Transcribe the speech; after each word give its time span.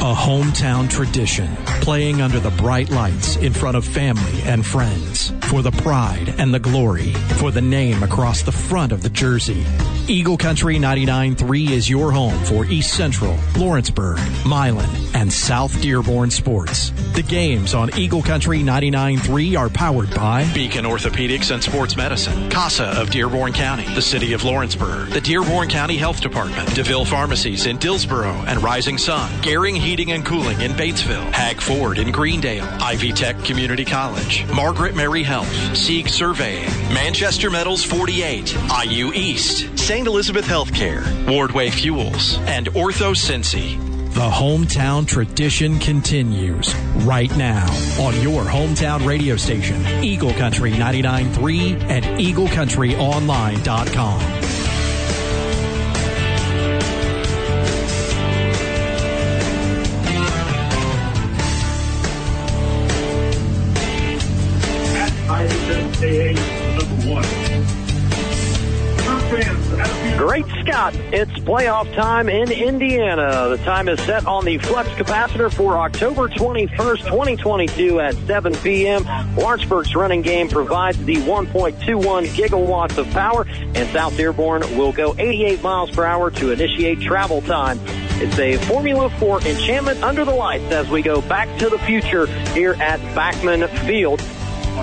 A 0.00 0.14
hometown 0.14 0.88
tradition, 0.88 1.54
playing 1.82 2.22
under 2.22 2.40
the 2.40 2.48
bright 2.52 2.88
lights 2.88 3.36
in 3.36 3.52
front 3.52 3.76
of 3.76 3.84
family 3.84 4.40
and 4.46 4.64
friends. 4.64 5.30
For 5.42 5.60
the 5.60 5.72
pride 5.72 6.36
and 6.38 6.54
the 6.54 6.58
glory, 6.58 7.12
for 7.36 7.50
the 7.50 7.60
name 7.60 8.02
across 8.02 8.40
the 8.40 8.50
front 8.50 8.92
of 8.92 9.02
the 9.02 9.10
jersey. 9.10 9.62
Eagle 10.10 10.36
Country 10.36 10.74
99.3 10.74 11.70
is 11.70 11.88
your 11.88 12.10
home 12.10 12.36
for 12.42 12.64
East 12.64 12.94
Central, 12.94 13.38
Lawrenceburg, 13.56 14.18
Milan, 14.44 14.90
and 15.14 15.32
South 15.32 15.80
Dearborn 15.80 16.30
sports. 16.30 16.90
The 17.12 17.22
games 17.22 17.74
on 17.74 17.96
Eagle 17.96 18.20
Country 18.20 18.58
99.3 18.58 19.56
are 19.56 19.68
powered 19.68 20.12
by 20.12 20.52
Beacon 20.52 20.84
Orthopedics 20.84 21.52
and 21.52 21.62
Sports 21.62 21.96
Medicine, 21.96 22.50
CASA 22.50 22.86
of 23.00 23.10
Dearborn 23.10 23.52
County, 23.52 23.84
the 23.94 24.02
City 24.02 24.32
of 24.32 24.42
Lawrenceburg, 24.42 25.10
the 25.10 25.20
Dearborn 25.20 25.68
County 25.68 25.96
Health 25.96 26.20
Department, 26.20 26.74
DeVille 26.74 27.04
Pharmacies 27.04 27.66
in 27.66 27.78
Dillsboro 27.78 28.32
and 28.48 28.60
Rising 28.64 28.98
Sun, 28.98 29.30
Garing 29.42 29.76
Heating 29.76 30.10
and 30.10 30.26
Cooling 30.26 30.60
in 30.60 30.72
Batesville, 30.72 31.32
Hag 31.32 31.60
Ford 31.60 31.98
in 31.98 32.10
Greendale, 32.10 32.66
Ivy 32.80 33.12
Tech 33.12 33.38
Community 33.44 33.84
College, 33.84 34.44
Margaret 34.52 34.96
Mary 34.96 35.22
Health, 35.22 35.76
Sieg 35.76 36.08
Surveying, 36.08 36.68
Manchester 36.92 37.48
Metals 37.48 37.84
48, 37.84 38.56
IU 38.84 39.12
East, 39.12 39.78
St. 39.78 39.99
Elizabeth 40.06 40.44
Healthcare, 40.44 41.02
Wardway 41.26 41.70
Fuels, 41.70 42.36
and 42.40 42.66
Ortho 42.68 43.14
Cincy. 43.14 43.78
The 44.14 44.28
hometown 44.28 45.06
tradition 45.06 45.78
continues 45.78 46.74
right 47.04 47.34
now 47.36 47.66
on 48.00 48.20
your 48.20 48.42
hometown 48.42 49.06
radio 49.06 49.36
station, 49.36 49.86
Eagle 50.02 50.34
Country 50.34 50.72
99.3 50.72 51.80
and 51.88 52.04
EagleCountryOnline.com. 52.04 54.40
Great 66.00 66.39
It's 70.80 71.32
playoff 71.32 71.94
time 71.94 72.30
in 72.30 72.50
Indiana. 72.50 73.50
The 73.50 73.58
time 73.64 73.86
is 73.90 74.00
set 74.00 74.26
on 74.26 74.46
the 74.46 74.56
flux 74.56 74.88
capacitor 74.90 75.52
for 75.52 75.76
October 75.76 76.26
21st, 76.26 77.04
2022 77.04 78.00
at 78.00 78.14
7 78.26 78.54
p.m. 78.56 79.04
Lawrenceburg's 79.36 79.94
running 79.94 80.22
game 80.22 80.48
provides 80.48 80.96
the 81.04 81.16
1.21 81.16 82.28
gigawatts 82.28 82.96
of 82.96 83.10
power, 83.10 83.46
and 83.74 83.90
South 83.90 84.16
Dearborn 84.16 84.62
will 84.78 84.92
go 84.92 85.14
88 85.18 85.62
miles 85.62 85.90
per 85.90 86.04
hour 86.04 86.30
to 86.30 86.50
initiate 86.50 87.02
travel 87.02 87.42
time. 87.42 87.78
It's 88.22 88.38
a 88.38 88.56
Formula 88.66 89.10
4 89.10 89.42
enchantment 89.42 90.02
under 90.02 90.24
the 90.24 90.34
lights 90.34 90.72
as 90.72 90.88
we 90.88 91.02
go 91.02 91.20
back 91.20 91.58
to 91.58 91.68
the 91.68 91.78
future 91.80 92.24
here 92.54 92.72
at 92.80 93.00
Backman 93.14 93.68
Field. 93.86 94.22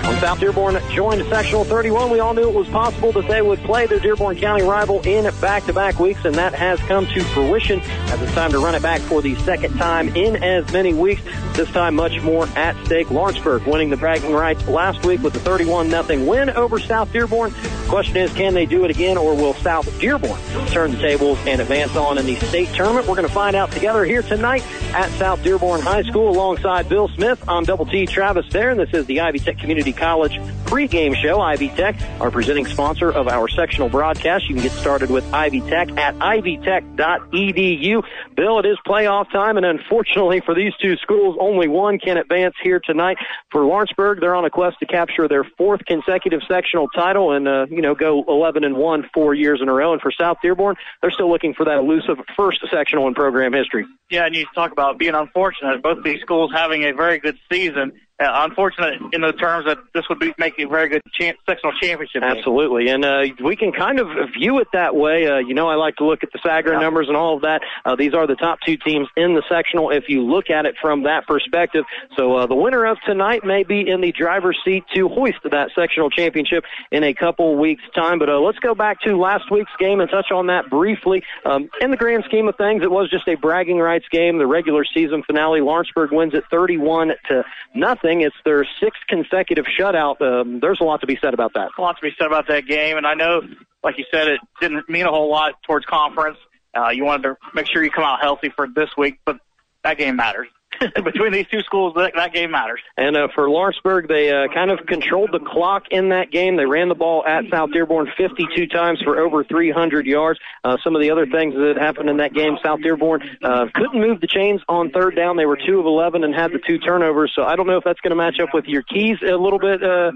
When 0.06 0.20
South 0.20 0.40
Dearborn 0.40 0.80
joined 0.90 1.26
Sectional 1.28 1.64
31, 1.64 2.10
we 2.10 2.20
all 2.20 2.34
knew 2.34 2.48
it 2.48 2.54
was 2.54 2.68
possible 2.68 3.12
that 3.12 3.28
they 3.28 3.42
would 3.42 3.58
play 3.60 3.86
their 3.86 3.98
Dearborn 3.98 4.36
County 4.36 4.62
rival 4.62 5.00
in 5.06 5.24
back-to-back 5.40 5.98
weeks, 5.98 6.24
and 6.24 6.34
that 6.36 6.54
has 6.54 6.78
come 6.80 7.06
to 7.06 7.20
fruition 7.24 7.80
as 7.80 8.22
it's 8.22 8.32
time 8.32 8.50
to 8.52 8.58
run 8.58 8.74
it 8.74 8.82
back 8.82 9.00
for 9.02 9.20
the 9.22 9.34
second 9.36 9.76
time 9.76 10.14
in 10.16 10.42
as 10.42 10.70
many 10.72 10.94
weeks. 10.94 11.22
This 11.54 11.70
time, 11.70 11.96
much 11.96 12.20
more 12.22 12.46
at 12.56 12.76
stake. 12.86 13.10
Lawrenceburg 13.10 13.66
winning 13.66 13.90
the 13.90 13.96
bragging 13.96 14.32
rights 14.32 14.66
last 14.68 15.04
week 15.04 15.22
with 15.22 15.34
a 15.34 15.40
31-0 15.40 16.26
win 16.26 16.50
over 16.50 16.78
South 16.78 17.12
Dearborn. 17.12 17.52
Question 17.88 18.18
is, 18.18 18.32
can 18.34 18.54
they 18.54 18.66
do 18.66 18.84
it 18.84 18.90
again, 18.90 19.16
or 19.16 19.34
will 19.34 19.54
South 19.54 19.98
Dearborn 19.98 20.40
turn 20.68 20.92
the 20.92 20.98
tables 20.98 21.38
and 21.46 21.60
advance 21.60 21.96
on 21.96 22.18
in 22.18 22.26
the 22.26 22.36
state 22.36 22.68
tournament? 22.74 23.06
We're 23.06 23.16
going 23.16 23.26
to 23.26 23.34
find 23.34 23.56
out 23.56 23.72
together 23.72 24.04
here 24.04 24.22
tonight 24.22 24.64
at 24.94 25.10
South 25.12 25.42
Dearborn 25.42 25.80
High 25.80 26.02
School 26.02 26.30
alongside 26.30 26.88
Bill 26.88 27.08
Smith. 27.08 27.42
I'm 27.48 27.64
Double 27.64 27.86
T 27.86 28.06
Travis 28.06 28.46
there, 28.52 28.70
and 28.70 28.78
this 28.78 28.90
is 28.92 29.06
the 29.06 29.20
Ivy 29.20 29.40
Tech 29.40 29.58
Community 29.58 29.87
College 29.92 30.40
pregame 30.68 31.16
show. 31.16 31.40
Ivy 31.40 31.70
Tech, 31.70 31.96
our 32.20 32.30
presenting 32.30 32.66
sponsor 32.66 33.10
of 33.10 33.26
our 33.26 33.48
sectional 33.48 33.88
broadcast. 33.88 34.48
You 34.48 34.54
can 34.54 34.62
get 34.62 34.72
started 34.72 35.10
with 35.10 35.24
Ivy 35.32 35.62
Tech 35.62 35.90
at 35.96 36.14
ivytech.edu. 36.16 38.02
Bill, 38.36 38.58
it 38.58 38.66
is 38.66 38.76
playoff 38.86 39.32
time, 39.32 39.56
and 39.56 39.64
unfortunately 39.64 40.42
for 40.44 40.54
these 40.54 40.74
two 40.80 40.96
schools, 40.98 41.38
only 41.40 41.68
one 41.68 41.98
can 41.98 42.18
advance 42.18 42.54
here 42.62 42.80
tonight. 42.84 43.16
For 43.50 43.64
Lawrenceburg, 43.64 44.20
they're 44.20 44.34
on 44.34 44.44
a 44.44 44.50
quest 44.50 44.78
to 44.80 44.86
capture 44.86 45.26
their 45.26 45.44
fourth 45.56 45.80
consecutive 45.86 46.40
sectional 46.46 46.88
title 46.88 47.32
and, 47.32 47.48
uh, 47.48 47.66
you 47.70 47.80
know, 47.80 47.94
go 47.94 48.24
11 48.28 48.62
and 48.62 48.76
1 48.76 49.08
four 49.14 49.34
years 49.34 49.60
in 49.62 49.68
a 49.70 49.72
row. 49.72 49.94
And 49.94 50.02
for 50.02 50.12
South 50.12 50.36
Dearborn, 50.42 50.76
they're 51.00 51.10
still 51.10 51.30
looking 51.30 51.54
for 51.54 51.64
that 51.64 51.78
elusive 51.78 52.18
first 52.36 52.60
sectional 52.70 53.08
in 53.08 53.14
program 53.14 53.54
history. 53.54 53.86
Yeah, 54.10 54.26
and 54.26 54.34
you 54.34 54.44
talk 54.54 54.72
about 54.72 54.98
being 54.98 55.14
unfortunate. 55.14 55.82
Both 55.82 56.04
these 56.04 56.20
schools 56.20 56.52
having 56.54 56.84
a 56.84 56.92
very 56.92 57.18
good 57.18 57.38
season 57.50 57.92
uh, 58.20 58.46
unfortunate 58.48 59.00
in 59.12 59.20
the 59.20 59.32
terms 59.32 59.66
that 59.66 59.78
this 59.94 60.08
would 60.08 60.18
be 60.18 60.34
a 60.58 60.68
very 60.68 60.88
good 60.88 61.02
champ, 61.12 61.38
sectional 61.48 61.72
championship. 61.80 62.22
Game. 62.22 62.30
Absolutely, 62.30 62.88
and 62.88 63.04
uh, 63.04 63.24
we 63.42 63.56
can 63.56 63.72
kind 63.72 63.98
of 63.98 64.08
view 64.38 64.58
it 64.58 64.68
that 64.72 64.94
way. 64.94 65.26
Uh, 65.26 65.38
you 65.38 65.54
know, 65.54 65.68
I 65.68 65.74
like 65.74 65.96
to 65.96 66.04
look 66.04 66.22
at 66.22 66.30
the 66.32 66.38
Sagarin 66.38 66.74
yeah. 66.74 66.80
numbers 66.80 67.08
and 67.08 67.16
all 67.16 67.36
of 67.36 67.42
that. 67.42 67.62
Uh, 67.84 67.96
these 67.96 68.14
are 68.14 68.26
the 68.26 68.34
top 68.34 68.58
two 68.64 68.76
teams 68.76 69.08
in 69.16 69.34
the 69.34 69.42
sectional 69.48 69.90
if 69.90 70.04
you 70.08 70.22
look 70.22 70.50
at 70.50 70.66
it 70.66 70.76
from 70.80 71.04
that 71.04 71.26
perspective. 71.26 71.84
So 72.16 72.36
uh, 72.36 72.46
the 72.46 72.54
winner 72.54 72.84
of 72.86 72.98
tonight 73.06 73.44
may 73.44 73.62
be 73.62 73.88
in 73.88 74.00
the 74.00 74.12
driver's 74.12 74.58
seat 74.64 74.84
to 74.94 75.08
hoist 75.08 75.38
that 75.50 75.70
sectional 75.74 76.10
championship 76.10 76.64
in 76.90 77.04
a 77.04 77.14
couple 77.14 77.56
weeks' 77.56 77.82
time. 77.94 78.18
But 78.18 78.28
uh, 78.28 78.40
let's 78.40 78.58
go 78.58 78.74
back 78.74 79.00
to 79.02 79.16
last 79.16 79.50
week's 79.50 79.72
game 79.78 80.00
and 80.00 80.10
touch 80.10 80.30
on 80.32 80.46
that 80.46 80.70
briefly. 80.70 81.22
Um, 81.44 81.68
in 81.80 81.90
the 81.90 81.96
grand 81.96 82.24
scheme 82.24 82.48
of 82.48 82.56
things, 82.56 82.82
it 82.82 82.90
was 82.90 83.10
just 83.10 83.28
a 83.28 83.34
bragging 83.34 83.78
rights 83.78 84.06
game. 84.10 84.38
The 84.38 84.46
regular 84.46 84.84
season 84.84 85.22
finale, 85.22 85.60
Lawrenceburg 85.60 86.12
wins 86.12 86.34
it 86.34 86.44
31 86.50 87.12
to 87.28 87.44
nothing. 87.74 88.22
It's 88.22 88.36
their 88.44 88.66
sixth 88.80 89.00
consecutive 89.08 89.66
shutout. 89.78 90.20
Um, 90.48 90.60
there's 90.60 90.80
a 90.80 90.84
lot 90.84 91.00
to 91.00 91.06
be 91.06 91.18
said 91.20 91.34
about 91.34 91.54
that. 91.54 91.70
A 91.76 91.80
lot 91.80 91.96
to 91.96 92.02
be 92.02 92.10
said 92.18 92.26
about 92.26 92.48
that 92.48 92.66
game, 92.66 92.96
and 92.96 93.06
I 93.06 93.14
know, 93.14 93.42
like 93.82 93.98
you 93.98 94.04
said, 94.10 94.28
it 94.28 94.40
didn't 94.60 94.88
mean 94.88 95.06
a 95.06 95.10
whole 95.10 95.30
lot 95.30 95.54
towards 95.66 95.86
conference. 95.86 96.38
Uh, 96.74 96.90
you 96.90 97.04
wanted 97.04 97.22
to 97.24 97.36
make 97.54 97.66
sure 97.66 97.82
you 97.82 97.90
come 97.90 98.04
out 98.04 98.20
healthy 98.20 98.50
for 98.54 98.66
this 98.68 98.90
week, 98.96 99.18
but 99.24 99.38
that 99.84 99.98
game 99.98 100.16
matters. 100.16 100.48
between 101.04 101.32
these 101.32 101.46
two 101.50 101.60
schools, 101.60 101.94
that, 101.96 102.12
that 102.14 102.32
game 102.32 102.50
matters. 102.50 102.80
And 102.96 103.16
uh, 103.16 103.28
for 103.34 103.48
Lawrenceburg, 103.50 104.08
they 104.08 104.30
uh, 104.30 104.48
kind 104.48 104.70
of 104.70 104.86
controlled 104.86 105.30
the 105.32 105.40
clock 105.40 105.84
in 105.90 106.10
that 106.10 106.30
game. 106.30 106.56
They 106.56 106.66
ran 106.66 106.88
the 106.88 106.94
ball 106.94 107.24
at 107.26 107.44
South 107.50 107.70
Dearborn 107.72 108.08
52 108.16 108.66
times 108.66 109.00
for 109.02 109.18
over 109.18 109.44
300 109.44 110.06
yards. 110.06 110.40
Uh, 110.64 110.76
some 110.82 110.94
of 110.94 111.02
the 111.02 111.10
other 111.10 111.26
things 111.26 111.54
that 111.54 111.76
happened 111.78 112.08
in 112.08 112.18
that 112.18 112.34
game, 112.34 112.58
South 112.62 112.80
Dearborn 112.80 113.22
uh, 113.42 113.66
couldn't 113.74 114.00
move 114.00 114.20
the 114.20 114.26
chains 114.26 114.60
on 114.68 114.90
third 114.90 115.16
down. 115.16 115.36
They 115.36 115.46
were 115.46 115.58
two 115.58 115.78
of 115.78 115.86
11 115.86 116.24
and 116.24 116.34
had 116.34 116.52
the 116.52 116.60
two 116.66 116.78
turnovers. 116.78 117.32
So 117.34 117.44
I 117.44 117.56
don't 117.56 117.66
know 117.66 117.76
if 117.76 117.84
that's 117.84 118.00
going 118.00 118.10
to 118.10 118.16
match 118.16 118.40
up 118.40 118.50
with 118.54 118.66
your 118.66 118.82
keys 118.82 119.18
a 119.22 119.36
little 119.36 119.58
bit 119.58 119.82
uh, 119.82 120.12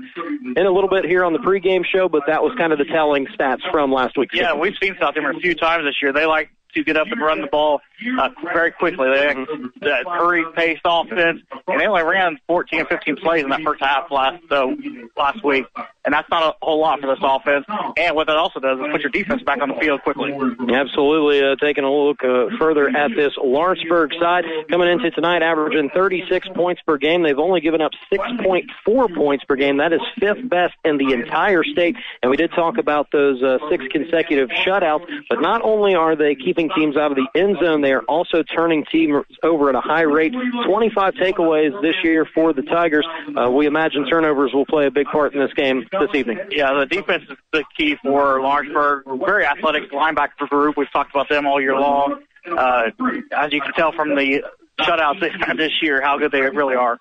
in 0.57 0.67
a 0.67 0.71
little 0.71 0.91
bit 0.91 1.05
here 1.05 1.25
on 1.25 1.33
the 1.33 1.39
pregame 1.39 1.85
show, 1.85 2.09
but 2.09 2.23
that 2.27 2.43
was 2.43 2.53
kind 2.57 2.73
of 2.73 2.79
the 2.79 2.85
telling 2.85 3.27
stats 3.27 3.61
from 3.71 3.93
last 3.93 4.17
week. 4.17 4.31
Yeah, 4.33 4.55
we've 4.55 4.77
seen 4.83 4.97
South 5.01 5.15
Dearborn 5.15 5.37
a 5.37 5.41
few 5.41 5.55
times 5.55 5.85
this 5.85 5.97
year. 6.01 6.13
They 6.13 6.27
like 6.27 6.51
to 6.75 6.85
get 6.85 6.97
up 6.97 7.07
and 7.11 7.21
run 7.21 7.41
the 7.41 7.47
ball 7.47 7.81
uh, 8.19 8.29
very 8.53 8.73
quickly. 8.73 9.09
They 9.11 9.27
had 9.27 9.37
that 9.81 10.07
hurried 10.07 10.47
paced 10.55 10.83
offense, 10.85 11.41
and 11.67 11.81
they 11.81 11.87
only 11.87 12.03
ran 12.03 12.39
14 12.47 12.81
or 12.81 12.85
15 12.87 13.17
plays 13.17 13.45
in 13.45 13.51
that 13.51 13.63
first 13.63 13.83
half 13.83 14.11
last 14.11 14.43
so 14.49 14.77
last 15.17 15.45
week, 15.45 15.65
and 16.05 16.15
that's 16.15 16.29
not 16.31 16.43
a 16.43 16.65
whole 16.65 16.81
lot 16.81 17.01
for 17.01 17.07
this 17.07 17.23
offense. 17.23 17.65
And 17.97 18.15
what 18.15 18.27
that 18.27 18.37
also 18.37 18.61
does 18.61 18.79
is 18.79 18.87
put 18.91 19.01
your 19.01 19.11
defense 19.11 19.43
back 19.43 19.61
on 19.61 19.69
the 19.69 19.75
field 19.77 20.03
quickly. 20.03 20.33
Absolutely. 20.73 21.43
Uh, 21.43 21.57
taking 21.57 21.85
a 21.85 21.91
look 21.91 22.23
uh, 22.25 22.47
further 22.59 22.89
at 22.89 23.11
this 23.15 23.33
Lawrenceburg 23.37 24.13
side, 24.21 24.45
coming 24.69 24.89
into 24.89 25.11
tonight, 25.11 25.43
averaging 25.43 25.91
36 25.95 26.49
points 26.55 26.83
per 26.87 26.97
game. 26.99 27.23
They've 27.23 27.39
only 27.39 27.61
given 27.61 27.81
up 27.81 27.93
6.4 28.13 29.15
points 29.15 29.45
per 29.45 29.57
game. 29.57 29.79
That 29.79 29.93
is 29.93 30.01
fifth 30.19 30.49
best 30.49 30.75
in 30.85 30.99
the 30.99 31.13
entire 31.13 31.65
state. 31.65 31.97
And 32.23 32.31
we 32.31 32.37
did 32.37 32.53
talk 32.53 32.79
about 32.79 33.11
those 33.13 33.43
uh, 33.43 33.59
six 33.71 33.85
consecutive 33.91 34.49
shutouts, 34.51 35.07
but 35.29 35.41
not 35.41 35.63
only 35.63 35.95
are 35.95 36.17
they 36.17 36.35
keeping 36.35 36.71
teams 36.71 36.97
out 36.97 37.11
of 37.11 37.17
the 37.17 37.27
end 37.39 37.57
zone, 37.63 37.81
they 37.81 37.92
are 37.93 38.03
also 38.03 38.43
turning 38.43 38.85
teams 38.91 39.25
over 39.43 39.69
at 39.69 39.75
a 39.75 39.81
high 39.81 40.03
rate. 40.03 40.33
25 40.67 41.15
takeaways 41.15 41.81
this 41.83 41.95
year 42.03 42.27
for 42.35 42.53
the 42.53 42.63
Tigers. 42.63 43.07
Uh, 43.37 43.51
we 43.51 43.67
imagine 43.67 44.07
turnovers 44.07 44.53
will 44.53 44.67
play 44.67 44.87
a 44.87 44.91
big 44.91 45.07
part 45.07 45.35
in 45.35 45.41
this 45.41 45.53
game 45.55 45.87
this 45.93 46.11
evening. 46.15 46.39
Yeah, 46.51 46.73
the 46.75 46.87
defense 46.87 47.25
is 47.29 47.37
the 47.53 47.65
key 47.77 47.97
for 48.03 48.41
Lawrenceburg. 48.41 49.05
Very 49.25 49.45
athletic 49.45 49.91
linebacker 49.91 50.49
group. 50.49 50.77
We've 50.77 50.91
talked 50.93 51.11
about 51.11 51.29
them 51.29 51.47
all 51.47 51.61
year 51.61 51.79
long. 51.79 52.23
Uh, 52.51 52.91
as 53.37 53.53
you 53.53 53.61
can 53.61 53.73
tell 53.75 53.93
from 53.93 54.17
the 54.17 54.43
shutouts 54.81 55.21
this 55.57 55.73
year, 55.81 56.03
how 56.03 56.19
good 56.19 56.33
they 56.33 56.41
really 56.41 56.75
are. 56.75 56.99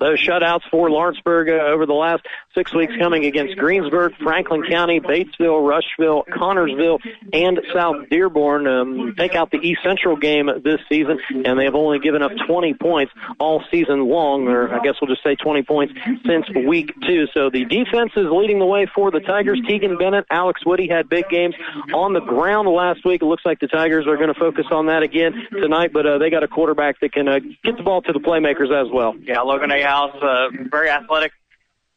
Those 0.00 0.18
shutouts 0.18 0.62
for 0.70 0.90
Lawrenceburg 0.90 1.48
uh, 1.48 1.72
over 1.72 1.86
the 1.86 1.92
last 1.92 2.26
six 2.54 2.74
weeks 2.74 2.92
coming 2.98 3.24
against 3.24 3.56
Greensburg, 3.56 4.14
Franklin 4.16 4.64
County, 4.68 5.00
Batesville, 5.00 5.66
Rushville, 5.66 6.24
Connersville, 6.24 6.98
and 7.32 7.60
South 7.72 8.08
Dearborn. 8.10 8.66
Um, 8.66 9.14
take 9.16 9.34
out 9.34 9.50
the 9.50 9.58
East 9.58 9.80
Central 9.84 10.16
game 10.16 10.50
this 10.64 10.80
season, 10.88 11.20
and 11.44 11.58
they 11.58 11.64
have 11.64 11.76
only 11.76 12.00
given 12.00 12.22
up 12.22 12.32
20 12.48 12.74
points 12.74 13.12
all 13.38 13.62
season 13.70 14.08
long, 14.08 14.48
or 14.48 14.74
I 14.74 14.82
guess 14.82 14.94
we'll 15.00 15.08
just 15.08 15.22
say 15.22 15.36
20 15.36 15.62
points 15.62 15.94
since 16.26 16.46
week 16.66 16.94
two. 17.06 17.26
So 17.32 17.48
the 17.50 17.64
defense 17.64 18.12
is 18.16 18.26
leading 18.30 18.58
the 18.58 18.66
way 18.66 18.86
for 18.92 19.10
the 19.12 19.20
Tigers. 19.20 19.60
Tegan 19.68 19.98
Bennett, 19.98 20.26
Alex 20.30 20.66
Woody 20.66 20.88
had 20.88 21.08
big 21.08 21.28
games 21.28 21.54
on 21.94 22.12
the 22.12 22.20
ground 22.20 22.68
last 22.68 23.04
week. 23.04 23.22
It 23.22 23.26
looks 23.26 23.44
like 23.44 23.60
the 23.60 23.68
Tigers 23.68 24.06
are 24.08 24.16
going 24.16 24.32
to 24.32 24.38
focus 24.38 24.66
on 24.72 24.86
that 24.86 25.02
again 25.04 25.46
tonight, 25.52 25.92
but 25.92 26.06
uh, 26.06 26.18
they 26.18 26.30
got 26.30 26.42
a 26.42 26.48
quarterback 26.48 27.00
that 27.00 27.12
can 27.12 27.28
uh, 27.28 27.38
get 27.62 27.76
the 27.76 27.82
ball 27.84 28.02
to 28.02 28.12
the 28.12 28.20
playmakers 28.20 28.72
as 28.72 28.90
well. 28.92 29.14
Yeah, 29.28 29.42
Logan 29.42 29.70
Ahouse, 29.70 30.16
uh, 30.22 30.48
very 30.70 30.88
athletic 30.88 31.32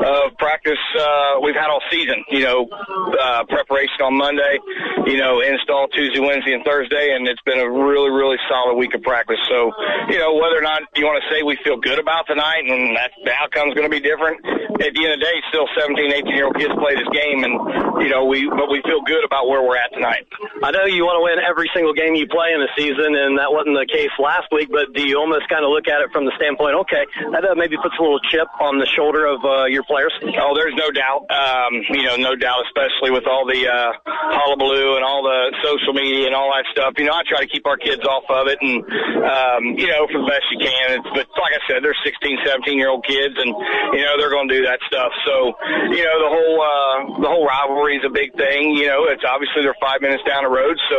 of 0.04 0.36
practice 0.38 0.80
uh, 0.98 1.40
we've 1.42 1.54
had 1.54 1.70
all 1.70 1.82
season. 1.90 2.24
You 2.28 2.42
know, 2.42 2.68
uh, 2.68 3.44
preparation 3.48 4.02
on 4.02 4.16
Monday, 4.16 4.58
you 5.06 5.16
know, 5.16 5.40
install 5.40 5.88
Tuesday, 5.88 6.20
Wednesday, 6.20 6.52
and 6.52 6.64
Thursday, 6.64 7.14
and 7.14 7.26
it's 7.28 7.42
been 7.42 7.58
a 7.58 7.68
really 7.70 8.10
really 8.10 8.36
solid 8.48 8.74
week 8.74 8.94
of 8.94 9.02
practice. 9.02 9.40
So 9.48 9.72
you 10.08 10.18
know 10.18 10.34
whether 10.34 10.58
or 10.58 10.66
not 10.66 10.82
you 10.94 11.06
want 11.06 11.22
to 11.22 11.26
say 11.32 11.42
we 11.42 11.56
feel 11.64 11.78
good 11.78 11.98
about 11.98 12.26
tonight 12.26 12.66
and 12.66 12.96
that 12.96 13.12
the 13.24 13.32
outcome's 13.32 13.74
going 13.74 13.88
to 13.88 13.94
be 13.94 14.02
different. 14.02 14.44
At 14.76 14.92
the 14.92 15.00
end 15.08 15.16
of 15.16 15.20
the 15.20 15.24
day, 15.24 15.40
still 15.48 15.64
17, 15.72 16.12
18 16.12 16.36
year 16.36 16.52
old 16.52 16.56
kids 16.60 16.74
play 16.76 16.92
this 16.92 17.08
game, 17.08 17.48
and 17.48 17.56
you 18.04 18.12
know 18.12 18.28
we 18.28 18.44
but 18.44 18.68
we 18.68 18.82
feel 18.84 19.00
good 19.08 19.24
about 19.24 19.48
where 19.48 19.64
we're 19.64 19.80
at 19.80 19.88
tonight. 19.96 20.28
I 20.62 20.70
know 20.70 20.84
you 20.84 21.08
want 21.08 21.16
to 21.16 21.24
win 21.24 21.40
every 21.40 21.70
single 21.72 21.96
game 21.96 22.12
you 22.14 22.28
play 22.28 22.52
in 22.52 22.60
the 22.60 22.68
season, 22.76 23.16
and 23.16 23.38
that 23.40 23.48
wasn't 23.48 23.80
the 23.80 23.88
case 23.88 24.12
last 24.20 24.35
week. 24.52 24.68
But 24.70 24.92
do 24.92 25.06
you 25.06 25.18
almost 25.18 25.48
kind 25.48 25.64
of 25.64 25.70
look 25.70 25.88
at 25.88 26.00
it 26.02 26.10
from 26.12 26.24
the 26.24 26.32
standpoint, 26.36 26.74
okay, 26.86 27.04
that 27.32 27.56
maybe 27.56 27.76
puts 27.80 27.94
a 27.98 28.02
little 28.02 28.20
chip 28.32 28.48
on 28.60 28.78
the 28.78 28.86
shoulder 28.86 29.26
of 29.26 29.44
uh, 29.44 29.66
your 29.66 29.84
players? 29.84 30.12
Oh, 30.22 30.54
there's 30.54 30.74
no 30.76 30.90
doubt. 30.90 31.24
Um, 31.30 31.72
you 31.90 32.04
know, 32.04 32.16
no 32.16 32.34
doubt, 32.36 32.64
especially 32.68 33.10
with 33.10 33.26
all 33.26 33.46
the 33.46 33.68
uh, 33.68 33.92
hullabaloo 34.06 34.96
and 34.96 35.04
all 35.04 35.22
the 35.22 35.52
social 35.62 35.92
media 35.92 36.26
and 36.26 36.34
all 36.34 36.50
that 36.52 36.64
stuff. 36.72 36.94
You 36.98 37.06
know, 37.06 37.14
I 37.14 37.22
try 37.26 37.40
to 37.40 37.50
keep 37.50 37.66
our 37.66 37.76
kids 37.76 38.04
off 38.04 38.24
of 38.28 38.48
it, 38.48 38.58
and 38.60 38.82
um, 39.24 39.62
you 39.78 39.88
know, 39.88 40.06
for 40.10 40.20
the 40.20 40.28
best 40.28 40.46
you 40.52 40.60
can. 40.60 41.00
It's, 41.00 41.08
but 41.12 41.26
like 41.38 41.54
I 41.54 41.62
said, 41.68 41.84
they're 41.84 41.96
16, 42.04 42.38
17 42.44 42.78
year 42.78 42.90
old 42.90 43.04
kids, 43.04 43.34
and 43.36 43.50
you 43.96 44.02
know 44.04 44.14
they're 44.18 44.32
going 44.32 44.48
to 44.48 44.54
do 44.54 44.64
that 44.66 44.80
stuff. 44.86 45.12
So, 45.24 45.54
you 45.92 46.04
know, 46.04 46.16
the 46.22 46.30
whole 46.30 46.56
uh, 46.60 46.98
the 47.22 47.30
whole 47.30 47.46
rivalry 47.46 47.96
is 47.96 48.04
a 48.06 48.12
big 48.12 48.34
thing. 48.36 48.76
You 48.76 48.88
know, 48.88 49.06
it's 49.08 49.24
obviously 49.26 49.62
they're 49.62 49.78
five 49.80 50.00
minutes 50.00 50.22
down 50.26 50.44
the 50.44 50.52
road, 50.52 50.76
so 50.90 50.98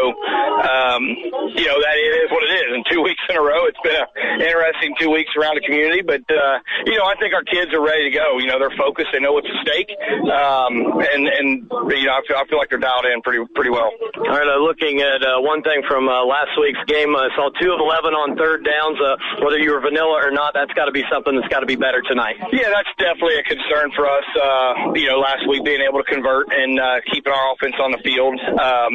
um, 0.64 1.04
you 1.56 1.68
know 1.68 1.78
that 1.78 1.96
is 1.98 2.30
what 2.32 2.44
it 2.44 2.52
is. 2.54 2.70
And 2.74 2.84
two 2.90 3.02
weeks 3.02 3.17
in 3.30 3.36
a 3.36 3.42
row, 3.42 3.66
it's 3.66 3.80
been 3.84 3.96
an 3.96 4.42
interesting 4.42 4.94
two 5.00 5.10
weeks 5.12 5.32
around 5.38 5.56
the 5.56 5.66
community. 5.66 6.02
But 6.02 6.24
uh, 6.30 6.60
you 6.86 6.98
know, 6.98 7.06
I 7.06 7.16
think 7.20 7.34
our 7.34 7.44
kids 7.44 7.74
are 7.74 7.84
ready 7.84 8.10
to 8.10 8.14
go. 8.14 8.38
You 8.40 8.48
know, 8.48 8.60
they're 8.60 8.76
focused. 8.78 9.10
They 9.14 9.20
know 9.20 9.34
what's 9.34 9.48
at 9.48 9.60
stake, 9.66 9.92
um, 10.32 11.02
and 11.02 11.28
and 11.28 11.50
you 11.92 12.08
know, 12.08 12.16
I 12.18 12.22
feel, 12.28 12.38
I 12.38 12.46
feel 12.48 12.58
like 12.58 12.70
they're 12.70 12.82
dialed 12.82 13.06
in 13.06 13.22
pretty 13.22 13.44
pretty 13.56 13.72
well. 13.72 13.92
All 14.18 14.38
right, 14.38 14.48
uh, 14.48 14.60
looking 14.62 15.02
at 15.02 15.24
uh, 15.24 15.42
one 15.42 15.62
thing 15.64 15.82
from 15.88 16.08
uh, 16.08 16.24
last 16.26 16.54
week's 16.60 16.84
game, 16.88 17.16
I 17.16 17.30
saw 17.36 17.50
two 17.62 17.72
of 17.74 17.80
eleven 17.80 18.14
on 18.14 18.38
third 18.38 18.64
downs. 18.64 19.00
Uh, 19.02 19.16
whether 19.44 19.58
you 19.58 19.74
were 19.74 19.82
vanilla 19.82 20.22
or 20.22 20.32
not, 20.32 20.54
that's 20.54 20.74
got 20.74 20.86
to 20.86 20.96
be 20.96 21.04
something 21.12 21.36
that's 21.36 21.50
got 21.50 21.62
to 21.62 21.70
be 21.70 21.76
better 21.76 22.02
tonight. 22.06 22.36
Yeah, 22.52 22.70
that's 22.70 22.92
definitely 22.98 23.40
a 23.40 23.46
concern 23.46 23.92
for 23.96 24.06
us. 24.08 24.28
Uh, 24.36 24.94
you 24.94 25.08
know, 25.08 25.20
last 25.20 25.48
week 25.48 25.64
being 25.64 25.82
able 25.82 26.04
to 26.04 26.08
convert 26.08 26.52
and 26.52 26.80
uh, 26.80 27.02
keeping 27.12 27.34
our 27.34 27.54
offense 27.54 27.76
on 27.82 27.92
the 27.92 28.02
field, 28.04 28.40
um, 28.60 28.94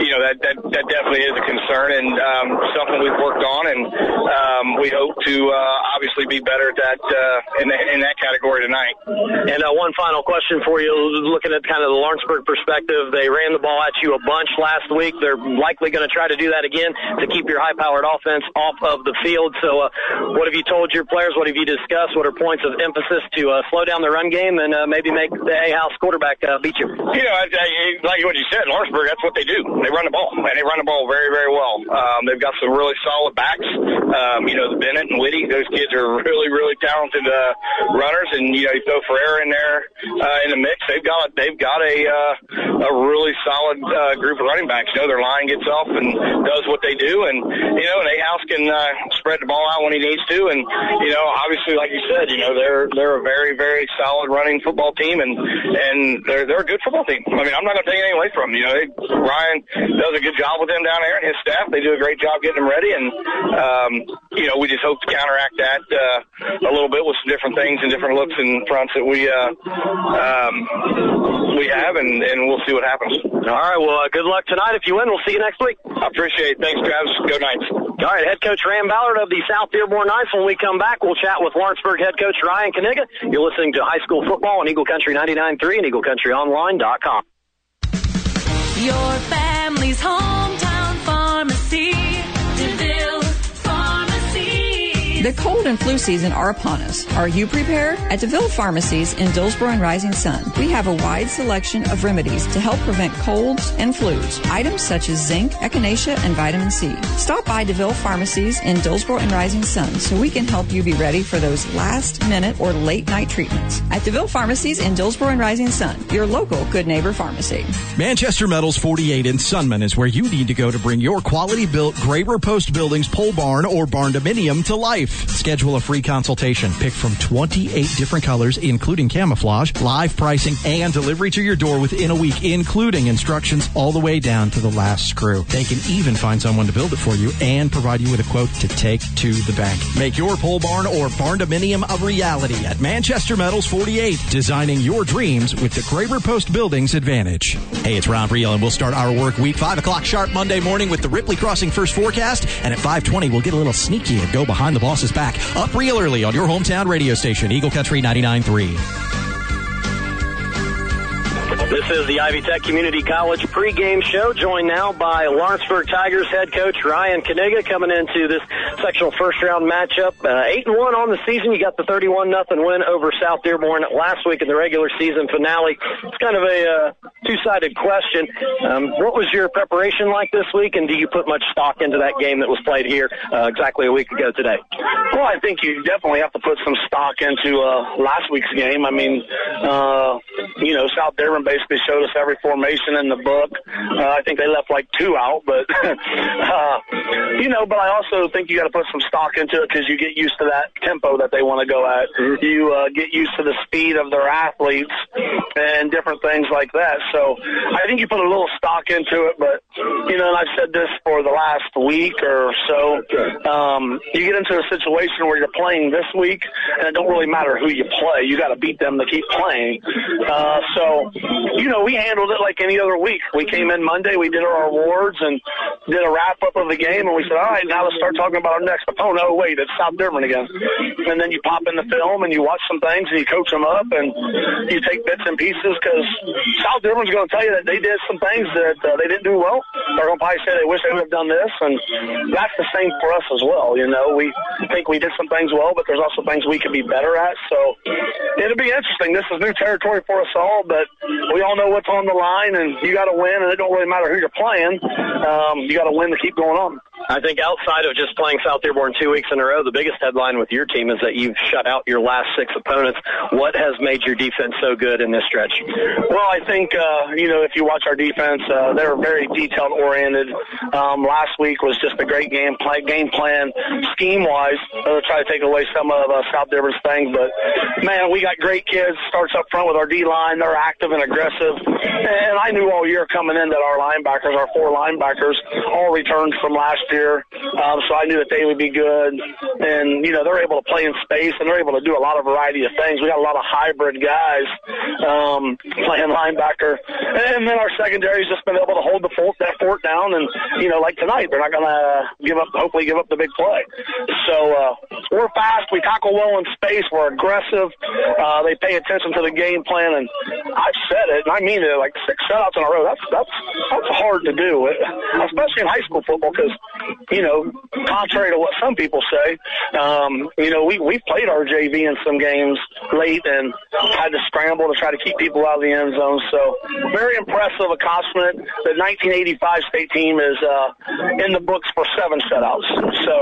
you 0.00 0.10
know, 0.12 0.20
that, 0.20 0.40
that 0.42 0.56
that 0.74 0.84
definitely 0.88 1.24
is 1.24 1.34
a 1.36 1.44
concern 1.46 1.92
and 1.94 2.10
um, 2.18 2.48
something 2.76 2.98
we've 3.00 3.20
worked 3.20 3.44
on, 3.44 3.53
and 3.62 3.86
um, 3.86 4.66
we 4.82 4.90
hope 4.90 5.14
to 5.22 5.34
uh, 5.54 5.94
obviously 5.94 6.26
be 6.26 6.42
better 6.42 6.74
at 6.74 6.78
that 6.82 6.98
uh, 6.98 7.62
in, 7.62 7.70
the, 7.70 7.78
in 7.94 8.02
that 8.02 8.18
category 8.18 8.66
tonight. 8.66 8.98
And 9.06 9.62
uh, 9.62 9.70
one 9.70 9.94
final 9.94 10.26
question 10.26 10.58
for 10.66 10.82
you, 10.82 10.90
looking 11.22 11.54
at 11.54 11.62
kind 11.62 11.86
of 11.86 11.94
the 11.94 11.98
Lawrenceburg 12.00 12.42
perspective, 12.42 13.14
they 13.14 13.30
ran 13.30 13.54
the 13.54 13.62
ball 13.62 13.78
at 13.84 13.94
you 14.02 14.14
a 14.14 14.22
bunch 14.26 14.50
last 14.58 14.90
week. 14.90 15.14
They're 15.22 15.38
likely 15.38 15.94
going 15.94 16.02
to 16.02 16.10
try 16.10 16.26
to 16.26 16.36
do 16.36 16.50
that 16.50 16.66
again 16.66 16.90
to 17.22 17.26
keep 17.30 17.46
your 17.46 17.62
high-powered 17.62 18.02
offense 18.02 18.44
off 18.58 18.76
of 18.82 19.06
the 19.06 19.14
field. 19.22 19.54
So, 19.62 19.86
uh, 19.86 20.34
what 20.34 20.50
have 20.50 20.56
you 20.56 20.66
told 20.66 20.90
your 20.90 21.06
players? 21.06 21.38
What 21.38 21.46
have 21.46 21.56
you 21.56 21.64
discussed? 21.64 22.18
What 22.18 22.26
are 22.26 22.34
points 22.34 22.64
of 22.66 22.74
emphasis 22.80 23.22
to 23.38 23.54
uh, 23.54 23.62
slow 23.70 23.84
down 23.84 24.02
the 24.02 24.10
run 24.10 24.30
game 24.30 24.58
and 24.58 24.74
uh, 24.74 24.86
maybe 24.88 25.12
make 25.12 25.30
the 25.30 25.54
Ahouse 25.54 25.94
quarterback 26.00 26.42
uh, 26.42 26.58
beat 26.58 26.74
you? 26.80 26.88
You 26.88 27.22
know, 27.22 27.34
I, 27.34 27.46
I, 27.46 27.66
like 28.02 28.24
what 28.24 28.34
you 28.34 28.44
said, 28.50 28.66
Lawrenceburg, 28.66 29.06
that's 29.06 29.22
what 29.22 29.34
they 29.36 29.44
do. 29.44 29.62
They 29.84 29.90
run 29.92 30.08
the 30.08 30.14
ball, 30.14 30.32
and 30.34 30.56
they 30.56 30.64
run 30.64 30.80
the 30.80 30.88
ball 30.88 31.06
very, 31.06 31.30
very 31.30 31.52
well. 31.52 31.84
Um, 31.92 32.26
they've 32.26 32.40
got 32.40 32.54
some 32.58 32.72
really 32.72 32.96
solid 33.04 33.36
backs. 33.44 33.68
Um, 34.14 34.48
you 34.48 34.56
know, 34.56 34.72
the 34.72 34.80
Bennett 34.80 35.10
and 35.10 35.20
Whitty, 35.20 35.44
those 35.44 35.68
kids 35.68 35.92
are 35.92 36.16
really, 36.28 36.48
really 36.48 36.76
talented 36.80 37.26
uh, 37.28 37.52
runners, 37.92 38.30
and 38.32 38.56
you 38.56 38.64
know, 38.64 38.72
you 38.72 38.82
throw 38.88 39.00
Ferreira 39.04 39.44
in 39.44 39.50
there 39.52 39.78
uh, 40.22 40.38
in 40.48 40.50
the 40.56 40.60
mix. 40.60 40.80
They've 40.88 41.04
got 41.04 41.34
they've 41.36 41.58
got 41.58 41.82
a 41.84 41.96
uh, 42.08 42.88
a 42.88 42.90
really 42.94 43.34
solid 43.44 43.78
uh, 43.84 44.14
group 44.16 44.40
of 44.40 44.46
running 44.48 44.68
backs. 44.68 44.88
You 44.94 45.04
know, 45.04 45.08
their 45.08 45.20
line 45.20 45.50
gets 45.50 45.66
off 45.66 45.90
and 45.90 46.14
does 46.46 46.64
what 46.70 46.80
they 46.80 46.94
do, 46.94 47.26
and 47.28 47.42
you 47.76 47.84
know, 47.84 47.98
and 48.00 48.08
Ahouse 48.08 48.44
can 48.48 48.62
uh, 48.70 48.92
spread 49.18 49.42
the 49.42 49.48
ball 49.50 49.66
out 49.72 49.82
when 49.82 49.92
he 49.92 50.00
needs 50.00 50.22
to, 50.30 50.48
and 50.48 50.62
you 51.04 51.12
know, 51.12 51.24
obviously, 51.26 51.74
like 51.74 51.90
you 51.90 52.00
said, 52.08 52.30
you 52.30 52.38
know, 52.38 52.54
they're 52.54 52.88
they're 52.94 53.18
a 53.18 53.24
very, 53.24 53.56
very 53.56 53.88
solid 53.98 54.30
running 54.30 54.60
football 54.62 54.94
team, 54.94 55.20
and 55.20 55.34
and 55.34 56.22
they're 56.24 56.46
they're 56.46 56.62
a 56.62 56.68
good 56.68 56.80
football 56.84 57.04
team. 57.04 57.22
I 57.26 57.42
mean, 57.42 57.54
I'm 57.54 57.66
not 57.66 57.74
going 57.74 57.84
to 57.84 57.90
take 57.90 57.98
anything 57.98 58.18
away 58.18 58.30
from 58.32 58.52
them. 58.52 58.56
You 58.56 58.64
know, 58.68 58.74
they, 58.78 58.86
Ryan 59.10 59.58
does 59.98 60.14
a 60.14 60.22
good 60.22 60.38
job 60.38 60.62
with 60.62 60.70
them 60.70 60.86
down 60.86 61.02
there, 61.02 61.18
and 61.18 61.26
his 61.26 61.38
staff 61.42 61.66
they 61.70 61.82
do 61.82 61.94
a 61.94 62.00
great 62.00 62.20
job 62.22 62.38
getting 62.42 62.62
them 62.62 62.70
ready, 62.70 62.94
and 62.94 63.10
um, 63.54 63.92
you 64.32 64.46
know, 64.46 64.58
we 64.58 64.68
just 64.68 64.82
hope 64.82 65.00
to 65.02 65.08
counteract 65.10 65.54
that 65.58 65.82
uh, 65.90 66.68
a 66.68 66.72
little 66.72 66.90
bit 66.90 67.04
with 67.04 67.16
some 67.22 67.30
different 67.30 67.56
things 67.56 67.80
and 67.82 67.90
different 67.90 68.14
looks 68.14 68.34
and 68.36 68.66
fronts 68.66 68.92
that 68.94 69.04
we 69.04 69.28
uh, 69.30 69.50
um, 70.18 70.54
we 71.56 71.66
have, 71.70 71.96
and 71.96 72.22
and 72.22 72.48
we'll 72.48 72.62
see 72.66 72.74
what 72.74 72.84
happens. 72.84 73.18
All 73.24 73.54
right. 73.54 73.78
Well, 73.78 73.98
uh, 74.00 74.08
good 74.10 74.26
luck 74.26 74.46
tonight. 74.46 74.74
If 74.74 74.86
you 74.86 74.96
win, 74.96 75.08
we'll 75.08 75.22
see 75.26 75.32
you 75.34 75.42
next 75.42 75.60
week. 75.60 75.78
I 75.86 76.06
appreciate 76.08 76.56
it. 76.56 76.60
Thanks, 76.60 76.80
Travis. 76.82 77.14
Go 77.28 77.38
Knights. 77.38 77.66
All 77.70 78.10
right, 78.10 78.26
head 78.26 78.40
coach 78.42 78.60
Ram 78.66 78.88
Ballard 78.88 79.18
of 79.18 79.30
the 79.30 79.40
South 79.48 79.70
Dearborn 79.70 80.08
Knights. 80.08 80.34
When 80.34 80.44
we 80.44 80.56
come 80.56 80.78
back, 80.78 81.02
we'll 81.02 81.14
chat 81.14 81.36
with 81.38 81.54
Lawrenceburg 81.54 82.00
head 82.00 82.18
coach 82.18 82.36
Ryan 82.42 82.72
Kaniga. 82.72 83.06
You're 83.22 83.48
listening 83.48 83.72
to 83.74 83.84
high 83.84 84.02
school 84.02 84.24
football 84.26 84.60
on 84.60 84.68
Eagle 84.68 84.84
Country 84.84 85.14
99.3 85.14 85.78
and 85.78 85.86
EagleCountryOnline.com. 85.92 87.24
Your 88.82 89.12
family's 89.30 90.00
hometown 90.02 90.96
pharmacy, 91.06 91.92
The 95.24 95.32
cold 95.32 95.64
and 95.64 95.80
flu 95.80 95.96
season 95.96 96.32
are 96.32 96.50
upon 96.50 96.82
us. 96.82 97.10
Are 97.14 97.28
you 97.28 97.46
prepared? 97.46 97.98
At 98.12 98.20
DeVille 98.20 98.50
Pharmacies 98.50 99.14
in 99.14 99.32
Dillsboro 99.32 99.70
and 99.70 99.80
Rising 99.80 100.12
Sun, 100.12 100.52
we 100.58 100.68
have 100.68 100.86
a 100.86 100.92
wide 100.96 101.30
selection 101.30 101.82
of 101.90 102.04
remedies 102.04 102.46
to 102.48 102.60
help 102.60 102.78
prevent 102.80 103.10
colds 103.14 103.70
and 103.78 103.94
flus. 103.94 104.44
Items 104.50 104.82
such 104.82 105.08
as 105.08 105.26
zinc, 105.26 105.52
echinacea, 105.52 106.22
and 106.26 106.34
vitamin 106.34 106.70
C. 106.70 106.94
Stop 107.16 107.46
by 107.46 107.64
DeVille 107.64 107.94
Pharmacies 107.94 108.60
in 108.64 108.78
Dillsboro 108.80 109.16
and 109.16 109.32
Rising 109.32 109.62
Sun 109.62 109.94
so 109.94 110.14
we 110.20 110.28
can 110.28 110.46
help 110.46 110.70
you 110.70 110.82
be 110.82 110.92
ready 110.92 111.22
for 111.22 111.38
those 111.38 111.66
last 111.74 112.20
minute 112.28 112.60
or 112.60 112.74
late 112.74 113.08
night 113.08 113.30
treatments. 113.30 113.80
At 113.90 114.04
DeVille 114.04 114.28
Pharmacies 114.28 114.78
in 114.78 114.94
Dillsboro 114.94 115.28
and 115.28 115.40
Rising 115.40 115.68
Sun, 115.68 116.04
your 116.10 116.26
local 116.26 116.62
good 116.66 116.86
neighbor 116.86 117.14
pharmacy. 117.14 117.64
Manchester 117.96 118.46
Metals 118.46 118.76
48 118.76 119.24
in 119.24 119.36
Sunman 119.36 119.82
is 119.82 119.96
where 119.96 120.06
you 120.06 120.28
need 120.28 120.48
to 120.48 120.54
go 120.54 120.70
to 120.70 120.78
bring 120.78 121.00
your 121.00 121.22
quality 121.22 121.64
built 121.64 121.94
Graber 121.94 122.42
Post 122.42 122.74
Buildings 122.74 123.08
pole 123.08 123.32
barn 123.32 123.64
or 123.64 123.86
barn 123.86 124.12
dominium 124.12 124.62
to 124.66 124.76
life. 124.76 125.13
Schedule 125.14 125.76
a 125.76 125.80
free 125.80 126.02
consultation. 126.02 126.72
Pick 126.74 126.92
from 126.92 127.14
28 127.16 127.72
different 127.96 128.24
colors, 128.24 128.58
including 128.58 129.08
camouflage, 129.08 129.72
live 129.80 130.16
pricing, 130.16 130.54
and 130.64 130.92
delivery 130.92 131.30
to 131.30 131.42
your 131.42 131.56
door 131.56 131.80
within 131.80 132.10
a 132.10 132.14
week, 132.14 132.44
including 132.44 133.06
instructions 133.06 133.68
all 133.74 133.92
the 133.92 133.98
way 133.98 134.20
down 134.20 134.50
to 134.50 134.60
the 134.60 134.70
last 134.70 135.08
screw. 135.08 135.42
They 135.44 135.64
can 135.64 135.78
even 135.88 136.14
find 136.14 136.40
someone 136.40 136.66
to 136.66 136.72
build 136.72 136.92
it 136.92 136.96
for 136.96 137.14
you 137.14 137.30
and 137.40 137.70
provide 137.70 138.00
you 138.00 138.10
with 138.10 138.20
a 138.20 138.30
quote 138.30 138.50
to 138.54 138.68
take 138.68 139.00
to 139.16 139.32
the 139.32 139.52
bank. 139.52 139.80
Make 139.98 140.16
your 140.16 140.36
pole 140.36 140.60
barn 140.60 140.86
or 140.86 141.08
barn 141.18 141.38
dominium 141.38 141.84
a 141.88 142.04
reality 142.04 142.66
at 142.66 142.80
Manchester 142.80 143.36
Metals 143.36 143.66
48, 143.66 144.18
designing 144.30 144.80
your 144.80 145.04
dreams 145.04 145.54
with 145.54 145.72
the 145.72 145.82
Graber 145.82 146.22
Post 146.22 146.52
Buildings 146.52 146.94
advantage. 146.94 147.58
Hey, 147.82 147.96
it's 147.96 148.08
Ron 148.08 148.28
Friel, 148.28 148.52
and 148.52 148.62
we'll 148.62 148.70
start 148.70 148.94
our 148.94 149.12
work 149.12 149.38
week 149.38 149.56
5 149.56 149.78
o'clock 149.78 150.04
sharp 150.04 150.30
Monday 150.32 150.60
morning 150.60 150.88
with 150.88 151.02
the 151.02 151.08
Ripley 151.08 151.36
Crossing 151.36 151.70
first 151.70 151.94
forecast, 151.94 152.46
and 152.62 152.72
at 152.72 152.78
520 152.78 153.30
we'll 153.30 153.40
get 153.40 153.54
a 153.54 153.56
little 153.56 153.72
sneaky 153.72 154.18
and 154.18 154.32
go 154.32 154.44
behind 154.44 154.74
the 154.74 154.80
boss's 155.04 155.12
back. 155.12 155.56
Up 155.56 155.74
real 155.74 155.98
early 155.98 156.24
on 156.24 156.34
your 156.34 156.46
hometown 156.46 156.86
radio 156.86 157.14
station, 157.14 157.52
Eagle 157.52 157.70
Country 157.70 158.00
99.3. 158.02 159.33
This 161.70 161.90
is 161.90 162.06
the 162.06 162.20
Ivy 162.20 162.42
Tech 162.42 162.62
Community 162.62 163.02
College 163.02 163.40
pregame 163.48 164.02
show, 164.02 164.34
joined 164.34 164.68
now 164.68 164.92
by 164.92 165.26
Lawrenceburg 165.26 165.88
Tigers 165.88 166.28
head 166.28 166.52
coach 166.52 166.84
Ryan 166.84 167.22
Kaniga 167.22 167.64
coming 167.64 167.90
into 167.90 168.28
this 168.28 168.42
sectional 168.82 169.10
first 169.12 169.42
round 169.42 169.64
matchup. 169.64 170.12
Uh, 170.22 170.44
eight 170.44 170.66
and 170.66 170.76
one 170.76 170.94
on 170.94 171.10
the 171.10 171.18
season. 171.24 171.52
You 171.52 171.58
got 171.58 171.76
the 171.76 171.84
31 171.84 172.30
nothing 172.30 172.64
win 172.64 172.82
over 172.84 173.10
South 173.20 173.40
Dearborn 173.42 173.82
last 173.96 174.26
week 174.28 174.42
in 174.42 174.48
the 174.48 174.54
regular 174.54 174.90
season 174.98 175.26
finale. 175.26 175.78
It's 176.04 176.18
kind 176.18 176.36
of 176.36 176.42
a 176.44 176.68
uh, 176.68 176.92
two 177.26 177.36
sided 177.42 177.74
question. 177.74 178.28
Um, 178.68 178.90
what 179.00 179.14
was 179.16 179.26
your 179.32 179.48
preparation 179.48 180.12
like 180.12 180.30
this 180.32 180.46
week, 180.52 180.76
and 180.76 180.86
do 180.86 180.94
you 180.94 181.08
put 181.08 181.26
much 181.26 181.42
stock 181.50 181.80
into 181.80 181.96
that 181.98 182.14
game 182.20 182.40
that 182.40 182.48
was 182.48 182.60
played 182.64 182.84
here 182.84 183.08
uh, 183.32 183.48
exactly 183.48 183.86
a 183.86 183.92
week 183.92 184.12
ago 184.12 184.30
today? 184.36 184.56
Well, 185.12 185.24
I 185.24 185.40
think 185.40 185.62
you 185.62 185.82
definitely 185.82 186.20
have 186.20 186.32
to 186.32 186.40
put 186.40 186.58
some 186.64 186.74
stock 186.86 187.16
into 187.20 187.56
uh, 187.60 187.96
last 187.96 188.30
week's 188.30 188.52
game. 188.54 188.84
I 188.84 188.90
mean, 188.90 189.24
uh, 189.62 190.18
you 190.60 190.74
know, 190.74 190.86
South 190.96 191.16
Dearborn 191.16 191.44
basically 191.54 191.78
showed 191.86 192.02
us 192.02 192.10
every 192.18 192.36
formation 192.42 192.96
in 192.98 193.08
the 193.08 193.20
book. 193.22 193.50
Uh, 193.70 194.18
I 194.18 194.22
think 194.22 194.38
they 194.38 194.48
left 194.48 194.70
like 194.70 194.88
two 194.98 195.16
out, 195.16 195.42
but 195.46 195.66
uh, 195.84 196.76
you 197.38 197.48
know, 197.48 197.66
but 197.66 197.78
I 197.78 197.94
also 197.94 198.28
think 198.28 198.50
you 198.50 198.58
got 198.58 198.66
to 198.66 198.74
put 198.74 198.86
some 198.90 199.00
stock 199.06 199.36
into 199.36 199.62
it 199.62 199.68
because 199.70 199.86
you 199.88 199.96
get 199.96 200.16
used 200.16 200.34
to 200.38 200.50
that 200.50 200.74
tempo 200.82 201.18
that 201.18 201.30
they 201.30 201.42
want 201.42 201.62
to 201.62 201.68
go 201.70 201.86
at. 201.86 202.10
You 202.42 202.72
uh, 202.74 202.88
get 202.94 203.12
used 203.12 203.32
to 203.38 203.42
the 203.42 203.54
speed 203.66 203.96
of 203.96 204.10
their 204.10 204.28
athletes 204.28 204.94
and 205.56 205.90
different 205.90 206.22
things 206.22 206.46
like 206.50 206.72
that. 206.72 206.98
So 207.12 207.36
I 207.40 207.86
think 207.86 208.00
you 208.00 208.08
put 208.08 208.20
a 208.20 208.28
little 208.28 208.48
stock 208.56 208.90
into 208.90 209.30
it, 209.30 209.36
but 209.38 209.62
you 210.10 210.16
know, 210.18 210.28
and 210.28 210.36
I've 210.36 210.52
said 210.58 210.72
this 210.72 210.88
for 211.04 211.22
the 211.22 211.30
last 211.30 211.70
week 211.76 212.18
or 212.22 212.54
so. 212.68 213.02
Um, 213.48 214.00
you 214.12 214.24
get 214.24 214.36
into 214.36 214.58
a 214.58 214.64
situation 214.70 215.26
where 215.26 215.38
you're 215.38 215.54
playing 215.54 215.90
this 215.90 216.06
week, 216.18 216.42
and 216.78 216.88
it 216.88 216.94
don't 216.94 217.08
really 217.08 217.26
matter 217.26 217.58
who 217.58 217.70
you 217.70 217.84
play. 217.84 218.24
You 218.24 218.38
got 218.38 218.48
to 218.48 218.56
beat 218.56 218.78
them 218.78 218.98
to 218.98 219.06
keep 219.06 219.24
playing. 219.30 219.80
Uh, 220.26 220.60
so, 220.74 221.10
you 221.56 221.68
know, 221.68 221.84
we 221.84 221.94
handled 221.94 222.30
it 222.30 222.40
like 222.40 222.60
any 222.60 222.78
other 222.80 222.96
week. 222.96 223.20
We 223.34 223.44
came 223.44 223.70
in 223.70 223.84
Monday, 223.84 224.16
we 224.16 224.28
did 224.28 224.42
our 224.42 224.68
awards 224.68 225.18
and 225.20 225.40
did 225.88 226.02
a 226.02 226.10
wrap 226.10 226.42
up 226.42 226.56
of 226.56 226.68
the 226.68 226.76
game, 226.76 227.06
and 227.06 227.14
we 227.14 227.22
said, 227.24 227.36
all 227.36 227.52
right, 227.52 227.66
now 227.66 227.84
let's 227.84 227.96
start 227.96 228.16
talking 228.16 228.36
about 228.36 228.54
our 228.54 228.64
next 228.64 228.84
opponent. 228.88 229.04
Oh, 229.04 229.12
no, 229.12 229.34
wait, 229.36 229.58
it's 229.58 229.70
South 229.76 229.96
Dearborn 230.00 230.24
again. 230.24 230.48
And 231.06 231.20
then 231.20 231.30
you 231.30 231.40
pop 231.44 231.60
in 231.68 231.76
the 231.76 231.84
film 231.92 232.24
and 232.24 232.32
you 232.32 232.40
watch 232.40 232.60
some 232.64 232.80
things 232.80 233.04
and 233.12 233.20
you 233.20 233.26
coach 233.28 233.50
them 233.50 233.68
up 233.68 233.84
and 233.92 234.08
you 234.72 234.80
take 234.80 235.04
bits 235.04 235.20
and 235.26 235.36
pieces 235.36 235.76
because 235.76 236.08
South 236.64 236.80
Dearborn's 236.80 237.12
going 237.12 237.28
to 237.28 237.32
tell 237.32 237.44
you 237.44 237.52
that 237.52 237.68
they 237.68 237.78
did 237.78 238.00
some 238.08 238.16
things 238.16 238.48
that 238.56 238.80
uh, 238.80 238.96
they 238.96 239.08
didn't 239.12 239.28
do 239.28 239.36
well. 239.36 239.60
They're 239.96 240.08
going 240.08 240.16
to 240.16 240.24
probably 240.24 240.40
say 240.48 240.56
they 240.56 240.64
wish 240.64 240.80
they 240.80 240.92
would 240.96 241.04
have 241.04 241.12
done 241.12 241.28
this, 241.28 241.52
and 241.60 241.76
that's 242.32 242.56
the 242.56 242.64
same 242.72 242.88
for 243.00 243.12
us 243.12 243.26
as 243.28 243.44
well. 243.44 243.76
You 243.76 243.86
know, 243.86 244.16
we 244.16 244.32
think 244.72 244.88
we 244.88 244.98
did 244.98 245.12
some 245.20 245.28
things 245.28 245.52
well, 245.52 245.76
but 245.76 245.84
there's 245.84 246.00
also 246.00 246.24
things 246.24 246.48
we 246.48 246.56
could 246.58 246.72
be 246.72 246.82
better 246.82 247.12
at. 247.20 247.36
So 247.52 247.58
it'll 248.40 248.56
be 248.56 248.72
interesting. 248.72 249.12
This 249.12 249.28
is 249.28 249.36
new 249.40 249.52
territory 249.52 250.00
for 250.08 250.24
us 250.24 250.32
all, 250.32 250.64
but 250.64 250.88
we 251.34 251.42
all 251.42 251.56
know 251.56 251.66
what's 251.68 251.88
on 251.88 252.06
the 252.06 252.14
line, 252.14 252.54
and 252.54 252.78
you 252.86 252.94
got 252.94 253.06
to 253.06 253.12
win, 253.12 253.42
and 253.42 253.52
it 253.52 253.56
don't 253.56 253.72
really 253.72 253.90
matter 253.90 254.08
who 254.14 254.20
you're 254.20 254.30
playing. 254.30 254.78
Um, 255.26 255.58
you 255.66 255.74
got 255.74 255.90
to 255.90 255.92
win 255.92 256.10
to 256.10 256.16
keep 256.16 256.36
going 256.36 256.56
on. 256.56 256.78
I 257.08 257.20
think 257.20 257.38
outside 257.38 257.84
of 257.84 257.96
just 257.96 258.16
playing 258.16 258.38
South 258.46 258.62
Dearborn 258.62 258.94
two 259.00 259.10
weeks 259.10 259.28
in 259.32 259.38
a 259.40 259.44
row, 259.44 259.62
the 259.62 259.72
biggest 259.72 259.96
headline 260.00 260.38
with 260.38 260.50
your 260.52 260.64
team 260.64 260.90
is 260.90 260.98
that 261.02 261.14
you've 261.14 261.36
shut 261.50 261.66
out 261.66 261.82
your 261.86 262.00
last 262.00 262.28
six 262.38 262.52
opponents. 262.56 262.98
What 263.32 263.56
has 263.56 263.74
made 263.80 264.02
your 264.06 264.14
defense 264.14 264.54
so 264.62 264.76
good 264.76 265.00
in 265.00 265.10
this 265.10 265.22
stretch? 265.26 265.52
Well, 266.08 266.28
I 266.30 266.40
think 266.46 266.70
uh, 266.74 267.12
you 267.16 267.28
know 267.28 267.42
if 267.42 267.52
you 267.56 267.64
watch 267.64 267.82
our 267.86 267.96
defense, 267.96 268.42
uh, 268.48 268.74
they're 268.74 268.96
very 268.96 269.26
detailed 269.34 269.72
oriented. 269.72 270.30
Um, 270.72 271.02
last 271.02 271.34
week 271.38 271.62
was 271.62 271.76
just 271.82 271.98
a 271.98 272.06
great 272.06 272.30
game 272.30 272.56
play, 272.60 272.80
game 272.80 273.10
plan, 273.10 273.50
scheme 273.92 274.22
wise. 274.22 274.60
Uh, 274.72 275.00
try 275.06 275.22
to 275.22 275.28
take 275.28 275.42
away 275.42 275.66
some 275.74 275.90
of 275.90 276.10
uh, 276.10 276.22
South 276.32 276.48
Dearborn's 276.48 276.78
things, 276.86 277.10
but 277.10 277.30
man, 277.84 278.10
we 278.10 278.22
got 278.22 278.36
great 278.38 278.66
kids. 278.66 278.96
Starts 279.08 279.34
up 279.36 279.46
front 279.50 279.66
with 279.66 279.76
our 279.76 279.86
D 279.86 280.04
line. 280.04 280.38
They're 280.38 280.56
active 280.56 280.92
and 280.92 281.02
aggressive, 281.02 281.58
and 281.58 282.38
I 282.38 282.50
knew 282.52 282.70
all 282.70 282.86
year 282.86 283.06
coming 283.12 283.36
in 283.36 283.50
that 283.50 283.58
our 283.60 283.78
linebackers, 283.82 284.38
our 284.38 284.48
four 284.54 284.70
linebackers, 284.70 285.34
all 285.74 285.92
returned 285.92 286.34
from 286.40 286.54
last 286.54 286.83
year, 286.90 287.24
um, 287.60 287.80
so 287.88 287.94
I 287.94 288.04
knew 288.04 288.18
that 288.18 288.28
they 288.30 288.44
would 288.44 288.58
be 288.58 288.70
good. 288.70 289.14
And 289.60 290.04
you 290.04 290.12
know 290.12 290.24
they're 290.24 290.42
able 290.42 290.62
to 290.62 290.66
play 290.68 290.84
in 290.84 290.92
space 291.02 291.34
and 291.40 291.48
they're 291.48 291.60
able 291.60 291.72
to 291.72 291.84
do 291.84 291.96
a 291.96 292.02
lot 292.02 292.18
of 292.18 292.24
variety 292.24 292.64
of 292.64 292.72
things. 292.78 293.00
We 293.00 293.08
got 293.08 293.18
a 293.18 293.24
lot 293.24 293.36
of 293.36 293.44
hybrid 293.44 294.02
guys 294.02 294.48
um, 295.06 295.56
playing 295.84 296.10
linebacker, 296.10 296.76
and 296.88 297.46
then 297.46 297.58
our 297.58 297.70
secondary's 297.78 298.28
just 298.28 298.44
been 298.44 298.56
able 298.56 298.74
to 298.74 298.84
hold 298.84 299.02
the 299.02 299.10
fort, 299.16 299.36
that 299.40 299.54
fort 299.58 299.82
down. 299.82 300.14
And 300.14 300.28
you 300.60 300.68
know, 300.68 300.80
like 300.80 300.96
tonight, 300.96 301.28
they're 301.30 301.40
not 301.40 301.52
going 301.52 301.66
to 301.66 302.10
give 302.24 302.38
up. 302.38 302.48
Hopefully, 302.52 302.84
give 302.84 302.96
up 302.96 303.08
the 303.08 303.16
big 303.16 303.30
play. 303.36 303.64
So 304.28 304.54
uh, 304.54 304.74
we're 305.10 305.28
fast. 305.34 305.70
We 305.72 305.80
tackle 305.80 306.14
well 306.14 306.38
in 306.38 306.44
space. 306.54 306.84
We're 306.92 307.12
aggressive. 307.12 307.70
Uh, 308.18 308.42
they 308.42 308.54
pay 308.60 308.76
attention 308.76 309.12
to 309.12 309.22
the 309.22 309.30
game 309.30 309.64
plan, 309.64 309.94
and 309.94 310.08
I've 310.54 310.78
said 310.90 311.08
it, 311.08 311.26
and 311.26 311.32
I 311.32 311.40
mean 311.40 311.62
it. 311.62 311.78
Like 311.78 311.94
six 312.06 312.22
shutouts 312.30 312.56
in 312.56 312.62
a 312.62 312.70
row. 312.70 312.84
That's 312.84 313.00
that's 313.10 313.34
that's 313.70 313.90
hard 313.96 314.24
to 314.24 314.32
do, 314.32 314.68
especially 315.24 315.62
in 315.62 315.68
high 315.68 315.84
school 315.84 316.02
football 316.06 316.30
because 316.32 316.52
you 317.10 317.22
know, 317.22 317.50
contrary 317.86 318.30
to 318.30 318.38
what 318.38 318.52
some 318.60 318.74
people 318.74 319.00
say, 319.10 319.38
um, 319.78 320.28
you 320.38 320.50
know, 320.50 320.64
we 320.64 320.78
we 320.78 321.00
played 321.06 321.28
our 321.28 321.44
JV 321.44 321.88
in 321.88 321.96
some 322.04 322.18
games 322.18 322.58
late 322.92 323.22
and 323.24 323.52
had 323.96 324.10
to 324.10 324.18
scramble 324.26 324.68
to 324.68 324.74
try 324.78 324.90
to 324.90 324.98
keep 324.98 325.16
people 325.18 325.46
out 325.46 325.56
of 325.56 325.62
the 325.62 325.72
end 325.72 325.94
zone. 325.96 326.20
So 326.30 326.56
very 326.92 327.16
impressive 327.16 327.70
accomplishment. 327.70 328.46
The 328.64 328.74
1985 328.76 329.62
state 329.68 329.90
team 329.90 330.18
is 330.18 330.36
uh, 330.42 330.72
in 331.24 331.32
the 331.32 331.40
books 331.40 331.68
for 331.74 331.84
seven 331.96 332.20
shutouts. 332.30 332.66
So 333.04 333.14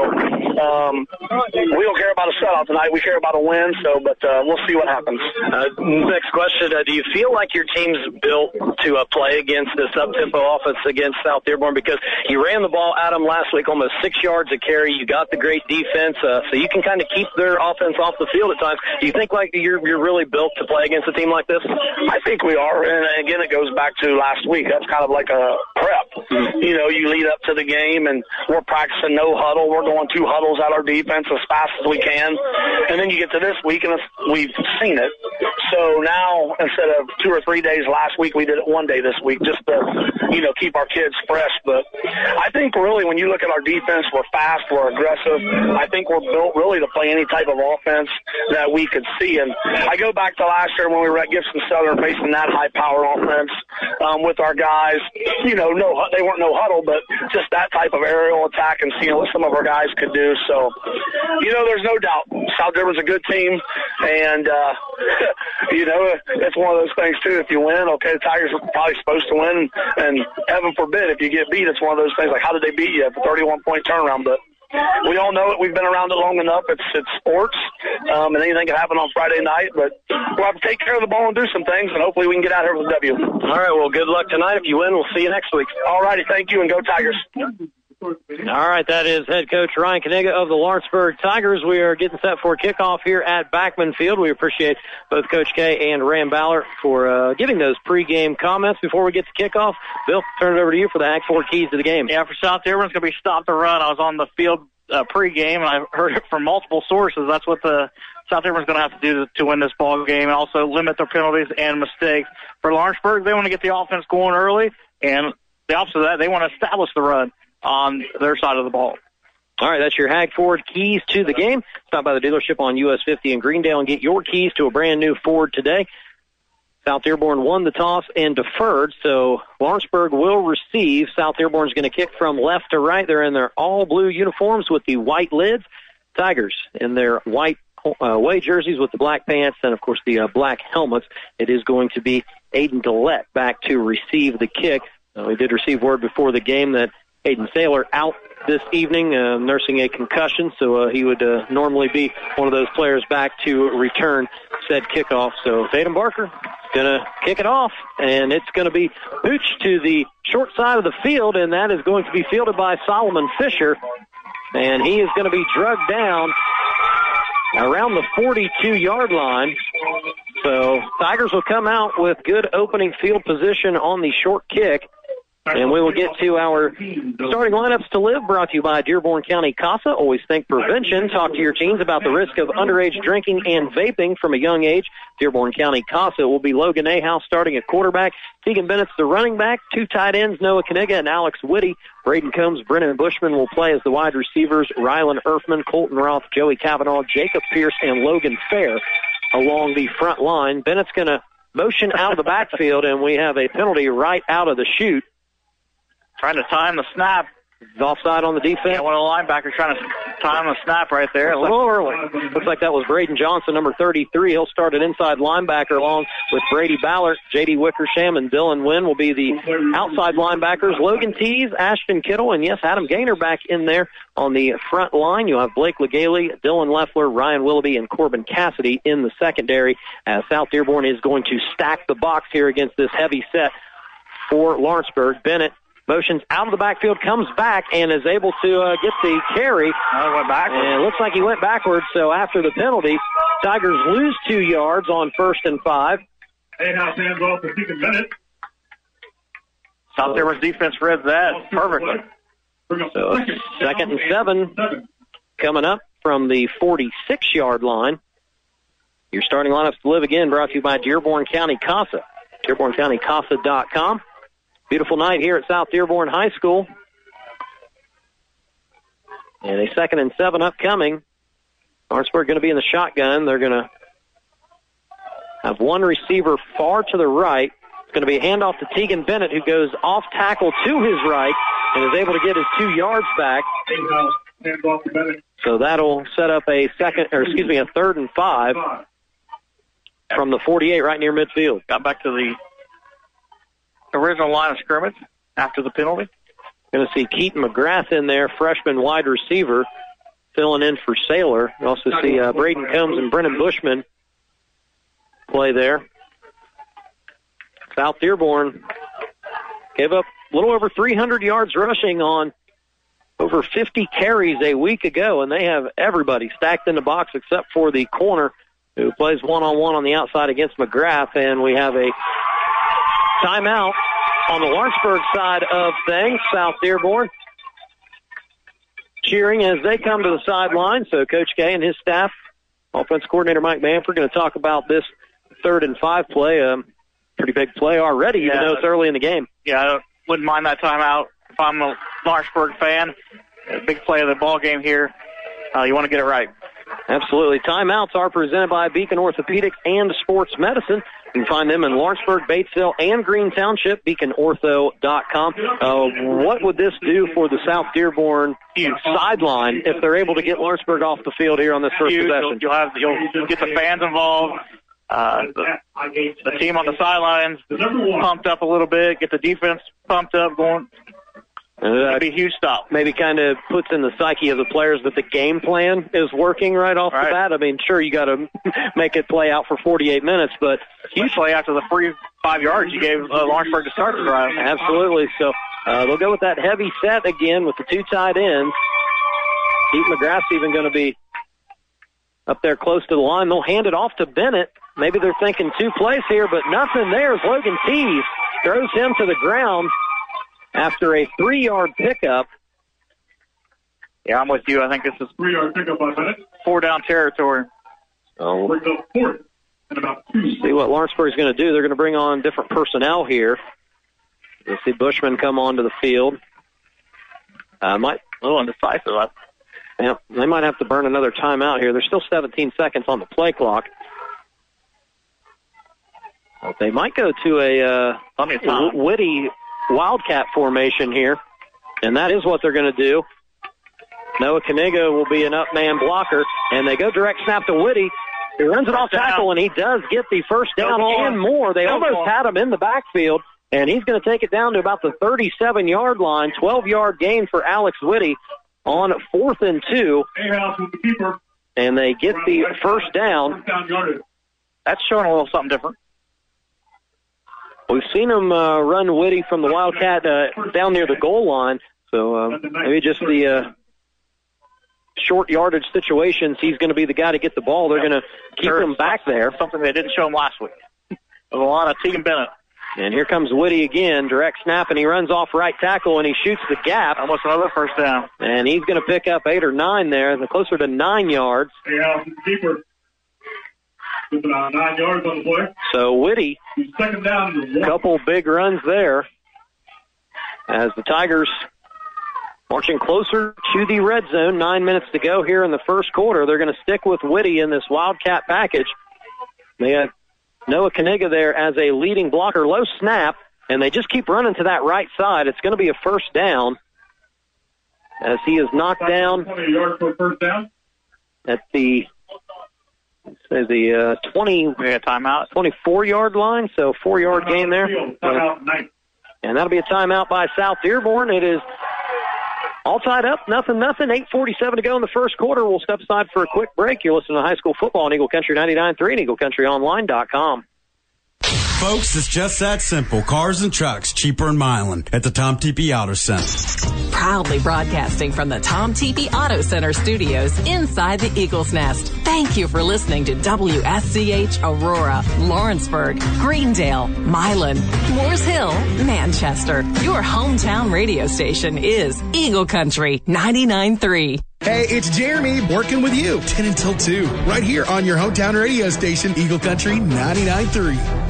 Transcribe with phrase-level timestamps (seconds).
[0.59, 1.07] um,
[1.55, 2.93] we don't care about a shutout tonight.
[2.93, 3.73] We care about a win.
[3.83, 5.21] So, but uh, we'll see what happens.
[5.53, 8.53] Uh, next question: uh, Do you feel like your team's built
[8.85, 11.75] to uh, play against this up-tempo offense against South Dearborn?
[11.75, 11.99] Because
[12.29, 14.93] you ran the ball at them last week, almost six yards a carry.
[14.93, 18.15] You got the great defense, uh, so you can kind of keep their offense off
[18.19, 18.79] the field at times.
[19.01, 21.63] Do you think like you're you're really built to play against a team like this?
[21.65, 24.67] I think we are, and again, it goes back to last week.
[24.71, 26.07] That's kind of like a prep.
[26.63, 29.69] You know, you lead up to the game, and we're practicing no huddle.
[29.69, 32.37] We're going two huddles at our defense as fast as we can,
[32.89, 33.99] and then you get to this week, and
[34.31, 35.11] we've seen it.
[35.73, 39.01] So now, instead of two or three days last week, we did it one day
[39.01, 39.77] this week, just to
[40.31, 41.51] you know keep our kids fresh.
[41.65, 45.41] But I think really, when you look at our defense, we're fast, we're aggressive.
[45.75, 48.09] I think we're built really to play any type of offense
[48.53, 49.39] that we could see.
[49.39, 52.49] And I go back to last year when we were at Gibson Southern facing that
[52.51, 53.51] high power offense
[54.01, 55.01] um, with our guys.
[55.45, 58.93] You know, no, they weren't no huddle, but just that type of aerial attack and
[59.01, 60.35] seeing what some of our guys could do.
[60.49, 60.71] So,
[61.41, 63.61] you know, there's no doubt South Dearborn's a good team,
[64.03, 64.75] and uh,
[65.73, 67.39] you know, it's one of those things too.
[67.39, 71.21] If you win, okay, the Tigers are probably supposed to win, and heaven forbid if
[71.21, 73.21] you get beat, it's one of those things like how did they beat you the
[73.25, 74.39] 31 point turnaround, but
[75.09, 75.61] we all know it.
[75.61, 76.65] We've been around it long enough.
[76.69, 77.57] It's it's sports,
[78.15, 79.71] um, and anything can happen on Friday night.
[79.75, 82.27] But we'll have to take care of the ball and do some things, and hopefully
[82.27, 83.15] we can get out here with a W.
[83.15, 83.73] All right.
[83.75, 84.57] Well, good luck tonight.
[84.57, 85.69] If you win, we'll see you next week.
[85.87, 86.25] All righty.
[86.29, 87.17] Thank you, and go Tigers.
[88.03, 91.63] All right, that is head coach Ryan Kaniga of the Lawrenceburg Tigers.
[91.65, 94.19] We are getting set for kickoff here at Backman Field.
[94.19, 94.77] We appreciate
[95.09, 99.27] both Coach K and Ram Ballard for uh, giving those pregame comments before we get
[99.27, 99.75] to kickoff.
[100.09, 102.09] Bill, turn it over to you for the Hag Ford keys to the game.
[102.09, 103.81] Yeah, for South it's going to be stop the run.
[103.81, 107.23] I was on the field uh, pregame, and I heard it from multiple sources.
[107.29, 107.89] That's what the
[108.29, 110.67] South Dearborn's going to have to do to, to win this ball game, and also
[110.67, 112.29] limit their penalties and mistakes.
[112.63, 115.35] For Lawrenceburg, they want to get the offense going early, and
[115.69, 117.31] the opposite of that, they want to establish the run
[117.63, 118.97] on their side of the ball.
[119.59, 121.63] All right, that's your Hag Ford keys to the game.
[121.87, 124.71] Stop by the dealership on US 50 in Greendale and get your keys to a
[124.71, 125.87] brand new Ford today.
[126.87, 131.09] South Dearborn won the toss and deferred, so Lawrenceburg will receive.
[131.15, 133.07] South Dearborn's going to kick from left to right.
[133.07, 135.65] They're in their all blue uniforms with the white lids.
[136.17, 140.21] Tigers in their white uh, away jerseys with the black pants and, of course, the
[140.21, 141.07] uh, black helmets.
[141.39, 144.83] It is going to be Aiden Gillette back to receive the kick.
[145.17, 146.91] Uh, we did receive word before the game that
[147.25, 148.15] Aiden Saylor out
[148.49, 152.53] this evening, uh, nursing a concussion, so uh, he would uh, normally be one of
[152.53, 154.27] those players back to return
[154.69, 155.31] said kickoff.
[155.45, 156.31] So Tatum Barker
[156.75, 158.91] to kick it off, and it's to be
[159.23, 162.57] Pooch to the short side of the field, and that is going to be fielded
[162.57, 163.77] by Solomon Fisher,
[164.55, 166.29] and he is to be drugged down
[167.57, 169.55] around the 42-yard line.
[170.43, 174.89] So Tigers will come out with good opening field position on the short kick.
[175.45, 179.25] And we will get to our starting lineups to live, brought to you by Dearborn
[179.25, 179.91] County CASA.
[179.91, 181.09] Always think prevention.
[181.09, 184.63] Talk to your teens about the risk of underage drinking and vaping from a young
[184.63, 184.87] age.
[185.19, 188.13] Dearborn County CASA will be Logan Ahouse starting at quarterback.
[188.45, 189.59] Tegan Bennett's the running back.
[189.75, 191.75] Two tight ends, Noah Kaniga and Alex Whitty.
[192.05, 194.71] Braden Combs, Brennan Bushman will play as the wide receivers.
[194.79, 198.81] Rylan Erfman, Colton Roth, Joey Kavanaugh, Jacob Pierce, and Logan Fair
[199.35, 200.61] along the front line.
[200.61, 201.21] Bennett's going to
[201.53, 205.03] motion out of the backfield, and we have a penalty right out of the chute.
[206.23, 207.27] Trying to time the snap.
[207.59, 208.75] He's offside on the defense.
[208.75, 209.83] Yeah, one of the linebackers trying to
[210.23, 211.33] time the snap right there.
[211.33, 211.97] A little early.
[212.33, 214.31] Looks like that was Braden Johnson, number 33.
[214.31, 217.19] He'll start at inside linebacker along with Brady Ballard.
[217.33, 217.57] J.D.
[217.57, 219.33] Wickersham and Dylan Wynn will be the
[219.75, 220.79] outside linebackers.
[220.79, 225.27] Logan Tees, Ashton Kittle, and yes, Adam Gaynor back in there on the front line.
[225.27, 230.23] You'll have Blake Legaly, Dylan Leffler, Ryan Willoughby, and Corbin Cassidy in the secondary as
[230.31, 233.51] South Dearborn is going to stack the box here against this heavy set
[234.31, 235.23] for Lawrenceburg.
[235.25, 235.53] Bennett
[235.93, 239.73] motions out of the backfield, comes back, and is able to uh, get the carry.
[239.95, 240.65] Oh, went backwards.
[240.65, 241.85] And it looks like he went backwards.
[241.93, 242.97] So after the penalty,
[243.45, 245.99] Tigers lose two yards on first and five.
[246.59, 248.11] Hey, house hands off for Tegan Bennett.
[249.99, 251.97] South Dearborn's defense read that perfectly.
[252.95, 253.19] So
[253.61, 254.55] second and seven
[255.37, 258.01] coming up from the 46 yard line.
[259.11, 262.03] Your starting lineups to live again brought to you by Dearborn County CASA.
[262.49, 264.01] DearbornCountyCASA.com.
[264.73, 266.67] Beautiful night here at South Dearborn High School.
[269.43, 271.03] And a second and seven upcoming.
[271.91, 273.27] Lawrenceburg going to be in the shotgun.
[273.27, 273.69] They're going to
[275.43, 277.53] have one receiver far to the right.
[277.83, 280.99] It's going to be a handoff to Tegan Bennett, who goes off tackle to his
[281.07, 281.35] right
[281.75, 283.45] and is able to get his two yards back.
[285.45, 288.57] So that'll set up a second, or excuse me, a third and five
[290.15, 291.61] from the 48 right near midfield.
[291.67, 292.35] Got back to the
[293.95, 294.95] original line of scrimmage
[295.37, 296.09] after the penalty.
[296.73, 299.67] Going to see Keaton McGrath in there, freshman wide receiver,
[300.35, 301.51] filling in for Saylor.
[301.61, 303.85] You also see uh, Braden Combs and Brennan Bushman
[305.29, 305.87] play there.
[307.77, 308.65] South Dearborn
[309.77, 312.33] gave up a little over 300 yards rushing on
[313.19, 317.53] over 50 carries a week ago, and they have everybody stacked in the box except
[317.53, 318.33] for the corner
[318.77, 321.91] who plays one-on-one on the outside against McGrath, and we have a
[323.23, 323.73] timeout
[324.31, 326.19] on the Lawrenceburg side of things.
[326.33, 327.09] South Dearborn
[329.05, 330.87] cheering as they come to the sideline.
[330.91, 332.11] So Coach K and his staff,
[332.73, 334.85] offense coordinator Mike Manford, going to talk about this
[335.43, 336.41] third and five play.
[336.41, 336.65] Um,
[337.19, 338.45] pretty big play already, even Yeah.
[338.45, 339.27] though it's early in the game.
[339.45, 342.95] Yeah, I wouldn't mind that timeout if I'm a Lawrenceburg fan.
[343.51, 344.93] A big play of the ball game here.
[345.55, 346.29] Uh, you want to get it right.
[346.89, 347.39] Absolutely.
[347.41, 350.83] Timeouts are presented by Beacon Orthopedics and Sports Medicine.
[351.15, 355.35] You can find them in Lawrenceburg, Batesville, and Green Township, beaconortho.com.
[355.61, 358.35] Uh, what would this do for the South Dearborn
[358.83, 362.07] sideline if they're able to get Lawrenceburg off the field here on this first Huge.
[362.07, 362.39] Possession?
[362.41, 364.35] you'll have you'll get the fans involved.
[364.89, 365.45] Uh, the,
[366.25, 367.39] the team on the sidelines
[368.01, 369.01] pumped up a little bit.
[369.01, 370.69] Get the defense pumped up, going.
[371.63, 372.67] Uh, be a huge stop.
[372.73, 376.13] maybe kind of puts in the psyche of the players that the game plan is
[376.13, 377.33] working right off the bat.
[377.33, 378.29] I mean, sure, you got to
[378.77, 380.59] make it play out for 48 minutes, but
[381.15, 381.93] play after the free
[382.25, 384.33] five yards you gave uh, Lawrenceburg to start the drive.
[384.37, 385.07] Absolutely.
[385.21, 385.33] So
[385.67, 388.53] uh, they'll go with that heavy set again with the two tight ends.
[389.73, 390.97] Pete McGrath's even going to be
[392.27, 393.29] up there close to the line.
[393.29, 394.51] They'll hand it off to Bennett.
[394.77, 398.03] Maybe they're thinking two plays here, but nothing there as Logan Tees
[398.45, 399.71] throws him to the ground
[400.55, 402.27] after a three-yard pickup.
[404.05, 404.63] Yeah, I'm with you.
[404.63, 406.17] I think this is three yard pickup by minute.
[406.45, 407.45] four down territory.
[408.19, 409.21] So Brings up fourth
[409.71, 410.35] and about two.
[410.43, 411.53] see what Lawrenceburg's going to do.
[411.53, 413.39] They're going to bring on different personnel here.
[414.47, 416.19] You'll see Bushman come onto the field.
[417.61, 418.93] Uh, might A little indecisive.
[418.93, 419.09] I-
[419.79, 421.73] Yeah, they might have to burn another timeout here.
[421.73, 423.67] There's still 17 seconds on the play clock.
[426.43, 429.31] Well, They might go to a uh, Plenty of witty
[429.71, 431.19] wildcat formation here,
[431.83, 433.03] and that is what they're going to do.
[434.21, 436.23] Noah Kaniga will be an up man blocker,
[436.53, 437.89] and they go direct snap to Whitty.
[438.39, 441.09] He runs it off tackle, and he does get the first down Go for it.
[441.13, 441.55] and more.
[441.55, 442.11] They Go almost for it.
[442.11, 444.93] had him in the backfield, and he's going to take it down to about the
[445.01, 446.33] 37 yard line.
[446.39, 448.17] 12 yard gain for Alex Whitty
[448.65, 451.19] on fourth and two, Ahouse with the keeper.
[451.57, 453.37] and they get the first down.
[453.43, 454.01] First down yardage.
[454.65, 455.77] That's showing a little something different.
[457.69, 461.59] We've seen him uh, run Whitty from the Wildcat uh, down near the goal line,
[461.91, 463.53] so uh, maybe just the uh,
[464.99, 466.37] short yardage situations.
[466.41, 467.69] He's going to be the guy to get the ball.
[467.71, 468.03] They're going to
[468.37, 468.61] keep Sure.
[468.61, 469.33] him back there.
[469.39, 470.51] Something they didn't show him last week.
[471.33, 472.29] A lot of Tegan Bennett.
[472.77, 476.15] And here comes Whitty again, direct snap, and he runs off right tackle and he
[476.25, 476.99] shoots the gap.
[476.99, 478.09] Almost another first down.
[478.19, 481.51] And he's going to pick up eight or nine there, the closer to nine yards.
[481.67, 482.49] Ahouse with the keeper.
[482.49, 482.63] With about
[484.13, 485.55] nine yards on the play.
[485.73, 486.39] So Whitty,
[486.79, 489.07] Second down couple big runs there
[490.49, 491.31] as the Tigers
[492.51, 494.39] marching closer to the red zone.
[494.39, 496.27] Nine minutes to go here in the first quarter.
[496.27, 498.67] They're going to stick with Whitty in this Wildcat package.
[499.59, 499.91] They have
[500.47, 503.17] Noah Kaniga there as a leading blocker, low snap,
[503.49, 505.29] and they just keep running to that right side.
[505.29, 506.59] It's going to be a first down
[508.05, 510.51] as he is knocked down 20 yards for first down.
[511.27, 511.87] at the
[513.05, 515.31] say the uh, 20 We got a timeout.
[515.31, 517.67] 24 yard line, so four yard gain there.
[519.23, 521.11] And that'll be a timeout by South Dearborn.
[521.11, 521.41] It is
[522.65, 523.89] all tied up, nothing, nothing.
[523.89, 525.45] 8.47 to go in the first quarter.
[525.45, 526.85] We'll step aside for a quick break.
[526.85, 530.45] You're listening to high school football on Eagle Country 99.3 and EagleCountryOnline.com.
[531.23, 533.03] Folks, it's just that simple.
[533.03, 536.62] Cars and trucks cheaper in Milan at the Tom Tepe Auto Center.
[537.03, 541.89] Proudly broadcasting from the Tom Tepe Auto Center studios inside the Eagle's Nest.
[542.05, 547.59] Thank you for listening to WSCH Aurora, Lawrenceburg, Greendale, Milan,
[547.91, 548.53] Moores Hill,
[548.87, 549.63] Manchester.
[549.83, 554.21] Your hometown radio station is Eagle Country 99.3.
[554.39, 558.71] Hey, it's Jeremy working with you 10 until 2, right here on your hometown radio
[558.71, 561.02] station, Eagle Country 99.3.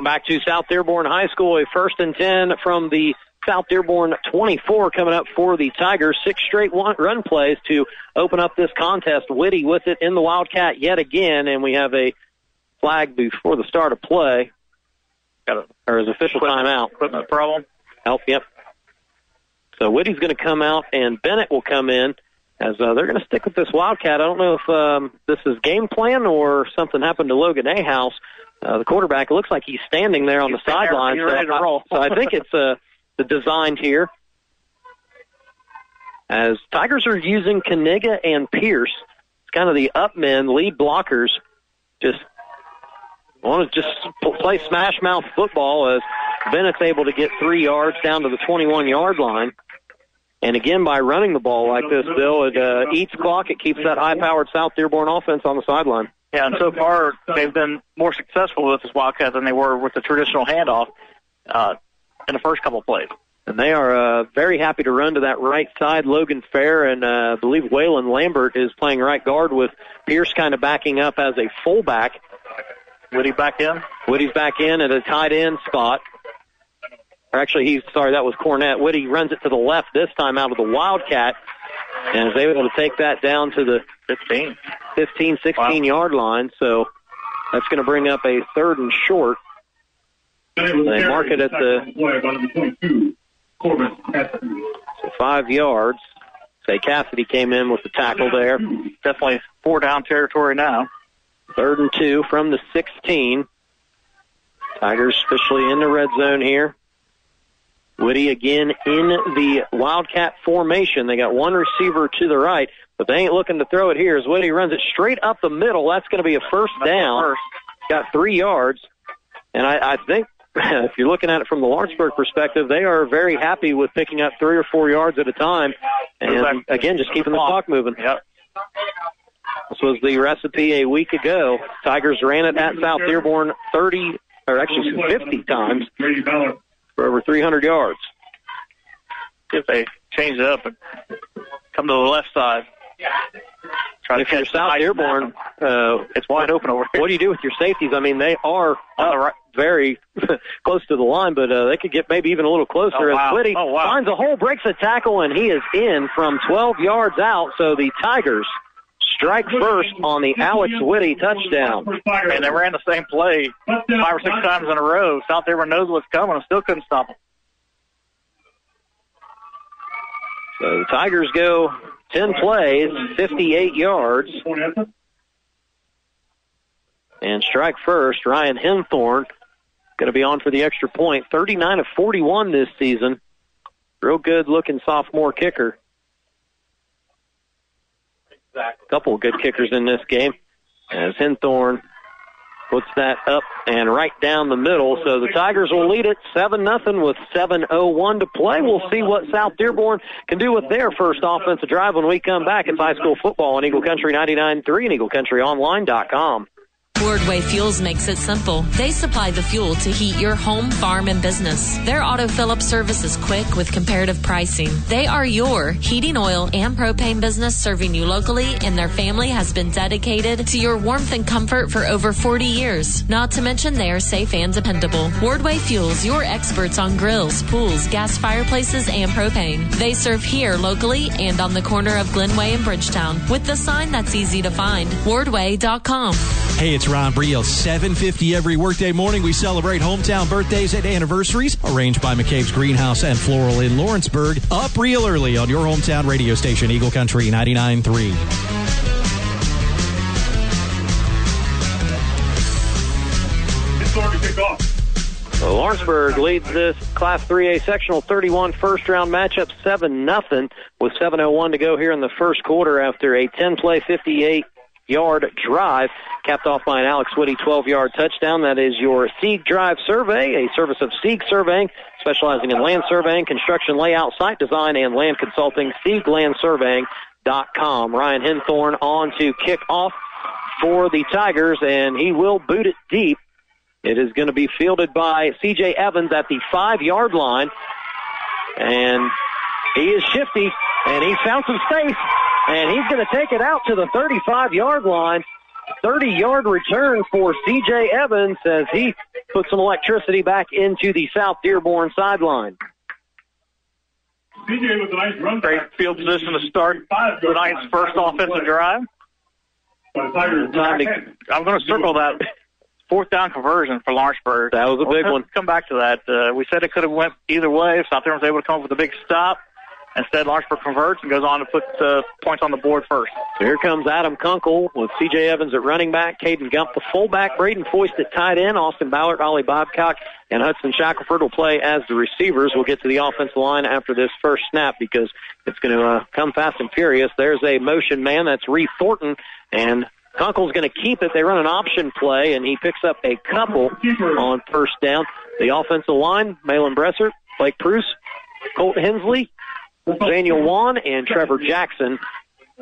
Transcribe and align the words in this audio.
Welcome 0.00 0.14
back 0.14 0.24
to 0.28 0.40
South 0.48 0.64
Dearborn 0.66 1.04
High 1.04 1.26
School. 1.26 1.58
A 1.58 1.66
first 1.74 1.96
and 1.98 2.14
10 2.14 2.52
from 2.62 2.88
the 2.88 3.14
South 3.46 3.66
Dearborn 3.68 4.14
24 4.32 4.92
coming 4.92 5.12
up 5.12 5.26
for 5.36 5.58
the 5.58 5.70
Tigers. 5.78 6.16
Six 6.24 6.42
straight 6.42 6.72
one, 6.72 6.96
run 6.98 7.22
plays 7.22 7.58
to 7.68 7.84
open 8.16 8.40
up 8.40 8.56
this 8.56 8.70
contest. 8.78 9.26
Whitty 9.28 9.66
with 9.66 9.82
it 9.84 9.98
in 10.00 10.14
the 10.14 10.22
Wildcat 10.22 10.80
yet 10.80 10.98
again, 10.98 11.48
and 11.48 11.62
we 11.62 11.74
have 11.74 11.92
a 11.92 12.14
flag 12.80 13.14
before 13.14 13.56
the 13.56 13.64
start 13.64 13.92
of 13.92 14.00
play. 14.00 14.52
Got 15.46 15.58
a, 15.58 15.64
or 15.86 15.98
his 15.98 16.08
official 16.08 16.40
timeout. 16.40 16.92
Equipment 16.92 17.28
problem. 17.28 17.66
Help, 18.02 18.22
yep. 18.26 18.44
So 19.78 19.90
Whitty's 19.90 20.18
going 20.18 20.34
to 20.34 20.42
come 20.42 20.62
out, 20.62 20.86
and 20.94 21.20
Bennett 21.20 21.50
will 21.50 21.60
come 21.60 21.90
in 21.90 22.14
as 22.58 22.80
uh, 22.80 22.94
they're 22.94 23.06
going 23.06 23.18
to 23.20 23.26
stick 23.26 23.44
with 23.44 23.54
this 23.54 23.68
Wildcat. 23.70 24.22
I 24.22 24.24
don't 24.24 24.38
know 24.38 24.54
if 24.54 24.66
um, 24.66 25.12
this 25.26 25.40
is 25.44 25.58
game 25.62 25.88
plan 25.88 26.24
or 26.24 26.66
something 26.74 27.02
happened 27.02 27.28
to 27.28 27.34
Logan 27.34 27.66
Ahouse. 27.66 28.14
Uh, 28.62 28.78
the 28.78 28.84
quarterback 28.84 29.30
it 29.30 29.34
looks 29.34 29.50
like 29.50 29.62
he's 29.64 29.80
standing 29.86 30.26
there 30.26 30.40
on 30.42 30.52
the 30.52 30.58
sideline. 30.66 31.16
He's 31.16 31.22
to 31.46 31.54
I- 31.54 31.60
so 31.88 31.96
I 31.96 32.08
think 32.14 32.32
it's 32.34 32.54
uh, 32.54 32.74
the 33.16 33.24
design 33.24 33.76
here. 33.76 34.08
As 36.28 36.58
Tigers 36.70 37.06
are 37.06 37.16
using 37.16 37.60
Kaniga 37.60 38.18
and 38.22 38.48
Pierce, 38.50 38.92
it's 39.42 39.50
kind 39.50 39.68
of 39.68 39.74
the 39.74 39.90
up 39.94 40.16
men, 40.16 40.54
lead 40.54 40.78
blockers, 40.78 41.30
just 42.00 42.18
want 43.42 43.72
to 43.72 43.80
just 43.82 43.96
play 44.40 44.58
smash 44.68 45.00
mouth 45.02 45.24
football 45.34 45.88
as 45.96 46.02
Bennett's 46.52 46.80
able 46.82 47.06
to 47.06 47.12
get 47.12 47.30
three 47.40 47.64
yards 47.64 47.96
down 48.04 48.22
to 48.22 48.28
the 48.28 48.38
21 48.46 48.86
yard 48.86 49.18
line. 49.18 49.52
And 50.42 50.56
again, 50.56 50.84
by 50.84 51.00
running 51.00 51.32
the 51.32 51.40
ball 51.40 51.68
like 51.68 51.84
this, 51.90 52.06
Bill, 52.16 52.44
it 52.44 52.56
uh, 52.56 52.92
eats 52.92 53.12
clock. 53.14 53.50
It 53.50 53.58
keeps 53.58 53.80
that 53.84 53.98
high-powered 53.98 54.48
South 54.52 54.72
Dearborn 54.74 55.08
offense 55.08 55.42
on 55.44 55.56
the 55.56 55.62
sideline. 55.66 56.10
Yeah, 56.32 56.46
and 56.46 56.56
so 56.58 56.70
far 56.70 57.14
they've 57.34 57.52
been 57.52 57.82
more 57.96 58.12
successful 58.12 58.70
with 58.70 58.82
this 58.82 58.94
Wildcat 58.94 59.32
than 59.32 59.44
they 59.44 59.52
were 59.52 59.76
with 59.76 59.94
the 59.94 60.00
traditional 60.00 60.46
handoff 60.46 60.86
uh, 61.48 61.74
in 62.28 62.34
the 62.34 62.40
first 62.40 62.62
couple 62.62 62.78
of 62.78 62.86
plays. 62.86 63.08
And 63.46 63.58
they 63.58 63.72
are 63.72 64.20
uh, 64.20 64.24
very 64.32 64.58
happy 64.58 64.84
to 64.84 64.92
run 64.92 65.14
to 65.14 65.20
that 65.20 65.40
right 65.40 65.66
side. 65.76 66.06
Logan 66.06 66.42
Fair 66.52 66.84
and 66.84 67.02
uh, 67.02 67.34
I 67.36 67.36
believe 67.40 67.64
Waylon 67.64 68.12
Lambert 68.12 68.54
is 68.54 68.70
playing 68.78 69.00
right 69.00 69.24
guard 69.24 69.52
with 69.52 69.72
Pierce 70.06 70.32
kind 70.32 70.54
of 70.54 70.60
backing 70.60 71.00
up 71.00 71.18
as 71.18 71.34
a 71.36 71.50
fullback. 71.64 72.20
Woody 73.12 73.32
back 73.32 73.60
in? 73.60 73.82
Woody's 74.06 74.32
back 74.32 74.60
in 74.60 74.80
at 74.80 74.92
a 74.92 75.00
tight 75.00 75.32
end 75.32 75.58
spot. 75.66 76.00
Or 77.32 77.40
actually, 77.40 77.66
he's 77.66 77.82
sorry, 77.92 78.12
that 78.12 78.24
was 78.24 78.34
Cornett. 78.34 78.78
Woody 78.78 79.06
runs 79.08 79.32
it 79.32 79.40
to 79.42 79.48
the 79.48 79.56
left 79.56 79.88
this 79.94 80.10
time 80.16 80.38
out 80.38 80.52
of 80.52 80.56
the 80.56 80.62
Wildcat 80.62 81.34
and 82.14 82.28
is 82.28 82.36
able 82.36 82.68
to 82.68 82.70
take 82.76 82.98
that 82.98 83.20
down 83.20 83.52
to 83.52 83.64
the 83.64 83.80
15, 84.06 84.56
15 84.94 85.38
16 85.42 85.84
yard 85.84 86.12
line. 86.12 86.50
So 86.58 86.86
that's 87.52 87.66
going 87.68 87.78
to 87.78 87.84
bring 87.84 88.08
up 88.08 88.24
a 88.24 88.40
third 88.54 88.78
and 88.78 88.92
short. 88.92 89.38
They 90.56 91.06
mark 91.06 91.28
it 91.28 91.40
at 91.40 91.50
the 91.50 93.14
so 93.62 95.10
five 95.18 95.50
yards. 95.50 95.98
Say 96.66 96.78
Cassidy 96.78 97.24
came 97.24 97.52
in 97.52 97.70
with 97.70 97.82
the 97.82 97.88
tackle 97.88 98.30
there. 98.30 98.58
Definitely 99.02 99.40
four 99.62 99.80
down 99.80 100.04
territory 100.04 100.54
now. 100.54 100.88
Third 101.56 101.80
and 101.80 101.90
two 101.92 102.22
from 102.28 102.50
the 102.50 102.58
16. 102.72 103.46
Tigers 104.78 105.24
officially 105.26 105.70
in 105.70 105.80
the 105.80 105.88
red 105.88 106.08
zone 106.18 106.40
here. 106.40 106.76
Whitty 107.98 108.30
again 108.30 108.72
in 108.86 109.08
the 109.08 109.64
Wildcat 109.72 110.34
formation. 110.44 111.06
They 111.06 111.16
got 111.16 111.34
one 111.34 111.52
receiver 111.52 112.08
to 112.08 112.28
the 112.28 112.38
right, 112.38 112.70
but 113.00 113.06
they 113.08 113.14
ain't 113.14 113.32
looking 113.32 113.60
to 113.60 113.64
throw 113.64 113.88
it 113.88 113.96
here 113.96 114.18
as 114.18 114.26
Whitty 114.26 114.50
runs 114.50 114.74
it 114.74 114.80
straight 114.92 115.18
up 115.22 115.38
the 115.42 115.48
middle. 115.48 115.88
That's 115.88 116.06
going 116.08 116.18
to 116.18 116.22
be 116.22 116.34
a 116.34 116.40
first 116.50 116.74
down. 116.84 117.34
Got 117.88 118.12
three 118.12 118.36
yards. 118.36 118.78
And 119.54 119.66
I, 119.66 119.94
I 119.94 119.96
think 120.06 120.26
if 120.54 120.92
you're 120.98 121.08
looking 121.08 121.30
at 121.30 121.40
it 121.40 121.46
from 121.46 121.62
the 121.62 121.66
Lawrenceburg 121.66 122.12
perspective, 122.14 122.68
they 122.68 122.84
are 122.84 123.06
very 123.06 123.36
happy 123.36 123.72
with 123.72 123.90
picking 123.94 124.20
up 124.20 124.34
three 124.38 124.58
or 124.58 124.66
four 124.70 124.90
yards 124.90 125.18
at 125.18 125.26
a 125.26 125.32
time. 125.32 125.72
And 126.20 126.62
again, 126.68 126.98
just 126.98 127.10
keeping 127.14 127.32
the 127.32 127.38
clock 127.38 127.70
moving. 127.70 127.94
Yep. 127.98 128.22
This 129.70 129.78
was 129.82 129.98
the 130.02 130.18
recipe 130.18 130.82
a 130.82 130.84
week 130.86 131.14
ago. 131.14 131.56
Tigers 131.82 132.18
ran 132.22 132.44
it 132.44 132.58
at 132.58 132.74
South 132.82 133.00
Dearborn 133.06 133.52
30, 133.72 134.18
or 134.46 134.58
actually 134.58 134.92
50 135.08 135.44
times 135.44 135.86
for 136.96 137.06
over 137.06 137.22
300 137.22 137.64
yards. 137.64 137.98
If 139.54 139.66
they 139.66 139.86
change 140.12 140.38
it 140.38 140.44
up 140.44 140.66
and 140.66 140.76
come 141.72 141.86
to 141.86 141.94
the 141.94 141.98
left 141.98 142.28
side. 142.34 142.64
Try 144.04 144.16
to 144.16 144.22
if 144.22 144.32
you're 144.32 144.44
South 144.44 144.72
ice 144.72 144.80
Dearborn, 144.80 145.32
uh, 145.60 146.04
it's 146.16 146.28
wide 146.28 146.50
open 146.50 146.70
over 146.70 146.84
here. 146.92 147.00
What 147.00 147.06
do 147.08 147.12
you 147.12 147.18
do 147.18 147.30
with 147.30 147.40
your 147.42 147.52
safeties? 147.58 147.90
I 147.94 148.00
mean, 148.00 148.18
they 148.18 148.36
are 148.42 148.76
up 148.98 149.34
very 149.54 149.98
close 150.64 150.84
to 150.86 150.96
the 150.96 151.02
line, 151.02 151.34
but 151.34 151.50
uh, 151.52 151.66
they 151.66 151.76
could 151.76 151.92
get 151.92 152.08
maybe 152.08 152.30
even 152.30 152.44
a 152.44 152.48
little 152.50 152.66
closer. 152.66 152.96
Oh, 153.10 153.14
wow. 153.14 153.28
As 153.28 153.34
Whitty 153.34 153.54
Oh, 153.56 153.66
wow. 153.66 153.84
finds 153.84 154.08
a 154.08 154.14
hole, 154.16 154.36
breaks 154.36 154.62
a 154.64 154.72
tackle, 154.72 155.20
and 155.22 155.36
he 155.36 155.48
is 155.50 155.62
in 155.74 156.08
from 156.14 156.38
12 156.48 156.78
yards 156.80 157.18
out. 157.18 157.50
So 157.58 157.76
the 157.76 157.90
Tigers 158.02 158.46
strike 159.16 159.46
first 159.48 159.90
on 160.02 160.22
the 160.22 160.34
Alex 160.38 160.72
Whitty 160.80 161.14
touchdown. 161.14 161.84
And 162.06 162.44
they 162.44 162.50
ran 162.50 162.72
the 162.72 162.80
same 162.88 163.04
play 163.10 163.48
five 163.66 163.84
or 164.14 164.20
six 164.20 164.34
times 164.42 164.66
in 164.70 164.78
a 164.78 164.82
row. 164.82 165.20
South 165.28 165.44
Dearborn 165.44 165.68
knows 165.68 165.88
what's 165.88 166.06
coming 166.12 166.34
and 166.36 166.44
still 166.44 166.62
couldn't 166.62 166.84
stop 166.84 167.06
them. 167.08 167.16
So 170.60 170.78
the 170.80 170.84
Tigers 170.90 171.28
go 171.34 171.70
10 172.12 172.34
plays, 172.34 172.90
58 173.16 173.74
yards. 173.74 174.30
And 177.22 177.42
strike 177.42 177.76
first, 177.84 178.24
Ryan 178.26 178.56
Henthorn 178.56 179.24
going 180.00 180.06
to 180.06 180.12
be 180.12 180.22
on 180.22 180.40
for 180.40 180.50
the 180.50 180.62
extra 180.64 180.88
point. 180.88 181.26
39 181.30 181.80
of 181.80 181.86
41 181.94 182.52
this 182.52 182.68
season. 182.78 183.20
Real 184.02 184.18
good 184.18 184.48
looking 184.48 184.80
sophomore 184.84 185.32
kicker. 185.32 185.78
A 188.56 188.72
couple 188.88 189.14
of 189.14 189.20
good 189.20 189.40
kickers 189.40 189.68
in 189.72 189.84
this 189.84 190.00
game. 190.08 190.32
As 190.90 191.14
Henthorn 191.14 191.82
puts 192.70 192.86
that 192.96 193.18
up 193.26 193.42
and 193.66 193.92
right 193.92 194.12
down 194.20 194.48
the 194.48 194.56
middle. 194.56 195.00
So 195.04 195.20
the 195.20 195.28
Tigers 195.34 195.70
will 195.72 195.90
lead 195.90 196.06
it 196.06 196.16
7 196.34 196.62
nothing 196.62 197.02
with 197.02 197.16
7.01 197.34 198.20
to 198.20 198.26
play. 198.26 198.62
We'll 198.62 198.88
see 198.90 199.02
what 199.02 199.24
South 199.32 199.52
Dearborn 199.58 200.00
can 200.28 200.38
do 200.38 200.52
with 200.52 200.68
their 200.68 200.90
first 200.90 201.20
offensive 201.22 201.68
drive 201.68 201.94
when 201.94 202.06
we 202.06 202.20
come 202.20 202.44
back. 202.44 202.66
It's 202.68 202.78
high 202.78 202.94
school 202.94 203.16
football 203.20 203.56
on 203.56 203.64
Eagle 203.64 203.82
Country 203.82 204.12
99.3 204.12 204.90
and 204.90 205.00
EagleCountryOnline.com. 205.00 206.46
Wardway 207.00 207.42
Fuels 207.42 207.80
makes 207.80 208.08
it 208.08 208.18
simple. 208.18 208.60
They 208.76 208.90
supply 208.90 209.30
the 209.30 209.42
fuel 209.42 209.74
to 209.76 209.90
heat 209.90 210.20
your 210.20 210.34
home, 210.34 210.70
farm, 210.70 211.08
and 211.08 211.22
business. 211.22 211.78
Their 211.78 212.02
auto 212.02 212.28
fill 212.28 212.50
up 212.50 212.60
service 212.60 213.04
is 213.04 213.16
quick 213.16 213.56
with 213.56 213.72
comparative 213.72 214.20
pricing. 214.22 214.68
They 214.86 215.06
are 215.06 215.24
your 215.24 215.72
heating 215.72 216.18
oil 216.18 216.50
and 216.52 216.76
propane 216.76 217.18
business 217.18 217.56
serving 217.56 217.94
you 217.94 218.04
locally, 218.04 218.54
and 218.62 218.76
their 218.76 218.90
family 218.90 219.30
has 219.30 219.50
been 219.50 219.70
dedicated 219.70 220.46
to 220.48 220.58
your 220.58 220.76
warmth 220.76 221.14
and 221.14 221.26
comfort 221.26 221.70
for 221.70 221.86
over 221.86 222.12
40 222.12 222.44
years. 222.44 223.08
Not 223.08 223.30
to 223.32 223.40
mention 223.40 223.72
they 223.72 223.90
are 223.90 224.00
safe 224.00 224.34
and 224.34 224.52
dependable. 224.52 225.08
Wardway 225.20 225.56
Fuels, 225.56 226.04
your 226.04 226.22
experts 226.22 226.78
on 226.78 226.98
grills, 226.98 227.42
pools, 227.44 227.86
gas 227.88 228.18
fireplaces, 228.18 228.90
and 228.90 229.10
propane. 229.12 229.70
They 229.76 229.94
serve 229.94 230.22
here 230.22 230.56
locally 230.56 231.08
and 231.18 231.40
on 231.40 231.54
the 231.54 231.62
corner 231.62 231.96
of 231.96 232.08
Glenway 232.08 232.52
and 232.54 232.62
Bridgetown 232.62 233.18
with 233.30 233.46
the 233.46 233.56
sign 233.56 233.90
that's 233.90 234.14
easy 234.14 234.42
to 234.42 234.50
find. 234.50 234.90
Wardway.com. 235.06 236.14
Hey, 236.58 236.74
it's 236.74 236.89
Ron 236.90 237.12
Brio. 237.12 237.42
750 237.42 238.34
every 238.34 238.56
workday 238.56 238.92
morning. 238.92 239.22
We 239.22 239.32
celebrate 239.32 239.80
hometown 239.80 240.28
birthdays 240.28 240.74
and 240.74 240.84
anniversaries 240.84 241.56
arranged 241.64 242.02
by 242.02 242.14
McCabe's 242.14 242.50
Greenhouse 242.50 243.04
and 243.04 243.18
Floral 243.18 243.60
in 243.60 243.78
Lawrenceburg. 243.78 244.40
Up 244.50 244.76
real 244.76 245.06
early 245.06 245.36
on 245.36 245.48
your 245.48 245.64
hometown 245.64 246.06
radio 246.06 246.34
station, 246.34 246.70
Eagle 246.70 246.90
Country 246.90 247.26
99.3. 247.26 248.60
So 255.40 255.56
Lawrenceburg 255.56 256.18
leads 256.18 256.52
this 256.52 256.76
Class 256.94 257.24
3A 257.26 257.62
sectional 257.62 258.02
31 258.02 258.52
first 258.52 258.86
round 258.88 259.10
matchup 259.10 259.50
7 259.64 260.04
nothing 260.04 260.50
with 260.80 260.92
7:01 261.00 261.52
to 261.52 261.58
go 261.58 261.78
here 261.78 261.92
in 261.92 262.00
the 262.00 262.10
first 262.18 262.42
quarter 262.44 262.78
after 262.78 263.16
a 263.16 263.26
10 263.26 263.56
play 263.56 263.80
58 263.80 264.44
yard 264.90 265.26
drive 265.46 265.90
capped 266.24 266.46
off 266.46 266.62
by 266.66 266.80
an 266.80 266.86
Alex 266.86 267.16
Whitty 267.16 267.36
12 267.36 267.68
yard 267.68 267.92
touchdown. 267.96 268.42
That 268.42 268.58
is 268.58 268.74
your 268.78 269.08
Sieg 269.20 269.44
Drive 269.44 269.76
Survey, 269.86 270.44
a 270.44 270.48
service 270.54 270.78
of 270.80 270.90
Sieg 271.02 271.22
Surveying, 271.28 271.68
specializing 272.00 272.50
in 272.50 272.62
land 272.62 272.82
surveying, 272.88 273.24
construction 273.24 273.76
layout, 273.76 274.12
site 274.18 274.38
design, 274.38 274.76
and 274.76 274.94
land 274.94 275.18
consulting. 275.18 275.72
SiegLandSurveying.com. 275.86 277.94
Ryan 277.94 278.22
Henthorn 278.22 278.76
on 278.80 279.12
to 279.18 279.32
kick 279.44 279.60
off 279.68 279.92
for 280.60 280.90
the 280.90 281.04
Tigers, 281.12 281.58
and 281.62 281.96
he 281.96 282.12
will 282.12 282.38
boot 282.38 282.66
it 282.66 282.74
deep. 282.90 283.18
It 283.82 283.98
is 283.98 284.12
going 284.12 284.26
to 284.26 284.34
be 284.34 284.48
fielded 284.58 284.92
by 284.92 285.30
C.J. 285.40 285.74
Evans 285.74 286.12
at 286.12 286.26
the 286.28 286.38
five 286.52 286.82
yard 286.82 287.14
line. 287.14 287.48
And 288.58 289.10
he 289.74 289.90
is 289.90 290.02
shifty, 290.04 290.50
and 290.86 291.04
he 291.04 291.14
found 291.24 291.44
some 291.46 291.58
space, 291.70 291.96
and 292.50 292.70
he's 292.70 292.88
going 292.88 293.04
to 293.04 293.16
take 293.16 293.32
it 293.32 293.40
out 293.40 293.60
to 293.66 293.74
the 293.74 293.86
35 293.92 294.52
yard 294.52 294.84
line. 294.84 295.22
30 295.82 296.10
yard 296.10 296.46
return 296.46 297.02
for 297.10 297.34
C.J. 297.46 297.90
Evans 297.92 298.36
as 298.44 298.64
he 298.72 298.94
put 299.32 299.46
some 299.48 299.60
electricity 299.60 300.22
back 300.22 300.48
into 300.52 300.92
the 300.92 301.08
South 301.14 301.38
Dearborn 301.42 301.92
sideline. 301.94 302.56
CJ 304.48 304.80
with 304.80 304.92
a 304.92 304.96
nice 304.96 305.20
run. 305.20 305.40
Great 305.40 305.62
field 305.76 305.98
position 305.98 306.32
to 306.32 306.40
start 306.48 306.88
the 306.88 307.32
Knights' 307.32 307.68
first 307.70 307.92
offensive 307.96 308.44
drive. 308.44 308.82
Time 309.94 310.52
to, 310.52 311.16
I'm 311.30 311.44
going 311.44 311.60
to 311.60 311.66
circle 311.66 311.94
that 311.94 312.20
fourth 312.88 313.10
down 313.10 313.30
conversion 313.30 313.80
for 313.84 313.92
Lawrenceburg. 313.92 314.52
That 314.52 314.64
was 314.64 314.80
a 314.80 314.90
big 314.90 315.04
We'll 315.04 315.14
one. 315.14 315.24
Come 315.34 315.46
back 315.46 315.68
to 315.68 315.76
that. 315.76 316.08
Uh, 316.08 316.34
we 316.34 316.44
said 316.50 316.62
it 316.62 316.72
could 316.72 316.82
have 316.82 316.92
went 316.92 317.14
either 317.28 317.50
way. 317.50 317.84
South 317.90 318.04
Dearborn 318.04 318.20
was 318.20 318.28
able 318.28 318.40
to 318.40 318.46
come 318.46 318.56
up 318.56 318.62
with 318.62 318.72
a 318.72 318.76
big 318.76 318.92
stop. 319.04 319.38
Instead, 320.00 320.26
Lawrenceburg 320.26 320.60
converts 320.62 321.00
and 321.02 321.10
goes 321.10 321.22
on 321.22 321.40
to 321.40 321.46
put 321.46 321.62
uh, 321.80 322.02
points 322.24 322.42
on 322.42 322.50
the 322.50 322.56
board 322.56 322.84
first. 322.88 323.12
So 323.38 323.44
here 323.44 323.58
comes 323.58 323.86
Adam 323.86 324.16
Kunkel 324.16 324.70
with 324.74 324.90
C.J. 324.98 325.28
Evans 325.28 325.52
at 325.52 325.62
running 325.62 325.92
back, 325.92 326.20
Caden 326.20 326.50
Gump 326.50 326.70
the 326.74 326.80
fullback, 326.90 327.36
Braden 327.36 327.64
Foist 327.70 327.92
at 327.98 328.12
tight 328.14 328.38
end, 328.38 328.56
Austin 328.56 328.88
Ballard, 328.88 329.20
Ollie 329.20 329.42
Babcock, 329.42 329.96
and 330.30 330.42
Hudson 330.42 330.72
Shackelford 330.72 331.20
will 331.20 331.30
play 331.30 331.60
as 331.60 331.82
the 331.88 331.94
receivers. 331.94 332.52
We'll 332.54 332.64
get 332.64 332.80
to 332.82 332.88
the 332.88 332.98
offensive 332.98 333.36
line 333.36 333.66
after 333.66 333.94
this 333.94 334.10
first 334.22 334.44
snap 334.50 334.76
because 334.80 335.10
it's 335.46 335.58
going 335.58 335.76
to 335.76 335.84
uh, 335.84 336.04
come 336.12 336.32
fast 336.32 336.56
and 336.60 336.70
furious. 336.72 337.10
There's 337.18 337.42
a 337.44 337.58
motion 337.58 338.02
man. 338.02 338.24
That's 338.24 338.48
Reed 338.48 338.68
Thornton, 338.78 339.16
and 339.52 339.84
Kunkel's 340.16 340.52
going 340.52 340.68
to 340.68 340.82
keep 340.82 341.02
it. 341.02 341.10
They 341.12 341.22
run 341.22 341.38
an 341.38 341.46
option 341.46 341.92
play, 341.98 342.34
and 342.34 342.44
he 342.44 342.56
picks 342.62 342.80
up 342.86 342.96
a 343.04 343.16
couple 343.30 343.70
on 344.18 344.40
first 344.50 344.72
down. 344.82 345.04
The 345.38 345.54
offensive 345.54 345.94
line, 345.94 346.38
Malin 346.44 346.74
Bresser, 346.74 347.10
Blake 347.38 347.58
Bruce, 347.58 347.86
Colt 348.56 348.78
Hensley, 348.78 349.30
Daniel 349.86 350.42
Wan, 350.42 350.78
and 350.78 351.06
Trevor 351.06 351.38
Jackson. 351.38 351.98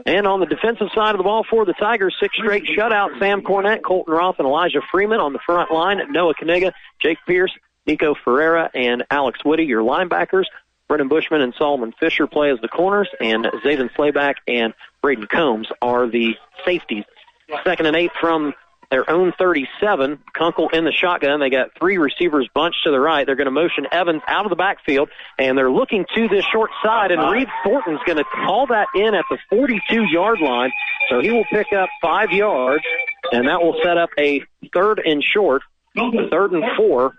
And 0.06 0.26
on 0.26 0.38
the 0.40 0.46
defensive 0.46 0.88
side 0.94 1.14
of 1.14 1.18
the 1.18 1.24
ball 1.24 1.44
for 1.48 1.64
the 1.64 1.72
Tigers, 1.72 2.14
six 2.20 2.36
straight 2.36 2.64
shutout. 2.64 3.18
Sam 3.18 3.42
Cornett, 3.42 3.82
Colton 3.82 4.14
Roth, 4.14 4.36
and 4.38 4.46
Elijah 4.46 4.80
Freeman 4.92 5.18
on 5.18 5.32
the 5.32 5.40
front 5.44 5.72
line. 5.72 6.00
Noah 6.12 6.34
Kaniga, 6.34 6.72
Jake 7.02 7.18
Pierce, 7.26 7.52
Nico 7.86 8.14
Ferreira, 8.14 8.70
and 8.74 9.04
Alex 9.10 9.44
Whitty, 9.44 9.64
your 9.64 9.82
linebackers. 9.82 10.44
Brendan 10.86 11.08
Bushman 11.08 11.42
and 11.42 11.52
Solomon 11.58 11.92
Fisher 12.00 12.26
play 12.26 12.50
as 12.50 12.58
the 12.60 12.68
corners, 12.68 13.08
and 13.20 13.44
Zayden 13.64 13.94
Slayback 13.94 14.36
and 14.46 14.72
Braden 15.02 15.26
Combs 15.26 15.68
are 15.82 16.08
the 16.08 16.34
safeties. 16.64 17.04
Second 17.64 17.86
and 17.86 17.96
eight 17.96 18.12
from 18.20 18.54
their 18.90 19.08
own 19.10 19.32
37. 19.38 20.18
Kunkel 20.32 20.70
in 20.70 20.84
the 20.84 20.92
shotgun. 20.92 21.40
They 21.40 21.50
got 21.50 21.70
three 21.78 21.98
receivers 21.98 22.48
bunched 22.54 22.84
to 22.84 22.90
the 22.90 23.00
right. 23.00 23.26
They're 23.26 23.36
going 23.36 23.46
to 23.46 23.50
motion 23.50 23.86
Evans 23.92 24.22
out 24.26 24.46
of 24.46 24.50
the 24.50 24.56
backfield, 24.56 25.10
and 25.38 25.58
they're 25.58 25.70
looking 25.70 26.06
to 26.14 26.28
this 26.28 26.44
short 26.50 26.70
side, 26.82 27.10
and 27.10 27.30
Reed 27.30 27.48
Thornton's 27.64 28.00
going 28.06 28.18
to 28.18 28.24
call 28.24 28.66
that 28.68 28.88
in 28.94 29.14
at 29.14 29.24
the 29.30 29.38
42-yard 29.52 30.40
line. 30.40 30.70
So 31.10 31.20
he 31.20 31.30
will 31.30 31.44
pick 31.50 31.72
up 31.72 31.88
five 32.00 32.30
yards, 32.30 32.84
and 33.32 33.48
that 33.48 33.62
will 33.62 33.78
set 33.82 33.98
up 33.98 34.10
a 34.18 34.42
third 34.72 35.00
and 35.04 35.22
short, 35.22 35.62
third 35.94 36.52
and 36.52 36.64
four, 36.76 37.12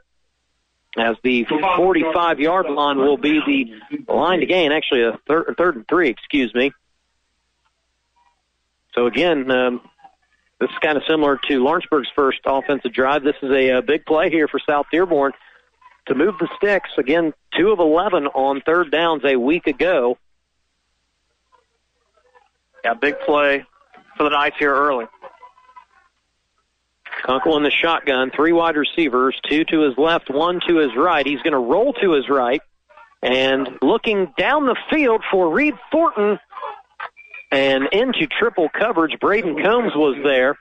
as 0.98 1.18
the 1.24 1.46
45-yard 1.46 2.68
line 2.68 2.98
will 2.98 3.18
be 3.18 3.76
the 4.08 4.12
line 4.12 4.40
to 4.40 4.48
gain. 4.48 4.72
Actually, 4.72 5.04
a 5.04 5.20
third, 5.28 5.56
third 5.58 5.76
and 5.76 5.88
three, 5.88 6.10
excuse 6.10 6.54
me. 6.54 6.72
So 8.96 9.06
again, 9.06 9.50
um, 9.52 9.82
this 10.60 10.70
is 10.70 10.78
kind 10.82 10.98
of 10.98 11.04
similar 11.08 11.40
to 11.48 11.64
Lawrenceburg's 11.64 12.10
first 12.16 12.40
offensive 12.46 12.94
drive. 12.94 13.24
This 13.24 13.36
is 13.42 13.52
a, 13.52 13.72
uh 13.72 13.82
big 13.82 14.06
play 14.06 14.30
here 14.30 14.48
for 14.48 14.60
South 14.60 14.88
Dearborn 14.92 15.34
to 16.08 16.16
move 16.16 16.36
the 16.40 16.50
sticks. 16.58 16.90
Again, 16.98 17.34
two 17.58 17.72
of 17.72 17.80
11 17.80 18.28
on 18.28 18.62
third 18.62 18.92
downs 18.92 19.24
a 19.26 19.36
week 19.38 19.68
ago. 19.68 20.18
Yeah, 22.84 22.94
big 22.96 23.20
play 23.22 23.66
for 24.18 24.24
the 24.24 24.30
Knights 24.30 24.56
here 24.60 24.74
early. 24.74 25.06
Kunkel 27.24 27.58
in 27.58 27.64
the 27.64 27.72
shotgun, 27.72 28.32
three 28.32 28.54
wide 28.54 28.76
receivers, 28.78 29.40
two 29.48 29.66
to 29.66 29.82
his 29.82 29.98
left, 29.98 30.30
one 30.30 30.60
to 30.68 30.78
his 30.78 30.96
right. 30.96 31.26
He's 31.26 31.42
going 31.42 31.54
to 31.54 31.60
roll 31.60 31.94
to 31.94 32.14
his 32.14 32.30
right. 32.30 32.62
And 33.22 33.78
looking 33.82 34.34
down 34.38 34.66
the 34.66 34.78
field 34.90 35.24
for 35.30 35.50
Reed 35.50 35.74
Thornton 35.92 36.40
and 37.52 37.88
into 37.92 38.28
triple 38.28 38.70
coverage, 38.70 39.20
Braden 39.20 39.62
Combs 39.62 39.94
was 39.96 40.18
there. 40.24 40.58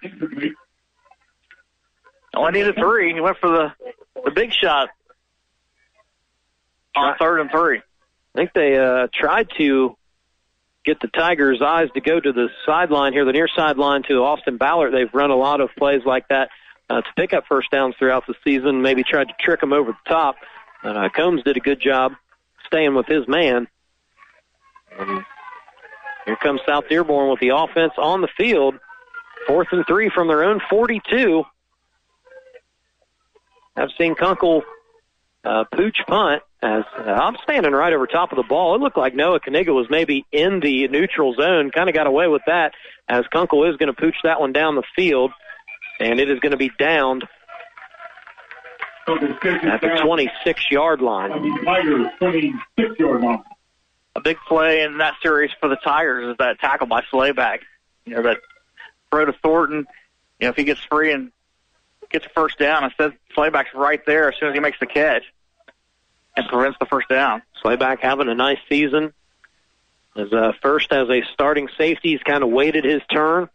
Only 2.34 2.52
needed 2.52 2.76
three. 2.76 3.12
He 3.14 3.20
went 3.20 3.38
for 3.38 3.50
the, 3.50 3.72
the 4.24 4.30
big 4.30 4.52
shot 4.52 4.88
on 6.94 7.16
third 7.18 7.40
and 7.40 7.50
three. 7.50 7.78
I 7.78 8.38
think 8.38 8.52
they 8.52 8.76
uh, 8.78 9.08
tried 9.12 9.48
to 9.58 9.96
get 10.84 11.00
the 11.00 11.08
Tigers' 11.08 11.60
eyes 11.60 11.88
to 11.94 12.00
go 12.00 12.18
to 12.18 12.32
the 12.32 12.48
sideline 12.64 13.12
here, 13.12 13.24
the 13.24 13.32
near 13.32 13.48
sideline 13.54 14.02
to 14.04 14.22
Austin 14.22 14.56
Ballard. 14.56 14.94
They've 14.94 15.12
run 15.12 15.30
a 15.30 15.36
lot 15.36 15.60
of 15.60 15.70
plays 15.76 16.02
like 16.06 16.28
that 16.28 16.50
uh, 16.88 17.02
to 17.02 17.08
pick 17.16 17.32
up 17.34 17.44
first 17.48 17.70
downs 17.70 17.94
throughout 17.98 18.26
the 18.26 18.34
season. 18.44 18.82
Maybe 18.82 19.02
tried 19.02 19.28
to 19.28 19.34
trick 19.40 19.60
them 19.60 19.72
over 19.72 19.92
the 19.92 20.10
top. 20.10 20.36
Uh, 20.82 21.08
Combs 21.14 21.42
did 21.42 21.56
a 21.56 21.60
good 21.60 21.80
job 21.80 22.12
staying 22.66 22.94
with 22.94 23.06
his 23.06 23.26
man. 23.26 23.66
And 24.98 25.24
here 26.28 26.36
comes 26.36 26.60
South 26.68 26.84
Dearborn 26.90 27.30
with 27.30 27.40
the 27.40 27.56
offense 27.56 27.94
on 27.96 28.20
the 28.20 28.28
field. 28.36 28.74
Fourth 29.46 29.68
and 29.72 29.86
three 29.86 30.10
from 30.14 30.28
their 30.28 30.44
own 30.44 30.60
42. 30.68 31.42
I've 33.74 33.88
seen 33.96 34.14
Kunkel 34.14 34.62
uh, 35.42 35.64
pooch 35.74 35.96
punt 36.06 36.42
as 36.62 36.84
uh, 36.98 37.02
I'm 37.02 37.38
standing 37.44 37.72
right 37.72 37.94
over 37.94 38.06
top 38.06 38.30
of 38.30 38.36
the 38.36 38.42
ball. 38.42 38.74
It 38.74 38.82
looked 38.82 38.98
like 38.98 39.14
Noah 39.14 39.40
Kaniga 39.40 39.74
was 39.74 39.86
maybe 39.88 40.26
in 40.30 40.60
the 40.60 40.86
neutral 40.88 41.32
zone. 41.32 41.70
Kind 41.70 41.88
of 41.88 41.94
got 41.94 42.06
away 42.06 42.28
with 42.28 42.42
that 42.46 42.72
as 43.08 43.24
Kunkel 43.32 43.64
is 43.64 43.76
going 43.76 43.86
to 43.86 43.98
pooch 43.98 44.16
that 44.24 44.38
one 44.38 44.52
down 44.52 44.74
the 44.74 44.82
field, 44.94 45.32
and 45.98 46.20
it 46.20 46.30
is 46.30 46.40
going 46.40 46.52
to 46.52 46.58
be 46.58 46.70
downed 46.78 47.24
at 49.06 49.80
the 49.80 50.02
26 50.04 50.70
yard 50.70 51.00
line. 51.00 51.30
Tigers, 51.64 52.06
26 52.18 52.98
yard 52.98 53.22
line. 53.22 53.42
A 54.18 54.20
big 54.20 54.38
play 54.48 54.82
in 54.82 54.98
that 54.98 55.14
series 55.22 55.52
for 55.60 55.68
the 55.68 55.76
Tigers 55.76 56.32
is 56.32 56.36
that 56.40 56.58
tackle 56.58 56.88
by 56.88 57.02
Slayback. 57.12 57.60
You 58.04 58.16
know, 58.16 58.22
that 58.22 58.38
throw 59.12 59.24
to 59.24 59.32
Thornton, 59.32 59.86
you 60.40 60.46
know, 60.46 60.48
if 60.48 60.56
he 60.56 60.64
gets 60.64 60.80
free 60.80 61.12
and 61.12 61.30
gets 62.10 62.26
a 62.26 62.28
first 62.30 62.58
down, 62.58 62.82
instead 62.82 63.12
Slayback's 63.36 63.72
right 63.76 64.04
there 64.06 64.28
as 64.28 64.34
soon 64.40 64.48
as 64.48 64.54
he 64.54 64.60
makes 64.60 64.80
the 64.80 64.86
catch 64.86 65.22
and 66.36 66.48
prevents 66.48 66.80
the 66.80 66.86
first 66.86 67.08
down. 67.08 67.42
Slayback 67.64 68.00
having 68.00 68.28
a 68.28 68.34
nice 68.34 68.58
season. 68.68 69.12
As 70.16 70.32
uh, 70.32 70.50
first 70.62 70.92
as 70.92 71.08
a 71.08 71.22
starting 71.32 71.68
safety, 71.78 72.10
he's 72.10 72.22
kind 72.24 72.42
of 72.42 72.50
waited 72.50 72.84
his 72.84 73.02
turn 73.12 73.48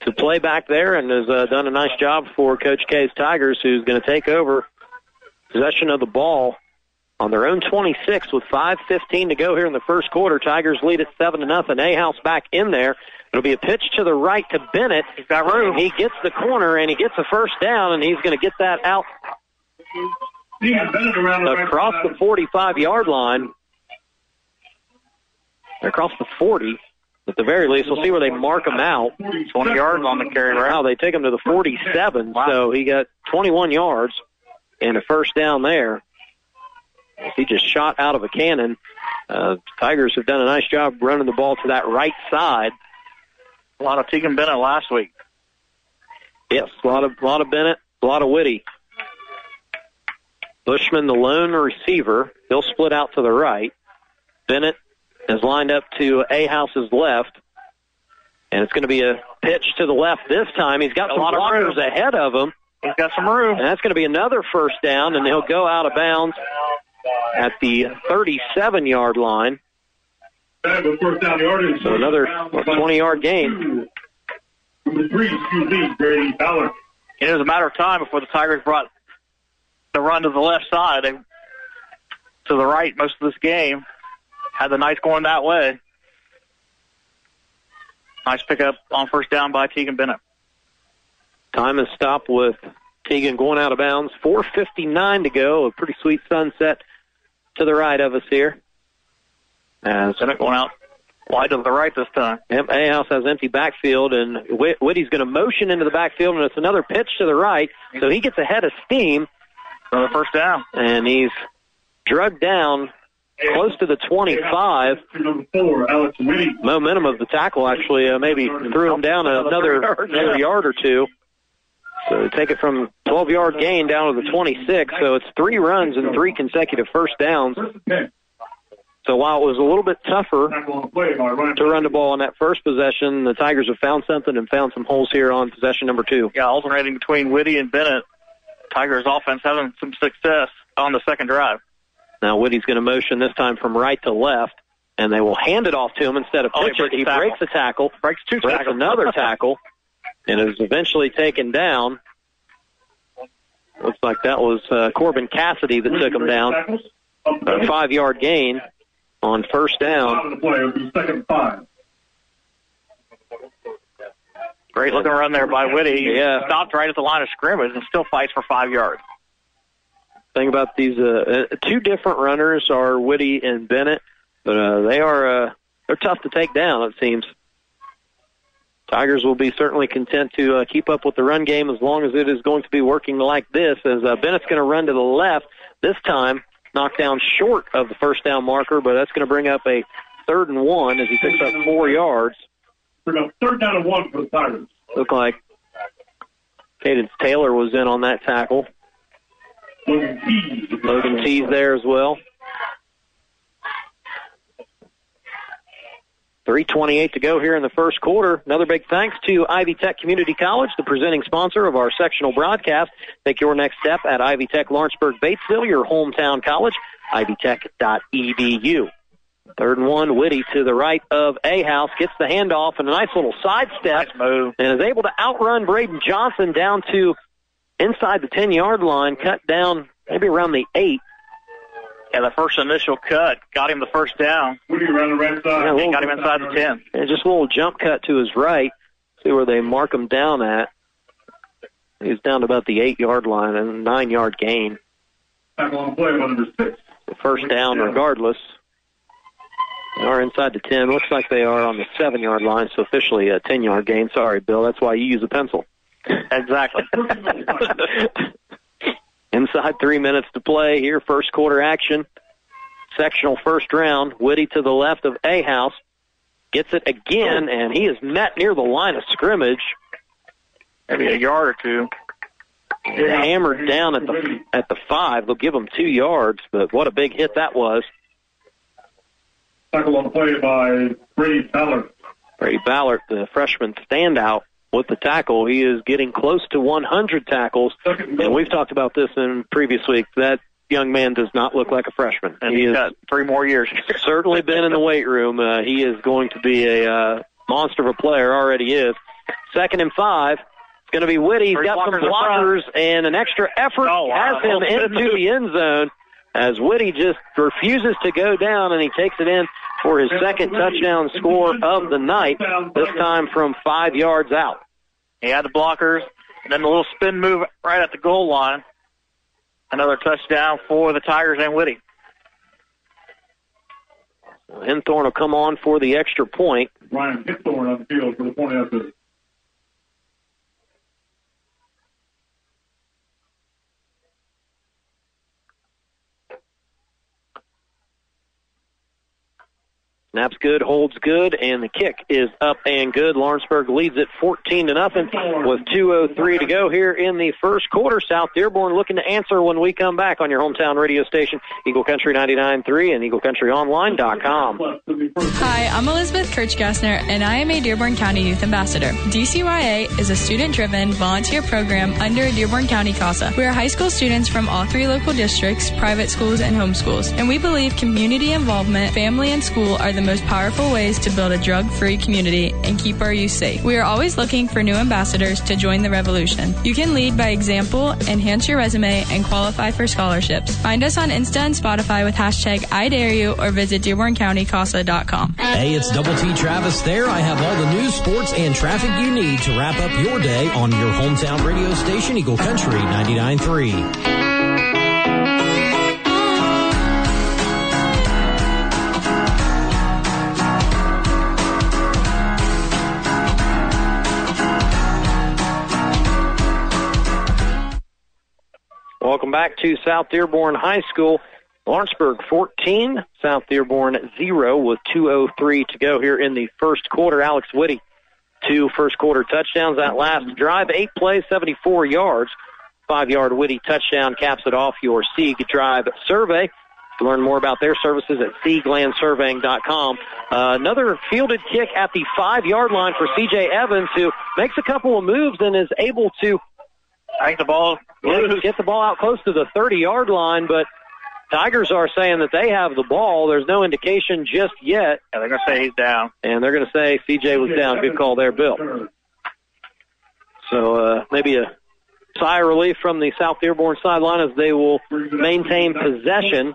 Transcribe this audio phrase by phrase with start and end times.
[0.00, 3.58] to play back there and has uh, done a nice job for Coach K's Tigers,
[3.62, 4.66] who's going to take over
[5.50, 6.56] possession of the ball
[7.20, 10.38] on their own 26 with 5:15 to go here in the first quarter.
[10.38, 11.76] Tigers lead at seven to nothing.
[11.76, 12.96] Ahouse back in there.
[13.32, 15.04] It'll be a pitch to the right to Bennett.
[15.16, 15.76] He's got room.
[15.76, 18.52] He gets the corner and he gets the first down, and he's going to get
[18.58, 19.04] that out
[21.64, 23.50] across the 45 yard line.
[25.82, 26.78] Across the 40,
[27.28, 27.90] at the very least.
[27.90, 29.12] We'll see where they mark him out.
[29.18, 30.70] 20 yards on the carry route.
[30.70, 34.14] Wow, they take him to the 47, so he got 21 yards
[34.80, 36.02] and a first down there.
[37.36, 38.76] He just shot out of a cannon.
[39.28, 42.72] Uh, Tigers have done a nice job running the ball to that right side.
[43.80, 45.10] A lot of Tegan Bennett last week.
[46.50, 48.64] Yes, a lot of a lot of Bennett, a lot of Whitty.
[50.64, 53.72] Bushman, the lone receiver, he'll split out to the right.
[54.48, 54.76] Bennett
[55.28, 57.36] is lined up to Ahouse's left,
[58.50, 60.80] and it's going to be a pitch to the left this time.
[60.80, 61.72] He's got A some lot of room.
[61.74, 62.52] blockers ahead of him.
[62.82, 63.58] He's got some room.
[63.58, 66.36] And that's going to be another first down, and he'll go out of bounds
[67.36, 69.60] at the 37 yard line.
[70.62, 71.82] First down yardage.
[71.82, 73.86] So another 20 yard gain.
[74.86, 76.70] Number three, excuse me, Grady Ballard.
[77.20, 78.86] And it was a matter of time before the Tigers brought
[79.92, 81.04] the run to the left side.
[81.04, 83.84] They to the right most of this game.
[84.52, 85.78] Had the Knights going that way.
[88.26, 90.18] Nice pickup on first down by Tegan Bennett.
[91.54, 92.56] Time is stopped with
[93.06, 94.12] Tegan going out of bounds.
[94.22, 95.66] 4.59 to go.
[95.66, 96.82] A pretty sweet sunset
[97.56, 98.60] to the right of us here.
[99.82, 100.70] As Bennett going out
[101.28, 102.38] wide to the right this time.
[102.50, 104.38] Ahouse has empty backfield, and
[104.80, 108.08] Whitty's going to motion into the backfield, and it's another pitch to the right, so
[108.08, 109.26] he gets ahead of steam.
[109.90, 110.64] For the first down.
[110.72, 111.30] And he's
[112.04, 112.90] drugged down
[113.52, 114.96] close to the 25.
[115.52, 116.16] Four, Alex.
[116.18, 121.06] Momentum of the tackle actually uh, maybe threw him down another, another yard or two.
[122.08, 124.94] So they take it from 12 yard gain down to the 26.
[125.00, 127.56] So it's three runs and three consecutive first downs.
[129.06, 132.64] So while it was a little bit tougher to run the ball on that first
[132.64, 136.30] possession, the Tigers have found something and found some holes here on possession number two.
[136.34, 138.04] Yeah, alternating between Whitty and Bennett.
[138.74, 141.58] Tigers offense having some success on the second drive.
[142.22, 144.54] Now Whitty's going to motion this time from right to left,
[144.96, 146.76] and they will hand it off to him instead of Oh, he it.
[146.78, 147.20] breaks a He tackle.
[147.28, 148.74] breaks a tackle, Breaks two breaks tackles.
[148.74, 149.58] another tackle,
[150.26, 152.00] and it was eventually taken down.
[153.82, 156.78] Looks like that was uh, Corbin Cassidy that took him down.
[157.26, 158.60] A five yard gain
[159.22, 160.30] on first down.
[160.30, 160.58] the play.
[160.58, 161.66] It'll be second five.
[164.72, 165.98] Great looking run there by Whitty.
[165.98, 166.44] He Yeah.
[166.46, 169.00] Stopped right at the line of scrimmage and still fights for five yards.
[170.34, 174.02] Thing about these uh, uh, two different runners are Whitty and Bennett,
[174.42, 175.50] but uh, they are uh,
[175.86, 176.82] they're tough to take down.
[176.90, 177.24] It seems.
[178.90, 182.04] Tigers will be certainly content to uh, keep up with the run game as long
[182.04, 183.78] as it is going to be working like this.
[183.84, 185.46] As uh, Bennett's going to run to the left
[185.82, 186.42] this time,
[186.74, 189.84] knocked down short of the first down marker, but that's going to bring up a
[190.26, 192.36] third and one as he picks up four yards.
[193.06, 194.68] Third down and one for the Tigers.
[194.96, 195.34] Look like
[196.84, 198.66] Caden Saylor was in on that tackle.
[199.86, 202.18] Logan T's there as well.
[206.46, 208.42] 328 to go here in the first quarter.
[208.44, 212.90] Another big thanks to Ivy Tech Community College, the presenting sponsor of our sectional broadcast.
[213.24, 216.74] Take your next step at Ivy Tech Lawrenceburg Batesville, your hometown college,
[217.12, 218.88] ivytech.edu.
[219.58, 223.08] Third and one, Whitty to the right of Ahouse, gets the handoff and a nice
[223.14, 227.14] little sidestep and is able to outrun Braden Johnson down to
[227.78, 231.00] inside the 10 yard line, cut down maybe around the 8.
[232.14, 234.60] Yeah, the first initial cut got him the first down.
[234.68, 235.44] Whitty around the right side.
[235.44, 236.82] Yeah, a He little- got him inside the 10.
[236.94, 238.70] And just a little jump cut to his right.
[239.24, 240.68] See where they mark him down at.
[242.00, 244.78] He's down to about the eight yard line and a nine yard gain.
[245.58, 246.78] Tackle on the play by number six.
[247.20, 248.36] First down regardless.
[249.96, 250.90] They are inside the 10.
[250.90, 254.10] Looks like they are on the seven yard line, so officially a 10 yard gain.
[254.14, 254.62] Sorry, Bill.
[254.62, 255.64] That's why you use a pencil.
[256.06, 256.82] Exactly.
[259.34, 262.06] Inside three minutes to play here, first quarter action.
[262.96, 264.12] Sectional first round.
[264.12, 265.72] Whitty to the left of Ahouse.
[266.52, 269.58] Gets it again, and he is met near the line of scrimmage.
[270.88, 271.88] Maybe a yard or two.
[272.84, 275.26] Hammered down at the at the five.
[275.26, 277.82] They'll give him two yards, but what a big hit that was.
[279.72, 281.90] Tackle on the play by Brady Ballard.
[282.38, 284.42] Brady Ballard, the freshman standout
[284.74, 285.46] with the tackle.
[285.46, 290.08] He is getting close to 100 tackles, and we've talked about this in previous weeks.
[290.16, 292.36] That young man does not look like a freshman.
[292.40, 293.68] And he he's is got three more years.
[294.04, 295.40] certainly been in the weight room.
[295.40, 298.34] Uh, he is going to be a uh, monster of a player.
[298.34, 298.94] Already is.
[299.54, 300.38] Second and five.
[300.38, 301.48] It's going to be Whitty.
[301.48, 303.88] He's got some blockers and an extra effort.
[303.88, 304.40] Oh, wow.
[304.40, 304.62] Has him
[304.92, 305.90] into the end zone
[306.34, 309.46] as Whitty just refuses to go down, and he takes it in
[309.82, 312.38] for his second touchdown score of the night.
[312.74, 314.63] This time from five yards out.
[315.24, 316.02] He had the blockers,
[316.44, 318.62] and then the little spin move right at the goal line.
[319.72, 321.78] Another touchdown for the Tigers and Whitty.
[324.52, 326.70] Henthorn will come on for the extra point.
[326.92, 328.92] Ryan Henthorn on the field for the point after.
[340.14, 343.16] Snaps good, holds good, and the kick is up and good.
[343.16, 345.10] Lawrenceburg leads it 14 to nothing
[345.44, 347.98] with 2:03 to go here in the first quarter.
[348.00, 351.82] South Dearborn looking to answer when we come back on your hometown radio station, Eagle
[351.82, 354.60] Country 99.3 and EagleCountryOnline.com.
[355.18, 358.92] Hi, I'm Elizabeth Kirchgassner, and I am a Dearborn County Youth Ambassador.
[359.10, 363.32] DCYA is a student-driven volunteer program under Dearborn County CASA.
[363.36, 367.26] We are high school students from all three local districts, private schools, and homeschools, and
[367.28, 371.38] we believe community involvement, family, and school are the most powerful ways to build a
[371.38, 373.64] drug-free community and keep our youth safe.
[373.64, 376.54] We are always looking for new ambassadors to join the revolution.
[376.64, 380.56] You can lead by example, enhance your resume, and qualify for scholarships.
[380.56, 385.34] Find us on Insta and Spotify with hashtag I dare you or visit DearbornCountyCASA.com.
[385.38, 387.06] Hey, it's Double T Travis there.
[387.06, 390.48] I have all the news, sports, and traffic you need to wrap up your day
[390.52, 394.23] on your hometown radio station, Eagle Country 99.3.
[409.34, 411.20] back to South Dearborn High School.
[411.66, 417.20] Lawrenceburg 14, South Dearborn 0 with 2.03 to go here in the first quarter.
[417.20, 417.82] Alex Whitty,
[418.48, 419.76] two first quarter touchdowns.
[419.76, 422.30] That last drive, eight plays, 74 yards.
[422.88, 426.48] Five yard Whitty touchdown caps it off your Sieg Drive survey.
[426.98, 429.98] To learn more about their services at SiegLandSurveying.com.
[430.30, 434.62] Uh, another fielded kick at the five yard line for CJ Evans, who makes a
[434.62, 436.38] couple of moves and is able to
[437.22, 437.78] Take the ball.
[438.02, 440.66] get, get the ball out close to the 30 yard line, but
[441.30, 443.28] Tigers are saying that they have the ball.
[443.28, 445.00] There's no indication just yet.
[445.12, 446.12] Yeah, they're going to say he's down.
[446.22, 447.80] And they're going to say CJ was down.
[447.80, 448.56] Good call there, Bill.
[450.50, 451.56] So uh, maybe a
[452.18, 456.54] sigh of relief from the South Dearborn sideline as they will maintain possession.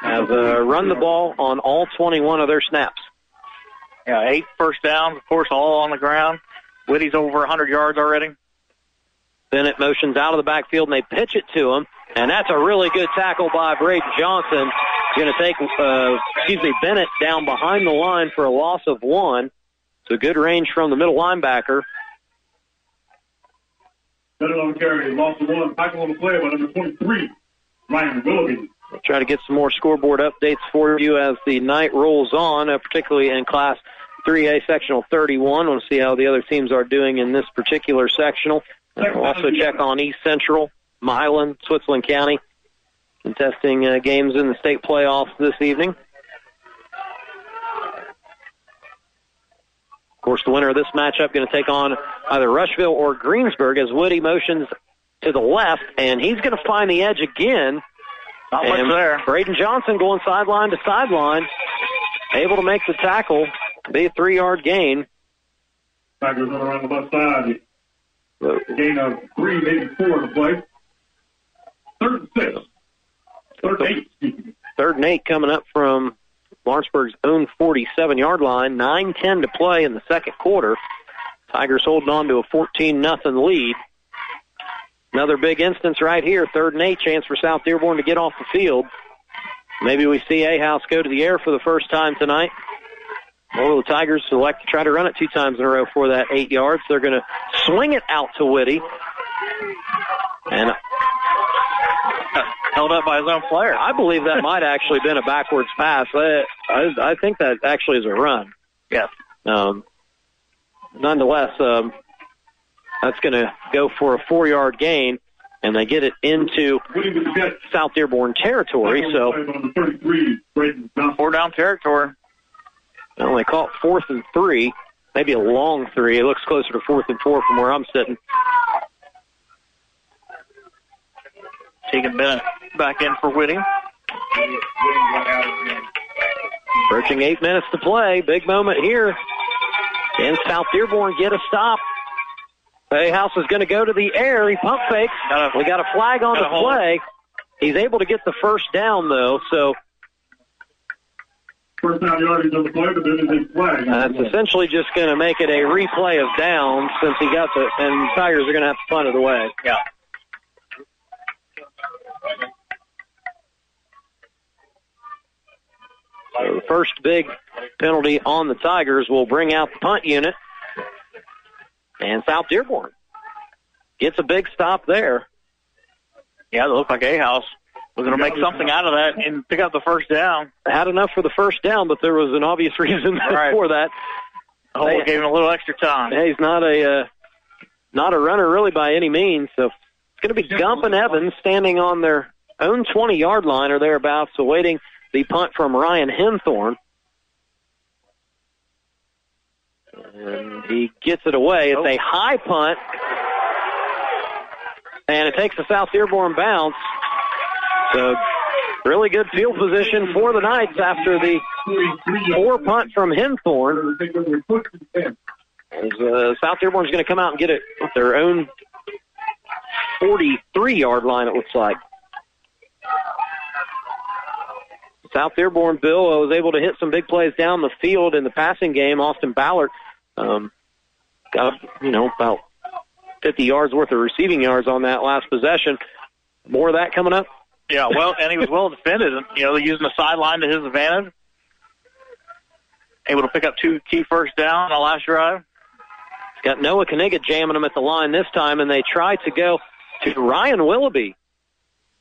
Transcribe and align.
have 0.00 0.30
uh, 0.30 0.60
run 0.60 0.88
the 0.88 0.94
ball 0.94 1.34
on 1.38 1.58
all 1.58 1.86
21 1.96 2.40
of 2.40 2.48
their 2.48 2.62
snaps. 2.62 3.00
Yeah, 4.06 4.30
eight 4.30 4.44
first 4.56 4.80
downs, 4.82 5.18
of 5.18 5.26
course, 5.28 5.48
all 5.50 5.80
on 5.80 5.90
the 5.90 5.98
ground. 5.98 6.38
Whitty's 6.86 7.14
over 7.14 7.40
100 7.40 7.68
yards 7.68 7.98
already. 7.98 8.30
Bennett 9.50 9.78
motions 9.78 10.16
out 10.16 10.32
of 10.32 10.38
the 10.38 10.44
backfield 10.44 10.88
and 10.88 10.96
they 10.96 11.16
pitch 11.16 11.34
it 11.34 11.44
to 11.54 11.72
him. 11.72 11.86
And 12.14 12.30
that's 12.30 12.48
a 12.50 12.58
really 12.58 12.88
good 12.90 13.08
tackle 13.14 13.50
by 13.52 13.74
Braden 13.74 14.08
Johnson. 14.18 14.70
Going 15.16 15.32
to 15.32 15.38
take, 15.38 15.56
uh, 15.78 16.16
excuse 16.36 16.62
me, 16.62 16.72
Bennett 16.82 17.08
down 17.20 17.44
behind 17.44 17.86
the 17.86 17.90
line 17.92 18.30
for 18.34 18.44
a 18.44 18.50
loss 18.50 18.80
of 18.86 19.02
one. 19.02 19.50
So 20.08 20.16
good 20.16 20.36
range 20.36 20.70
from 20.74 20.90
the 20.90 20.96
middle 20.96 21.14
linebacker. 21.14 21.82
Better 24.40 24.54
on 24.60 24.74
carry. 24.74 25.14
Lost 25.14 25.40
of 25.40 25.48
one. 25.48 25.74
Tackle 25.74 26.02
on 26.02 26.12
the 26.12 26.18
play 26.18 26.38
by 26.38 26.48
number 26.48 26.72
23. 26.72 27.30
Ryan 27.90 28.22
Willoughby. 28.24 28.68
We'll 28.92 29.00
try 29.04 29.18
to 29.18 29.24
get 29.24 29.40
some 29.46 29.56
more 29.56 29.70
scoreboard 29.70 30.20
updates 30.20 30.56
for 30.72 30.98
you 30.98 31.18
as 31.18 31.36
the 31.46 31.60
night 31.60 31.92
rolls 31.92 32.32
on, 32.32 32.70
uh, 32.70 32.78
particularly 32.78 33.30
in 33.30 33.44
Class 33.44 33.76
3A 34.26 34.64
Sectional 34.66 35.04
31. 35.10 35.68
We'll 35.68 35.80
see 35.90 35.98
how 35.98 36.14
the 36.14 36.26
other 36.26 36.42
teams 36.42 36.72
are 36.72 36.84
doing 36.84 37.18
in 37.18 37.32
this 37.32 37.44
particular 37.54 38.08
sectional. 38.08 38.62
Uh, 38.96 39.04
We'll 39.14 39.24
also 39.24 39.50
check 39.50 39.78
on 39.78 40.00
East 40.00 40.18
Central, 40.24 40.70
Milan, 41.00 41.56
Switzerland 41.66 42.06
County, 42.06 42.38
contesting 43.22 43.86
uh, 43.86 43.98
games 43.98 44.34
in 44.36 44.48
the 44.48 44.56
state 44.58 44.82
playoffs 44.82 45.36
this 45.38 45.54
evening. 45.60 45.90
Of 45.90 45.96
course, 50.28 50.44
the 50.44 50.50
winner 50.50 50.68
of 50.68 50.74
this 50.74 50.86
matchup 50.94 51.32
going 51.32 51.46
to 51.46 51.52
take 51.52 51.70
on 51.70 51.96
either 52.30 52.50
Rushville 52.50 52.92
or 52.92 53.14
Greensburg 53.14 53.78
as 53.78 53.90
Whitty 53.90 54.20
motions 54.20 54.68
to 55.22 55.32
the 55.32 55.38
left, 55.38 55.82
and 55.96 56.20
he's 56.20 56.38
going 56.40 56.56
to 56.56 56.62
find 56.66 56.90
the 56.90 57.02
edge 57.02 57.20
again. 57.20 57.80
Not 58.52 58.68
much 58.68 58.88
there. 58.90 59.22
Braden 59.24 59.56
Johnson 59.58 59.96
going 59.96 60.20
sideline 60.24 60.70
to 60.70 60.76
sideline, 60.84 61.46
able 62.34 62.56
to 62.56 62.62
make 62.62 62.82
the 62.86 62.92
tackle, 62.92 63.46
be 63.90 64.04
a 64.04 64.10
three-yard 64.10 64.62
gain. 64.62 65.06
Tigers 66.20 66.48
run 66.48 66.60
around 66.60 66.88
the 66.88 66.94
left 66.94 67.10
side. 67.10 67.60
Gain 68.76 68.98
of 68.98 69.20
three, 69.34 69.60
maybe 69.60 69.88
four 69.94 70.24
in 70.24 70.28
the 70.28 70.34
play. 70.34 70.62
Third 72.00 72.20
and 72.20 72.28
six. 72.36 72.58
Third 73.62 73.80
and 73.80 74.06
eight. 74.22 74.54
Third 74.76 74.96
and 74.96 75.04
eight 75.04 75.24
coming 75.24 75.50
up 75.50 75.64
from 75.72 76.16
Lawrenceburg's 76.68 77.14
own 77.24 77.46
47-yard 77.60 78.40
line. 78.40 78.76
9-10 78.76 79.42
to 79.42 79.48
play 79.48 79.84
in 79.84 79.94
the 79.94 80.02
second 80.06 80.34
quarter. 80.38 80.76
Tigers 81.50 81.82
holding 81.84 82.10
on 82.10 82.28
to 82.28 82.36
a 82.36 82.42
14 82.42 83.00
nothing 83.00 83.36
lead. 83.36 83.74
Another 85.12 85.38
big 85.38 85.60
instance 85.60 86.02
right 86.02 86.22
here. 86.22 86.46
Third 86.52 86.74
and 86.74 86.82
eight 86.82 87.00
chance 87.00 87.24
for 87.24 87.36
South 87.36 87.62
Dearborn 87.64 87.96
to 87.96 88.02
get 88.02 88.18
off 88.18 88.34
the 88.38 88.44
field. 88.52 88.84
Maybe 89.82 90.06
we 90.06 90.18
see 90.28 90.42
Ahouse 90.42 90.82
go 90.90 91.02
to 91.02 91.08
the 91.08 91.22
air 91.22 91.38
for 91.38 91.50
the 91.50 91.60
first 91.60 91.90
time 91.90 92.14
tonight. 92.18 92.50
Or 93.56 93.76
the 93.76 93.82
Tigers 93.84 94.22
select 94.28 94.60
to 94.60 94.66
try 94.66 94.84
to 94.84 94.90
run 94.90 95.06
it 95.06 95.14
two 95.18 95.28
times 95.28 95.58
in 95.58 95.64
a 95.64 95.68
row 95.68 95.86
for 95.94 96.08
that 96.08 96.26
eight 96.32 96.52
yards. 96.52 96.82
They're 96.88 97.00
going 97.00 97.14
to 97.18 97.24
swing 97.64 97.94
it 97.94 98.02
out 98.10 98.28
to 98.36 98.44
Whitty. 98.44 98.82
And 100.50 100.72
held 102.74 102.92
up 102.92 103.04
by 103.04 103.18
his 103.18 103.26
own 103.28 103.42
player. 103.48 103.74
I 103.74 103.92
believe 103.92 104.24
that 104.24 104.42
might 104.42 104.62
actually 104.62 105.00
been 105.04 105.16
a 105.16 105.22
backwards 105.22 105.68
pass. 105.76 106.06
I, 106.14 106.42
I, 106.68 107.10
I 107.10 107.14
think 107.20 107.38
that 107.38 107.58
actually 107.64 107.98
is 107.98 108.04
a 108.06 108.10
run. 108.10 108.52
Yes. 108.90 109.08
Um, 109.46 109.84
nonetheless, 110.94 111.50
um, 111.60 111.92
that's 113.02 113.18
going 113.20 113.32
to 113.34 113.52
go 113.72 113.90
for 113.98 114.14
a 114.14 114.18
four-yard 114.28 114.78
gain, 114.78 115.18
and 115.62 115.74
they 115.74 115.86
get 115.86 116.04
it 116.04 116.12
into 116.22 116.78
South 117.72 117.92
Dearborn 117.94 118.34
territory. 118.34 119.04
So 119.12 119.30
Number 119.30 119.72
33, 119.74 120.38
Braden 120.54 120.90
Four 121.16 121.30
down 121.30 121.52
territory. 121.52 122.10
well, 123.16 123.36
they 123.36 123.44
call 123.44 123.66
it 123.66 123.72
fourth 123.80 124.04
and 124.08 124.22
three, 124.32 124.72
maybe 125.14 125.32
a 125.32 125.38
long 125.38 125.86
three. 125.94 126.18
It 126.18 126.24
looks 126.24 126.42
closer 126.46 126.72
to 126.72 126.80
fourth 126.86 127.06
and 127.08 127.18
four 127.20 127.42
from 127.46 127.56
where 127.58 127.72
I'm 127.72 127.84
sitting. 127.94 128.16
Tegan 131.92 132.16
Bennett 132.16 132.42
back 132.76 133.00
in 133.02 133.14
for 133.20 133.30
Whitty. 133.30 133.58
Approaching 136.86 137.22
eight 137.22 137.42
minutes 137.42 137.66
to 137.72 137.78
play. 137.78 138.20
Big 138.20 138.46
moment 138.46 138.78
here. 138.82 139.16
Can 140.16 140.36
South 140.46 140.66
Dearborn 140.72 141.14
get 141.18 141.32
a 141.32 141.38
stop? 141.48 141.78
Ahouse 142.92 143.36
is 143.36 143.46
going 143.48 143.60
to 143.60 143.66
go 143.66 143.84
to 143.84 143.92
the 143.92 144.10
air. 144.14 144.48
He 144.48 144.56
pump 144.56 144.80
fakes. 144.90 145.12
we 145.54 145.64
got 145.64 145.80
a 145.80 145.84
flag 145.94 146.22
on 146.22 146.38
the 146.38 146.46
a 146.46 146.48
hold. 146.48 146.64
play. 146.64 147.00
He's 147.60 147.74
able 147.74 147.98
to 147.98 148.06
get 148.06 148.20
the 148.24 148.32
first 148.40 148.72
down 148.72 149.08
though, 149.08 149.40
so 149.50 149.74
First 151.80 152.00
down 152.00 152.18
yardage 152.18 152.52
on 152.54 152.64
the 152.64 152.70
play, 152.70 152.92
but 152.92 153.04
then 153.04 153.26
there's 153.26 153.46
a 153.46 153.52
flag. 153.52 153.86
that's 153.86 154.28
essentially 154.28 154.66
just 154.66 154.88
going 154.96 155.08
to 155.08 155.16
make 155.16 155.40
it 155.40 155.48
a 155.48 155.62
replay 155.62 156.20
of 156.20 156.28
downs 156.36 156.90
since 157.00 157.14
he 157.20 157.26
got 157.26 157.48
the 157.54 157.68
and 157.78 158.10
Tigers 158.16 158.48
are 158.48 158.52
going 158.52 158.62
to 158.62 158.66
have 158.68 158.76
to 158.76 158.82
punt 158.88 159.06
it 159.08 159.14
away. 159.14 159.48
Yeah. 159.64 159.76
So 166.27 166.27
the 166.38 166.62
first 166.68 166.92
big 167.02 167.26
penalty 167.78 168.20
on 168.24 168.48
the 168.48 168.54
Tigers 168.54 169.08
will 169.08 169.26
bring 169.26 169.52
out 169.54 169.70
the 169.72 169.78
punt 169.80 170.04
unit. 170.04 170.34
And 172.00 172.22
South 172.26 172.46
Dearborn 172.48 172.90
gets 173.98 174.18
a 174.18 174.22
big 174.22 174.48
stop 174.54 174.86
there. 174.86 175.26
Yeah, 176.52 176.64
it 176.66 176.68
looked 176.68 176.90
like 176.90 177.00
Ahouse 177.02 177.42
was 177.96 178.06
going 178.06 178.16
to 178.16 178.22
make 178.22 178.34
something 178.40 178.70
out 178.70 178.86
of 178.86 178.92
that 178.94 179.24
and 179.26 179.46
pick 179.48 179.58
up 179.60 179.72
the 179.72 179.80
first 179.80 180.08
down. 180.08 180.52
Had 180.66 180.86
enough 180.88 181.10
for 181.14 181.22
the 181.22 181.30
first 181.34 181.60
down, 181.62 181.88
but 181.88 181.98
there 182.00 182.14
was 182.14 182.32
an 182.34 182.44
obvious 182.44 182.72
reason 182.78 183.16
Right. 183.16 183.52
for 183.52 183.68
that. 183.68 183.90
Oh, 184.74 184.86
They- 184.86 185.04
gave 185.04 185.18
him 185.18 185.24
a 185.24 185.32
little 185.32 185.50
extra 185.50 185.74
time. 185.74 186.12
Hey, 186.12 186.28
he's 186.28 186.38
not 186.38 186.62
a 186.62 187.00
uh, 187.00 187.04
not 187.92 188.14
a 188.14 188.18
runner 188.18 188.48
really 188.48 188.70
by 188.70 188.94
any 188.94 189.08
means. 189.08 189.48
So 189.56 189.66
it's 189.66 189.74
going 190.22 190.34
to 190.34 190.40
be 190.40 190.46
Gump 190.46 190.84
and 190.84 190.94
Evans 190.94 191.32
standing 191.40 191.78
on 191.80 192.00
their 192.00 192.32
own 192.60 192.84
20 192.84 193.16
yard 193.16 193.44
line 193.44 193.72
or 193.72 193.78
thereabouts, 193.80 194.32
awaiting 194.38 194.78
the 195.12 195.24
punt 195.24 195.52
from 195.54 195.74
Ryan 195.74 196.08
Henthorn. 196.08 196.76
And 200.14 200.64
he 200.66 200.90
gets 201.00 201.22
it 201.26 201.34
away. 201.34 201.72
It's 201.72 201.86
a 201.86 201.96
high 201.96 202.36
punt, 202.36 202.78
and 205.08 205.28
it 205.28 205.34
takes 205.34 205.56
a 205.58 205.64
South 205.68 205.88
Dearborn 205.92 206.34
bounce. 206.36 206.74
So 207.92 208.14
really 208.84 209.08
good 209.08 209.28
field 209.30 209.56
position 209.58 210.12
for 210.12 210.32
the 210.32 210.40
Knights 210.40 210.78
after 210.80 211.18
the 211.18 211.40
poor 212.34 212.58
punt 212.58 212.92
from 212.92 213.10
Henthorn. 213.10 213.96
As, 215.70 215.92
uh, 216.00 216.34
South 216.42 216.58
Dearborn's 216.60 216.90
going 216.90 217.04
to 217.04 217.08
come 217.08 217.18
out 217.18 217.32
and 217.32 217.38
get 217.38 217.50
it 217.50 217.62
at 217.82 217.90
their 217.94 218.16
own 218.16 218.48
43 220.00 220.74
yard 220.74 221.04
line, 221.04 221.28
it 221.28 221.34
looks 221.34 221.54
like. 221.54 221.76
South 225.12 225.32
Dearborn, 225.36 225.78
Bill, 225.80 226.12
uh, 226.12 226.18
was 226.18 226.36
able 226.36 226.52
to 226.52 226.60
hit 226.60 226.74
some 226.80 226.90
big 226.90 227.06
plays 227.06 227.32
down 227.38 227.62
the 227.62 227.70
field 227.80 228.14
in 228.14 228.24
the 228.24 228.30
passing 228.30 228.72
game. 228.72 229.00
Austin 229.00 229.32
Ballard 229.32 229.70
um, 230.16 230.50
got, 231.32 231.54
you 231.82 231.90
know, 231.90 232.10
about 232.14 232.38
50 233.22 233.44
yards 233.44 233.74
worth 233.74 233.90
of 233.92 233.98
receiving 233.98 234.42
yards 234.42 234.68
on 234.68 234.82
that 234.82 235.02
last 235.02 235.28
possession. 235.30 235.78
More 236.46 236.68
of 236.68 236.74
that 236.74 236.94
coming 236.94 237.12
up. 237.12 237.26
Yeah, 237.70 237.88
well, 237.94 238.14
and 238.18 238.30
he 238.30 238.38
was 238.38 238.48
well 238.48 238.70
defended. 238.70 239.12
You 239.36 239.42
know, 239.42 239.56
using 239.56 239.82
the 239.82 239.92
sideline 239.96 240.40
to 240.40 240.46
his 240.46 240.64
advantage. 240.64 241.12
Able 243.06 243.22
to 243.22 243.28
pick 243.28 243.44
up 243.44 243.56
two 243.60 243.80
key 243.90 244.04
first 244.08 244.36
down 244.36 244.54
on 244.54 244.70
the 244.70 244.78
last 244.78 245.04
drive. 245.04 245.42
Got 246.42 246.62
Noah 246.62 246.86
Kaniga 246.86 247.22
jamming 247.22 247.54
them 247.54 247.64
at 247.64 247.74
the 247.74 247.80
line 247.80 248.12
this 248.12 248.26
time, 248.32 248.60
and 248.60 248.70
they 248.70 248.82
try 248.90 249.16
to 249.16 249.30
go 249.30 249.58
to 250.04 250.14
Ryan 250.14 250.64
Willoughby, 250.64 251.16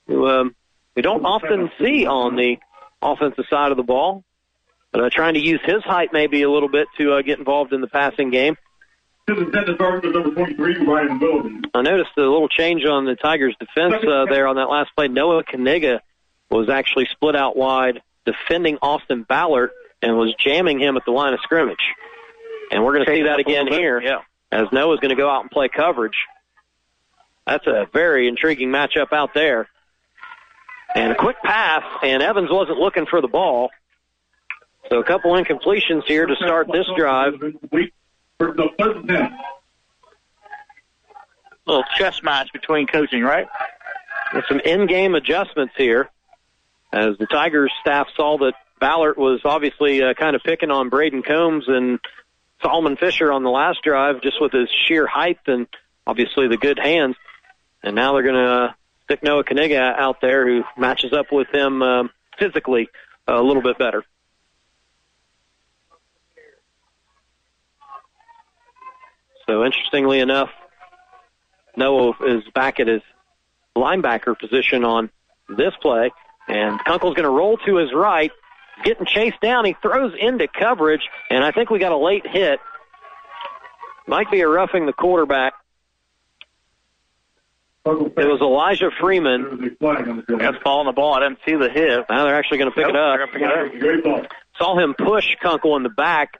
who 0.06 0.28
um, 0.28 0.56
we 0.96 1.02
don't 1.02 1.26
often 1.26 1.72
see 1.80 2.06
on 2.06 2.36
the 2.36 2.58
offensive 3.02 3.46
side 3.50 3.72
of 3.72 3.78
the 3.78 3.84
ball. 3.84 4.24
uh, 4.94 5.10
trying 5.12 5.36
to 5.36 5.40
use 5.40 5.60
his 5.64 5.84
height 5.84 6.10
maybe 6.14 6.42
a 6.44 6.50
little 6.50 6.70
bit 6.70 6.88
to 7.00 7.14
uh, 7.14 7.22
get 7.22 7.38
involved 7.40 7.74
in 7.74 7.82
the 7.82 7.88
passing 7.88 8.30
game. 8.32 8.56
This 9.28 9.38
is 9.38 9.52
Dennis 9.52 9.76
Arthur, 9.80 10.10
number 10.10 10.32
23, 10.32 10.86
Ryan 10.86 11.20
Willoughby. 11.20 11.68
I 11.74 11.82
noticed 11.82 12.12
a 12.18 12.22
little 12.22 12.48
change 12.48 12.86
on 12.86 13.06
the 13.06 13.16
Tigers' 13.16 13.56
defense 13.60 13.96
uh, 14.08 14.26
there 14.30 14.48
on 14.48 14.56
that 14.56 14.70
last 14.70 14.92
play. 14.96 15.10
Noah 15.10 15.44
Kaniga 15.44 16.00
was 16.50 16.70
actually 16.70 17.08
split 17.12 17.36
out 17.36 17.58
wide, 17.58 18.02
defending 18.26 18.78
Austin 18.82 19.24
Ballard, 19.24 19.72
and 20.02 20.16
was 20.18 20.34
jamming 20.40 20.80
him 20.80 20.96
at 20.96 21.04
the 21.06 21.12
line 21.12 21.34
of 21.34 21.42
scrimmage. 21.42 21.76
And 22.72 22.86
we're 22.86 22.94
going 22.94 23.06
to 23.06 23.12
see 23.14 23.24
that 23.24 23.40
again 23.40 23.68
here, 23.68 24.02
Yeah. 24.02 24.20
as 24.52 24.68
Noah's 24.72 25.00
going 25.02 25.10
to 25.16 25.22
go 25.22 25.30
out 25.30 25.42
and 25.42 25.52
play 25.52 25.68
coverage. 25.68 26.16
That's 27.46 27.68
a 27.68 27.86
very 27.94 28.28
intriguing 28.30 28.70
matchup 28.70 29.12
out 29.12 29.34
there. 29.34 29.68
And 30.98 31.12
a 31.12 31.16
quick 31.16 31.36
pass, 31.44 31.84
and 32.02 32.24
Evans 32.24 32.50
wasn't 32.50 32.80
looking 32.80 33.06
for 33.06 33.22
the 33.22 33.28
ball. 33.28 33.70
So 34.90 34.98
a 34.98 35.04
couple 35.04 35.34
incompletions 35.34 36.06
here 36.06 36.26
to 36.26 36.36
start 36.38 36.72
this 36.72 36.88
drive. 36.98 37.34
First 38.40 38.60
up, 38.60 38.72
third 38.80 38.96
and 38.96 39.08
10. 39.08 39.38
little 41.68 41.84
chess 42.00 42.24
match 42.24 42.52
between 42.52 42.88
coaching, 42.88 43.22
right? 43.22 43.48
With 44.34 44.46
some 44.48 44.60
in-game 44.60 45.14
adjustments 45.14 45.76
here, 45.78 46.10
as 46.92 47.16
the 47.20 47.28
Tigers 47.28 47.72
staff 47.80 48.08
saw 48.16 48.40
that 48.40 48.54
Ballard 48.80 49.18
was 49.18 49.42
obviously 49.46 50.02
uh, 50.02 50.16
kind 50.16 50.36
of 50.36 50.42
picking 50.42 50.72
on 50.72 50.90
Braden 50.90 51.22
Combs 51.22 51.66
and 51.68 52.00
Solomon 52.64 52.98
Fisher 52.98 53.32
on 53.32 53.44
the 53.44 53.52
last 53.52 53.84
drive, 53.84 54.24
just 54.24 54.42
with 54.42 54.52
his 54.52 54.70
sheer 54.88 55.06
height 55.06 55.42
and 55.46 55.68
obviously 56.08 56.48
the 56.48 56.58
good 56.58 56.80
hands. 56.80 57.16
And 57.84 57.96
now 57.96 58.14
they're 58.14 58.24
going 58.24 58.34
to 58.34 58.76
stick 59.08 59.24
Noah 59.24 59.46
Kaniga 59.46 59.98
out 59.98 60.20
there, 60.22 60.46
who 60.46 60.64
matches 60.78 61.14
up 61.14 61.32
with 61.32 61.48
him 61.54 61.82
um, 61.82 62.10
physically 62.38 62.90
a 63.26 63.42
little 63.42 63.62
bit 63.62 63.78
better. 63.78 64.04
So 69.48 69.64
interestingly 69.64 70.20
enough, 70.20 70.50
Noah 71.78 72.16
is 72.26 72.44
back 72.54 72.82
at 72.82 72.88
his 72.88 73.02
linebacker 73.78 74.38
position 74.38 74.84
on 74.84 75.10
this 75.48 75.74
play, 75.82 76.12
and 76.50 76.78
Kunkel's 76.82 77.16
going 77.16 77.24
to 77.24 77.30
roll 77.30 77.58
to 77.60 77.76
his 77.78 77.94
right, 77.94 78.32
getting 78.84 79.06
chased 79.06 79.40
down. 79.40 79.64
He 79.64 79.74
throws 79.82 80.14
into 80.20 80.50
coverage, 80.50 81.08
and 81.30 81.46
I 81.46 81.52
think 81.52 81.70
we 81.70 81.80
got 81.80 81.94
a 81.94 81.98
late 81.98 82.28
hit. 82.28 82.60
Might 84.06 84.30
be 84.30 84.42
a 84.42 84.48
roughing 84.50 84.86
the 84.86 84.94
quarterback. 84.94 85.54
It 87.90 88.18
was 88.28 88.42
Elijah 88.42 88.90
Freeman. 89.00 89.78
That's 89.80 90.58
falling 90.64 90.88
the 90.88 90.94
ball. 90.94 91.14
I 91.14 91.22
didn't 91.22 91.40
see 91.46 91.56
the 91.56 91.70
hit. 91.70 92.06
Now 92.10 92.26
they're 92.26 92.36
actually 92.36 92.58
going 92.58 92.72
to 92.72 92.76
pick 92.76 92.86
Yep, 92.88 92.90
it 92.90 92.96
up. 92.96 93.18
they're 93.32 93.40
gonna 93.40 93.70
pick 93.70 94.06
it 94.06 94.08
up. 94.08 94.32
Saw 94.58 94.78
him 94.78 94.94
push 94.94 95.36
Kunkel 95.42 95.76
in 95.78 95.84
the 95.84 95.90
back 95.90 96.40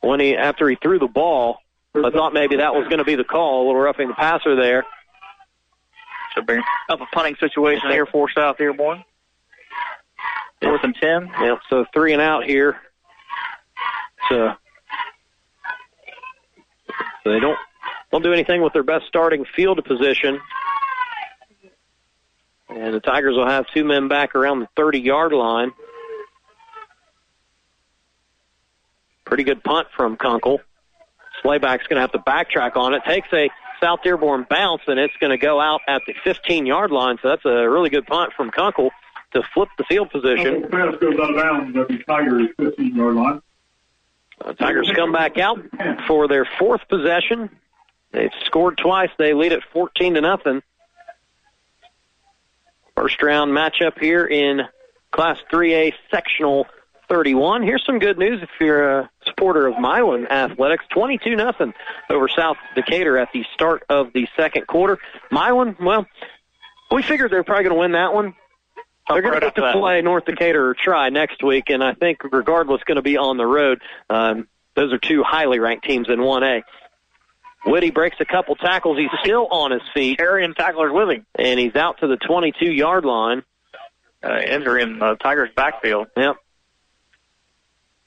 when 0.00 0.20
he 0.20 0.36
after 0.36 0.68
he 0.68 0.76
threw 0.80 0.98
the 0.98 1.08
ball. 1.08 1.58
I 1.94 2.10
thought 2.10 2.32
maybe 2.32 2.56
that 2.56 2.74
was 2.74 2.84
going 2.88 2.98
to 2.98 3.04
be 3.04 3.16
the 3.16 3.24
call, 3.24 3.64
a 3.64 3.66
little 3.66 3.80
roughing 3.80 4.08
the 4.08 4.14
passer 4.14 4.54
there. 4.54 4.84
Should 6.34 6.46
bring 6.46 6.62
up 6.88 7.00
a 7.00 7.06
punting 7.06 7.36
situation 7.40 7.90
here 7.90 8.06
for 8.06 8.30
South 8.30 8.58
Dearborn. 8.58 9.02
Fourth 10.62 10.84
and 10.84 10.94
ten. 10.94 11.30
Yep, 11.40 11.58
so 11.70 11.84
three 11.94 12.12
and 12.12 12.22
out 12.22 12.44
here. 12.44 12.76
So, 14.28 14.52
so 17.24 17.32
they 17.32 17.40
don't 17.40 17.58
don't 18.10 18.22
do 18.22 18.32
anything 18.32 18.62
with 18.62 18.72
their 18.72 18.82
best 18.82 19.06
starting 19.06 19.44
field 19.44 19.84
position. 19.84 20.40
And 22.68 22.94
the 22.94 23.00
Tigers 23.00 23.34
will 23.34 23.48
have 23.48 23.66
two 23.74 23.84
men 23.84 24.08
back 24.08 24.34
around 24.34 24.60
the 24.60 24.68
30 24.76 25.00
yard 25.00 25.32
line. 25.32 25.72
Pretty 29.24 29.44
good 29.44 29.62
punt 29.62 29.88
from 29.96 30.16
Kunkel. 30.16 30.60
Slayback's 31.42 31.86
going 31.86 31.96
to 31.96 32.00
have 32.00 32.12
to 32.12 32.18
backtrack 32.18 32.76
on 32.76 32.94
it. 32.94 33.02
Takes 33.06 33.28
a 33.32 33.50
South 33.80 34.00
Dearborn 34.02 34.46
bounce, 34.48 34.82
and 34.86 34.98
it's 34.98 35.14
going 35.20 35.30
to 35.30 35.38
go 35.38 35.60
out 35.60 35.80
at 35.86 36.02
the 36.06 36.14
15 36.24 36.66
yard 36.66 36.90
line. 36.90 37.18
So 37.22 37.28
that's 37.28 37.44
a 37.44 37.68
really 37.68 37.90
good 37.90 38.06
punt 38.06 38.32
from 38.36 38.50
Kunkel 38.50 38.90
to 39.32 39.42
flip 39.54 39.68
the 39.76 39.84
field 39.84 40.10
position. 40.10 40.68
Pass 40.70 40.96
goes 40.96 41.14
out 41.20 41.30
of 41.30 41.36
bounds 41.36 41.76
at 41.76 41.88
the 41.88 41.98
Tigers' 42.06 42.48
15 42.58 42.96
yard 42.96 43.14
line. 43.14 43.42
Uh, 44.44 44.52
Tigers 44.52 44.90
come 44.94 45.12
back 45.12 45.36
out 45.38 45.58
for 46.06 46.28
their 46.28 46.48
fourth 46.58 46.82
possession. 46.88 47.50
They've 48.12 48.30
scored 48.44 48.78
twice. 48.78 49.10
They 49.18 49.34
lead 49.34 49.52
at 49.52 49.62
14 49.72 50.14
to 50.14 50.20
nothing. 50.20 50.62
First 52.96 53.22
round 53.22 53.52
matchup 53.52 53.98
here 53.98 54.26
in 54.26 54.62
Class 55.12 55.38
3A 55.52 55.92
Sectional 56.10 56.66
31. 57.08 57.62
Here's 57.62 57.84
some 57.84 57.98
good 57.98 58.18
news 58.18 58.42
if 58.42 58.50
you're 58.60 59.00
a 59.00 59.10
supporter 59.24 59.66
of 59.66 59.78
Milan 59.78 60.26
Athletics. 60.26 60.84
22 60.90 61.36
nothing 61.36 61.74
over 62.10 62.28
South 62.28 62.56
Decatur 62.74 63.18
at 63.18 63.28
the 63.32 63.44
start 63.54 63.84
of 63.88 64.12
the 64.12 64.26
second 64.36 64.66
quarter. 64.66 64.98
Milan, 65.30 65.76
well, 65.80 66.06
we 66.90 67.02
figured 67.02 67.30
they're 67.30 67.44
probably 67.44 67.64
going 67.64 67.74
to 67.74 67.80
win 67.80 67.92
that 67.92 68.12
one. 68.12 68.34
They're 69.08 69.22
going 69.22 69.34
to 69.34 69.40
get 69.40 69.54
to 69.54 69.72
play 69.72 70.02
North 70.02 70.26
Decatur 70.26 70.68
or 70.68 70.74
try 70.74 71.08
next 71.08 71.42
week, 71.42 71.70
and 71.70 71.82
I 71.82 71.94
think 71.94 72.22
regardless, 72.30 72.82
going 72.84 72.96
to 72.96 73.02
be 73.02 73.16
on 73.16 73.38
the 73.38 73.46
road. 73.46 73.80
Um, 74.10 74.48
those 74.74 74.92
are 74.92 74.98
two 74.98 75.22
highly 75.22 75.60
ranked 75.60 75.86
teams 75.86 76.08
in 76.10 76.18
1A. 76.18 76.62
Whitty 77.64 77.90
breaks 77.90 78.16
a 78.20 78.24
couple 78.24 78.54
tackles. 78.56 78.98
He's 78.98 79.10
still 79.20 79.46
on 79.50 79.72
his 79.72 79.82
feet. 79.92 80.18
Carrying 80.18 80.54
tacklers 80.54 80.92
with 80.92 81.10
him. 81.10 81.26
And 81.34 81.58
he's 81.58 81.74
out 81.74 81.98
to 82.00 82.06
the 82.06 82.16
22 82.16 82.66
yard 82.66 83.04
line. 83.04 83.42
Uh, 84.22 84.38
injury 84.38 84.82
in 84.82 84.98
the 84.98 85.14
Tigers' 85.14 85.50
backfield. 85.54 86.08
Yep. 86.16 86.36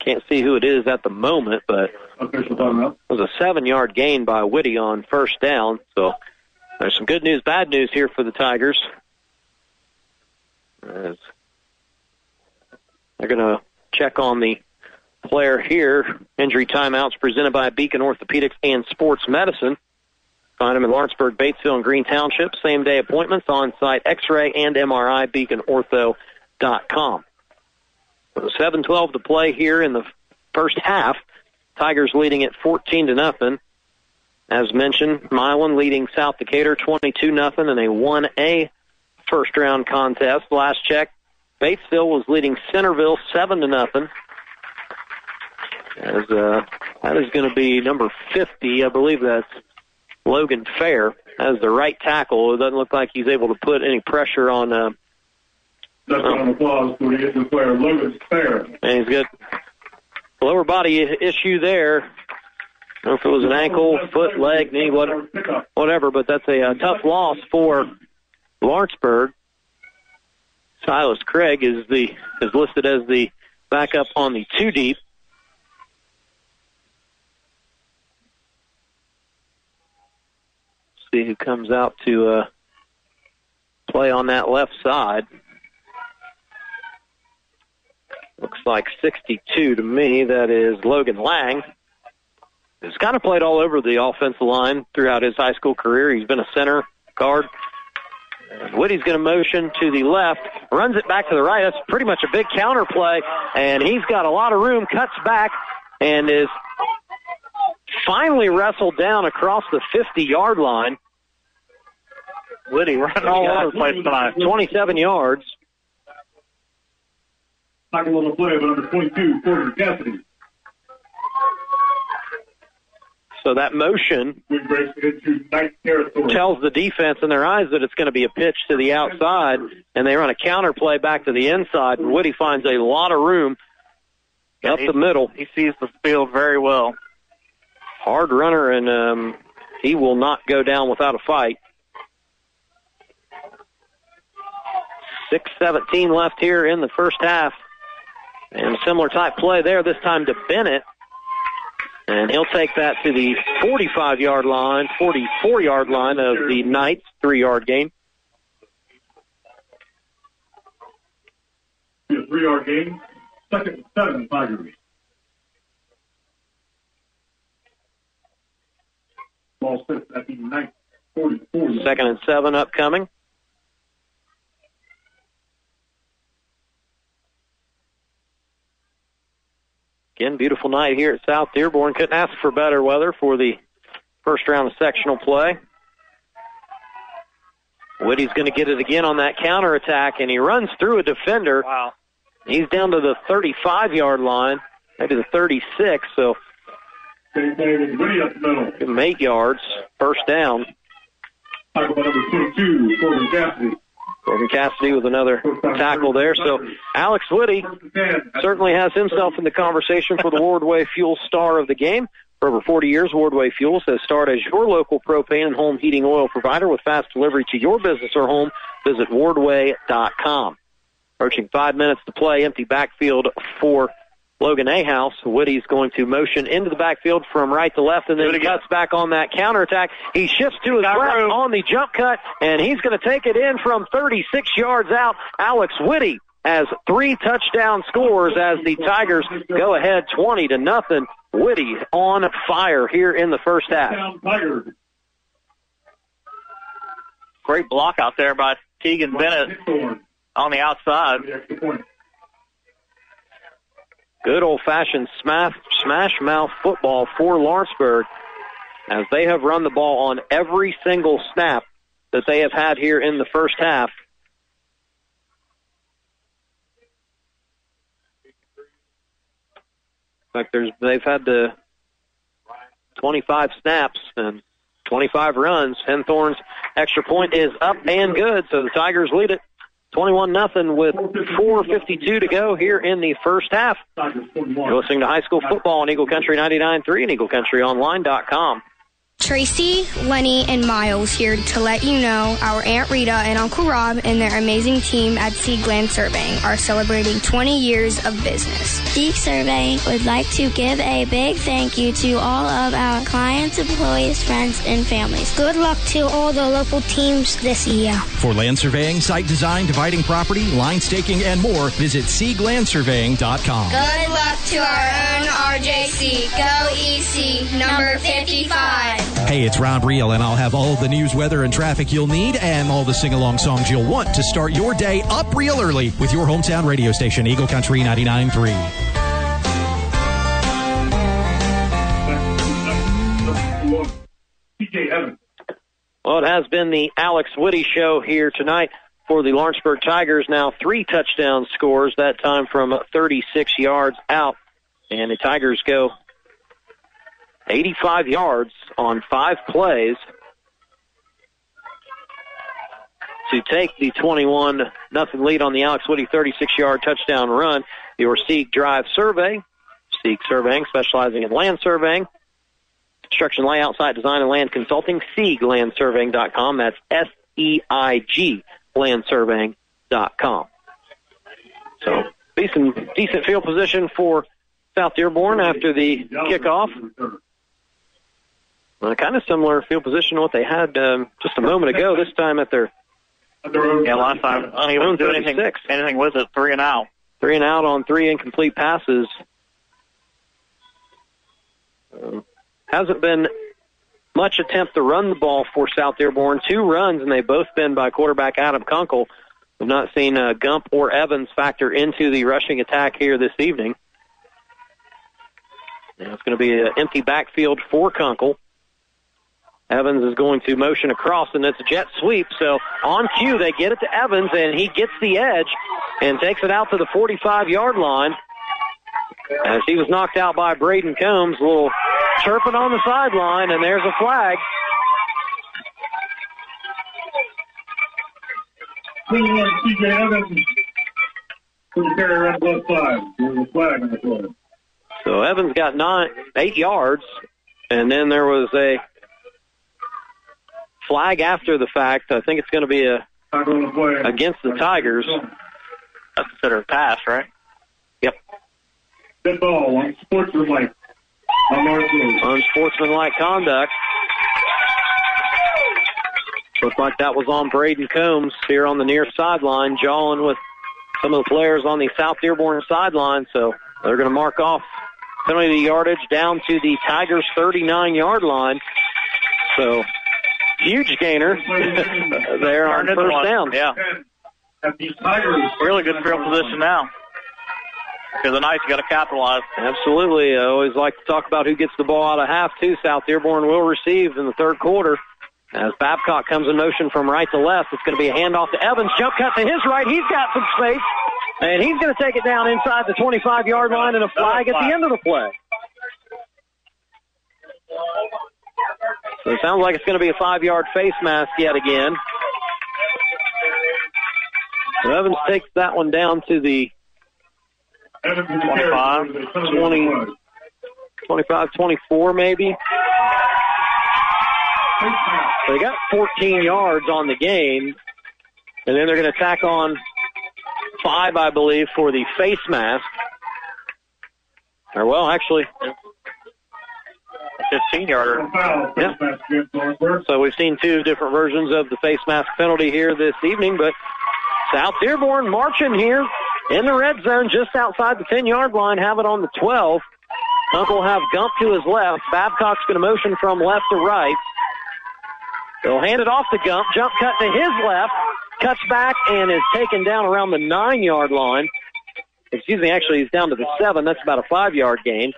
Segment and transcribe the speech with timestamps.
[0.03, 4.25] Can't see who it is at the moment, but it was a seven yard gain
[4.25, 5.79] by Whitty on first down.
[5.95, 6.13] So
[6.79, 8.81] there's some good news, bad news here for the Tigers.
[10.83, 11.15] As
[13.17, 13.61] they're going to
[13.93, 14.59] check on the
[15.24, 16.19] player here.
[16.38, 19.78] Injury timeouts presented by Beacon Orthopedics and Sports Medicine.
[20.57, 22.51] Find them in Lawrenceburg, Batesville, and Green Township.
[22.63, 27.26] Same day appointments on site X-ray and MRI, beaconortho.com.
[28.36, 30.03] With 7-12 to play here in the
[30.53, 31.17] first half.
[31.78, 33.59] Tigers leading at 14 to nothing.
[34.49, 38.69] As mentioned, Milan leading South Decatur 22 nothing in a 1A
[39.30, 40.45] first round contest.
[40.51, 41.11] Last check,
[41.61, 44.09] Batesville was leading Centerville 7 to nothing.
[45.97, 46.61] As uh,
[47.03, 49.47] that is going to be number 50, I believe that's
[50.25, 52.53] Logan Fair as the right tackle.
[52.53, 54.71] It doesn't look like he's able to put any pressure on.
[54.71, 54.89] Uh,
[56.07, 58.65] That's of applause for the Indian player, Logan Fair.
[58.81, 59.25] and he's got
[60.41, 62.03] lower body issue there.
[62.03, 62.07] I
[63.07, 65.09] don't know if it was an ankle, foot, leg, knee, what,
[65.73, 67.89] whatever, but that's a, uh tough loss for
[68.61, 69.31] Lawrenceburg.
[70.85, 72.09] Silas Craig is the
[72.41, 73.31] is listed as the
[73.69, 74.97] backup on the two deep.
[81.14, 82.45] See who comes out to uh,
[83.89, 85.28] play on that left side.
[88.41, 90.24] Looks like 62 to me.
[90.24, 91.62] That is Logan Lang.
[92.82, 96.16] He's kind of played all over the offensive line throughout his high school career.
[96.16, 96.84] He's been a center,
[97.16, 97.45] guard.
[98.74, 100.41] Whitty's going to motion to the left,
[100.72, 101.64] runs it back to the right.
[101.64, 103.22] That's pretty much a big counter play,
[103.55, 105.51] and he's got a lot of room, cuts back,
[106.01, 106.47] and is
[108.05, 110.97] finally wrestled down across the 50 yard line.
[112.69, 114.33] Whitty running all over the oh, place tonight.
[114.41, 115.43] 27 yards.
[117.93, 120.19] Tackle on the play by number 22, Corbin Cassidy.
[123.43, 126.31] So that motion We break into ninth territory.
[126.31, 128.93] tells the defense in their eyes that it's going to be a pitch to the
[128.93, 129.59] outside,
[129.95, 133.11] and they run a counter play back to the inside, and Whitty finds a lot
[133.11, 133.57] of room
[134.63, 135.27] up the middle.
[135.35, 136.93] He sees the field very well.
[138.03, 139.35] Hard runner, and um,
[139.81, 141.57] he will not go down without a fight.
[145.31, 147.53] 6.17 left here in the first half.
[148.51, 150.83] And similar type play there, this time to Bennett.
[152.07, 157.05] And he'll take that to the 45 yard line, 44 yard line of the Knights,
[157.21, 157.91] three yard game.
[162.11, 162.99] Be a three-yard gain.
[163.49, 164.73] Second and.
[169.62, 170.72] Ball sits at the ninth,
[171.16, 171.84] 44.
[171.84, 173.07] Second and seven upcoming.
[180.18, 181.93] Again, beautiful night here at South Dearborn.
[181.93, 183.53] Couldn't ask for better weather for the
[184.24, 185.57] first round of sectional play.
[187.99, 191.03] Woody's going to get it again on that counter attack, and he runs through a
[191.03, 191.64] defender.
[191.64, 191.93] Wow.
[192.47, 194.59] He's down to the 35 yard line,
[194.97, 196.36] maybe the 36, so
[198.99, 199.61] Eight yards,
[199.99, 200.65] first down.
[201.75, 203.71] Tackle number 22, Corbin Cassidy.
[204.25, 205.41] Corbin Cassidy with another
[205.77, 206.36] tackle there.
[206.36, 206.59] So
[206.95, 207.65] Alex Whitty
[208.41, 212.07] certainly has himself in the conversation for the Wardway Fuel Star of the game.
[212.39, 216.03] For over 40 years, Wardway Fuels has starred as your local propane and home heating
[216.03, 218.51] oil provider with fast delivery to your business or home.
[218.86, 220.57] Visit wardway.com.
[221.17, 223.27] Approaching five minutes to play, empty backfield
[223.59, 223.91] for
[224.41, 225.13] Logan Ahouse.
[225.23, 228.63] Whitty's going to motion into the backfield from right to left and then he cuts
[228.69, 229.91] back on that counterattack.
[230.13, 233.37] He shifts to his left on the jump cut and he's going to take it
[233.37, 235.15] in from 36 yards out.
[235.37, 241.05] Alex Whitty has three touchdown scores as the Tigers go ahead 20 to nothing.
[241.33, 243.93] Whitty on fire here in the first half.
[247.43, 249.57] Great block out there by Tegan Bennett
[250.35, 251.19] on the outside.
[254.24, 255.53] Good old fashioned smash,
[255.84, 258.05] smash mouth football for Lawrenceburg
[258.89, 261.63] as they have run the ball on every single snap
[262.11, 263.89] that they have had here in the first half.
[270.34, 271.53] In fact, there's, they've had the
[272.99, 274.41] 25 snaps and
[274.86, 275.78] 25 runs.
[275.88, 276.38] Henthorn's
[276.76, 279.41] extra point is up and good, so the Tigers lead it
[279.93, 283.77] 21 nothing with 4:52 to go here in the first half.
[284.35, 288.61] You're listening to high school football on Eagle Country 99.3 and EagleCountryOnline.com.
[289.22, 293.99] Tracy, Lenny, and Miles here to let you know our Aunt Rita and Uncle Rob
[294.03, 298.82] and their amazing team at Seagland Surveying are celebrating 20 years of business.
[298.91, 303.59] Seek Surveying would like to give a big thank you to all of our clients,
[303.59, 305.36] employees, friends, and families.
[305.38, 307.93] Good luck to all the local teams this year.
[307.93, 313.69] For land surveying, site design, dividing property, line staking, and more, visit SeigLandSurveying.com.
[313.69, 315.28] Good luck to our own
[315.61, 316.32] RJC.
[316.36, 319.11] Go EC, number 55.
[319.32, 322.36] Hey, it's Rob Reel, and I'll have all the news, weather, and traffic you'll need,
[322.36, 325.91] and all the sing along songs you'll want to start your day up real early
[326.01, 328.51] with your hometown radio station, Eagle Country 99.3.
[334.61, 335.17] TJ Evans.
[336.03, 338.71] Well, it has been the Alex Whitty show here tonight
[339.07, 340.25] for the Lawrenceburg Tigers.
[340.27, 344.36] Now three touchdown scores, that time from 36 yards out.
[344.89, 345.91] And the Tigers go
[347.51, 349.97] 85 yards on five plays
[353.31, 357.63] to take the 21 nothing lead on the Alex Whitty 36 yard touchdown run.
[357.97, 359.41] Your Seek Drive Survey,
[360.03, 362.07] Seek Surveying, specializing in land surveying,
[363.03, 365.01] construction layout, site design, and land consulting.
[365.17, 366.57] SeigLandSurveying.com.
[366.57, 368.43] That's S E I G
[368.75, 370.45] LandSurveying.com.
[371.83, 372.03] So
[372.35, 374.25] decent decent field position for
[374.77, 376.69] South Dearborn after the kickoff.
[378.82, 381.95] Uh, kind of similar field position to what they had um, just a moment ago.
[381.95, 382.71] This time at their
[383.45, 385.59] Yeah, last time I don't even do anything, 36.
[385.70, 386.28] anything with it.
[386.33, 386.87] Three and out.
[387.20, 389.08] three and out on three incomplete passes.
[391.93, 392.25] Um,
[392.67, 393.28] hasn't been
[394.16, 396.41] much attempt to run the ball for South Dearborn.
[396.49, 399.08] Two runs, and they've both been by quarterback Adam Kunkel.
[399.59, 403.75] We've not seen uh, Gump or Evans factor into the rushing attack here this evening.
[405.99, 408.39] Now it's going to be an empty backfield for Kunkel.
[409.71, 412.27] Evans is going to motion across, and it's a jet sweep.
[412.37, 415.47] So on cue, they get it to Evans, and he gets the edge
[416.01, 418.11] and takes it out to the 45 yard line.
[419.45, 421.71] As he was knocked out by Braden Combs, a little
[422.23, 424.37] chirping on the sideline, and there's a flag.
[431.95, 432.67] Carry around left.
[433.17, 434.33] There's a flag the.
[435.05, 437.03] So Evans got nine, eight yards,
[437.69, 438.77] and then there was a
[440.92, 442.12] flag after the fact.
[442.12, 445.08] I think it's going to be a against the Tigers.
[446.18, 447.26] That's considered a pass, right?
[448.01, 448.13] Yep.
[449.24, 450.74] Good ball on sportsmanlike.
[451.51, 451.89] On North
[452.24, 453.72] Unsportsmanlike conduct.
[456.62, 460.38] Looked like that was on Braden Combs here on the near sideline, jawing with
[461.01, 463.26] some of the players on the South Dearborn sideline.
[463.34, 463.54] So
[463.84, 464.62] they're going to mark off
[465.26, 468.59] penalty yardage down to the Tigers' 39 yard line.
[469.58, 469.84] So
[470.63, 471.36] huge gainer
[472.42, 473.25] there on first one.
[473.25, 473.51] down.
[473.51, 473.74] Yeah.
[475.62, 476.89] Really good field position now.
[478.13, 479.42] Because the Knights got to capitalize.
[479.58, 480.36] Absolutely.
[480.36, 482.75] I always like to talk about who gets the ball out of half, too.
[482.83, 484.97] South Dearborn will receive in the third quarter.
[485.54, 488.51] As Babcock comes in motion from right to left, it's going to be a handoff
[488.51, 488.92] to Evans.
[489.00, 489.88] Jump cut to his right.
[489.88, 490.82] He's got some space.
[491.42, 494.47] And he's going to take it down inside the 25 yard line and a flag
[494.47, 495.32] at the end of the play.
[499.23, 501.95] So it sounds like it's going to be a five yard face mask yet again.
[504.83, 506.71] So Evans takes that one down to the
[508.03, 509.89] 25, 20,
[511.07, 512.55] 25, 24 maybe.
[515.47, 517.75] They got 14 yards on the game,
[518.65, 519.77] and then they're going to tack on
[520.83, 522.85] five, I believe, for the face mask.
[524.73, 525.43] Or well, actually,
[527.71, 528.29] 15 yarder.
[528.78, 528.93] yeah.
[530.07, 533.73] So we've seen two different versions of the face mask penalty here this evening, but
[534.53, 536.07] South Dearborn marching here
[536.49, 539.82] in the red zone just outside the 10 yard line, have it on the 12.
[540.53, 542.01] Kunkel will have Gump to his left.
[542.11, 544.15] Babcock's going to motion from left to right.
[545.63, 546.65] They'll hand it off to Gump.
[546.75, 547.91] Jump cut to his left.
[548.41, 551.47] Cuts back and is taken down around the nine yard line.
[552.32, 553.86] Excuse me, actually, he's down to the seven.
[553.86, 555.13] That's about a five yard gain.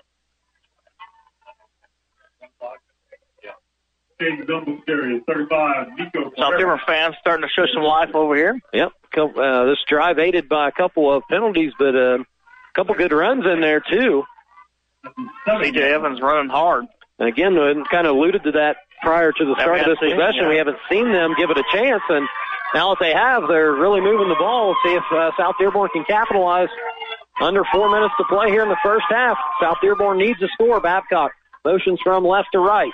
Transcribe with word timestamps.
James 4.24 4.46
Dumble 4.48 4.80
carry 4.86 5.20
35. 5.28 5.88
Nico. 5.98 6.32
South 6.38 6.58
Dearborn 6.58 6.80
fans 6.86 7.16
starting 7.20 7.48
to 7.48 7.54
show 7.54 7.66
some 7.74 7.84
life 7.84 8.14
over 8.14 8.36
here. 8.36 8.60
Yep. 8.74 8.92
Uh, 9.18 9.66
this 9.66 9.78
drive 9.88 10.20
aided 10.20 10.50
by 10.50 10.68
a 10.68 10.72
couple 10.72 11.14
of 11.14 11.24
penalties, 11.30 11.72
but 11.78 11.96
uh, 11.96 12.20
a 12.20 12.26
couple 12.76 12.96
good 12.96 13.12
runs 13.12 13.46
in 13.46 13.62
there, 13.62 13.80
too. 13.82 14.24
CJ 15.48 15.78
Evans 15.78 16.22
running 16.22 16.50
hard. 16.50 16.86
And 17.20 17.28
again, 17.28 17.54
we 17.54 17.84
kind 17.92 18.08
of 18.08 18.16
alluded 18.16 18.44
to 18.44 18.52
that 18.54 18.78
prior 19.02 19.32
to 19.32 19.46
the 19.46 19.56
start 19.60 19.82
of 19.82 19.86
this 19.86 19.98
haven't 20.02 20.18
possession. 20.18 20.44
yeah. 20.44 20.50
We 20.50 20.58
haven't 20.58 20.78
seen 20.90 21.12
them 21.12 21.36
give 21.38 21.50
it 21.52 21.58
a 21.58 21.64
chance, 21.72 22.02
and 22.10 22.28
now 22.74 22.90
that 22.96 23.00
they 23.00 23.14
have, 23.14 23.44
they're 23.48 23.74
really 23.74 24.02
moving 24.02 24.30
the 24.30 24.36
ball. 24.40 24.76
See 24.86 24.94
if 24.94 25.04
uh, 25.12 25.32
South 25.38 25.56
Dearborn 25.60 25.90
can 25.94 26.06
capitalize. 26.06 26.70
Under 27.42 27.64
four 27.74 27.90
minutes 27.90 28.14
to 28.20 28.24
play 28.26 28.50
here 28.50 28.62
in 28.62 28.70
the 28.70 28.78
first 28.84 29.06
half. 29.10 29.38
South 29.60 29.78
Dearborn 29.82 30.20
needs 30.20 30.40
a 30.42 30.48
score. 30.54 30.80
Babcock 30.80 31.32
motions 31.66 32.00
from 32.04 32.24
left 32.24 32.50
to 32.54 32.60
right. 32.60 32.92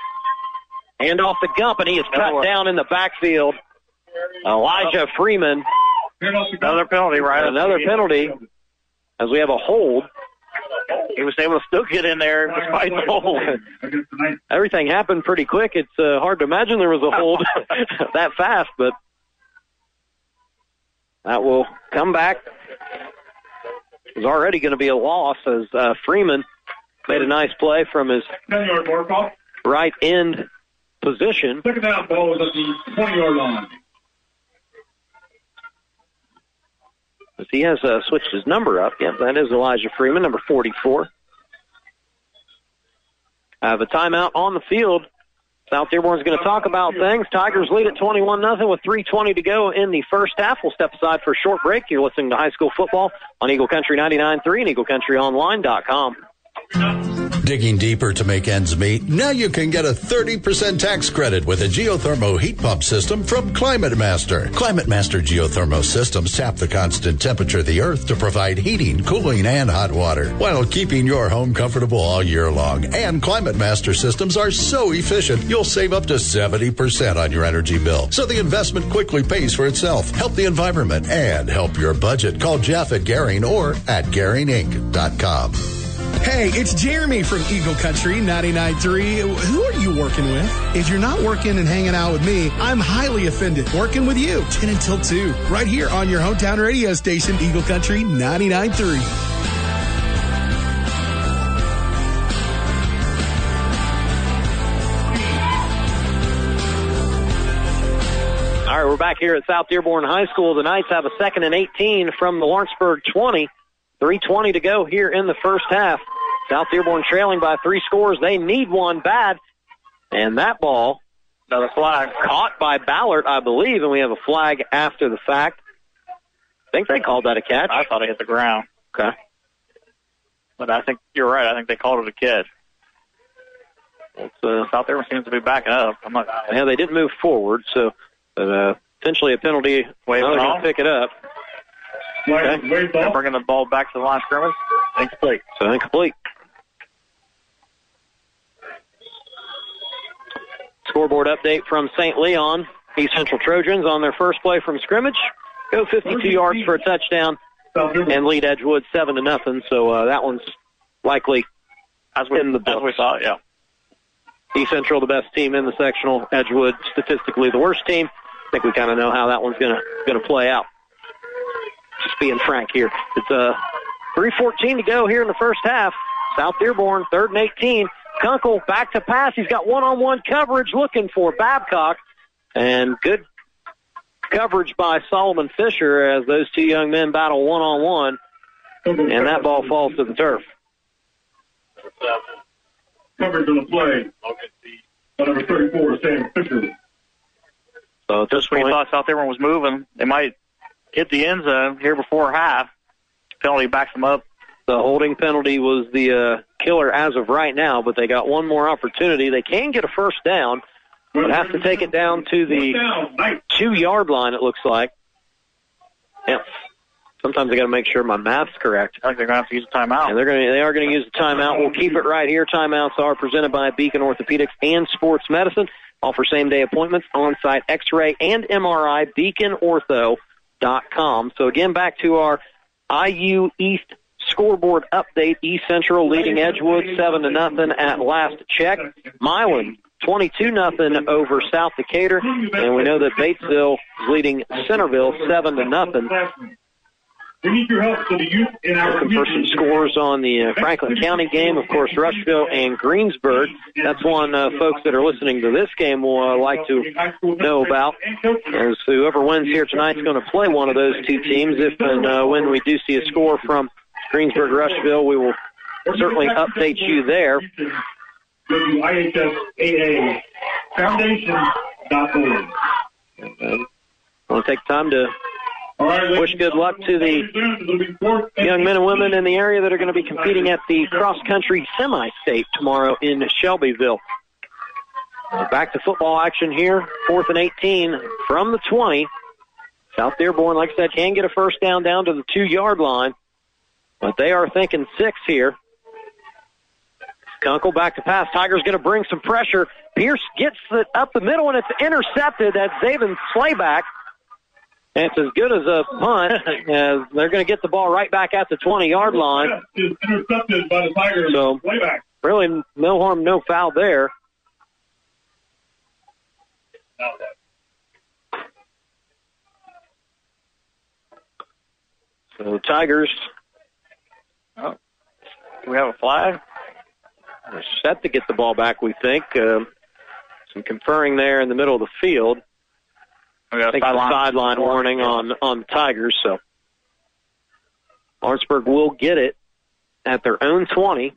Hand 0.99 1.21
off 1.21 1.37
the 1.41 1.49
Gump, 1.57 1.79
and 1.79 1.87
he 1.87 1.95
is 1.95 2.05
cut 2.13 2.43
down 2.43 2.67
in 2.67 2.75
the 2.75 2.83
backfield. 2.89 3.55
Elijah 4.45 5.07
Freeman. 5.15 5.63
Another 6.21 6.85
penalty, 6.85 7.21
right? 7.21 7.45
Another 7.47 7.79
penalty 7.85 8.29
as 9.19 9.29
we 9.29 9.39
have 9.39 9.49
a 9.49 9.57
hold. 9.57 10.03
He 11.15 11.23
was 11.23 11.35
able 11.39 11.59
to 11.59 11.65
still 11.67 11.85
get 11.85 12.05
in 12.05 12.19
there 12.19 12.47
despite 12.47 12.91
the 12.91 13.03
hold. 13.07 13.41
Everything 14.51 14.87
happened 14.87 15.23
pretty 15.23 15.45
quick. 15.45 15.73
It's 15.75 15.87
uh, 15.99 16.19
hard 16.19 16.39
to 16.39 16.45
imagine 16.45 16.79
there 16.79 16.89
was 16.89 17.03
a 17.03 17.15
hold 17.15 17.45
that 18.13 18.33
fast, 18.33 18.69
but 18.77 18.93
that 21.25 21.43
will 21.43 21.65
come 21.91 22.11
back. 22.11 22.37
It 24.05 24.17
was 24.17 24.25
already 24.25 24.59
going 24.59 24.71
to 24.71 24.77
be 24.77 24.87
a 24.87 24.95
loss 24.95 25.37
as 25.45 25.63
uh, 25.73 25.93
Freeman 26.05 26.43
made 27.07 27.21
a 27.21 27.27
nice 27.27 27.51
play 27.59 27.85
from 27.91 28.09
his 28.09 28.23
10 28.49 28.65
yard 28.65 28.87
mark 28.87 29.09
off. 29.11 29.31
right 29.65 29.93
end 30.01 30.47
position. 31.01 31.61
Second 31.65 31.81
down 31.81 32.07
ball 32.07 32.35
is 32.35 32.41
at 32.41 32.53
the 32.53 32.93
20 32.95 33.17
yard 33.17 33.35
line. 33.35 33.67
As 37.39 37.45
he 37.51 37.61
has 37.61 37.79
uh, 37.83 37.99
switched 38.07 38.29
his 38.33 38.45
number 38.45 38.81
up. 38.81 38.93
Yep, 38.99 39.13
that 39.19 39.37
is 39.37 39.49
Elijah 39.51 39.89
Freeman, 39.97 40.23
number 40.23 40.41
44. 40.45 41.07
I 43.61 43.69
have 43.69 43.81
a 43.81 43.85
timeout 43.85 44.31
on 44.35 44.53
the 44.53 44.61
field. 44.69 45.05
South 45.69 45.89
Dearborn's 45.89 46.23
going 46.23 46.37
to 46.37 46.43
talk 46.43 46.65
about 46.65 46.95
things. 46.95 47.27
Tigers 47.31 47.69
lead 47.71 47.87
at 47.87 47.97
21 47.97 48.41
nothing 48.41 48.67
with 48.67 48.81
3:20 48.81 49.35
to 49.35 49.41
go 49.41 49.69
in 49.69 49.91
the 49.91 50.03
first 50.09 50.33
half. 50.37 50.57
We'll 50.63 50.73
step 50.73 50.93
aside 50.93 51.21
for 51.23 51.33
a 51.33 51.35
short 51.35 51.61
break. 51.63 51.83
You're 51.89 52.01
listening 52.01 52.31
to 52.31 52.37
high 52.37 52.51
school 52.51 52.71
football 52.75 53.11
on 53.39 53.51
Eagle 53.51 53.67
Country 53.67 53.97
99.3 53.97 54.67
and 54.67 54.75
EagleCountryOnline.com. 54.75 57.08
Digging 57.49 57.79
deeper 57.79 58.13
to 58.13 58.23
make 58.23 58.47
ends 58.47 58.77
meet? 58.77 59.09
Now 59.09 59.31
you 59.31 59.49
can 59.49 59.71
get 59.71 59.83
a 59.83 59.89
30% 59.89 60.77
tax 60.77 61.09
credit 61.09 61.47
with 61.47 61.63
a 61.63 61.65
geothermal 61.65 62.39
heat 62.39 62.59
pump 62.59 62.83
system 62.83 63.23
from 63.23 63.55
Climate 63.55 63.97
Master. 63.97 64.49
Climate 64.49 64.87
Master 64.87 65.19
geothermal 65.19 65.83
systems 65.83 66.37
tap 66.37 66.57
the 66.57 66.67
constant 66.67 67.19
temperature 67.19 67.57
of 67.57 67.65
the 67.65 67.81
earth 67.81 68.05
to 68.05 68.15
provide 68.15 68.59
heating, 68.59 69.03
cooling, 69.03 69.47
and 69.47 69.67
hot 69.67 69.91
water 69.91 70.29
while 70.33 70.63
keeping 70.63 71.07
your 71.07 71.27
home 71.27 71.55
comfortable 71.55 71.97
all 71.97 72.21
year 72.21 72.51
long. 72.51 72.85
And 72.93 73.19
Climate 73.19 73.55
Master 73.55 73.95
systems 73.95 74.37
are 74.37 74.51
so 74.51 74.91
efficient, 74.91 75.45
you'll 75.45 75.63
save 75.63 75.91
up 75.91 76.05
to 76.05 76.19
70% 76.19 77.15
on 77.15 77.31
your 77.31 77.45
energy 77.45 77.79
bill. 77.79 78.11
So 78.11 78.27
the 78.27 78.39
investment 78.39 78.91
quickly 78.91 79.23
pays 79.23 79.55
for 79.55 79.65
itself. 79.65 80.11
Help 80.11 80.35
the 80.35 80.45
environment 80.45 81.09
and 81.09 81.49
help 81.49 81.79
your 81.79 81.95
budget. 81.95 82.39
Call 82.39 82.59
Jeff 82.59 82.91
at 82.91 83.05
Garing 83.05 83.43
or 83.43 83.71
at 83.87 84.05
GaringInc.com. 84.05 85.78
Hey, 86.17 86.49
it's 86.53 86.73
Jeremy 86.73 87.23
from 87.23 87.41
Eagle 87.49 87.75
Country 87.75 88.15
99.3. 88.15 89.35
Who 89.45 89.63
are 89.63 89.73
you 89.73 89.99
working 89.99 90.25
with? 90.25 90.75
If 90.75 90.87
you're 90.87 90.99
not 90.99 91.21
working 91.21 91.57
and 91.57 91.67
hanging 91.67 91.95
out 91.95 92.13
with 92.13 92.25
me, 92.25 92.49
I'm 92.59 92.79
highly 92.79 93.27
offended. 93.27 93.71
Working 93.73 94.05
with 94.05 94.17
you 94.17 94.43
10 94.51 94.69
until 94.69 94.99
2, 94.99 95.33
right 95.49 95.67
here 95.67 95.89
on 95.89 96.07
your 96.07 96.21
hometown 96.21 96.57
radio 96.63 96.93
station, 96.93 97.35
Eagle 97.41 97.61
Country 97.63 98.03
99.3. 98.03 99.29
All 108.67 108.77
right, 108.77 108.85
we're 108.85 108.97
back 108.97 109.17
here 109.19 109.35
at 109.35 109.43
South 109.45 109.65
Dearborn 109.69 110.03
High 110.03 110.27
School. 110.27 110.53
The 110.55 110.63
Knights 110.63 110.87
have 110.89 111.05
a 111.05 111.09
second 111.19 111.43
and 111.43 111.55
18 111.55 112.11
from 112.17 112.39
the 112.39 112.45
Lawrenceburg 112.45 113.01
20. 113.13 113.49
3.20 114.01 114.53
to 114.53 114.59
go 114.59 114.85
here 114.85 115.09
in 115.09 115.27
the 115.27 115.35
first 115.43 115.65
half. 115.69 115.99
South 116.49 116.67
Dearborn 116.71 117.03
trailing 117.07 117.39
by 117.39 117.57
three 117.61 117.81
scores. 117.85 118.17
They 118.21 118.37
need 118.37 118.69
one 118.69 119.01
bad. 119.01 119.37
And 120.11 120.37
that 120.39 120.59
ball, 120.59 120.99
another 121.49 121.69
flag, 121.75 122.09
caught 122.23 122.57
by 122.59 122.79
Ballard, 122.79 123.25
I 123.27 123.39
believe, 123.39 123.83
and 123.83 123.91
we 123.91 123.99
have 123.99 124.11
a 124.11 124.15
flag 124.25 124.63
after 124.71 125.09
the 125.09 125.19
fact. 125.25 125.61
I 126.07 126.71
think 126.71 126.87
they 126.87 126.99
called 126.99 127.25
that 127.25 127.37
a 127.37 127.41
catch. 127.41 127.69
I 127.71 127.83
thought 127.83 128.01
it 128.01 128.09
hit 128.09 128.17
the 128.17 128.25
ground. 128.25 128.65
Okay. 128.93 129.15
But 130.57 130.69
I 130.69 130.81
think 130.81 130.99
you're 131.13 131.29
right. 131.29 131.47
I 131.47 131.55
think 131.55 131.67
they 131.67 131.75
called 131.75 132.07
it 132.07 132.09
a 132.09 132.11
catch. 132.11 132.47
It's, 134.17 134.35
uh, 134.43 134.65
South 134.71 134.87
Dearborn 134.87 135.05
seems 135.09 135.25
to 135.25 135.31
be 135.31 135.39
backing 135.39 135.71
up. 135.71 135.97
I'm 136.03 136.13
not. 136.13 136.27
yeah, 136.51 136.65
they 136.65 136.75
didn't 136.75 136.93
move 136.93 137.11
forward, 137.21 137.63
so 137.73 137.91
but, 138.35 138.49
uh, 138.49 138.73
potentially 138.99 139.33
a 139.33 139.37
penalty. 139.37 139.85
Wave 140.07 140.23
now 140.23 140.31
it 140.31 140.35
they're 140.35 140.45
going 140.45 140.61
to 140.61 140.67
pick 140.67 140.79
it 140.79 140.87
up. 140.87 141.09
Okay. 142.31 142.89
They're 142.91 143.11
bringing 143.11 143.33
the 143.33 143.43
ball 143.45 143.65
back 143.65 143.91
to 143.93 143.99
the 143.99 144.05
line 144.05 144.17
of 144.17 144.23
scrimmage. 144.23 144.53
Incomplete. 144.99 145.41
So 145.59 145.71
incomplete. 145.71 146.13
Scoreboard 150.87 151.27
update 151.27 151.65
from 151.67 151.89
St. 151.97 152.17
Leon. 152.17 152.67
East 152.97 153.13
Central 153.15 153.39
Trojans 153.39 153.85
on 153.85 154.01
their 154.01 154.13
first 154.13 154.41
play 154.41 154.59
from 154.59 154.79
scrimmage. 154.79 155.17
Go 155.71 155.85
52 155.85 156.29
yards 156.29 156.63
for 156.63 156.75
a 156.75 156.79
touchdown 156.79 157.37
and 157.75 158.25
lead 158.25 158.43
Edgewood 158.43 158.83
7 158.91 159.15
to 159.15 159.21
nothing. 159.21 159.61
So 159.69 159.89
uh, 159.89 160.05
that 160.05 160.23
one's 160.23 160.41
likely 161.03 161.45
as 162.15 162.29
we, 162.29 162.39
in 162.39 162.51
the 162.51 162.59
as 162.59 162.63
books. 162.63 162.83
we 162.83 162.93
thought, 162.97 163.21
yeah. 163.21 163.35
East 164.57 164.71
Central, 164.71 164.99
the 164.99 165.07
best 165.07 165.27
team 165.35 165.53
in 165.53 165.65
the 165.65 165.73
sectional. 165.77 166.27
Edgewood, 166.31 166.75
statistically 166.91 167.51
the 167.51 167.59
worst 167.59 167.85
team. 167.85 168.07
I 168.07 168.51
think 168.51 168.63
we 168.63 168.73
kind 168.73 168.89
of 168.89 168.97
know 168.97 169.11
how 169.11 169.27
that 169.27 169.43
one's 169.43 169.57
gonna 169.59 169.79
gonna 170.07 170.19
play 170.19 170.49
out. 170.49 170.65
Just 172.03 172.19
being 172.19 172.39
frank 172.39 172.69
here. 172.73 172.91
It's 173.15 173.31
uh 173.31 173.53
3:14 174.17 174.77
to 174.77 174.83
go 174.83 175.07
here 175.07 175.21
in 175.21 175.27
the 175.27 175.33
first 175.35 175.59
half. 175.63 175.93
South 176.37 176.55
Dearborn, 176.59 177.05
third 177.11 177.31
and 177.31 177.37
18. 177.37 177.87
Kunkel 178.21 178.61
back 178.67 178.91
to 178.93 179.01
pass. 179.01 179.33
He's 179.35 179.47
got 179.47 179.67
one-on-one 179.67 180.21
coverage 180.27 180.73
looking 180.73 181.09
for 181.09 181.31
Babcock, 181.31 181.97
and 182.55 182.95
good 183.01 183.23
coverage 184.29 184.75
by 184.77 184.99
Solomon 185.09 185.49
Fisher 185.55 186.03
as 186.03 186.25
those 186.25 186.49
two 186.51 186.63
young 186.63 186.91
men 186.91 187.11
battle 187.11 187.45
one-on-one, 187.45 188.17
and 188.85 189.27
that 189.27 189.43
ball 189.43 189.67
falls 189.67 189.95
to 189.95 190.03
the 190.03 190.13
turf. 190.13 190.41
Coverage 193.17 193.49
on 193.49 193.55
the 193.55 193.65
play. 193.65 194.05
By 195.17 195.25
Number 195.25 195.45
34, 195.45 195.99
Sam 196.01 196.31
Fisher. 196.33 196.77
So 198.09 198.23
at 198.23 198.29
this 198.29 198.39
Just 198.39 198.51
when 198.51 198.61
you 198.61 198.65
point, 198.65 198.73
thought 198.73 198.87
South 198.91 199.05
Dearborn 199.05 199.27
was 199.27 199.39
moving, 199.39 199.85
they 199.95 200.05
might 200.05 200.35
hit 200.93 201.09
the 201.09 201.25
end 201.25 201.43
zone 201.43 201.79
here 201.79 201.95
before 201.95 202.31
half. 202.31 202.69
Penalty 203.41 203.67
backs 203.67 203.93
them 203.93 204.03
up. 204.03 204.23
The 204.67 204.77
holding 204.77 205.15
penalty 205.15 205.57
was 205.57 205.87
the 205.93 206.11
uh, 206.11 206.63
killer 206.63 206.93
as 206.93 207.15
of 207.15 207.29
right 207.29 207.55
now, 207.55 207.81
but 207.81 207.95
they 207.95 208.05
got 208.05 208.27
one 208.27 208.47
more 208.47 208.69
opportunity. 208.69 209.29
They 209.29 209.41
can 209.41 209.71
get 209.71 209.83
a 209.83 209.87
first 209.87 210.17
down, 210.23 210.61
but 211.13 211.31
have 211.31 211.51
to 211.53 211.59
take 211.59 211.81
it 211.81 211.91
down 211.91 212.25
to 212.29 212.45
the 212.45 213.41
two 213.57 213.73
yard 213.73 214.09
line. 214.09 214.33
It 214.33 214.43
looks 214.43 214.59
like. 214.63 214.91
Yep. 216.27 216.45
Sometimes 217.21 217.51
I 217.51 217.55
got 217.55 217.63
to 217.63 217.67
make 217.67 217.85
sure 217.85 218.03
my 218.03 218.17
math's 218.17 218.51
correct. 218.59 218.99
I 219.03 219.07
think 219.07 219.17
they're 219.17 219.27
going 219.27 219.37
to 219.37 219.41
have 219.41 219.49
to 219.49 219.55
use 219.55 219.65
a 219.73 219.75
timeout. 219.75 220.09
And 220.09 220.17
they're 220.17 220.25
going 220.25 220.45
to 220.45 220.51
they 220.51 220.61
are 220.61 220.71
going 220.71 220.87
to 220.87 220.93
use 220.93 221.05
the 221.11 221.19
timeout. 221.19 221.59
We'll 221.59 221.71
keep 221.71 221.93
it 221.93 222.05
right 222.05 222.29
here. 222.29 222.45
Timeouts 222.45 222.97
are 222.97 223.15
presented 223.15 223.51
by 223.51 223.71
Beacon 223.71 224.01
Orthopedics 224.01 224.53
and 224.61 224.87
Sports 224.93 225.25
Medicine. 225.29 225.67
Offer 226.01 226.23
same 226.25 226.47
day 226.47 226.61
appointments, 226.61 227.07
on 227.13 227.35
site 227.41 227.63
X-ray 227.67 228.15
and 228.21 228.45
MRI. 228.45 229.07
BeaconOrtho.com. 230.61 231.31
So 231.37 231.47
again, 231.47 231.73
back 231.73 231.99
to 231.99 232.15
our 232.15 232.39
IU 232.91 233.49
East 233.59 233.93
scoreboard 234.27 234.85
update. 234.93 235.37
East 235.41 235.63
Central 235.67 236.09
leading 236.09 236.37
Edgewood 236.39 236.85
seven 236.97 237.23
to 237.23 237.31
nothing 237.31 237.71
at 237.71 237.99
last 237.99 238.35
check. 238.49 238.79
Milan 239.19 239.77
22 240.05 240.51
nothing 240.51 241.09
over 241.09 241.41
South 241.51 241.73
Decatur, 241.75 242.19
and 242.19 242.75
we 242.75 242.83
know 242.83 242.99
that 242.99 243.11
Batesville 243.17 243.73
is 243.73 244.09
leading 244.09 244.43
Centerville 244.67 245.13
seven 245.27 245.55
to 245.57 245.65
nothing. 245.65 246.07
We 247.43 247.51
need 247.51 247.69
your 247.69 247.81
help 247.81 247.99
so 248.09 248.17
the 248.17 248.29
youth 248.29 248.49
in 248.63 248.77
our 248.77 248.95
Looking 248.95 249.17
for 249.17 249.25
some 249.25 249.45
scores 249.45 249.95
on 249.95 250.21
the 250.21 250.47
uh, 250.47 250.53
Franklin 250.59 250.97
County 251.01 251.29
game. 251.31 251.57
Of 251.57 251.69
course, 251.69 251.95
Rushville 251.95 252.47
and 252.51 252.77
Greensburg. 252.77 253.47
That's 253.81 254.03
one 254.03 254.35
uh, 254.35 254.49
folks 254.59 254.81
that 254.83 254.93
are 254.93 255.05
listening 255.05 255.39
to 255.41 255.51
this 255.51 255.69
game 255.77 256.01
will 256.01 256.21
uh, 256.21 256.37
like 256.37 256.67
to 256.67 256.83
know 257.21 257.65
about. 257.65 257.95
As 258.25 258.75
whoever 258.85 259.21
wins 259.21 259.47
here 259.47 259.65
tonight 259.65 259.97
is 259.97 260.03
going 260.03 260.21
to 260.21 260.29
play 260.29 260.49
one 260.49 260.67
of 260.67 260.75
those 260.75 260.95
two 261.05 261.23
teams. 261.23 261.55
If 261.59 261.79
and 261.79 262.05
uh, 262.05 262.25
when 262.25 262.51
we 262.51 262.59
do 262.65 262.77
see 262.85 262.97
a 262.97 263.05
score 263.05 263.39
from 263.45 263.69
Greensburg 264.11 264.51
Rushville, 264.51 265.05
we 265.05 265.15
will 265.15 265.33
certainly 265.97 266.27
update 266.27 266.75
you 266.77 267.03
there. 267.03 267.39
Go 268.49 268.59
to 268.59 268.81
IHSAA 268.81 270.21
Foundation.org. 270.75 272.49
I 273.21 273.65
want 274.29 274.45
to 274.45 274.51
take 274.51 274.65
time 274.65 274.91
to 274.91 275.07
wish 275.79 276.35
good 276.35 276.53
luck 276.53 276.77
to 276.81 276.99
the 276.99 278.27
young 278.37 278.63
men 278.63 278.75
and 278.75 278.85
women 278.85 279.13
in 279.13 279.23
the 279.23 279.35
area 279.35 279.61
that 279.61 279.71
are 279.71 279.77
going 279.77 279.87
to 279.87 279.93
be 279.93 280.03
competing 280.03 280.49
at 280.49 280.59
the 280.67 280.87
cross 280.87 281.17
country 281.27 281.67
semi-state 281.79 282.45
tomorrow 282.53 282.97
in 283.01 283.23
Shelbyville. 283.41 283.99
Back 285.51 285.73
to 285.73 285.79
football 285.85 286.19
action 286.19 286.51
here, 286.51 286.87
fourth 287.07 287.29
and 287.29 287.37
18 287.37 287.99
from 288.27 288.51
the 288.51 288.59
20. 288.69 289.07
South 289.95 290.13
Dearborn, 290.17 290.55
like 290.55 290.71
I 290.71 290.75
said, 290.75 290.91
can 290.91 291.13
get 291.13 291.25
a 291.25 291.29
first 291.29 291.59
down 291.61 291.83
down 291.83 292.05
to 292.05 292.13
the 292.13 292.23
two 292.33 292.43
yard 292.43 292.79
line, 292.79 293.13
but 293.99 294.15
they 294.17 294.31
are 294.31 294.49
thinking 294.49 294.85
six 294.97 295.19
here. 295.27 295.55
Kunkel 297.41 297.71
back 297.71 297.95
to 297.95 298.01
pass. 298.01 298.27
Tiger's 298.33 298.63
going 298.63 298.77
to 298.77 298.83
bring 298.83 299.05
some 299.09 299.21
pressure. 299.21 299.67
Pierce 299.95 300.21
gets 300.37 300.57
it 300.71 300.87
up 300.95 301.11
the 301.13 301.21
middle 301.21 301.49
and 301.49 301.57
it's 301.57 301.67
intercepted. 301.81 302.53
That's 302.53 302.73
Zaven 302.83 303.15
Slayback. 303.33 303.83
It's 305.05 305.17
as 305.17 305.27
good 305.35 305.51
as 305.51 305.65
a 305.65 305.83
punt 305.99 306.33
as 306.69 306.99
they're 307.13 307.29
going 307.29 307.45
to 307.45 307.47
get 307.47 307.61
the 307.61 307.67
ball 307.67 307.89
right 307.89 308.09
back 308.09 308.33
at 308.33 308.47
the 308.49 308.57
20 308.57 308.87
yard 308.87 309.15
line. 309.15 309.49
Is 309.75 309.91
intercepted 310.03 310.69
by 310.69 310.87
the 310.87 310.93
Tigers. 310.93 311.31
So 311.33 311.59
really 312.23 312.63
no 312.75 312.99
harm, 312.99 313.23
no 313.23 313.41
foul 313.47 313.71
there. 313.71 314.11
So 322.37 322.51
the 322.51 322.59
Tigers 322.59 323.09
Oh. 324.57 324.75
We 325.67 325.77
have 325.77 325.87
a 325.87 325.93
flag? 325.93 326.39
They're 327.51 327.63
set 327.85 328.01
to 328.03 328.09
get 328.09 328.23
the 328.27 328.33
ball 328.33 328.53
back, 328.53 328.81
we 328.81 328.93
think. 329.01 329.23
Um 329.35 329.67
some 330.53 330.63
conferring 330.63 331.15
there 331.15 331.41
in 331.41 331.49
the 331.49 331.55
middle 331.55 331.75
of 331.75 331.81
the 331.81 331.87
field. 332.01 332.39
We 333.51 333.59
got 333.59 333.69
I 333.69 333.71
think 333.71 333.83
a 333.83 333.87
sideline, 333.87 334.11
sideline 334.11 334.61
warning 334.61 335.01
on, 335.01 335.31
on 335.41 335.59
the 335.59 335.65
Tigers, 335.65 336.15
so 336.23 336.37
Lawrenceburg 338.21 338.65
will 338.67 338.91
get 338.91 339.17
it 339.17 339.35
at 340.05 340.23
their 340.23 340.41
own 340.43 340.67
20. 340.67 341.13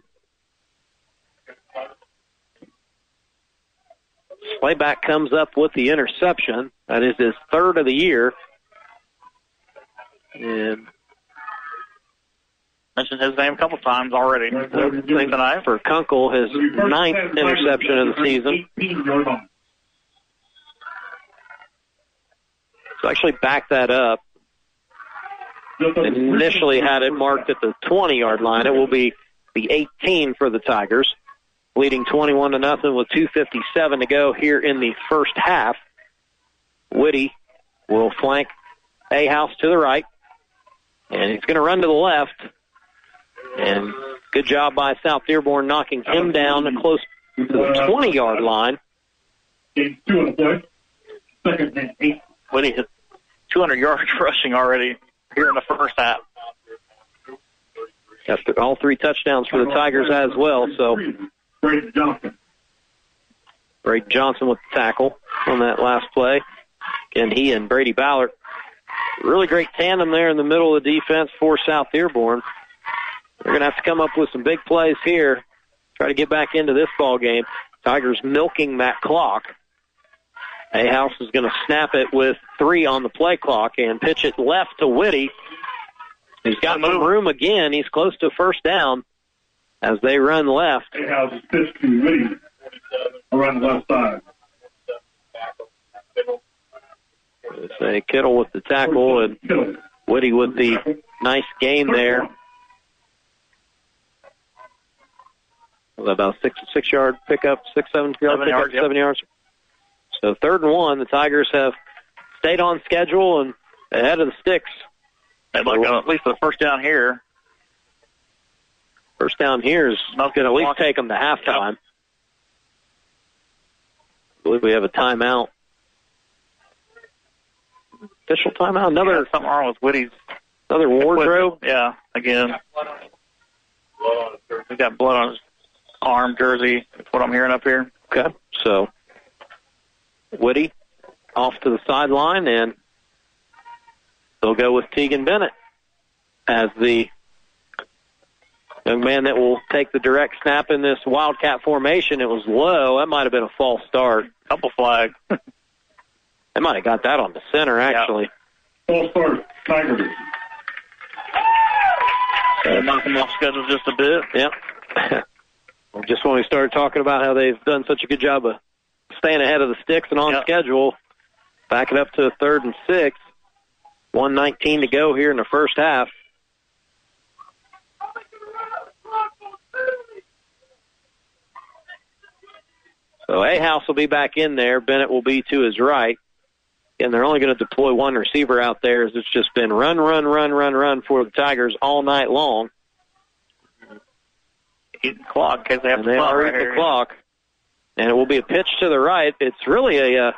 Slayback 4.60 5.02
comes 5.02 5.32
up 5.32 5.56
with 5.56 5.72
the 5.74 5.90
interception. 5.90 6.70
That 6.88 7.02
is 7.02 7.14
his 7.18 7.34
third 7.50 7.78
of 7.78 7.86
the 7.86 7.94
year. 7.94 8.32
And 10.34 10.86
Mentioned 12.96 13.22
his 13.22 13.36
name 13.38 13.54
a 13.54 13.56
couple 13.56 13.78
times 13.78 14.12
already 14.12 14.50
tonight 15.30 15.64
for 15.64 15.78
Kunkel, 15.78 16.30
his 16.30 16.50
ninth 16.52 17.38
interception 17.38 17.98
of 17.98 18.16
the 18.16 18.22
season. 18.22 18.68
So 23.02 23.10
actually 23.10 23.32
back 23.32 23.68
that 23.70 23.90
up. 23.90 24.20
Initially 25.80 26.80
had 26.80 27.02
it 27.02 27.12
marked 27.12 27.50
at 27.50 27.56
the 27.60 27.74
20 27.88 28.16
yard 28.16 28.40
line. 28.40 28.66
It 28.66 28.74
will 28.74 28.86
be 28.86 29.12
the 29.54 29.68
18 30.02 30.34
for 30.34 30.48
the 30.48 30.60
Tigers, 30.60 31.12
leading 31.74 32.04
21 32.04 32.52
to 32.52 32.58
nothing 32.60 32.94
with 32.94 33.08
2:57 33.08 34.00
to 34.00 34.06
go 34.06 34.32
here 34.32 34.60
in 34.60 34.78
the 34.78 34.94
first 35.08 35.32
half. 35.34 35.76
Whitty 36.92 37.34
will 37.88 38.12
flank 38.20 38.48
Ahouse 39.10 39.56
to 39.58 39.66
the 39.66 39.76
right, 39.76 40.04
and 41.10 41.32
he's 41.32 41.40
going 41.40 41.56
to 41.56 41.60
run 41.60 41.80
to 41.80 41.86
the 41.86 41.92
left. 41.92 42.40
And 43.58 43.92
good 44.32 44.46
job 44.46 44.74
by 44.74 44.94
South 45.04 45.22
Dearborn 45.26 45.66
knocking 45.66 46.04
him 46.04 46.32
down 46.32 46.74
close 46.80 47.00
to 47.36 47.46
the 47.46 47.86
20 47.88 48.12
yard 48.12 48.40
line. 48.40 48.78
Second 49.76 51.76
and 51.76 51.90
eight. 52.00 52.20
When 52.50 52.64
he 52.64 52.72
hit 52.72 52.88
200 53.52 53.78
yards 53.78 54.10
rushing 54.20 54.54
already 54.54 54.96
here 55.34 55.48
in 55.48 55.54
the 55.54 55.62
first 55.62 55.94
half. 55.96 56.18
That's 58.26 58.42
all 58.56 58.76
three 58.76 58.96
touchdowns 58.96 59.48
for 59.48 59.64
the 59.64 59.70
Tigers 59.70 60.08
as 60.10 60.30
well. 60.36 60.68
So 60.76 60.96
Brady 61.60 61.90
Johnson. 61.92 62.38
Brady 63.82 64.06
Johnson 64.08 64.48
with 64.48 64.58
the 64.70 64.78
tackle 64.78 65.18
on 65.46 65.60
that 65.60 65.80
last 65.80 66.06
play. 66.14 66.40
And 67.16 67.32
he 67.32 67.52
and 67.52 67.68
Brady 67.68 67.92
Ballard, 67.92 68.30
really 69.22 69.46
great 69.46 69.68
tandem 69.76 70.10
there 70.10 70.30
in 70.30 70.36
the 70.36 70.44
middle 70.44 70.76
of 70.76 70.82
the 70.82 70.92
defense 70.92 71.30
for 71.38 71.58
South 71.66 71.88
Dearborn. 71.92 72.42
They're 73.42 73.52
going 73.52 73.60
to 73.60 73.66
have 73.66 73.76
to 73.76 73.82
come 73.82 74.00
up 74.00 74.10
with 74.16 74.30
some 74.32 74.44
big 74.44 74.60
plays 74.66 74.96
here, 75.04 75.44
try 75.96 76.08
to 76.08 76.14
get 76.14 76.28
back 76.28 76.54
into 76.54 76.74
this 76.74 76.88
ball 76.98 77.18
game. 77.18 77.44
Tigers 77.84 78.20
milking 78.22 78.78
that 78.78 79.00
clock. 79.00 79.44
Ahouse 80.74 81.12
is 81.20 81.30
going 81.30 81.44
to 81.44 81.52
snap 81.66 81.90
it 81.94 82.08
with 82.12 82.36
three 82.58 82.86
on 82.86 83.02
the 83.02 83.08
play 83.08 83.36
clock 83.36 83.72
and 83.78 84.00
pitch 84.00 84.24
it 84.24 84.38
left 84.38 84.70
to 84.78 84.88
Whitty. 84.88 85.30
He's 86.44 86.56
got 86.56 86.80
some 86.80 87.00
room 87.00 87.26
again. 87.26 87.72
He's 87.72 87.88
close 87.88 88.16
to 88.18 88.30
first 88.36 88.62
down 88.62 89.04
as 89.82 89.98
they 90.02 90.18
run 90.18 90.46
left. 90.46 90.86
Ahouse 90.94 91.36
is 91.36 91.42
pitched 91.50 91.80
to 91.82 92.02
Whitty 92.02 92.34
around 93.32 93.60
the 93.60 93.66
left 93.66 93.90
side. 93.90 94.20
It's 97.54 97.74
a 97.80 98.00
Kittle 98.00 98.36
with 98.36 98.50
the 98.52 98.60
tackle 98.62 99.22
and 99.24 99.38
Whitty 100.06 100.32
with 100.32 100.56
the 100.56 100.78
nice 101.22 101.44
gain 101.60 101.92
there. 101.92 102.28
About 105.98 106.36
six 106.42 106.58
six 106.72 106.90
yard 106.90 107.16
pickup, 107.28 107.62
six 107.74 107.90
seven 107.92 108.14
yard 108.20 108.32
Seven 108.32 108.46
pickup, 108.46 108.58
yards, 108.58 108.74
yep. 108.74 108.82
seven 108.82 108.96
yards. 108.96 109.22
So 110.22 110.34
third 110.40 110.62
and 110.62 110.72
one, 110.72 110.98
the 110.98 111.04
Tigers 111.04 111.48
have 111.52 111.74
stayed 112.38 112.60
on 112.60 112.80
schedule 112.84 113.40
and 113.40 113.54
ahead 113.90 114.20
of 114.20 114.28
the 114.28 114.34
sticks. 114.40 114.70
They'd 115.52 115.66
like 115.66 115.80
at 115.80 116.08
least 116.08 116.24
the 116.24 116.36
first 116.40 116.58
down 116.58 116.80
here. 116.80 117.22
First 119.18 119.38
down 119.38 119.60
here 119.62 119.90
is 119.90 119.98
going 120.16 120.32
to 120.32 120.44
at 120.44 120.52
least 120.52 120.78
take 120.78 120.96
them 120.96 121.08
to 121.08 121.14
halftime. 121.14 121.76
I 124.38 124.42
believe 124.42 124.62
we 124.62 124.72
have 124.72 124.84
a 124.84 124.88
timeout. 124.88 125.48
Official 128.26 128.52
timeout. 128.52 128.88
Another 128.88 129.26
something 129.30 129.48
wrong 129.48 129.66
with 129.68 129.76
Whitty's 129.78 130.10
another 130.70 130.88
wardrobe. 130.88 131.58
Yeah, 131.62 131.94
again. 132.14 132.54
He's 134.68 134.78
got 134.78 134.98
blood 134.98 135.16
on 135.16 135.30
his 135.30 135.38
arm, 136.00 136.34
jersey. 136.36 136.86
That's 136.96 137.12
what 137.12 137.22
I'm 137.22 137.32
hearing 137.32 137.52
up 137.52 137.62
here. 137.62 137.92
Okay, 138.12 138.34
so 138.64 138.88
Whitty 140.38 140.72
off 141.34 141.54
to 141.62 141.70
the 141.70 141.78
sideline, 141.86 142.46
and 142.46 142.74
they'll 144.40 144.54
go 144.54 144.72
with 144.72 144.86
Tegan 144.92 145.24
Bennett 145.24 145.52
as 146.46 146.70
the 146.78 147.08
young 148.84 149.00
man 149.00 149.24
that 149.24 149.36
will 149.36 149.60
take 149.70 149.92
the 149.92 149.98
direct 149.98 150.36
snap 150.42 150.70
in 150.70 150.82
this 150.82 150.98
Wildcat 151.06 151.62
formation. 151.62 152.20
It 152.20 152.28
was 152.28 152.42
low. 152.46 152.98
That 152.98 153.06
might 153.06 153.22
have 153.22 153.32
been 153.32 153.44
a 153.44 153.52
false 153.56 153.82
start. 153.88 154.26
Couple 154.48 154.70
flags. 154.76 155.14
they 155.28 156.60
might 156.60 156.76
have 156.76 156.84
got 156.84 157.02
that 157.04 157.20
on 157.20 157.32
the 157.32 157.40
center, 157.52 157.80
actually. 157.80 158.28
False 158.88 159.10
start, 159.10 159.46
Tigers. 159.66 160.08
Uh, 162.64 162.80
knock 162.80 163.04
them 163.04 163.16
off 163.16 163.30
schedule 163.36 163.66
just 163.68 163.86
a 163.88 163.96
bit. 163.96 164.22
Yep. 164.34 165.24
Just 166.08 166.24
when 166.24 166.36
we 166.36 166.44
started 166.44 166.72
talking 166.72 167.02
about 167.02 167.22
how 167.22 167.34
they've 167.34 167.62
done 167.64 167.84
such 167.86 168.02
a 168.02 168.06
good 168.06 168.18
job 168.18 168.46
of 168.46 168.54
staying 169.24 169.40
ahead 169.40 169.60
of 169.60 169.68
the 169.68 169.76
sticks 169.82 170.08
and 170.10 170.18
on 170.18 170.42
schedule, 170.42 170.94
back 171.70 171.92
it 171.92 171.98
up 171.98 172.10
to 172.12 172.26
a 172.26 172.30
third 172.40 172.64
and 172.64 172.74
six. 172.88 173.18
119 174.12 174.82
to 174.82 174.86
go 174.88 175.14
here 175.14 175.30
in 175.30 175.36
the 175.36 175.46
first 175.50 175.74
half. 175.76 176.08
So 183.26 183.38
Ahouse 183.38 183.86
will 183.88 183.94
be 183.94 184.06
back 184.06 184.36
in 184.36 184.56
there. 184.56 184.80
Bennett 184.82 185.08
will 185.08 185.22
be 185.22 185.42
to 185.50 185.60
his 185.62 185.78
right. 185.78 186.18
And 187.00 187.14
they're 187.14 187.24
only 187.24 187.40
going 187.40 187.56
to 187.56 187.58
deploy 187.58 187.94
one 187.94 188.14
receiver 188.14 188.60
out 188.60 188.82
there 188.82 189.06
as 189.06 189.12
it's 189.14 189.30
just 189.32 189.54
been 189.54 189.72
run, 189.72 189.98
run, 189.98 190.26
run, 190.26 190.52
run, 190.52 190.74
run 190.74 191.02
for 191.02 191.24
the 191.24 191.30
Tigers 191.30 191.74
all 191.80 192.02
night 192.02 192.30
long. 192.30 192.68
Eating 195.02 195.18
the 195.18 195.24
clock 195.24 195.64
because 195.64 195.82
they 195.82 195.88
have 195.88 196.00
and 196.00 196.04
to 196.04 196.10
they 196.10 196.16
clock 196.18 196.34
right 196.34 196.52
the 196.52 196.74
clock. 196.74 197.12
And 197.96 198.08
it 198.10 198.14
will 198.14 198.26
be 198.26 198.38
a 198.38 198.42
pitch 198.42 198.68
to 198.80 198.88
the 198.88 198.98
right. 198.98 199.34
It's 199.40 199.66
really 199.66 199.98
a, 199.98 200.28
uh, 200.28 200.32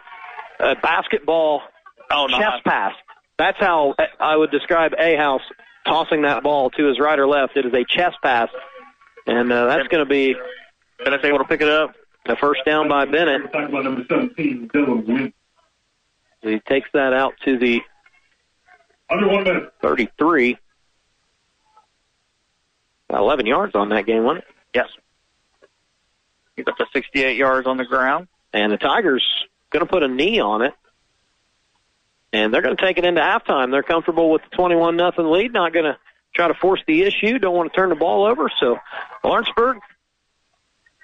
a 0.61 0.75
basketball 0.77 1.63
Oh, 2.11 2.27
no. 2.27 2.39
chest 2.39 2.65
pass. 2.65 2.93
That's 3.39 3.59
how 3.59 3.95
I 4.21 4.37
would 4.37 4.51
describe 4.51 4.93
Ahouse 4.93 5.41
tossing 5.87 6.23
that 6.23 6.43
ball 6.43 6.71
to 6.71 6.87
his 6.87 6.99
right 7.01 7.19
or 7.19 7.27
left. 7.27 7.57
It 7.57 7.67
is 7.67 7.73
a 7.73 7.85
chest 7.85 8.17
pass. 8.23 8.49
And 9.27 9.51
uh, 9.53 9.67
that's 9.67 9.89
going 9.89 10.05
to 10.05 10.09
be 10.09 10.35
Bennett's 11.03 11.25
able 11.25 11.39
to 11.39 11.45
pick 11.45 11.61
it 11.61 11.69
up. 11.69 11.95
a 12.27 12.37
first 12.37 12.61
down 12.67 12.89
by 12.89 13.05
Bennett. 13.07 13.53
Talking 13.53 13.69
about 13.69 13.85
number 13.85 14.05
17, 14.09 14.69
Dylan 14.75 15.07
Wynn. 15.07 15.33
He 16.43 16.61
takes 16.69 16.89
that 16.93 17.13
out 17.15 17.35
to 17.47 17.57
the 17.59 17.81
Under 19.11 19.29
one 19.29 19.45
minute. 19.45 19.73
33. 19.83 20.59
Got 23.11 23.21
11 23.21 23.47
yards 23.47 23.75
on 23.75 23.89
that 23.91 24.07
game, 24.07 24.25
wasn't 24.25 24.45
it? 24.45 24.55
Yes. 24.75 24.87
He's 26.57 26.67
up 26.69 26.77
to 26.77 26.87
68 26.93 27.37
yards 27.37 27.67
on 27.67 27.77
the 27.77 27.85
ground. 27.85 28.29
And 28.53 28.73
the 28.73 28.77
Tigers 28.77 29.25
going 29.71 29.85
to 29.85 29.91
put 29.91 30.03
a 30.03 30.09
knee 30.09 30.41
on 30.41 30.63
it. 30.63 30.75
And 32.33 32.53
they're 32.53 32.63
going 32.63 32.77
to 32.77 32.83
take 32.83 32.99
it 32.99 33.05
into 33.05 33.21
halftime. 33.21 33.71
They're 33.71 33.83
comfortable 33.83 34.31
with 34.31 34.43
the 34.51 34.57
21 34.57 34.97
nothing 34.97 35.27
lead. 35.27 35.53
Not 35.53 35.73
going 35.73 35.85
to 35.85 35.99
try 36.35 36.49
to 36.49 36.55
force 36.55 36.83
the 36.87 37.03
issue. 37.03 37.39
Don't 37.39 37.55
want 37.55 37.73
to 37.73 37.77
turn 37.77 37.91
the 37.91 37.95
ball 37.95 38.27
over. 38.27 38.51
So 38.61 38.79
Lawrenceburg 39.23 39.79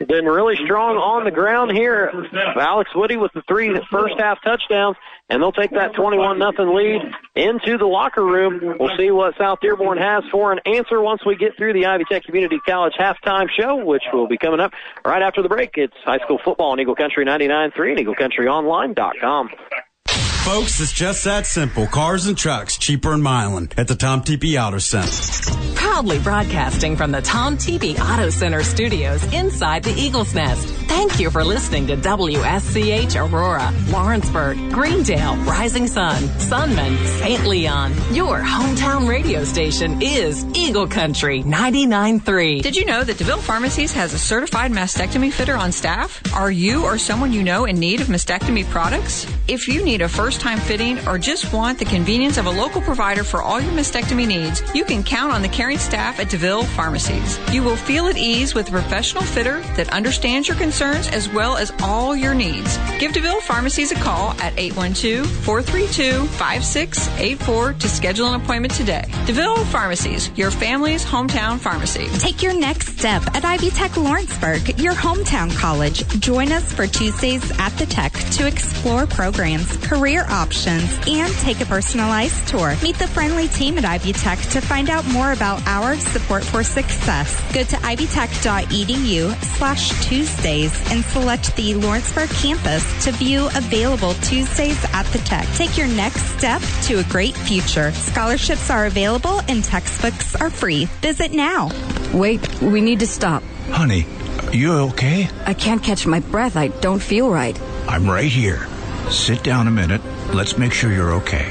been 0.09 0.25
really 0.25 0.57
strong 0.65 0.97
on 0.97 1.25
the 1.25 1.31
ground 1.31 1.73
here. 1.73 2.13
Alex 2.57 2.91
Whitty 2.95 3.17
with 3.17 3.33
the 3.33 3.43
three 3.43 3.79
first 3.91 4.15
half 4.19 4.43
touchdowns, 4.43 4.97
and 5.29 5.43
they'll 5.43 5.53
take 5.53 5.71
that 5.73 5.95
21 5.95 6.39
nothing 6.39 6.75
lead 6.75 7.03
into 7.35 7.79
the 7.79 7.87
locker 7.87 8.25
room. 8.25 8.77
We'll 8.79 8.97
see 8.97 9.11
what 9.11 9.37
South 9.37 9.61
Dearborn 9.61 9.99
has 9.99 10.25
for 10.31 10.53
an 10.53 10.61
answer 10.65 11.01
once 11.01 11.25
we 11.25 11.37
get 11.37 11.57
through 11.57 11.75
the 11.75 11.87
Ivy 11.87 12.05
Tech 12.11 12.25
Community 12.25 12.59
College 12.67 12.95
halftime 12.99 13.49
show, 13.51 13.85
which 13.85 14.05
will 14.13 14.27
be 14.27 14.39
coming 14.39 14.61
up 14.61 14.73
right 15.05 15.23
after 15.23 15.43
the 15.43 15.49
break. 15.49 15.73
It's 15.77 15.95
high 16.05 16.19
school 16.19 16.41
football 16.43 16.73
on 16.73 16.81
Eagle 16.81 16.97
Country 16.97 17.25
99.3 17.25 17.99
and 17.99 18.07
EagleCountryOnline.com. 18.07 19.51
Folks, 20.51 20.81
it's 20.81 20.93
just 20.93 21.23
that 21.27 21.47
simple. 21.47 21.87
Cars 21.87 22.27
and 22.27 22.37
trucks, 22.37 22.77
cheaper 22.77 23.15
in 23.15 23.23
Milan 23.23 23.69
at 23.77 23.87
the 23.87 23.95
Tom 23.95 24.21
Tepe 24.21 24.59
Auto 24.59 24.79
Center. 24.79 25.77
Proudly 25.77 26.19
broadcasting 26.19 26.97
from 26.97 27.13
the 27.13 27.23
Tom 27.23 27.57
Tepe 27.57 27.97
Auto 28.01 28.31
Center 28.31 28.65
studios 28.65 29.23
inside 29.33 29.85
the 29.85 29.93
Eagle's 29.93 30.35
Nest. 30.35 30.67
Thank 30.89 31.21
you 31.21 31.31
for 31.31 31.45
listening 31.45 31.87
to 31.87 31.97
WSCH 31.97 33.15
Aurora, 33.15 33.73
Lawrenceburg, 33.91 34.73
Greendale, 34.73 35.37
Rising 35.45 35.87
Sun, 35.87 36.21
Sunman, 36.41 36.97
St. 37.21 37.47
Leon. 37.47 37.93
Your 38.13 38.41
hometown 38.41 39.09
radio 39.09 39.45
station 39.45 40.03
is 40.03 40.45
Eagle 40.47 40.89
Country 40.89 41.45
99.3. 41.45 42.61
Did 42.61 42.75
you 42.75 42.85
know 42.87 43.05
that 43.05 43.19
DeVille 43.19 43.39
Pharmacies 43.39 43.93
has 43.93 44.15
a 44.15 44.19
certified 44.19 44.73
mastectomy 44.73 45.33
fitter 45.33 45.57
on 45.57 45.71
staff? 45.71 46.21
Are 46.35 46.51
you 46.51 46.85
or 46.85 46.99
someone 46.99 47.33
you 47.33 47.45
know 47.45 47.67
in 47.67 47.79
need 47.79 48.01
of 48.01 48.09
mastectomy 48.09 48.69
products? 48.69 49.33
If 49.47 49.69
you 49.69 49.85
need 49.85 50.03
a 50.03 50.09
first 50.09 50.40
time 50.41 50.59
fitting 50.59 50.99
or 51.07 51.19
just 51.19 51.53
want 51.53 51.79
the 51.79 51.85
convenience 51.85 52.39
of 52.39 52.47
a 52.47 52.51
local 52.51 52.81
provider 52.81 53.23
for 53.23 53.43
all 53.43 53.61
your 53.61 53.73
mastectomy 53.73 54.27
needs, 54.27 54.63
you 54.75 54.85
can 54.85 55.05
count 55.05 55.33
on 55.33 55.43
the 55.43 55.49
caring 55.49 55.79
staff 55.79 56.19
at 56.19 56.31
DeVille 56.31 56.65
Pharmacies. 56.65 57.39
You 57.53 57.63
will 57.63 57.77
feel 57.77 58.09
at 58.09 58.17
ease 58.17 58.55
with 58.55 58.69
a 58.69 58.71
professional 58.71 59.23
fitter 59.23 59.61
that 59.77 59.91
understands 59.91 60.49
your 60.49 60.57
concerns 60.57 61.07
as 61.09 61.29
well 61.29 61.57
as 61.57 61.73
all 61.83 62.17
your 62.17 62.35
needs. 62.35 62.79
Give 62.99 63.13
DeVille 63.13 63.43
Pharmacies 63.43 63.93
a 63.93 63.97
call 63.97 64.31
at 64.41 64.59
812 64.59 65.27
432 65.45 66.27
5684 66.27 67.73
to 67.75 67.89
schedule 67.89 68.29
an 68.29 68.41
appointment 68.41 68.73
today. 68.75 69.05
DeVille 69.27 69.65
Pharmacies, 69.67 70.31
your 70.37 70.51
family's 70.51 71.05
hometown 71.05 71.59
pharmacy. 71.59 72.07
Take 72.19 72.43
your 72.43 72.59
next 72.59 72.99
step 72.99 73.23
at 73.37 73.45
Ivy 73.45 73.71
Tech 73.71 73.97
Lawrenceburg, 73.97 74.81
your 74.81 74.95
hometown 74.95 75.55
college. 75.57 76.07
Join 76.21 76.51
us 76.51 76.73
for 76.73 76.87
Tuesdays 76.87 77.51
at 77.59 77.71
the 77.77 77.87
Tech 77.87 78.13
to 78.13 78.47
explore 78.47 79.07
programs, 79.07 79.77
career 79.79 80.25
options, 80.31 80.99
and 81.07 81.33
take 81.35 81.61
a 81.61 81.67
personalized 81.67 82.47
tour. 82.49 82.77
Meet 82.83 82.99
the 82.99 83.09
friendly 83.09 83.49
team 83.49 83.79
at 83.79 83.85
Ivy 83.85 84.13
Tech 84.13 84.39
to 84.51 84.61
find 84.61 84.91
out 84.91 85.07
more 85.09 85.33
about 85.33 85.67
our 85.67 85.97
support 85.97 86.45
for 86.45 86.63
success. 86.63 87.41
Go 87.53 87.63
to 87.65 87.77
ivytech.edu 87.77 89.35
slash 89.57 90.07
Tuesdays 90.07 90.73
and 90.91 91.05
select 91.05 91.55
the 91.57 91.75
Lawrenceburg 91.75 92.31
campus 92.31 93.05
to 93.05 93.13
view 93.13 93.47
available 93.55 94.15
Tuesdays 94.15 94.83
at 94.93 95.07
the 95.07 95.19
Tech. 95.19 95.47
Take 95.57 95.77
your 95.77 95.89
next 95.89 96.23
step 96.37 96.63
to 96.85 97.01
a 97.01 97.05
great 97.05 97.37
future. 97.37 97.93
Scholarships 97.93 98.71
are 98.71 98.87
available 98.87 99.41
and 99.49 99.65
textbooks 99.65 100.35
are 100.37 100.51
free. 100.51 100.87
Visit 101.03 101.33
now. 101.33 101.71
Wait, 102.13 102.63
we 102.63 102.81
need 102.81 103.01
to 103.01 103.07
stop. 103.07 103.43
Honey, 103.71 104.07
you 104.53 104.73
okay? 104.73 105.29
I 105.47 105.55
can't 105.55 105.83
catch 105.83 106.07
my 106.07 106.21
breath. 106.21 106.57
I 106.57 106.69
don't 106.69 107.01
feel 107.01 107.31
right. 107.31 107.59
I'm 107.89 108.09
right 108.09 108.31
here. 108.31 108.67
Sit 109.11 109.43
down 109.43 109.67
a 109.67 109.71
minute. 109.73 110.01
Let's 110.33 110.57
make 110.57 110.73
sure 110.73 110.93
you're 110.93 111.15
okay. 111.15 111.51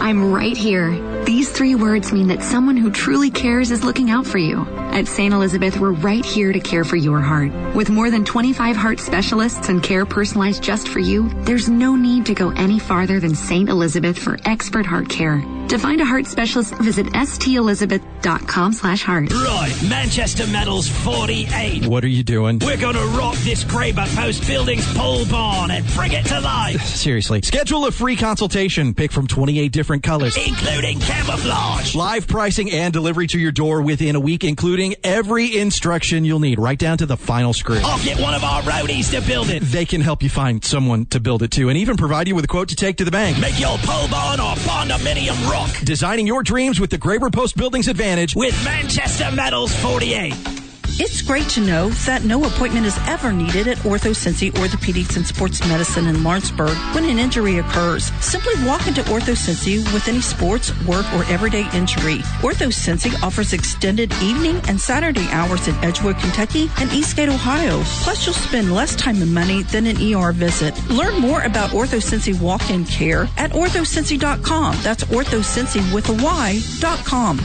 I'm 0.00 0.32
right 0.32 0.56
here. 0.56 1.24
These 1.24 1.50
three 1.50 1.74
words 1.74 2.12
mean 2.12 2.28
that 2.28 2.42
someone 2.42 2.76
who 2.76 2.90
truly 2.90 3.30
cares 3.30 3.70
is 3.70 3.84
looking 3.84 4.10
out 4.10 4.26
for 4.26 4.38
you. 4.38 4.66
At 4.92 5.06
St. 5.06 5.32
Elizabeth, 5.32 5.78
we're 5.78 5.92
right 5.92 6.24
here 6.24 6.52
to 6.52 6.60
care 6.60 6.84
for 6.84 6.96
your 6.96 7.20
heart. 7.20 7.52
With 7.74 7.88
more 7.88 8.10
than 8.10 8.24
25 8.24 8.76
heart 8.76 9.00
specialists 9.00 9.68
and 9.68 9.82
care 9.82 10.04
personalized 10.04 10.62
just 10.62 10.88
for 10.88 10.98
you, 10.98 11.30
there's 11.44 11.68
no 11.68 11.96
need 11.96 12.26
to 12.26 12.34
go 12.34 12.50
any 12.50 12.78
farther 12.78 13.18
than 13.18 13.34
St. 13.34 13.68
Elizabeth 13.68 14.18
for 14.18 14.38
expert 14.44 14.84
heart 14.84 15.08
care. 15.08 15.42
To 15.70 15.78
find 15.78 16.00
a 16.00 16.04
heart 16.04 16.26
specialist, 16.26 16.74
visit 16.78 17.06
stelizabeth.com 17.06 18.72
slash 18.72 19.04
heart. 19.04 19.32
Right, 19.32 19.72
Manchester 19.88 20.44
Metals 20.48 20.88
48. 20.88 21.86
What 21.86 22.02
are 22.02 22.08
you 22.08 22.24
doing? 22.24 22.58
We're 22.58 22.76
gonna 22.76 23.06
rock 23.16 23.36
this 23.36 23.62
Graber 23.62 24.04
Post 24.16 24.48
Buildings 24.48 24.84
pole 24.94 25.24
barn 25.26 25.70
and 25.70 25.86
bring 25.94 26.10
it 26.10 26.26
to 26.26 26.40
life. 26.40 26.84
Seriously. 26.86 27.42
Schedule 27.42 27.86
a 27.86 27.92
free 27.92 28.16
consultation. 28.16 28.94
Pick 28.94 29.12
from 29.12 29.28
28 29.28 29.70
different 29.70 30.02
colors. 30.02 30.36
Including 30.36 30.98
camouflage. 30.98 31.94
Live 31.94 32.26
pricing 32.26 32.72
and 32.72 32.92
delivery 32.92 33.28
to 33.28 33.38
your 33.38 33.52
door 33.52 33.80
within 33.80 34.16
a 34.16 34.20
week, 34.20 34.42
including 34.42 34.96
every 35.04 35.56
instruction 35.56 36.24
you'll 36.24 36.40
need, 36.40 36.58
right 36.58 36.80
down 36.80 36.98
to 36.98 37.06
the 37.06 37.16
final 37.16 37.52
screw. 37.52 37.78
I'll 37.84 38.04
get 38.04 38.18
one 38.18 38.34
of 38.34 38.42
our 38.42 38.62
roadies 38.62 39.12
to 39.12 39.24
build 39.24 39.50
it. 39.50 39.62
They 39.62 39.84
can 39.84 40.00
help 40.00 40.24
you 40.24 40.30
find 40.30 40.64
someone 40.64 41.06
to 41.06 41.20
build 41.20 41.44
it 41.44 41.52
to 41.52 41.68
and 41.68 41.78
even 41.78 41.96
provide 41.96 42.26
you 42.26 42.34
with 42.34 42.44
a 42.44 42.48
quote 42.48 42.70
to 42.70 42.74
take 42.74 42.96
to 42.96 43.04
the 43.04 43.12
bank. 43.12 43.38
Make 43.38 43.60
your 43.60 43.78
pole 43.84 44.08
barn 44.08 44.40
or 44.40 44.56
condominium 44.56 45.48
rock. 45.48 45.59
Designing 45.84 46.26
your 46.26 46.42
dreams 46.42 46.80
with 46.80 46.90
the 46.90 46.98
Graber 46.98 47.32
Post 47.32 47.56
Buildings 47.56 47.88
Advantage 47.88 48.34
with 48.36 48.54
Manchester 48.64 49.30
Metals 49.32 49.74
48. 49.76 50.59
It's 51.02 51.22
great 51.22 51.48
to 51.50 51.62
know 51.62 51.88
that 52.04 52.24
no 52.24 52.44
appointment 52.44 52.84
is 52.84 52.98
ever 53.06 53.32
needed 53.32 53.66
at 53.68 53.78
OrthoCincy 53.78 54.52
Orthopedics 54.52 55.16
and 55.16 55.26
Sports 55.26 55.66
Medicine 55.66 56.06
in 56.06 56.22
Lawrenceburg 56.22 56.76
when 56.94 57.06
an 57.06 57.18
injury 57.18 57.56
occurs. 57.56 58.12
Simply 58.22 58.52
walk 58.66 58.86
into 58.86 59.00
OrthoCincy 59.04 59.78
with 59.94 60.06
any 60.08 60.20
sports, 60.20 60.78
work, 60.84 61.06
or 61.14 61.24
everyday 61.32 61.66
injury. 61.72 62.18
OrthoCincy 62.42 63.22
offers 63.22 63.54
extended 63.54 64.12
evening 64.22 64.60
and 64.68 64.78
Saturday 64.78 65.26
hours 65.30 65.68
in 65.68 65.74
Edgewood, 65.76 66.18
Kentucky 66.18 66.70
and 66.78 66.92
Eastgate, 66.92 67.30
Ohio. 67.30 67.80
Plus, 68.02 68.26
you'll 68.26 68.34
spend 68.34 68.70
less 68.74 68.94
time 68.94 69.22
and 69.22 69.32
money 69.32 69.62
than 69.62 69.86
an 69.86 69.96
ER 70.14 70.32
visit. 70.32 70.78
Learn 70.90 71.18
more 71.18 71.40
about 71.44 71.70
OrthoCincy 71.70 72.38
walk-in 72.42 72.84
care 72.84 73.26
at 73.38 73.52
orthocincy.com. 73.52 74.76
That's 74.82 75.04
orthocincy 75.04 75.94
with 75.94 76.10
a 76.10 76.22
Y.com. 76.22 77.38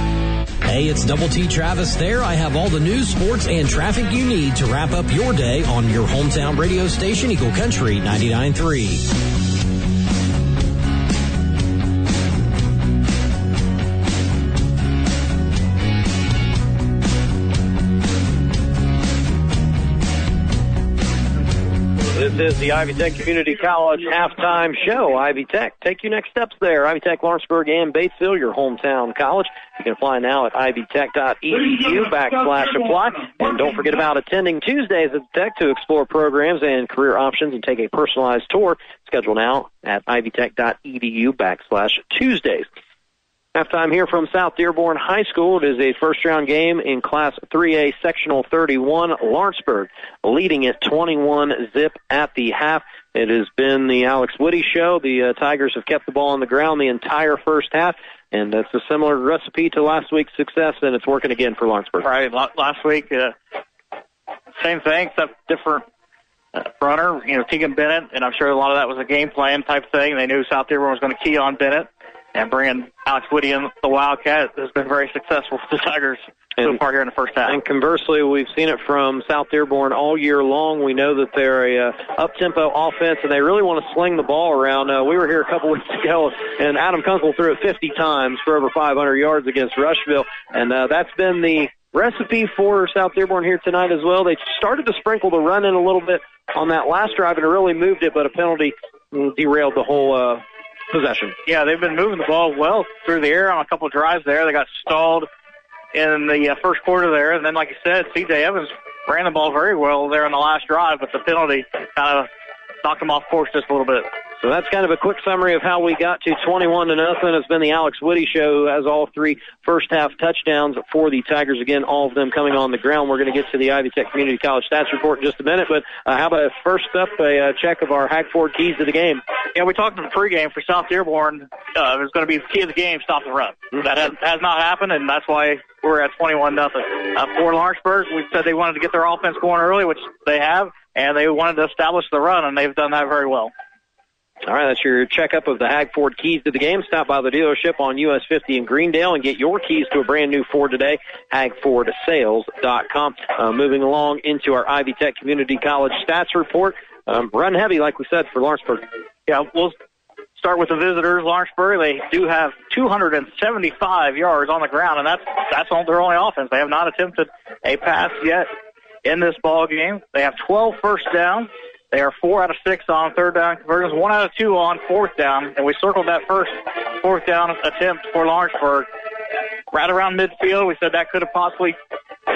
Hey, 0.72 0.88
it's 0.88 1.04
Double 1.04 1.28
T 1.28 1.50
Travis 1.50 1.96
there. 1.96 2.24
I 2.24 2.34
have 2.34 2.56
all 2.56 2.70
the 2.70 2.80
news, 2.80 3.10
sports, 3.10 3.46
and 3.46 3.68
traffic 3.68 4.10
you 4.14 4.26
need 4.26 4.56
to 4.56 4.66
wrap 4.68 4.92
up 4.92 5.12
your 5.12 5.34
day 5.34 5.66
on 5.66 5.90
your 5.90 6.08
hometown 6.08 6.58
radio 6.58 6.88
station, 6.88 7.30
Eagle 7.30 7.52
Country 7.52 7.98
99.3. 7.98 9.41
the 22.62 22.72
Ivy 22.74 22.94
Tech 22.94 23.16
Community 23.16 23.56
College 23.56 24.02
halftime 24.02 24.76
show. 24.86 25.16
Ivy 25.16 25.46
Tech, 25.46 25.80
take 25.80 26.04
your 26.04 26.12
next 26.12 26.30
steps 26.30 26.56
there. 26.62 26.86
Ivy 26.86 27.00
Tech 27.00 27.24
Lawrenceburg 27.24 27.68
and 27.68 27.92
Batesville, 27.92 28.38
your 28.38 28.54
hometown 28.54 29.16
college. 29.16 29.48
You 29.80 29.86
can 29.86 29.94
apply 29.94 30.20
now 30.20 30.46
at 30.46 30.54
ivytech.edu 30.54 32.06
backslash 32.12 32.68
apply. 32.76 33.10
And 33.40 33.58
don't 33.58 33.74
forget 33.76 33.96
about 33.96 34.18
attending 34.18 34.62
Tuesdays 34.62 35.10
at 35.16 35.22
Tech 35.34 35.58
to 35.58 35.72
explore 35.72 36.06
programs 36.06 36.62
and 36.62 36.88
career 36.88 37.18
options 37.18 37.56
and 37.56 37.64
take 37.64 37.80
a 37.80 37.90
personalized 37.90 38.46
tour. 38.52 38.78
Schedule 39.08 39.34
now 39.34 39.72
at 39.84 40.06
ivytech.edu 40.06 41.30
backslash 41.30 41.98
Tuesdays. 42.16 42.66
Halftime 43.56 43.92
here 43.92 44.08
from 44.08 44.30
South 44.32 44.56
Dearborn 44.56 44.96
High 44.96 45.24
School. 45.24 45.62
It 45.62 45.72
is 45.72 45.78
a 45.78 45.94
first 46.00 46.24
round 46.24 46.48
game 46.48 46.80
in 46.80 47.02
Class 47.02 47.34
3A 47.54 47.94
Sectional 48.02 48.46
31. 48.50 49.16
Lawrenceburg 49.22 49.90
leading 50.24 50.64
it 50.64 50.78
21 50.90 51.52
zip 51.74 51.92
at 52.10 52.34
the 52.34 52.52
half. 52.52 52.82
It 53.14 53.28
has 53.28 53.48
been 53.58 53.90
the 53.90 54.06
Alex 54.06 54.36
Whitty 54.40 54.64
show. 54.64 55.00
The 55.04 55.24
uh, 55.24 55.34
Tigers 55.34 55.74
have 55.76 55.86
kept 55.86 56.06
the 56.06 56.14
ball 56.14 56.30
on 56.30 56.40
the 56.40 56.46
ground 56.46 56.80
the 56.80 56.88
entire 56.88 57.36
first 57.36 57.68
half, 57.74 57.98
and 58.32 58.54
that's 58.54 58.74
a 58.74 58.80
similar 58.90 59.18
recipe 59.18 59.70
to 59.72 59.84
last 59.84 60.14
week's 60.14 60.32
success, 60.38 60.76
and 60.82 60.96
it's 60.96 61.06
working 61.06 61.32
again 61.32 61.56
for 61.56 61.68
Lawrenceburg. 61.68 62.06
Right. 62.06 62.32
Last 62.32 62.86
week, 62.86 63.12
uh, 63.12 63.32
same 64.64 64.80
thing, 64.80 65.10
except 65.10 65.46
different 65.50 65.84
uh, 66.54 66.64
runner, 66.82 67.22
you 67.26 67.38
know, 67.38 67.44
Tegan 67.44 67.74
Bennett, 67.74 68.12
and 68.14 68.24
I'm 68.24 68.32
sure 68.32 68.48
a 68.48 68.56
lot 68.56 68.72
of 68.72 68.78
that 68.78 68.88
was 68.88 68.98
a 68.98 69.04
game 69.04 69.30
plan 69.30 69.64
type 69.64 69.92
thing. 69.92 70.16
They 70.16 70.26
knew 70.26 70.46
South 70.50 70.70
Dearborn 70.70 70.92
was 70.92 71.02
going 71.02 71.12
to 71.12 71.22
key 71.22 71.38
on 71.38 71.58
Bennett 71.58 71.90
and 72.34 72.50
bringing 72.50 72.88
Alex 73.06 73.28
Whitty 73.32 73.52
in 73.52 73.70
the 73.82 73.90
Wildcat 73.90 74.52
has 74.58 74.72
been 74.72 74.88
very 74.88 75.10
successful 75.14 75.58
for 75.58 75.78
the 75.78 75.78
Tigers 75.78 76.18
so 76.58 76.78
far 76.78 76.92
here 76.92 77.02
in 77.02 77.08
the 77.08 77.14
first 77.14 77.34
half. 77.36 77.50
And 77.52 77.64
conversely, 77.64 78.22
we've 78.24 78.48
seen 78.56 78.70
it 78.70 78.80
from 78.86 79.24
South 79.28 79.48
Dearborn 79.50 79.94
all 79.94 80.18
year 80.18 80.44
long. 80.44 80.84
We 80.84 80.94
know 80.94 81.16
that 81.16 81.30
they're 81.36 81.66
a 81.66 81.90
uh, 81.90 81.92
up-tempo 82.18 82.72
offense, 82.74 83.20
and 83.24 83.32
they 83.32 83.40
really 83.40 83.64
want 83.64 83.84
to 83.84 83.94
sling 83.94 84.18
the 84.18 84.24
ball 84.24 84.52
around. 84.52 84.90
Uh, 84.90 85.04
we 85.04 85.16
were 85.16 85.28
here 85.28 85.42
a 85.42 85.50
couple 85.50 85.70
weeks 85.72 85.88
ago, 86.04 86.32
and 86.60 86.78
Adam 86.78 87.02
Kunkel 87.02 87.34
threw 87.34 87.54
it 87.54 87.60
50 87.62 87.92
times 87.98 88.40
for 88.44 88.58
over 88.58 88.70
500 88.74 89.16
yards 89.16 89.48
against 89.48 89.78
Rushville, 89.78 90.26
and 90.54 90.72
uh, 90.72 90.88
that's 90.88 91.12
been 91.18 91.42
the 91.42 91.70
recipe 91.94 92.48
for 92.56 92.88
South 92.94 93.14
Dearborn 93.16 93.44
here 93.44 93.60
tonight 93.64 93.92
as 93.92 94.00
well. 94.04 94.24
They 94.24 94.38
started 94.58 94.86
to 94.86 94.94
sprinkle 95.00 95.30
the 95.30 95.40
run 95.40 95.66
in 95.66 95.74
a 95.74 95.84
little 95.84 96.02
bit 96.02 96.22
on 96.56 96.70
that 96.70 96.88
last 96.88 97.16
drive, 97.16 97.38
and 97.38 97.46
really 97.46 97.74
moved 97.74 98.04
it, 98.04 98.14
but 98.14 98.26
a 98.26 98.30
penalty 98.30 98.74
derailed 99.38 99.76
the 99.76 99.84
whole 99.84 100.16
uh, 100.16 100.42
possession. 100.92 101.34
Yeah, 101.48 101.64
they've 101.66 101.80
been 101.80 101.96
moving 101.96 102.18
the 102.18 102.26
ball 102.28 102.56
well 102.56 102.86
through 103.06 103.22
the 103.22 103.30
air 103.30 103.52
on 103.52 103.62
a 103.62 103.66
couple 103.66 103.88
of 103.88 103.94
drives 103.94 104.24
there. 104.26 104.46
They 104.46 104.52
got 104.52 104.68
stalled 104.82 105.26
in 105.94 106.28
the 106.28 106.50
uh, 106.50 106.56
first 106.62 106.82
quarter 106.84 107.12
there, 107.12 107.34
and 107.34 107.46
then, 107.46 107.54
like 107.54 107.70
you 107.70 107.76
said, 107.84 108.06
C.J. 108.14 108.44
Evans 108.44 108.70
ran 109.08 109.26
the 109.26 109.32
ball 109.32 109.52
very 109.52 109.76
well 109.76 110.10
there 110.10 110.26
in 110.26 110.32
the 110.32 110.38
last 110.38 110.68
drive, 110.68 111.00
but 111.00 111.10
the 111.12 111.20
penalty 111.20 111.66
kind 111.96 112.20
of 112.20 112.26
knocked 112.84 113.00
them 113.00 113.12
off 113.12 113.24
course 113.30 113.50
just 113.54 113.66
a 113.70 113.74
little 113.74 113.86
bit. 113.86 114.04
So 114.42 114.50
that's 114.50 114.68
kind 114.70 114.84
of 114.84 114.90
a 114.90 114.98
quick 114.98 115.18
summary 115.24 115.54
of 115.54 115.62
how 115.62 115.82
we 115.82 115.96
got 115.96 116.22
to 116.22 116.34
21 116.44 116.88
to 116.88 116.96
nothing. 116.96 117.30
It's 117.36 117.48
been 117.48 117.62
the 117.62 117.72
Alex 117.72 118.02
Whitty 118.02 118.26
show 118.26 118.66
as 118.66 118.88
all 118.88 119.08
three 119.14 119.38
first 119.64 119.88
half 119.92 120.18
touchdowns 120.18 120.78
for 120.92 121.12
the 121.12 121.22
Tigers. 121.22 121.62
Again, 121.62 121.84
all 121.84 122.08
of 122.08 122.16
them 122.16 122.32
coming 122.32 122.54
on 122.54 122.72
the 122.72 122.80
ground. 122.80 123.08
We're 123.08 123.20
going 123.20 123.32
to 123.32 123.40
get 123.40 123.52
to 123.52 123.60
the 123.60 123.70
Ivy 123.72 123.92
Tech 123.92 124.10
Community 124.10 124.40
College 124.40 124.66
stats 124.72 124.92
report 124.92 125.20
in 125.20 125.26
just 125.26 125.40
a 125.40 125.44
minute, 125.44 125.68
but 125.70 125.84
uh, 126.08 126.18
how 126.18 126.26
about 126.26 126.52
first 126.64 126.88
up 126.96 127.10
a 127.20 127.50
uh, 127.50 127.54
check 127.62 127.84
of 127.84 127.92
our 127.92 128.08
Hag 128.08 128.32
Ford 128.34 128.56
keys 128.58 128.76
to 128.80 128.86
the 128.86 128.92
game? 128.92 129.22
Yeah, 129.56 129.64
we 129.64 129.76
talked 129.76 130.00
in 130.00 130.06
the 130.06 130.10
pregame 130.10 130.52
for 130.52 130.62
South 130.62 130.90
Dearborn. 130.90 131.48
Uh, 131.76 131.98
it 131.98 132.02
was 132.02 132.10
going 132.12 132.26
to 132.26 132.28
be 132.28 132.38
the 132.38 132.48
key 132.52 132.62
of 132.62 132.68
the 132.68 132.74
game, 132.74 133.00
stop 133.04 133.24
the 133.24 133.32
run. 133.32 133.54
Mm-hmm. 133.72 133.86
That 133.86 133.98
has, 134.00 134.12
has 134.22 134.42
not 134.42 134.60
happened, 134.60 134.92
and 134.92 135.08
that's 135.08 135.28
why 135.28 135.58
we're 135.84 136.02
at 136.02 136.12
21 136.18 136.56
nothing. 136.56 136.84
Uh, 137.16 137.28
for 137.38 137.54
Lawrenceburg, 137.54 138.08
we 138.16 138.26
said 138.34 138.44
they 138.44 138.56
wanted 138.56 138.74
to 138.74 138.80
get 138.80 138.92
their 138.92 139.06
offense 139.06 139.38
going 139.40 139.62
early, 139.62 139.86
which 139.86 140.00
they 140.26 140.40
have, 140.40 140.72
and 140.96 141.16
they 141.16 141.28
wanted 141.30 141.58
to 141.58 141.66
establish 141.66 142.06
the 142.12 142.20
run, 142.20 142.44
and 142.44 142.58
they've 142.58 142.74
done 142.74 142.90
that 142.90 143.08
very 143.08 143.28
well. 143.28 143.52
All 144.48 144.56
right, 144.56 144.68
that's 144.68 144.84
your 144.84 145.06
checkup 145.06 145.48
of 145.48 145.60
the 145.60 145.68
Hag 145.68 145.94
Ford 145.94 146.18
keys 146.18 146.42
to 146.44 146.52
the 146.52 146.58
game. 146.58 146.82
Stop 146.88 147.08
by 147.08 147.22
the 147.22 147.30
dealership 147.30 147.80
on 147.80 148.00
US 148.00 148.22
50 148.28 148.58
in 148.58 148.66
Greendale 148.66 149.14
and 149.14 149.24
get 149.24 149.38
your 149.38 149.60
keys 149.60 149.86
to 149.92 150.00
a 150.00 150.04
brand 150.04 150.32
new 150.32 150.44
Ford 150.52 150.72
today. 150.72 150.98
HagfordSales.com. 151.32 153.16
Uh, 153.38 153.52
moving 153.52 153.84
along 153.84 154.22
into 154.24 154.54
our 154.54 154.68
Ivy 154.68 154.94
Tech 154.94 155.16
Community 155.16 155.58
College 155.58 155.92
stats 156.08 156.34
report. 156.34 156.76
Um, 157.06 157.30
run 157.34 157.54
heavy, 157.54 157.80
like 157.80 158.00
we 158.00 158.06
said, 158.10 158.26
for 158.34 158.42
Lawrenceburg. 158.42 158.80
Yeah, 159.28 159.44
we'll 159.54 159.74
start 160.38 160.58
with 160.58 160.70
the 160.70 160.76
visitors. 160.76 161.24
Lawrenceburg, 161.24 161.80
they 161.80 162.02
do 162.12 162.28
have 162.28 162.52
275 162.74 164.18
yards 164.18 164.50
on 164.50 164.62
the 164.62 164.68
ground, 164.68 164.98
and 164.98 165.08
that's 165.08 165.24
that's 165.52 165.70
on 165.72 165.86
their 165.86 166.02
only 166.02 166.16
offense. 166.20 166.50
They 166.52 166.58
have 166.58 166.70
not 166.70 166.88
attempted 166.88 167.30
a 167.64 167.78
pass 167.78 168.12
yet 168.24 168.48
in 169.04 169.20
this 169.20 169.36
ball 169.44 169.68
game. 169.68 170.02
They 170.14 170.24
have 170.24 170.36
12 170.48 170.76
first 170.82 171.06
downs. 171.14 171.50
They 171.92 172.00
are 172.00 172.14
four 172.22 172.42
out 172.42 172.50
of 172.50 172.56
six 172.66 172.86
on 172.88 173.14
third 173.16 173.36
down 173.36 173.58
conversions, 173.58 173.94
one 173.94 174.12
out 174.12 174.24
of 174.24 174.32
two 174.40 174.58
on 174.58 174.80
fourth 174.88 175.12
down, 175.18 175.54
and 175.58 175.66
we 175.66 175.76
circled 175.82 176.08
that 176.08 176.22
first 176.28 176.52
fourth 177.02 177.26
down 177.26 177.52
attempt 177.64 178.08
for 178.14 178.26
Lawrenceburg 178.26 178.86
right 179.74 179.90
around 179.90 180.18
midfield. 180.18 180.68
We 180.68 180.76
said 180.80 180.94
that 180.94 181.12
could 181.12 181.22
have 181.22 181.34
possibly 181.34 181.76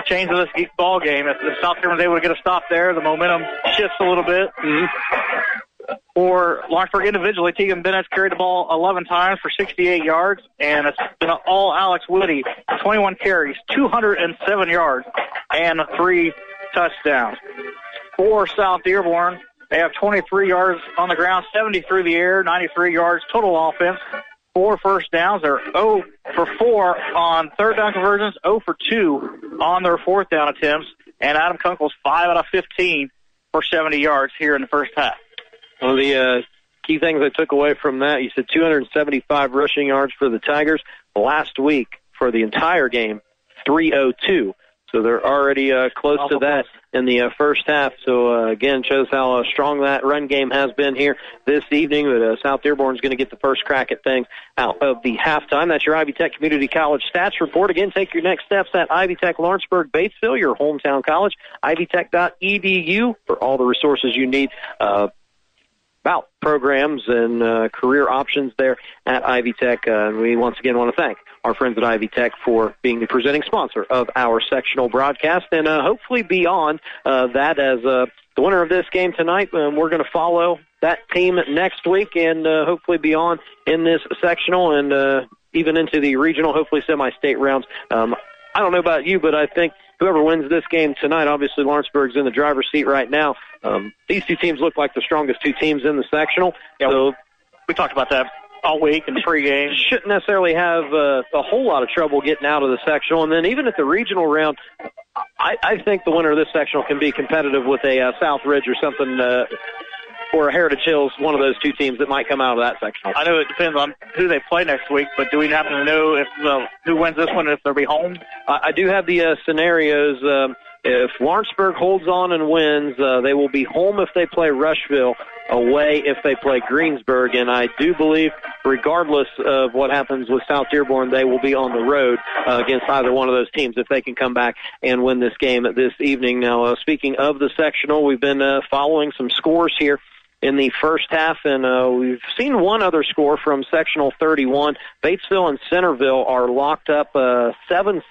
changed 0.06 0.34
this 0.34 0.68
ball 0.78 1.00
game. 1.00 1.28
If, 1.28 1.38
if 1.42 1.58
South 1.62 1.78
Carolina 1.78 1.96
was 1.96 2.04
able 2.04 2.16
to 2.16 2.22
get 2.22 2.32
a 2.32 2.40
stop 2.40 2.64
there, 2.70 2.94
the 2.94 3.02
momentum 3.02 3.44
shifts 3.76 3.96
a 4.00 4.04
little 4.04 4.24
bit. 4.24 4.50
Mm-hmm. 4.64 5.94
For 6.16 6.64
Lawrenceburg 6.70 7.06
individually, 7.06 7.52
Tegan 7.52 7.84
Bennett's 7.84 8.08
carried 8.08 8.32
the 8.32 8.38
ball 8.38 8.68
11 8.72 9.06
times 9.06 9.40
for 9.42 9.52
68 9.52 10.04
yards, 10.04 10.42
and 10.60 10.88
it's 10.88 10.98
been 11.20 11.30
all 11.30 11.74
Alex 11.74 12.06
Whitty, 12.10 12.44
21 12.82 13.16
carries, 13.22 13.56
207 13.72 14.70
yards, 14.70 15.06
and 15.52 15.82
three 15.98 16.34
touchdowns. 16.74 17.38
For 18.18 18.48
South 18.48 18.82
Dearborn, 18.84 19.40
they 19.70 19.78
have 19.78 19.92
23 20.00 20.48
yards 20.48 20.82
on 20.98 21.10
the 21.10 21.16
ground, 21.16 21.46
70 21.54 21.82
through 21.82 22.04
the 22.04 22.16
air, 22.16 22.44
93 22.44 22.94
yards 22.94 23.24
total 23.32 23.70
offense, 23.70 24.00
four 24.54 24.78
first 24.78 25.12
downs. 25.12 25.42
They're 25.42 25.62
0 25.74 26.04
for 26.34 26.46
4 26.58 27.16
on 27.16 27.52
third 27.58 27.76
down 27.76 27.94
conversions, 27.94 28.36
0 28.46 28.62
for 28.64 28.76
2 28.90 29.60
on 29.62 29.84
their 29.84 29.98
fourth 29.98 30.30
down 30.30 30.50
attempts, 30.50 30.88
and 31.20 31.38
Adam 31.38 31.58
Kunkel's 31.58 31.94
5 32.04 32.30
out 32.30 32.38
of 32.38 32.46
15 32.52 33.10
for 33.52 33.62
70 33.62 33.98
yards 33.98 34.34
here 34.38 34.56
in 34.56 34.62
the 34.62 34.68
first 34.68 34.92
half. 34.96 35.16
One 35.80 35.92
of 35.92 35.98
the 35.98 36.16
uh, 36.16 36.42
key 36.86 37.00
things 37.00 37.22
I 37.22 37.30
took 37.30 37.52
away 37.52 37.74
from 37.74 38.00
that, 38.00 38.24
you 38.24 38.30
said 38.36 38.46
275 38.54 39.52
rushing 39.52 39.88
yards 39.88 40.14
for 40.18 40.30
the 40.30 40.40
Tigers. 40.40 40.82
Last 41.16 41.60
week, 41.60 41.88
for 42.18 42.32
the 42.32 42.44
entire 42.44 42.90
game, 42.90 43.22
302. 43.66 44.54
So 44.92 45.02
they're 45.02 45.26
already 45.26 45.72
uh, 45.72 45.90
close 45.96 46.20
to 46.30 46.40
that 46.40 46.66
in 46.96 47.06
the 47.06 47.22
uh, 47.22 47.30
first 47.38 47.64
half. 47.68 47.94
So 48.06 48.34
uh, 48.34 48.52
again, 48.52 48.84
shows 48.84 49.08
how 49.12 49.40
uh, 49.40 49.44
strong 49.44 49.82
that 49.82 50.06
run 50.06 50.28
game 50.28 50.50
has 50.52 50.72
been 50.72 50.96
here 50.96 51.18
this 51.46 51.64
evening. 51.72 52.06
But 52.06 52.22
uh, 52.22 52.36
South 52.42 52.62
is 52.66 52.76
going 52.76 53.12
to 53.12 53.16
get 53.16 53.30
the 53.30 53.38
first 53.38 53.64
crack 53.66 53.92
at 53.92 54.04
things 54.04 54.28
out 54.58 54.82
of 54.82 55.04
the 55.04 55.18
halftime. 55.18 55.68
That's 55.68 55.86
your 55.86 55.96
Ivy 55.96 56.14
Tech 56.14 56.34
Community 56.34 56.68
College 56.68 57.04
stats 57.14 57.40
report. 57.42 57.70
Again, 57.70 57.92
take 57.92 58.14
your 58.14 58.24
next 58.24 58.46
steps 58.46 58.70
at 58.74 58.92
Ivy 58.92 59.16
Tech 59.16 59.38
Lawrenceburg 59.38 59.92
Batesville, 59.92 60.40
your 60.40 60.56
hometown 60.56 61.04
college. 61.04 61.34
IvyTech.edu 61.64 63.16
for 63.28 63.36
all 63.44 63.58
the 63.58 63.66
resources 63.66 64.16
you 64.16 64.28
need. 64.28 64.50
Uh, 64.80 65.10
about 66.06 66.30
programs 66.40 67.02
and 67.08 67.42
uh, 67.42 67.68
career 67.70 68.08
options 68.08 68.54
there 68.60 68.78
at 69.08 69.28
Ivy 69.28 69.54
Tech. 69.54 69.88
Uh, 69.88 70.10
and 70.10 70.18
we 70.18 70.36
once 70.36 70.56
again 70.60 70.78
want 70.78 70.96
to 70.96 71.02
thank 71.02 71.18
our 71.44 71.56
friends 71.56 71.80
at 71.80 71.84
Ivy 71.84 72.08
Tech 72.10 72.34
for 72.46 72.76
being 72.84 73.00
the 73.00 73.08
presenting 73.08 73.42
sponsor 73.42 73.84
of 73.90 74.08
our 74.16 74.40
sectional 74.40 74.88
broadcast, 74.88 75.48
and 75.52 75.68
uh, 75.68 75.82
hopefully 75.82 76.22
beyond 76.22 76.80
uh, 77.06 77.28
that, 77.34 77.58
as 77.58 77.84
uh, 77.84 78.06
the 78.36 78.42
winner 78.42 78.62
of 78.62 78.70
this 78.70 78.86
game 78.92 79.14
tonight, 79.14 79.52
um, 79.54 79.76
we're 79.76 79.90
going 79.90 80.04
to 80.04 80.10
follow 80.12 80.60
that 80.82 81.00
team 81.12 81.40
next 81.50 81.88
week, 81.88 82.16
and 82.16 82.46
uh, 82.46 82.66
hopefully 82.66 83.00
beyond 83.00 83.40
in 83.66 83.84
this 83.84 84.02
sectional 84.22 84.76
and 84.76 85.28
even 85.54 85.76
into 85.78 86.00
the 86.00 86.18
regional, 86.18 86.54
hopefully 86.54 86.84
semi-state 86.86 87.40
rounds. 87.40 87.66
Um, 87.90 88.16
I 88.54 88.60
don't 88.60 88.72
know 88.72 88.80
about 88.80 89.06
you, 89.06 89.20
but 89.20 89.34
I 89.34 89.48
think 89.48 89.74
whoever 90.00 90.22
wins 90.22 90.50
this 90.50 90.64
game 90.70 90.96
tonight, 91.00 91.28
obviously 91.28 91.64
Lawrenceburg's 91.64 92.16
in 92.16 92.26
the 92.26 92.32
driver's 92.32 92.68
seat 92.72 92.86
right 92.86 93.10
now. 93.10 93.36
Um, 93.64 93.94
these 94.08 94.24
two 94.26 94.36
teams 94.36 94.60
look 94.60 94.78
like 94.78 94.94
the 94.94 95.02
strongest 95.02 95.42
two 95.42 95.54
teams 95.60 95.84
in 95.86 95.98
the 95.98 96.06
sectional. 96.12 96.54
Yeah, 96.80 96.90
so 96.90 97.14
we 97.68 97.74
talked 97.74 97.94
about 97.94 98.10
that 98.12 98.28
all 98.64 98.82
week 98.82 99.04
in 99.08 99.16
pregame. 99.16 99.74
Shouldn't 99.90 100.08
necessarily 100.08 100.54
have 100.54 100.86
uh, 100.86 101.24
a 101.34 101.42
whole 101.42 101.66
lot 101.66 101.84
of 101.84 101.90
trouble 101.90 102.22
getting 102.22 102.46
out 102.46 102.64
of 102.64 102.70
the 102.70 102.80
sectional, 102.86 103.24
and 103.24 103.32
then 103.32 103.46
even 103.46 103.68
at 103.68 103.78
the 103.78 103.86
regional 103.86 104.26
round, 104.26 104.58
I, 105.40 105.58
I 105.64 105.82
think 105.82 106.04
the 106.04 106.12
winner 106.12 106.32
of 106.32 106.38
this 106.38 106.48
sectional 106.52 106.84
can 106.84 107.00
be 107.00 107.12
competitive 107.12 107.66
with 107.66 107.84
a 107.84 108.02
uh, 108.02 108.12
South 108.20 108.42
Ridge 108.46 108.68
or 108.68 108.76
something. 108.82 109.20
Uh, 109.20 109.46
or 110.36 110.52
Heritage 110.52 110.84
Hills, 110.86 111.12
one 111.20 111.34
of 111.34 111.40
those 111.40 111.58
two 111.60 111.72
teams 111.74 112.00
that 112.00 112.10
might 112.10 112.28
come 112.28 112.42
out 112.42 112.58
of 112.58 112.64
that 112.64 112.80
sectional. 112.80 113.14
I 113.16 113.24
know 113.24 113.40
it 113.40 113.48
depends 113.48 113.78
on 113.78 113.96
who 114.16 114.28
they 114.28 114.42
play 114.50 114.64
next 114.64 114.92
week, 114.92 115.08
but 115.18 115.32
do 115.32 115.38
we 115.38 115.48
happen 115.48 115.72
to 115.72 115.84
know 115.86 116.16
if 116.16 116.28
uh, 116.46 116.68
who 116.84 116.96
wins 116.96 117.16
this 117.16 117.30
one 117.34 117.48
if 117.48 117.60
they'll 117.64 117.74
be 117.74 117.86
home? 117.86 118.18
I, 118.48 118.60
I 118.64 118.72
do 118.72 118.88
have 118.88 119.06
the 119.06 119.22
uh, 119.22 119.36
scenarios. 119.46 120.22
Um, 120.24 120.56
if 120.84 121.12
Lawrenceburg 121.20 121.76
holds 121.76 122.08
on 122.08 122.32
and 122.32 122.48
wins, 122.48 123.00
uh, 123.00 123.22
they 123.22 123.34
will 123.34 123.50
be 123.50 123.64
home 123.64 124.00
if 124.00 124.10
they 124.14 124.28
play 124.28 124.50
Rushville, 124.50 125.16
away 125.50 126.04
if 126.06 126.18
they 126.24 126.36
play 126.36 126.62
Greensburg. 126.68 127.34
And 127.34 127.50
I 127.50 127.70
do 127.80 127.96
believe, 127.96 128.32
regardless 128.64 129.28
of 129.44 129.74
what 129.74 129.90
happens 129.90 130.30
with 130.30 130.44
South 130.48 130.68
Dearborn, 130.72 131.10
they 131.10 131.24
will 131.24 131.42
be 131.42 131.56
on 131.56 131.72
the 131.72 131.84
road 131.84 132.20
uh, 132.48 132.62
against 132.64 132.88
either 132.88 133.12
one 133.12 133.28
of 133.30 133.34
those 133.34 133.50
teams 133.52 133.76
if 133.78 133.88
they 133.88 134.02
can 134.02 134.14
come 134.14 134.36
back 134.36 134.58
and 134.84 135.04
win 135.04 135.20
this 135.20 135.36
game 135.40 135.64
this 135.76 135.94
evening. 136.00 136.40
Now, 136.40 136.66
uh, 136.66 136.76
speaking 136.82 137.16
of 137.16 137.40
the 137.40 137.50
sectional, 137.58 138.06
we've 138.06 138.22
been 138.22 138.44
uh, 138.44 138.62
following 138.70 139.12
some 139.18 139.32
scores 139.32 139.76
here 139.80 140.00
in 140.46 140.58
the 140.58 140.72
first 140.80 141.08
half, 141.10 141.40
and 141.44 141.66
uh, 141.66 141.90
we've 141.92 142.22
seen 142.38 142.60
one 142.60 142.84
other 142.84 143.04
score 143.04 143.36
from 143.36 143.64
sectional 143.72 144.14
31. 144.20 144.78
Batesville 145.04 145.50
and 145.50 145.60
Centerville 145.72 146.24
are 146.28 146.48
locked 146.48 146.88
up 146.88 147.16
uh, 147.16 147.52
7-7 147.68 148.02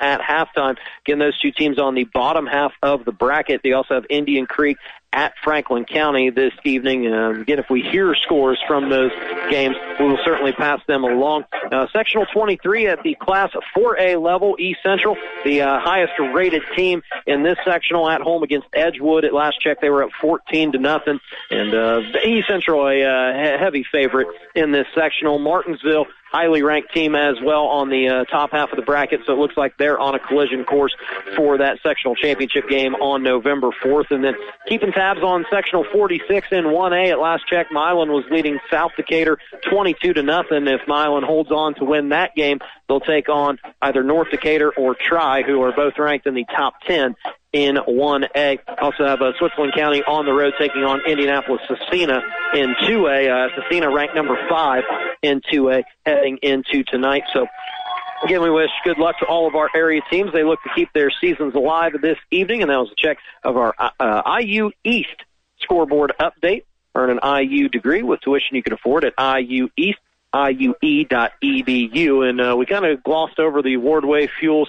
at 0.00 0.22
halftime. 0.22 0.78
Again, 1.04 1.18
those 1.18 1.38
two 1.38 1.52
teams 1.52 1.78
on 1.78 1.94
the 1.94 2.04
bottom 2.04 2.46
half 2.46 2.72
of 2.82 3.04
the 3.04 3.12
bracket. 3.12 3.60
They 3.62 3.72
also 3.72 3.94
have 3.94 4.06
Indian 4.08 4.46
Creek 4.46 4.78
at 5.12 5.34
Franklin 5.42 5.84
County 5.84 6.30
this 6.30 6.52
evening. 6.64 7.06
Uh, 7.06 7.30
again, 7.30 7.58
if 7.58 7.68
we 7.70 7.82
hear 7.82 8.14
scores 8.14 8.58
from 8.66 8.88
those 8.88 9.10
games, 9.50 9.76
we 9.98 10.06
will 10.06 10.18
certainly 10.24 10.52
pass 10.52 10.80
them 10.86 11.04
along. 11.04 11.44
Uh, 11.70 11.86
sectional 11.92 12.26
23 12.26 12.86
at 12.88 13.02
the 13.02 13.14
Class 13.14 13.50
4A 13.76 14.20
level, 14.22 14.56
East 14.58 14.80
Central, 14.82 15.16
the 15.44 15.62
uh, 15.62 15.80
highest 15.80 16.12
rated 16.34 16.62
team 16.76 17.02
in 17.26 17.42
this 17.42 17.58
sectional 17.64 18.08
at 18.08 18.20
home 18.20 18.42
against 18.42 18.68
Edgewood. 18.72 19.24
At 19.24 19.34
last 19.34 19.60
check, 19.60 19.80
they 19.80 19.90
were 19.90 20.04
up 20.04 20.10
14 20.20 20.72
to 20.72 20.78
nothing, 20.78 21.20
and 21.50 21.74
uh, 21.74 22.02
East 22.24 22.48
Central 22.48 22.86
a 22.86 23.02
uh, 23.02 23.58
heavy 23.58 23.84
favorite 23.90 24.28
in 24.54 24.72
this 24.72 24.86
sectional. 24.94 25.38
Martinsville 25.38 26.06
highly 26.32 26.62
ranked 26.62 26.92
team 26.94 27.14
as 27.14 27.36
well 27.42 27.66
on 27.66 27.90
the 27.90 28.08
uh, 28.08 28.24
top 28.24 28.52
half 28.52 28.70
of 28.70 28.76
the 28.76 28.82
bracket, 28.82 29.20
so 29.26 29.34
it 29.34 29.38
looks 29.38 29.56
like 29.56 29.76
they're 29.76 30.00
on 30.00 30.14
a 30.14 30.18
collision 30.18 30.64
course 30.64 30.96
for 31.36 31.58
that 31.58 31.78
sectional 31.82 32.14
championship 32.14 32.68
game 32.68 32.94
on 32.94 33.22
November 33.22 33.70
4th. 33.84 34.10
And 34.10 34.24
then 34.24 34.34
keeping 34.66 34.92
tabs 34.92 35.20
on 35.22 35.44
sectional 35.50 35.84
46 35.92 36.48
in 36.50 36.64
1A 36.64 37.10
at 37.12 37.20
last 37.20 37.46
check, 37.46 37.66
Milan 37.70 38.10
was 38.10 38.24
leading 38.30 38.58
South 38.70 38.92
Decatur 38.96 39.38
22 39.68 40.14
to 40.14 40.22
nothing. 40.22 40.66
If 40.66 40.80
Milan 40.88 41.22
holds 41.22 41.50
on 41.50 41.74
to 41.74 41.84
win 41.84 42.08
that 42.08 42.34
game, 42.34 42.60
they'll 42.88 43.00
take 43.00 43.28
on 43.28 43.58
either 43.82 44.02
North 44.02 44.30
Decatur 44.30 44.72
or 44.76 44.94
Tri, 44.94 45.42
who 45.42 45.60
are 45.62 45.72
both 45.72 45.98
ranked 45.98 46.26
in 46.26 46.34
the 46.34 46.46
top 46.56 46.80
10 46.86 47.14
in 47.52 47.76
1A. 47.76 48.58
Also 48.80 49.06
have 49.06 49.20
uh, 49.20 49.32
Switzerland 49.38 49.72
County 49.74 50.02
on 50.02 50.24
the 50.24 50.32
road 50.32 50.54
taking 50.58 50.84
on 50.84 51.00
Indianapolis 51.06 51.60
Scecina 51.68 52.22
in 52.54 52.74
2A. 52.84 53.28
Uh, 53.28 53.60
Scecina 53.60 53.94
ranked 53.94 54.14
number 54.14 54.38
5 54.48 54.82
in 55.22 55.40
2A 55.52 55.82
heading 56.04 56.38
into 56.42 56.82
tonight. 56.84 57.24
So 57.32 57.46
Again, 58.24 58.40
we 58.40 58.50
wish 58.50 58.70
good 58.84 58.98
luck 58.98 59.18
to 59.18 59.26
all 59.26 59.48
of 59.48 59.56
our 59.56 59.68
area 59.74 60.00
teams. 60.08 60.32
They 60.32 60.44
look 60.44 60.62
to 60.62 60.70
keep 60.76 60.92
their 60.92 61.10
seasons 61.20 61.56
alive 61.56 61.92
this 62.00 62.18
evening, 62.30 62.62
and 62.62 62.70
that 62.70 62.78
was 62.78 62.92
a 62.92 62.94
check 62.96 63.18
of 63.42 63.56
our 63.56 63.74
uh, 63.98 64.38
IU 64.40 64.70
East 64.84 65.08
scoreboard 65.60 66.12
update. 66.20 66.62
Earn 66.94 67.10
an 67.10 67.18
IU 67.24 67.68
degree 67.68 68.04
with 68.04 68.20
tuition 68.20 68.54
you 68.54 68.62
can 68.62 68.74
afford 68.74 69.04
at 69.04 69.14
IU 69.18 69.70
East, 69.76 69.98
IUE.edu. 70.32 72.28
And 72.28 72.40
uh, 72.40 72.54
we 72.56 72.64
kind 72.64 72.84
of 72.84 73.02
glossed 73.02 73.40
over 73.40 73.60
the 73.60 73.76
Wardway 73.78 74.28
Fuels 74.38 74.68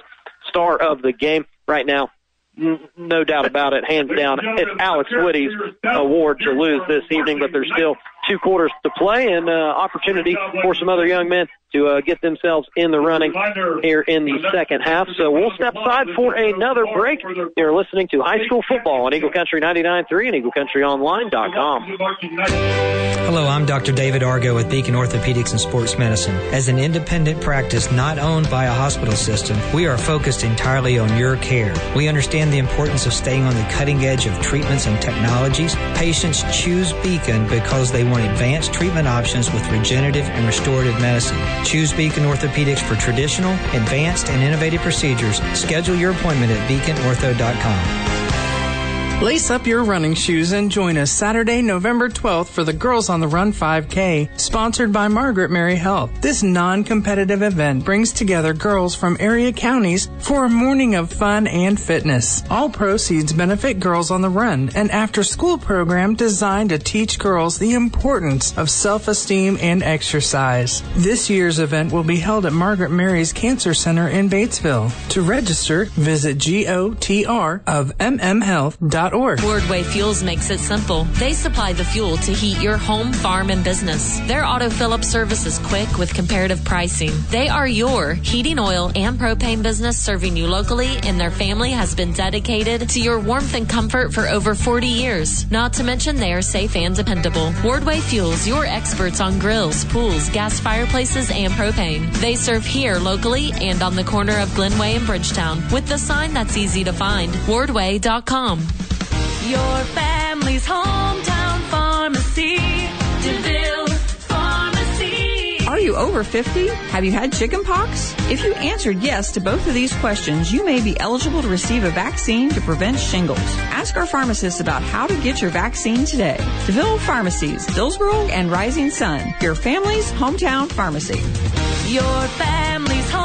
star 0.50 0.76
of 0.76 1.04
the 1.04 1.14
game. 1.14 1.46
Right 1.68 1.86
now, 1.86 2.10
no 2.56 3.24
doubt 3.24 3.46
about 3.46 3.74
it, 3.74 3.84
hands 3.90 4.12
down, 4.16 4.40
it's 4.42 4.72
Alex 4.80 5.10
Whitty's 5.12 5.52
award 5.84 6.40
to 6.40 6.52
lose 6.52 6.82
this 6.88 7.04
evening, 7.12 7.40
but 7.40 7.52
there's 7.52 7.72
still 7.76 7.96
two 8.30 8.40
quarters 8.40 8.72
to 8.84 8.90
play 8.98 9.28
and 9.28 9.50
uh, 9.50 9.52
opportunity 9.52 10.36
for 10.62 10.76
some 10.76 10.90
other 10.90 11.06
young 11.06 11.30
men 11.30 11.48
to 11.74 11.88
uh, 11.88 12.02
get 12.02 12.22
themselves 12.22 12.68
in 12.76 12.92
the 12.92 13.00
running 13.00 13.34
here 13.82 14.02
in 14.02 14.26
the 14.26 14.38
second 14.54 14.82
half. 14.82 15.08
So 15.18 15.32
we'll 15.32 15.52
step 15.56 15.74
aside 15.76 16.08
for 16.16 16.36
another 16.36 16.86
break. 16.94 17.22
You're 17.58 17.74
listening 17.76 18.08
to 18.10 18.22
high 18.22 18.46
school 18.46 18.64
football 18.68 19.06
on 19.06 19.14
Eagle 19.14 19.32
Country 19.32 19.60
99.3 19.60 20.34
and 20.34 20.44
EagleCountryOnline.com. 20.44 21.98
Hello, 23.26 23.48
I'm 23.48 23.66
Dr. 23.66 23.92
David 23.92 24.22
Argo 24.22 24.54
with 24.54 24.70
Beacon 24.70 24.94
Orthopedics 24.94 25.52
and 25.52 25.60
Sports 25.60 25.98
Medicine. 25.98 26.36
As 26.54 26.68
an 26.68 26.78
independent 26.78 27.42
practice 27.42 27.92
not 27.92 28.20
owned 28.20 28.50
by 28.50 28.66
a 28.66 28.74
hospital 28.74 29.16
system, 29.16 29.58
we 29.74 29.88
are 29.88 29.98
focused 29.98 30.44
entirely 30.44 31.00
on 31.00 31.18
your 31.18 31.38
care. 31.38 31.74
We 31.96 32.08
understand 32.08 32.54
the 32.54 32.60
importance 32.60 33.08
of 33.08 33.14
staying 33.14 33.46
on 33.46 33.56
the 33.56 33.64
cutting 33.72 34.06
edge 34.06 34.28
of 34.28 34.40
treatments 34.42 34.86
and 34.86 35.02
technologies. 35.02 35.76
Patients 35.96 36.44
choose 36.56 36.94
Beacon 37.02 37.48
because 37.48 37.92
they 37.92 38.04
advanced 38.22 38.74
treatment 38.74 39.08
options 39.08 39.52
with 39.52 39.68
regenerative 39.72 40.26
and 40.30 40.46
restorative 40.46 41.00
medicine. 41.02 41.38
Choose 41.66 41.92
Beacon 41.92 42.24
Orthopedics 42.24 42.82
for 42.82 42.96
traditional, 42.96 43.54
advanced, 43.74 44.30
and 44.30 44.42
innovative 44.44 44.82
procedures. 44.82 45.42
Schedule 45.54 45.96
your 45.96 46.12
appointment 46.12 46.52
at 46.52 46.70
beaconortho.com. 46.70 48.23
Lace 49.24 49.50
up 49.52 49.66
your 49.66 49.86
running 49.86 50.16
shoes 50.16 50.52
and 50.52 50.70
join 50.70 50.98
us 50.98 51.10
Saturday, 51.10 51.62
November 51.62 52.10
12th 52.10 52.48
for 52.48 52.66
the 52.66 52.74
Girls 52.74 53.08
on 53.08 53.22
the 53.22 53.28
Run 53.30 53.54
5K, 53.54 54.38
sponsored 54.38 54.92
by 54.92 55.08
Margaret 55.08 55.50
Mary 55.50 55.78
Health. 55.78 56.12
This 56.20 56.44
non-competitive 56.44 57.42
event 57.42 57.86
brings 57.86 58.12
together 58.12 58.54
girls 58.54 58.96
from 58.96 59.16
area 59.22 59.54
counties 59.54 60.10
for 60.20 60.44
a 60.44 60.50
morning 60.50 60.96
of 60.96 61.10
fun 61.10 61.48
and 61.48 61.80
fitness. 61.80 62.44
All 62.50 62.70
proceeds 62.70 63.32
benefit 63.32 63.80
Girls 63.80 64.12
on 64.12 64.20
the 64.20 64.30
Run, 64.30 64.70
an 64.76 64.90
after-school 64.90 65.58
program 65.58 66.16
designed 66.16 66.72
to 66.72 66.78
teach 66.78 67.18
girls 67.18 67.58
the 67.58 67.76
importance 67.76 68.54
of 68.58 68.70
self-esteem 68.70 69.58
and 69.62 69.84
exercise. 69.84 70.84
This 70.98 71.30
year's 71.30 71.60
event 71.60 71.94
will 71.94 72.04
be 72.04 72.18
held 72.18 72.46
at 72.46 72.52
Margaret 72.52 72.92
Mary's 72.92 73.32
Cancer 73.32 73.74
Center 73.74 74.10
in 74.10 74.30
Batesville. 74.30 74.92
To 75.12 75.22
register, 75.22 75.86
visit 75.86 76.40
gotr 76.40 77.62
of 77.66 77.98
mmhealth.org 78.00 79.13
wardway.org. 79.14 79.40
Wardway 79.40 79.84
Fuels 79.84 80.24
makes 80.24 80.50
it 80.50 80.60
simple. 80.60 81.06
They 81.14 81.34
supply 81.34 81.74
the 81.74 81.86
fuel 81.86 82.18
to 82.18 82.34
heat 82.34 82.62
your 82.62 82.78
home, 82.78 83.14
farm, 83.14 83.50
and 83.50 83.64
business. 83.64 84.20
Their 84.22 84.46
auto 84.46 84.70
fill 84.70 84.94
up 84.94 85.04
service 85.04 85.46
is 85.46 85.60
quick 85.60 85.98
with 85.98 86.14
comparative 86.14 86.64
pricing. 86.64 87.12
They 87.30 87.48
are 87.48 87.68
your 87.68 88.14
heating 88.14 88.60
oil 88.60 88.92
and 88.96 89.20
propane 89.20 89.64
business 89.64 89.98
serving 89.98 90.38
you 90.38 90.48
locally, 90.48 90.98
and 91.04 91.20
their 91.20 91.32
family 91.32 91.72
has 91.72 91.96
been 91.96 92.14
dedicated 92.14 92.90
to 92.90 93.00
your 93.00 93.20
warmth 93.20 93.56
and 93.56 93.70
comfort 93.70 94.14
for 94.14 94.28
over 94.28 94.56
40 94.56 94.88
years. 94.88 95.50
Not 95.52 95.74
to 95.74 95.84
mention 95.84 96.16
they 96.16 96.34
are 96.34 96.42
safe 96.42 96.76
and 96.76 96.96
dependable. 96.96 97.52
Wardway 97.64 98.00
Fuels, 98.00 98.48
your 98.48 98.66
experts 98.66 99.20
on 99.22 99.40
grills, 99.40 99.86
pools, 99.86 100.30
gas 100.30 100.60
fireplaces, 100.60 101.32
and 101.32 101.54
propane. 101.54 102.12
They 102.16 102.36
serve 102.36 102.66
here 102.66 102.98
locally 102.98 103.52
and 103.54 103.82
on 103.82 103.96
the 103.96 104.04
corner 104.04 104.40
of 104.40 104.50
Glenway 104.50 104.96
and 104.96 105.06
Bridgetown 105.06 105.62
with 105.72 105.88
the 105.88 105.98
sign 105.98 106.34
that's 106.34 106.58
easy 106.58 106.84
to 106.84 106.94
find. 106.94 107.32
Wardway.com. 107.48 108.66
Your 109.46 109.80
family's 109.94 110.66
hometown 110.66 111.60
pharmacy, 111.70 112.56
DeVille 113.22 113.88
Pharmacy. 114.30 115.68
Are 115.68 115.80
you 115.80 115.98
over 115.98 116.24
50? 116.24 116.68
Have 116.68 117.04
you 117.04 117.12
had 117.12 117.34
chicken 117.34 117.62
pox? 117.66 118.16
If 118.30 118.42
you 118.42 118.54
answered 118.54 119.02
yes 119.02 119.34
to 119.34 119.42
both 119.42 119.68
of 119.68 119.74
these 119.74 119.94
questions, 119.98 120.54
you 120.54 120.64
may 120.64 120.82
be 120.82 120.98
eligible 120.98 121.42
to 121.42 121.50
receive 121.50 121.84
a 121.84 121.90
vaccine 121.90 122.52
to 122.52 122.62
prevent 122.62 122.98
shingles. 122.98 123.38
Ask 123.68 123.98
our 123.98 124.06
pharmacists 124.06 124.62
about 124.62 124.82
how 124.82 125.08
to 125.08 125.16
get 125.22 125.42
your 125.42 125.52
vaccine 125.52 126.06
today. 126.06 126.38
DeVille 126.66 127.00
Pharmacies, 127.00 127.66
Dillsboro 127.76 128.28
and 128.30 128.50
Rising 128.50 128.90
Sun, 128.92 129.36
your 129.42 129.56
family's 129.56 130.10
hometown 130.14 130.72
pharmacy. 130.72 131.20
Your 131.92 132.28
family's 132.38 133.12
hometown 133.12 133.23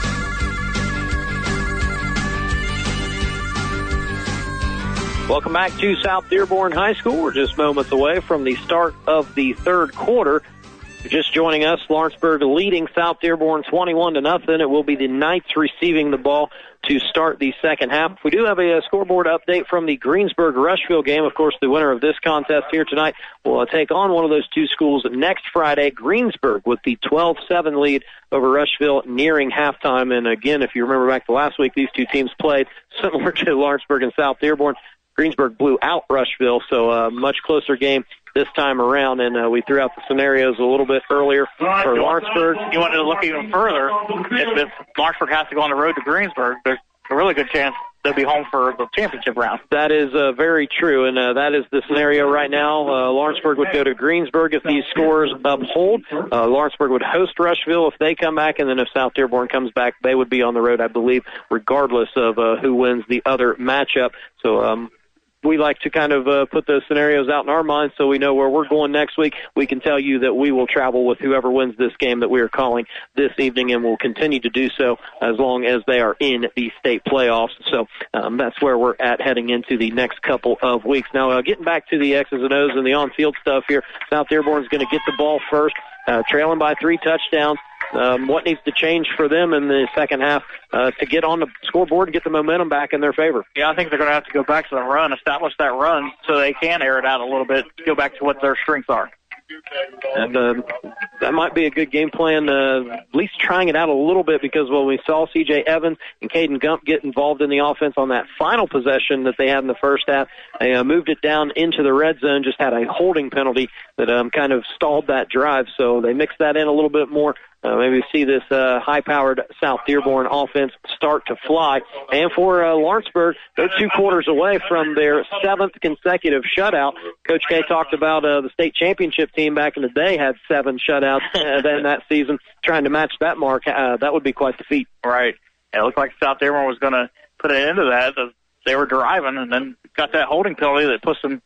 Welcome 5.28 5.54
back 5.54 5.76
to 5.78 5.96
South 5.96 6.28
Dearborn 6.28 6.70
High 6.70 6.92
School. 6.92 7.22
We're 7.22 7.32
just 7.32 7.56
moments 7.56 7.90
away 7.90 8.20
from 8.20 8.44
the 8.44 8.54
start 8.56 8.94
of 9.06 9.34
the 9.34 9.54
third 9.54 9.94
quarter. 9.94 10.42
Just 11.08 11.34
joining 11.34 11.64
us, 11.64 11.80
Lawrenceburg 11.90 12.40
leading 12.40 12.88
South 12.94 13.20
Dearborn 13.20 13.62
21 13.64 14.14
to 14.14 14.22
nothing. 14.22 14.60
It 14.60 14.70
will 14.70 14.82
be 14.82 14.96
the 14.96 15.06
Knights 15.06 15.54
receiving 15.54 16.10
the 16.10 16.16
ball 16.16 16.50
to 16.88 16.98
start 16.98 17.38
the 17.38 17.52
second 17.60 17.90
half. 17.90 18.18
We 18.24 18.30
do 18.30 18.44
have 18.44 18.58
a, 18.58 18.80
scoreboard 18.86 19.26
update 19.26 19.66
from 19.66 19.84
the 19.84 19.96
Greensburg 19.96 20.56
Rushville 20.56 21.02
game. 21.02 21.24
Of 21.24 21.34
course, 21.34 21.56
the 21.60 21.68
winner 21.68 21.90
of 21.90 22.00
this 22.00 22.18
contest 22.20 22.66
here 22.70 22.84
tonight 22.84 23.14
will 23.44 23.60
uh, 23.60 23.66
take 23.66 23.90
on 23.90 24.12
one 24.12 24.24
of 24.24 24.30
those 24.30 24.48
two 24.48 24.66
schools 24.66 25.06
next 25.10 25.44
Friday. 25.52 25.90
Greensburg 25.90 26.62
with 26.66 26.80
the 26.84 26.96
12-7 27.04 27.80
lead 27.80 28.04
over 28.32 28.50
Rushville 28.50 29.02
nearing 29.06 29.50
halftime. 29.50 30.16
And 30.16 30.26
again, 30.26 30.62
if 30.62 30.74
you 30.74 30.84
remember 30.84 31.08
back 31.08 31.26
to 31.26 31.32
last 31.32 31.58
week, 31.58 31.72
these 31.74 31.90
two 31.94 32.06
teams 32.06 32.30
played 32.40 32.66
similar 33.02 33.32
to 33.44 33.54
Lawrenceburg 33.54 34.02
and 34.02 34.12
South 34.16 34.38
Dearborn. 34.40 34.74
Greensburg 35.16 35.58
blew 35.58 35.78
out 35.82 36.04
Rushville, 36.10 36.62
so 36.68 36.90
a 36.90 37.10
much 37.10 37.38
closer 37.44 37.76
game 37.76 38.04
this 38.34 38.48
time 38.56 38.80
around. 38.80 39.20
And 39.20 39.36
uh, 39.36 39.48
we 39.48 39.62
threw 39.62 39.80
out 39.80 39.92
the 39.96 40.02
scenarios 40.08 40.56
a 40.58 40.64
little 40.64 40.86
bit 40.86 41.02
earlier 41.10 41.46
for 41.58 41.96
Lawrenceburg. 41.96 42.56
You 42.72 42.80
wanted 42.80 42.96
to 42.96 43.04
look 43.04 43.24
even 43.24 43.50
further. 43.50 43.90
If, 44.32 44.68
if 44.68 44.68
Lawrenceburg 44.98 45.30
has 45.30 45.48
to 45.48 45.54
go 45.54 45.62
on 45.62 45.70
the 45.70 45.76
road 45.76 45.94
to 45.94 46.02
Greensburg, 46.02 46.58
there's 46.64 46.78
a 47.10 47.16
really 47.16 47.34
good 47.34 47.48
chance 47.50 47.74
they'll 48.04 48.14
be 48.14 48.22
home 48.22 48.44
for 48.50 48.74
the 48.76 48.86
championship 48.94 49.36
round. 49.36 49.60
That 49.70 49.90
is 49.90 50.14
uh, 50.14 50.32
very 50.32 50.68
true, 50.68 51.06
and 51.06 51.18
uh, 51.18 51.32
that 51.32 51.54
is 51.54 51.64
the 51.72 51.82
scenario 51.88 52.28
right 52.28 52.50
now. 52.50 52.86
Uh, 52.86 53.10
Lawrenceburg 53.10 53.58
would 53.58 53.72
go 53.72 53.82
to 53.82 53.94
Greensburg 53.94 54.54
if 54.54 54.62
these 54.62 54.84
scores 54.90 55.32
uphold. 55.44 56.02
Uh, 56.12 56.46
Lawrenceburg 56.46 56.90
would 56.90 57.02
host 57.02 57.38
Rushville 57.38 57.88
if 57.88 57.94
they 57.98 58.14
come 58.14 58.34
back, 58.34 58.58
and 58.58 58.68
then 58.68 58.78
if 58.78 58.88
South 58.94 59.14
Dearborn 59.14 59.48
comes 59.48 59.70
back, 59.72 59.94
they 60.02 60.14
would 60.14 60.28
be 60.28 60.42
on 60.42 60.54
the 60.54 60.60
road, 60.60 60.80
I 60.80 60.88
believe, 60.88 61.22
regardless 61.50 62.10
of 62.16 62.38
uh, 62.38 62.56
who 62.56 62.74
wins 62.74 63.04
the 63.08 63.22
other 63.24 63.54
matchup. 63.54 64.10
So 64.42 64.62
um, 64.62 64.90
we 65.44 65.58
like 65.58 65.78
to 65.80 65.90
kind 65.90 66.12
of 66.12 66.26
uh, 66.26 66.46
put 66.46 66.66
those 66.66 66.82
scenarios 66.88 67.28
out 67.28 67.44
in 67.44 67.50
our 67.50 67.62
minds 67.62 67.94
so 67.96 68.06
we 68.06 68.18
know 68.18 68.34
where 68.34 68.48
we're 68.48 68.68
going 68.68 68.92
next 68.92 69.18
week. 69.18 69.34
We 69.54 69.66
can 69.66 69.80
tell 69.80 70.00
you 70.00 70.20
that 70.20 70.34
we 70.34 70.50
will 70.50 70.66
travel 70.66 71.06
with 71.06 71.18
whoever 71.18 71.50
wins 71.50 71.76
this 71.76 71.94
game 71.98 72.20
that 72.20 72.30
we 72.30 72.40
are 72.40 72.48
calling 72.48 72.86
this 73.14 73.32
evening, 73.38 73.72
and 73.72 73.84
will 73.84 73.96
continue 73.96 74.40
to 74.40 74.50
do 74.50 74.70
so 74.70 74.98
as 75.20 75.38
long 75.38 75.64
as 75.64 75.82
they 75.86 76.00
are 76.00 76.16
in 76.18 76.46
the 76.56 76.72
state 76.80 77.02
playoffs. 77.04 77.50
So 77.70 77.86
um, 78.12 78.36
that's 78.36 78.60
where 78.62 78.78
we're 78.78 78.96
at 78.98 79.20
heading 79.20 79.50
into 79.50 79.76
the 79.76 79.90
next 79.90 80.22
couple 80.22 80.58
of 80.62 80.84
weeks. 80.84 81.08
Now, 81.12 81.30
uh, 81.30 81.42
getting 81.42 81.64
back 81.64 81.88
to 81.88 81.98
the 81.98 82.14
X's 82.14 82.42
and 82.42 82.52
O's 82.52 82.70
and 82.74 82.86
the 82.86 82.94
on-field 82.94 83.36
stuff 83.40 83.64
here, 83.68 83.84
South 84.10 84.28
Dearborn's 84.28 84.68
going 84.68 84.84
to 84.84 84.90
get 84.90 85.02
the 85.06 85.14
ball 85.16 85.40
first, 85.50 85.74
uh, 86.06 86.22
trailing 86.28 86.58
by 86.58 86.74
three 86.74 86.98
touchdowns. 86.98 87.58
Um, 87.94 88.26
what 88.26 88.44
needs 88.44 88.60
to 88.64 88.72
change 88.72 89.08
for 89.16 89.28
them 89.28 89.52
in 89.52 89.68
the 89.68 89.88
second 89.94 90.20
half 90.20 90.42
uh, 90.72 90.90
to 90.92 91.06
get 91.06 91.24
on 91.24 91.40
the 91.40 91.46
scoreboard 91.62 92.08
and 92.08 92.12
get 92.12 92.24
the 92.24 92.30
momentum 92.30 92.68
back 92.68 92.92
in 92.92 93.00
their 93.00 93.12
favor? 93.12 93.44
Yeah, 93.56 93.70
I 93.70 93.76
think 93.76 93.90
they're 93.90 93.98
going 93.98 94.10
to 94.10 94.14
have 94.14 94.24
to 94.24 94.32
go 94.32 94.42
back 94.42 94.68
to 94.70 94.74
the 94.74 94.82
run, 94.82 95.12
establish 95.12 95.52
that 95.58 95.72
run 95.72 96.10
so 96.26 96.38
they 96.38 96.52
can 96.54 96.82
air 96.82 96.98
it 96.98 97.06
out 97.06 97.20
a 97.20 97.24
little 97.24 97.46
bit, 97.46 97.64
go 97.86 97.94
back 97.94 98.18
to 98.18 98.24
what 98.24 98.40
their 98.42 98.56
strengths 98.56 98.88
are. 98.88 99.10
And 100.16 100.36
uh, 100.36 100.54
that 101.20 101.34
might 101.34 101.54
be 101.54 101.66
a 101.66 101.70
good 101.70 101.90
game 101.90 102.10
plan, 102.10 102.48
uh, 102.48 102.82
at 102.92 103.14
least 103.14 103.38
trying 103.38 103.68
it 103.68 103.76
out 103.76 103.88
a 103.88 103.94
little 103.94 104.22
bit 104.22 104.40
because 104.40 104.70
when 104.70 104.86
we 104.86 104.98
saw 105.04 105.26
C.J. 105.32 105.64
Evans 105.64 105.98
and 106.22 106.30
Caden 106.30 106.60
Gump 106.60 106.84
get 106.84 107.04
involved 107.04 107.42
in 107.42 107.50
the 107.50 107.58
offense 107.58 107.94
on 107.96 108.08
that 108.08 108.26
final 108.38 108.68
possession 108.68 109.24
that 109.24 109.34
they 109.36 109.48
had 109.48 109.58
in 109.58 109.66
the 109.66 109.74
first 109.74 110.04
half, 110.08 110.28
they 110.60 110.72
uh, 110.72 110.84
moved 110.84 111.08
it 111.08 111.20
down 111.20 111.52
into 111.56 111.82
the 111.82 111.92
red 111.92 112.20
zone, 112.20 112.42
just 112.42 112.60
had 112.60 112.72
a 112.72 112.90
holding 112.90 113.30
penalty 113.30 113.68
that 113.98 114.08
um, 114.08 114.30
kind 114.30 114.52
of 114.52 114.64
stalled 114.74 115.08
that 115.08 115.28
drive. 115.28 115.66
So 115.76 116.00
they 116.00 116.12
mixed 116.12 116.38
that 116.38 116.56
in 116.56 116.66
a 116.66 116.72
little 116.72 116.90
bit 116.90 117.10
more. 117.10 117.34
Uh, 117.64 117.76
maybe 117.76 118.02
see 118.12 118.24
this 118.24 118.42
uh, 118.50 118.78
high-powered 118.78 119.40
South 119.58 119.80
Dearborn 119.86 120.26
offense 120.30 120.72
start 120.94 121.24
to 121.26 121.36
fly. 121.46 121.80
And 122.12 122.30
for 122.30 122.62
uh, 122.62 122.74
Lawrenceburg, 122.74 123.36
they're 123.56 123.70
two 123.78 123.88
quarters 123.88 124.28
away 124.28 124.58
from 124.68 124.94
their 124.94 125.24
seventh 125.42 125.72
consecutive 125.80 126.42
shutout. 126.42 126.92
Coach 127.26 127.44
K 127.48 127.62
talked 127.66 127.94
about 127.94 128.22
uh, 128.22 128.42
the 128.42 128.50
state 128.50 128.74
championship 128.74 129.32
team 129.32 129.54
back 129.54 129.78
in 129.78 129.82
the 129.82 129.88
day 129.88 130.18
had 130.18 130.34
seven 130.46 130.78
shutouts 130.78 131.22
uh, 131.34 131.62
then 131.62 131.84
that 131.84 132.02
season. 132.06 132.38
Trying 132.62 132.84
to 132.84 132.90
match 132.90 133.14
that 133.20 133.38
mark, 133.38 133.66
uh, 133.66 133.96
that 133.96 134.12
would 134.12 134.24
be 134.24 134.34
quite 134.34 134.58
the 134.58 134.64
feat. 134.64 134.86
Right. 135.02 135.34
It 135.72 135.80
looked 135.80 135.96
like 135.96 136.12
South 136.22 136.40
Dearborn 136.40 136.66
was 136.66 136.78
going 136.78 136.92
to 136.92 137.08
put 137.38 137.50
an 137.50 137.56
end 137.56 137.76
to 137.76 137.84
that. 137.84 138.14
They 138.66 138.76
were 138.76 138.86
driving 138.86 139.38
and 139.38 139.50
then 139.50 139.76
got 139.96 140.12
that 140.12 140.26
holding 140.26 140.54
penalty 140.54 140.84
that 140.86 141.02
pushed 141.02 141.22
them 141.22 141.40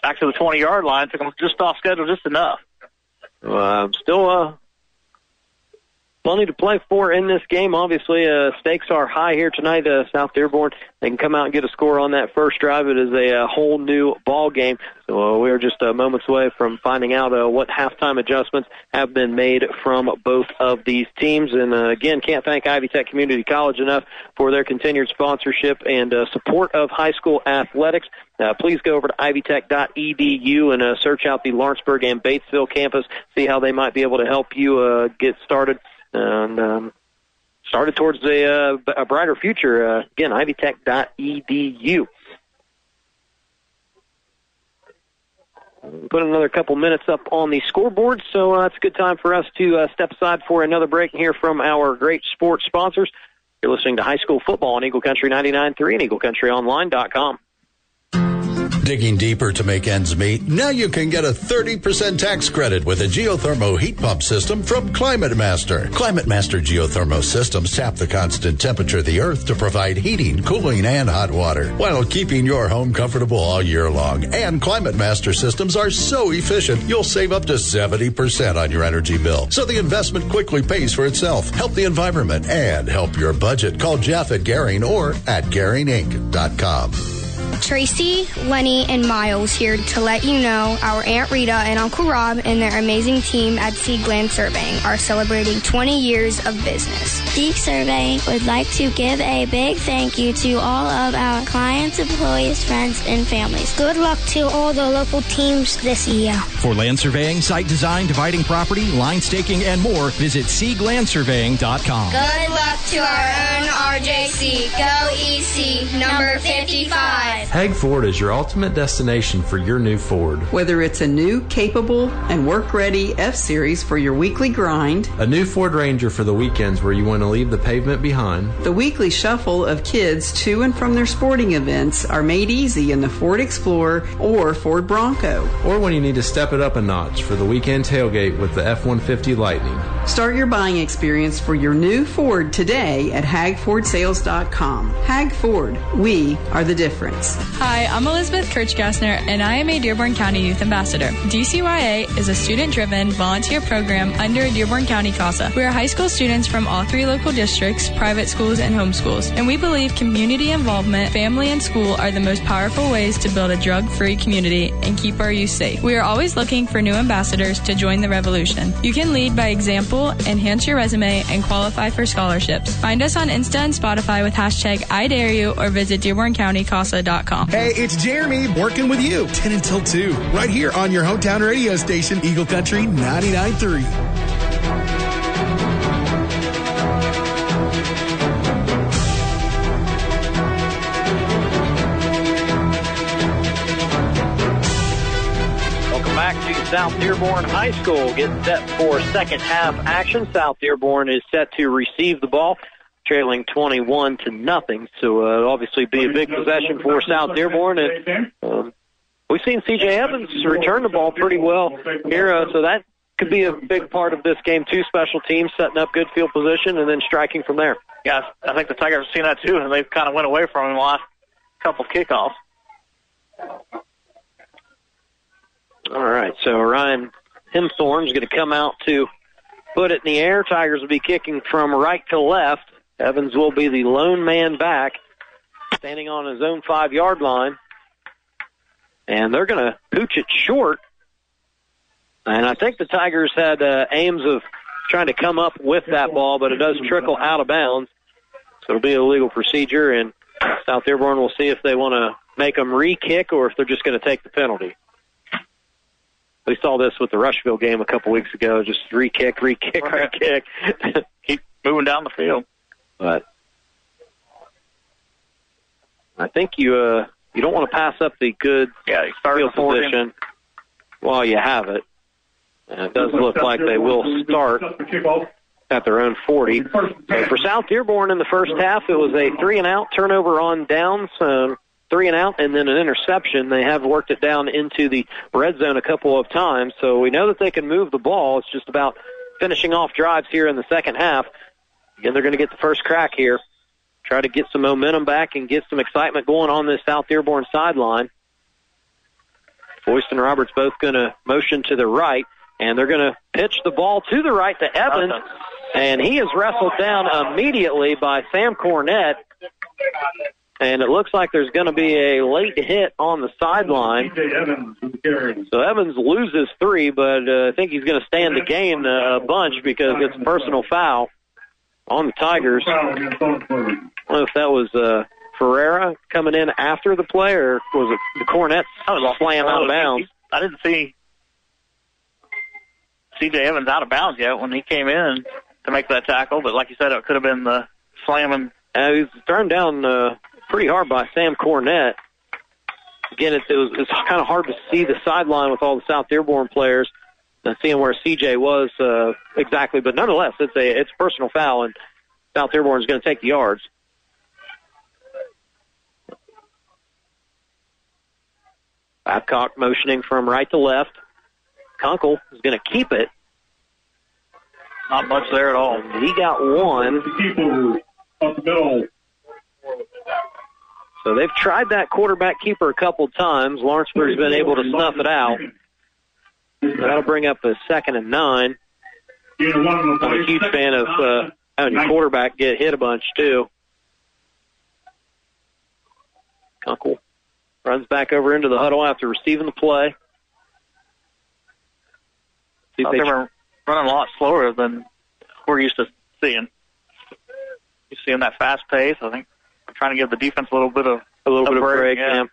back 0.00 0.20
to 0.20 0.26
the 0.26 0.32
20-yard 0.32 0.84
line, 0.84 1.08
took 1.08 1.20
them 1.20 1.32
just 1.40 1.60
off 1.60 1.76
schedule 1.78 2.06
just 2.06 2.24
enough. 2.24 2.60
Uh, 3.42 3.88
still, 4.00 4.30
uh, 4.30 4.52
plenty 6.24 6.46
to 6.46 6.52
play 6.52 6.80
for 6.88 7.12
in 7.12 7.28
this 7.28 7.42
game. 7.48 7.74
Obviously, 7.74 8.26
uh, 8.26 8.50
stakes 8.58 8.86
are 8.90 9.06
high 9.06 9.34
here 9.34 9.50
tonight. 9.50 9.86
Uh, 9.86 10.04
South 10.10 10.32
Dearborn, 10.32 10.72
they 11.00 11.08
can 11.08 11.18
come 11.18 11.34
out 11.34 11.44
and 11.44 11.52
get 11.52 11.64
a 11.64 11.68
score 11.68 12.00
on 12.00 12.12
that 12.12 12.34
first 12.34 12.58
drive. 12.58 12.88
It 12.88 12.98
is 12.98 13.12
a, 13.12 13.42
uh 13.42 13.46
whole 13.46 13.78
new 13.78 14.14
ball 14.24 14.50
game. 14.50 14.78
So 15.06 15.22
uh, 15.22 15.38
we 15.38 15.50
are 15.50 15.58
just 15.58 15.82
uh, 15.82 15.92
moments 15.92 16.26
away 16.28 16.50
from 16.56 16.78
finding 16.82 17.12
out 17.12 17.38
uh, 17.38 17.46
what 17.46 17.68
halftime 17.68 18.18
adjustments 18.18 18.70
have 18.94 19.12
been 19.12 19.34
made 19.34 19.64
from 19.82 20.10
both 20.24 20.46
of 20.58 20.80
these 20.86 21.06
teams. 21.18 21.52
And 21.52 21.74
uh, 21.74 21.90
again, 21.90 22.22
can't 22.22 22.42
thank 22.44 22.66
Ivy 22.66 22.88
Tech 22.88 23.08
Community 23.08 23.44
College 23.44 23.78
enough 23.80 24.04
for 24.36 24.50
their 24.50 24.64
continued 24.64 25.08
sponsorship 25.10 25.82
and 25.86 26.14
uh, 26.14 26.24
support 26.32 26.74
of 26.74 26.88
high 26.90 27.12
school 27.12 27.42
athletics. 27.44 28.08
Uh, 28.38 28.54
please 28.58 28.80
go 28.80 28.96
over 28.96 29.08
to 29.08 29.14
ivytech.edu 29.18 30.72
and 30.72 30.82
uh, 30.82 30.96
search 31.00 31.26
out 31.26 31.44
the 31.44 31.52
Lawrenceburg 31.52 32.02
and 32.02 32.22
Batesville 32.22 32.68
campus, 32.68 33.04
see 33.36 33.46
how 33.46 33.60
they 33.60 33.72
might 33.72 33.92
be 33.92 34.02
able 34.02 34.18
to 34.18 34.26
help 34.26 34.56
you 34.56 34.78
uh, 34.78 35.08
get 35.18 35.36
started 35.44 35.78
and 36.14 36.60
um, 36.60 36.92
started 37.66 37.96
towards 37.96 38.22
a, 38.24 38.44
uh, 38.44 38.76
a 38.96 39.04
brighter 39.04 39.34
future. 39.34 39.86
Uh, 39.86 40.02
again, 40.12 40.30
ivytech.edu. 40.30 42.06
Put 46.08 46.22
another 46.22 46.48
couple 46.48 46.76
minutes 46.76 47.04
up 47.08 47.28
on 47.30 47.50
the 47.50 47.60
scoreboard, 47.66 48.22
so 48.32 48.54
uh, 48.54 48.66
it's 48.66 48.76
a 48.76 48.80
good 48.80 48.94
time 48.94 49.18
for 49.18 49.34
us 49.34 49.44
to 49.58 49.76
uh, 49.76 49.88
step 49.92 50.12
aside 50.12 50.40
for 50.48 50.62
another 50.62 50.86
break 50.86 51.12
and 51.12 51.20
hear 51.20 51.34
from 51.34 51.60
our 51.60 51.94
great 51.94 52.22
sports 52.24 52.64
sponsors. 52.64 53.10
You're 53.62 53.72
listening 53.72 53.96
to 53.96 54.02
High 54.02 54.16
School 54.16 54.40
Football 54.40 54.76
on 54.76 54.84
Eagle 54.84 55.02
Country 55.02 55.28
99.3 55.28 56.00
and 56.00 56.10
EagleCountryOnline.com. 56.10 57.38
Digging 58.84 59.16
deeper 59.16 59.50
to 59.50 59.64
make 59.64 59.88
ends 59.88 60.14
meet? 60.14 60.46
Now 60.46 60.68
you 60.68 60.90
can 60.90 61.08
get 61.08 61.24
a 61.24 61.30
30% 61.30 62.18
tax 62.18 62.50
credit 62.50 62.84
with 62.84 63.00
a 63.00 63.06
geothermal 63.06 63.80
heat 63.80 63.96
pump 63.96 64.22
system 64.22 64.62
from 64.62 64.92
Climate 64.92 65.34
Master. 65.38 65.88
Climate 65.94 66.26
Master 66.26 66.60
geothermal 66.60 67.24
systems 67.24 67.74
tap 67.74 67.94
the 67.94 68.06
constant 68.06 68.60
temperature 68.60 68.98
of 68.98 69.06
the 69.06 69.22
earth 69.22 69.46
to 69.46 69.54
provide 69.54 69.96
heating, 69.96 70.42
cooling, 70.44 70.84
and 70.84 71.08
hot 71.08 71.30
water 71.30 71.70
while 71.76 72.04
keeping 72.04 72.44
your 72.44 72.68
home 72.68 72.92
comfortable 72.92 73.38
all 73.38 73.62
year 73.62 73.90
long. 73.90 74.22
And 74.34 74.60
Climate 74.60 74.96
Master 74.96 75.32
systems 75.32 75.76
are 75.76 75.90
so 75.90 76.32
efficient, 76.32 76.82
you'll 76.82 77.04
save 77.04 77.32
up 77.32 77.46
to 77.46 77.54
70% 77.54 78.56
on 78.56 78.70
your 78.70 78.84
energy 78.84 79.16
bill. 79.16 79.50
So 79.50 79.64
the 79.64 79.78
investment 79.78 80.28
quickly 80.28 80.60
pays 80.60 80.92
for 80.92 81.06
itself. 81.06 81.48
Help 81.50 81.72
the 81.72 81.84
environment 81.84 82.46
and 82.50 82.86
help 82.86 83.16
your 83.16 83.32
budget. 83.32 83.80
Call 83.80 83.96
Jeff 83.96 84.30
at 84.30 84.44
Garing 84.44 84.84
or 84.84 85.14
at 85.26 85.44
GaringInc.com. 85.44 87.13
Tracy, 87.64 88.28
Lenny, 88.44 88.84
and 88.90 89.08
Miles 89.08 89.54
here 89.54 89.78
to 89.78 90.00
let 90.00 90.22
you 90.22 90.38
know 90.38 90.76
our 90.82 91.02
Aunt 91.06 91.30
Rita 91.30 91.52
and 91.52 91.78
Uncle 91.78 92.04
Rob 92.04 92.38
and 92.44 92.60
their 92.60 92.78
amazing 92.78 93.22
team 93.22 93.58
at 93.58 93.72
Seig 93.72 94.06
Land 94.06 94.30
Surveying 94.30 94.78
are 94.84 94.98
celebrating 94.98 95.60
20 95.62 95.98
years 95.98 96.44
of 96.46 96.62
business. 96.62 97.22
Seek 97.32 97.56
Surveying 97.56 98.20
would 98.26 98.44
like 98.44 98.68
to 98.72 98.90
give 98.90 99.18
a 99.20 99.46
big 99.46 99.78
thank 99.78 100.18
you 100.18 100.34
to 100.34 100.54
all 100.54 100.88
of 100.88 101.14
our 101.14 101.44
clients, 101.46 101.98
employees, 101.98 102.62
friends, 102.62 103.02
and 103.06 103.26
families. 103.26 103.74
Good 103.78 103.96
luck 103.96 104.18
to 104.28 104.42
all 104.42 104.74
the 104.74 104.90
local 104.90 105.22
teams 105.22 105.78
this 105.78 106.06
year. 106.06 106.34
For 106.34 106.74
land 106.74 106.98
surveying, 106.98 107.40
site 107.40 107.66
design, 107.66 108.06
dividing 108.06 108.44
property, 108.44 108.92
line 108.92 109.22
staking, 109.22 109.64
and 109.64 109.80
more, 109.80 110.10
visit 110.10 110.44
SeigLandSurveying.com. 110.46 112.12
Good 112.12 112.50
luck 112.50 112.78
to 112.90 112.98
our 112.98 113.28
own 113.56 113.68
RJC. 113.98 114.70
Go 114.76 115.08
EC, 115.14 115.92
number 115.98 116.38
55. 116.40 117.53
Hag 117.54 117.72
Ford 117.72 118.04
is 118.04 118.18
your 118.18 118.32
ultimate 118.32 118.74
destination 118.74 119.40
for 119.40 119.58
your 119.58 119.78
new 119.78 119.96
Ford. 119.96 120.40
Whether 120.52 120.82
it's 120.82 121.02
a 121.02 121.06
new, 121.06 121.40
capable, 121.42 122.10
and 122.28 122.48
work 122.48 122.74
ready 122.74 123.16
F 123.16 123.36
Series 123.36 123.80
for 123.80 123.96
your 123.96 124.12
weekly 124.12 124.48
grind, 124.48 125.08
A 125.18 125.26
new 125.28 125.44
Ford 125.44 125.72
Ranger 125.72 126.10
for 126.10 126.24
the 126.24 126.34
weekends 126.34 126.82
where 126.82 126.92
you 126.92 127.04
want 127.04 127.22
to 127.22 127.28
leave 127.28 127.50
the 127.50 127.56
pavement 127.56 128.02
behind, 128.02 128.52
the 128.64 128.72
weekly 128.72 129.08
shuffle 129.08 129.64
of 129.64 129.84
kids 129.84 130.32
to 130.42 130.62
and 130.62 130.76
from 130.76 130.94
their 130.94 131.06
sporting 131.06 131.52
events 131.52 132.04
are 132.04 132.24
made 132.24 132.50
easy 132.50 132.90
in 132.90 133.00
the 133.00 133.08
Ford 133.08 133.38
Explorer 133.38 134.04
or 134.18 134.52
Ford 134.52 134.88
Bronco. 134.88 135.48
or 135.64 135.78
when 135.78 135.92
you 135.92 136.00
need 136.00 136.16
to 136.16 136.24
step 136.24 136.52
it 136.52 136.60
up 136.60 136.74
a 136.74 136.82
notch 136.82 137.22
for 137.22 137.36
the 137.36 137.44
weekend 137.44 137.84
tailgate 137.84 138.36
with 138.36 138.52
the 138.56 138.66
F 138.66 138.84
150 138.84 139.36
Lightning. 139.36 139.80
Start 140.08 140.34
your 140.34 140.48
buying 140.48 140.78
experience 140.78 141.38
for 141.38 141.54
your 141.54 141.72
new 141.72 142.04
Ford 142.04 142.52
today 142.52 143.12
at 143.12 143.22
hagfordsales.com. 143.22 144.90
Hag 145.04 145.32
Ford, 145.32 145.78
we 145.94 146.36
are 146.50 146.64
the 146.64 146.74
difference. 146.74 147.33
Hi, 147.36 147.86
I'm 147.86 148.06
Elizabeth 148.06 148.48
Kirchgassner, 148.50 149.20
and 149.26 149.42
I 149.42 149.54
am 149.56 149.68
a 149.68 149.78
Dearborn 149.80 150.14
County 150.14 150.40
Youth 150.40 150.62
Ambassador. 150.62 151.08
DCYA 151.30 152.16
is 152.16 152.28
a 152.28 152.34
student-driven 152.34 153.10
volunteer 153.12 153.60
program 153.60 154.12
under 154.20 154.48
Dearborn 154.50 154.86
County 154.86 155.10
CASA. 155.10 155.52
We 155.56 155.64
are 155.64 155.72
high 155.72 155.86
school 155.86 156.08
students 156.08 156.46
from 156.46 156.68
all 156.68 156.84
three 156.84 157.06
local 157.06 157.32
districts, 157.32 157.88
private 157.90 158.28
schools, 158.28 158.60
and 158.60 158.74
homeschools, 158.74 159.32
and 159.32 159.46
we 159.46 159.56
believe 159.56 159.94
community 159.96 160.52
involvement, 160.52 161.12
family, 161.12 161.48
and 161.48 161.62
school 161.62 161.94
are 161.94 162.12
the 162.12 162.20
most 162.20 162.44
powerful 162.44 162.88
ways 162.90 163.18
to 163.18 163.28
build 163.30 163.50
a 163.50 163.56
drug-free 163.56 164.16
community 164.16 164.70
and 164.82 164.96
keep 164.96 165.18
our 165.18 165.32
youth 165.32 165.50
safe. 165.50 165.82
We 165.82 165.96
are 165.96 166.02
always 166.02 166.36
looking 166.36 166.66
for 166.68 166.80
new 166.80 166.94
ambassadors 166.94 167.58
to 167.60 167.74
join 167.74 168.00
the 168.00 168.08
revolution. 168.08 168.72
You 168.82 168.92
can 168.92 169.12
lead 169.12 169.34
by 169.34 169.48
example, 169.48 170.10
enhance 170.28 170.66
your 170.66 170.76
resume, 170.76 171.24
and 171.28 171.42
qualify 171.42 171.90
for 171.90 172.06
scholarships. 172.06 172.76
Find 172.76 173.02
us 173.02 173.16
on 173.16 173.28
Insta 173.28 173.56
and 173.56 173.72
Spotify 173.72 174.22
with 174.22 174.34
hashtag 174.34 174.84
I 174.90 175.08
dare 175.08 175.32
you 175.32 175.52
or 175.56 175.70
visit 175.70 176.00
DearbornCountyCASA.com. 176.00 177.23
Hey, 177.48 177.72
it's 177.74 177.96
Jeremy 177.96 178.48
working 178.48 178.88
with 178.88 179.00
you 179.00 179.26
10 179.26 179.52
until 179.52 179.80
2, 179.80 180.12
right 180.34 180.50
here 180.50 180.70
on 180.72 180.92
your 180.92 181.04
hometown 181.04 181.40
radio 181.40 181.74
station, 181.76 182.20
Eagle 182.22 182.44
Country 182.44 182.82
99.3. 182.82 183.82
Welcome 195.90 196.14
back 196.14 196.36
to 196.46 196.66
South 196.66 197.00
Dearborn 197.00 197.44
High 197.44 197.70
School. 197.82 198.12
Getting 198.14 198.44
set 198.44 198.68
for 198.78 199.00
second 199.12 199.40
half 199.40 199.74
action. 199.86 200.30
South 200.32 200.58
Dearborn 200.60 201.08
is 201.08 201.22
set 201.30 201.52
to 201.52 201.70
receive 201.70 202.20
the 202.20 202.26
ball, 202.26 202.58
trailing 203.06 203.44
21 203.44 204.18
to 204.18 204.30
nothing. 204.30 204.88
So 205.00 205.26
uh, 205.26 205.48
obviously 205.48 205.86
be 205.86 206.04
a 206.04 206.12
big 206.12 206.30
possession 206.30 206.80
for 206.80 207.00
South 207.02 207.34
Dearborn. 207.34 207.78
And 207.78 208.32
um, 208.42 208.72
we've 209.28 209.40
seen 209.44 209.62
C.J. 209.66 209.86
Evans 209.86 210.30
return 210.44 210.82
the 210.82 210.88
ball 210.88 211.12
pretty 211.12 211.38
well 211.38 211.76
here, 212.06 212.32
uh, 212.32 212.52
so 212.52 212.62
that 212.62 212.84
could 213.18 213.30
be 213.30 213.44
a 213.44 213.52
big 213.52 213.90
part 213.90 214.12
of 214.12 214.22
this 214.22 214.36
game 214.44 214.64
too. 214.70 214.82
Special 214.84 215.20
teams 215.20 215.50
setting 215.56 215.78
up 215.78 215.92
good 215.92 216.08
field 216.14 216.32
position 216.32 216.78
and 216.78 216.88
then 216.88 217.00
striking 217.00 217.42
from 217.42 217.56
there. 217.56 217.76
Yeah, 218.04 218.22
I 218.42 218.54
think 218.54 218.68
the 218.68 218.74
Tigers 218.74 219.06
have 219.06 219.14
seen 219.14 219.22
that 219.24 219.38
too, 219.44 219.56
and 219.56 219.72
they've 219.72 219.88
kind 219.88 220.08
of 220.08 220.14
went 220.14 220.26
away 220.26 220.46
from 220.50 220.70
him 220.70 220.76
the 220.76 220.80
last 220.80 221.02
couple 221.62 221.84
kickoffs. 221.84 222.34
All 225.90 226.04
right, 226.04 226.34
so 226.42 226.60
Ryan 226.60 227.10
Henthorn's 227.54 228.12
going 228.12 228.26
to 228.26 228.36
come 228.36 228.52
out 228.52 228.74
to 228.86 229.06
put 229.74 229.90
it 229.90 230.02
in 230.04 230.12
the 230.12 230.18
air. 230.18 230.42
Tigers 230.42 230.80
will 230.80 230.88
be 230.88 230.98
kicking 230.98 231.40
from 231.50 231.74
right 231.74 232.02
to 232.08 232.18
left. 232.18 232.70
Evans 232.98 233.34
will 233.34 233.50
be 233.50 233.68
the 233.68 233.84
lone 233.84 234.24
man 234.24 234.56
back, 234.56 234.94
standing 235.74 236.08
on 236.08 236.32
his 236.32 236.42
own 236.42 236.62
five 236.62 236.92
yard 236.92 237.20
line. 237.20 237.58
And 239.06 239.34
they're 239.34 239.46
going 239.46 239.64
to 239.64 239.78
pooch 239.90 240.16
it 240.16 240.26
short. 240.28 240.78
And 242.24 242.46
I 242.46 242.54
think 242.54 242.78
the 242.78 242.86
Tigers 242.86 243.32
had 243.34 243.60
uh, 243.60 243.86
aims 243.92 244.22
of 244.24 244.42
trying 244.88 245.08
to 245.08 245.12
come 245.12 245.38
up 245.38 245.60
with 245.60 245.84
that 245.86 246.12
ball, 246.12 246.38
but 246.38 246.52
it 246.52 246.56
does 246.56 246.76
trickle 246.88 247.16
out 247.16 247.40
of 247.40 247.46
bounds. 247.46 247.90
So 248.62 248.72
it'll 248.72 248.80
be 248.80 248.94
a 248.94 249.02
legal 249.02 249.28
procedure, 249.28 249.92
and 249.92 250.14
South 250.64 250.84
Dearborn 250.84 251.18
will 251.18 251.32
see 251.36 251.48
if 251.48 251.58
they 251.62 251.74
want 251.74 251.92
to 251.92 252.16
make 252.38 252.56
them 252.56 252.72
re-kick 252.72 253.32
or 253.32 253.46
if 253.46 253.56
they're 253.56 253.66
just 253.66 253.84
going 253.84 253.98
to 253.98 254.04
take 254.04 254.22
the 254.22 254.30
penalty. 254.30 254.74
We 256.46 256.56
saw 256.60 256.78
this 256.78 256.92
with 256.98 257.10
the 257.10 257.18
Rushville 257.18 257.56
game 257.56 257.80
a 257.80 257.86
couple 257.86 258.12
weeks 258.12 258.32
ago. 258.34 258.62
Just 258.62 258.80
re-kick, 258.90 259.42
re-kick, 259.42 259.84
re-kick. 259.84 260.44
Keep 261.26 261.40
moving 261.64 261.84
down 261.84 262.04
the 262.04 262.10
field. 262.10 262.44
But 262.98 263.24
I 266.18 266.28
think 266.28 266.52
you 266.58 266.76
uh 266.76 267.06
you 267.34 267.42
don't 267.42 267.52
want 267.52 267.70
to 267.70 267.74
pass 267.74 268.00
up 268.00 268.14
the 268.20 268.32
good 268.38 268.70
yeah, 268.86 269.06
field 269.22 269.54
position 269.54 270.14
while 271.00 271.24
you 271.24 271.36
have 271.36 271.68
it. 271.68 271.82
And 272.68 272.80
it 272.80 272.94
does 272.94 273.12
look 273.12 273.36
like 273.36 273.60
they 273.60 273.76
will 273.76 274.22
start 274.24 274.62
at 275.70 275.84
their 275.84 276.00
own 276.00 276.16
40. 276.26 276.62
So 276.72 277.24
for 277.28 277.36
South 277.36 277.66
Dearborn 277.66 278.10
in 278.10 278.18
the 278.18 278.24
first 278.24 278.52
half, 278.58 278.84
it 278.88 278.94
was 278.94 279.12
a 279.14 279.36
three 279.38 279.58
and 279.58 279.66
out 279.66 279.88
turnover 279.94 280.40
on 280.40 280.64
downs, 280.66 281.10
um, 281.20 281.56
three 281.90 282.06
and 282.06 282.16
out, 282.16 282.40
and 282.40 282.54
then 282.54 282.68
an 282.68 282.76
interception. 282.76 283.48
They 283.48 283.62
have 283.62 283.84
worked 283.84 284.10
it 284.10 284.20
down 284.20 284.48
into 284.48 284.88
the 284.88 285.06
red 285.32 285.58
zone 285.58 285.76
a 285.76 285.82
couple 285.82 286.18
of 286.18 286.28
times, 286.28 286.72
so 286.80 287.00
we 287.00 287.10
know 287.10 287.26
that 287.28 287.38
they 287.38 287.50
can 287.50 287.68
move 287.68 287.90
the 287.90 287.98
ball. 287.98 288.38
It's 288.38 288.50
just 288.50 288.68
about 288.68 288.96
finishing 289.40 289.74
off 289.74 289.92
drives 289.92 290.28
here 290.30 290.46
in 290.48 290.56
the 290.56 290.64
second 290.68 290.94
half. 290.94 291.26
Again, 291.98 292.12
they're 292.12 292.22
going 292.22 292.32
to 292.32 292.38
get 292.38 292.50
the 292.50 292.56
first 292.56 292.84
crack 292.84 293.12
here. 293.16 293.38
Try 294.04 294.20
to 294.20 294.28
get 294.28 294.46
some 294.52 294.62
momentum 294.62 295.04
back 295.04 295.34
and 295.34 295.48
get 295.48 295.64
some 295.70 295.80
excitement 295.80 296.26
going 296.26 296.50
on 296.50 296.66
this 296.66 296.80
South 296.84 297.06
Dearborn 297.08 297.46
sideline. 297.50 298.10
Boyce 299.86 300.04
and 300.10 300.20
Roberts 300.20 300.52
both 300.54 300.74
going 300.80 300.94
to 300.94 301.14
motion 301.26 301.62
to 301.68 301.76
the 301.76 301.86
right, 301.86 302.24
and 302.60 302.78
they're 302.78 302.86
going 302.86 303.12
to 303.12 303.16
pitch 303.32 303.60
the 303.64 303.70
ball 303.70 304.02
to 304.10 304.22
the 304.22 304.32
right 304.32 304.58
to 304.58 304.76
Evans. 304.76 305.12
And 305.74 306.00
he 306.00 306.18
is 306.18 306.28
wrestled 306.34 306.72
down 306.78 307.06
immediately 307.32 307.94
by 307.94 308.22
Sam 308.30 308.54
Cornett. 308.54 309.14
And 310.60 310.82
it 310.82 310.88
looks 310.88 311.12
like 311.12 311.32
there's 311.32 311.50
going 311.50 311.66
to 311.66 311.72
be 311.72 311.96
a 311.96 312.24
late 312.24 312.56
hit 312.56 312.94
on 312.98 313.20
the 313.20 313.28
sideline. 313.40 314.12
So 315.50 315.60
Evans 315.60 315.96
loses 315.96 316.48
three, 316.60 316.90
but 316.90 317.28
uh, 317.28 317.48
I 317.48 317.52
think 317.56 317.72
he's 317.72 317.84
going 317.84 318.00
to 318.00 318.06
stand 318.06 318.36
the 318.36 318.42
game 318.42 318.84
a 318.84 319.20
bunch 319.20 319.54
because 319.64 319.96
it's 319.98 320.14
a 320.16 320.24
personal 320.24 320.62
foul 320.62 321.08
on 321.88 322.06
the 322.06 322.12
Tigers. 322.12 322.64
I 322.66 322.94
don't 322.94 323.50
know 324.10 324.22
if 324.22 324.30
that 324.34 324.50
was 324.50 324.68
uh, 324.74 325.04
Ferreira 325.38 325.94
coming 326.10 326.34
in 326.34 326.50
after 326.56 326.96
the 326.96 327.04
play, 327.04 327.34
or 327.34 327.60
was 327.74 327.98
it 327.98 328.18
the 328.18 328.24
Cornett 328.24 328.64
slam 329.18 329.46
out 329.46 329.62
of 329.62 329.68
bounds? 329.68 330.08
I 330.32 330.40
didn't 330.40 330.58
see 330.64 330.94
C.J. 333.20 333.38
Evans 333.44 333.68
out 333.68 333.82
of 333.82 333.88
bounds 333.88 334.18
yet 334.18 334.38
when 334.38 334.52
he 334.52 334.62
came 334.62 334.88
in 334.88 335.24
to 335.64 335.70
make 335.70 335.88
that 335.88 336.06
tackle, 336.06 336.42
but 336.42 336.54
like 336.54 336.70
you 336.70 336.76
said, 336.78 336.92
it 336.92 337.04
could 337.04 337.16
have 337.16 337.22
been 337.22 337.44
the 337.44 337.66
slamming. 338.06 338.50
Uh, 338.74 338.90
he 338.92 339.00
was 339.02 339.10
thrown 339.26 339.48
down 339.48 339.84
uh, 339.84 340.16
pretty 340.50 340.68
hard 340.68 340.88
by 340.88 341.08
Sam 341.14 341.34
Cornett. 341.36 341.94
Again, 343.12 343.34
it, 343.34 343.42
it 343.48 343.54
was 343.54 343.70
it's 343.78 343.90
kind 344.08 344.20
of 344.20 344.26
hard 344.26 344.46
to 344.46 344.54
see 344.70 344.84
the 344.84 344.94
sideline 345.04 345.50
with 345.50 345.62
all 345.62 345.76
the 345.76 345.84
South 345.88 346.08
Dearborn 346.08 346.48
players 346.48 346.90
seeing 347.62 347.78
where 347.78 347.94
CJ 348.04 348.38
was 348.38 348.70
uh, 348.80 349.12
exactly, 349.36 349.80
but 349.80 349.94
nonetheless, 349.94 350.32
it's 350.40 350.56
a 350.56 350.80
it's 350.80 350.90
a 350.90 351.02
personal 351.02 351.28
foul, 351.28 351.64
and 351.64 351.74
South 352.36 352.50
Dearborn 352.52 352.80
is 352.80 352.86
going 352.86 353.00
to 353.00 353.04
take 353.06 353.20
the 353.20 353.28
yards. 353.28 353.62
Babcock 359.04 359.58
motioning 359.58 360.02
from 360.02 360.28
right 360.28 360.48
to 360.50 360.56
left. 360.56 360.92
Kunkel 361.78 362.18
is 362.32 362.40
going 362.40 362.58
to 362.58 362.70
keep 362.72 362.92
it. 362.92 363.08
Not 364.90 365.08
much 365.08 365.24
there 365.30 365.50
at 365.50 365.56
all. 365.56 365.80
He 366.00 366.14
got 366.14 366.40
one. 366.40 366.98
Up 368.22 368.36
the 368.36 368.42
middle. 368.42 368.84
So 371.04 371.14
they've 371.14 371.34
tried 371.36 371.68
that 371.70 371.90
quarterback 371.90 372.40
keeper 372.40 372.70
a 372.70 372.74
couple 372.74 373.08
times. 373.08 373.60
Lawrenceburg's 373.60 374.16
been 374.16 374.32
able 374.32 374.56
to 374.56 374.62
snuff 374.62 374.94
it 374.98 375.06
out. 375.06 375.38
That'll 376.78 377.02
bring 377.02 377.26
up 377.26 377.44
a 377.44 377.54
second 377.68 377.96
and 377.96 378.10
nine. 378.10 378.56
I'm 379.40 379.66
a 379.66 380.24
huge 380.26 380.42
fan 380.52 380.74
of 380.74 380.86
uh, 380.86 381.30
having 381.58 381.74
your 381.74 381.86
quarterback 381.86 382.36
get 382.36 382.58
hit 382.58 382.74
a 382.74 382.76
bunch 382.76 383.02
too. 383.16 383.48
Kunkel 386.64 386.98
runs 387.64 387.86
back 387.86 388.12
over 388.12 388.34
into 388.34 388.48
the 388.48 388.58
huddle 388.58 388.84
after 388.84 389.08
receiving 389.08 389.46
the 389.46 389.52
play. 389.52 389.94
See 392.76 392.84
they 392.90 392.98
they 392.98 393.04
were 393.04 393.30
running 393.66 393.90
a 393.90 393.94
lot 393.94 394.08
slower 394.18 394.52
than 394.52 394.84
we're 395.46 395.60
used 395.60 395.76
to 395.76 395.86
seeing. 396.22 396.48
You 397.90 397.96
seeing 398.04 398.20
that 398.20 398.38
fast 398.38 398.62
pace? 398.70 398.96
I 399.00 399.10
think 399.10 399.26
trying 399.76 399.94
to 399.94 400.00
give 400.00 400.10
the 400.10 400.16
defense 400.16 400.48
a 400.50 400.54
little 400.54 400.70
bit 400.70 400.86
of 400.86 401.00
a 401.26 401.30
little 401.30 401.46
bit 401.46 401.56
of 401.56 401.62
break. 401.62 401.98
yeah. 401.98 402.14
Yeah. 402.14 402.24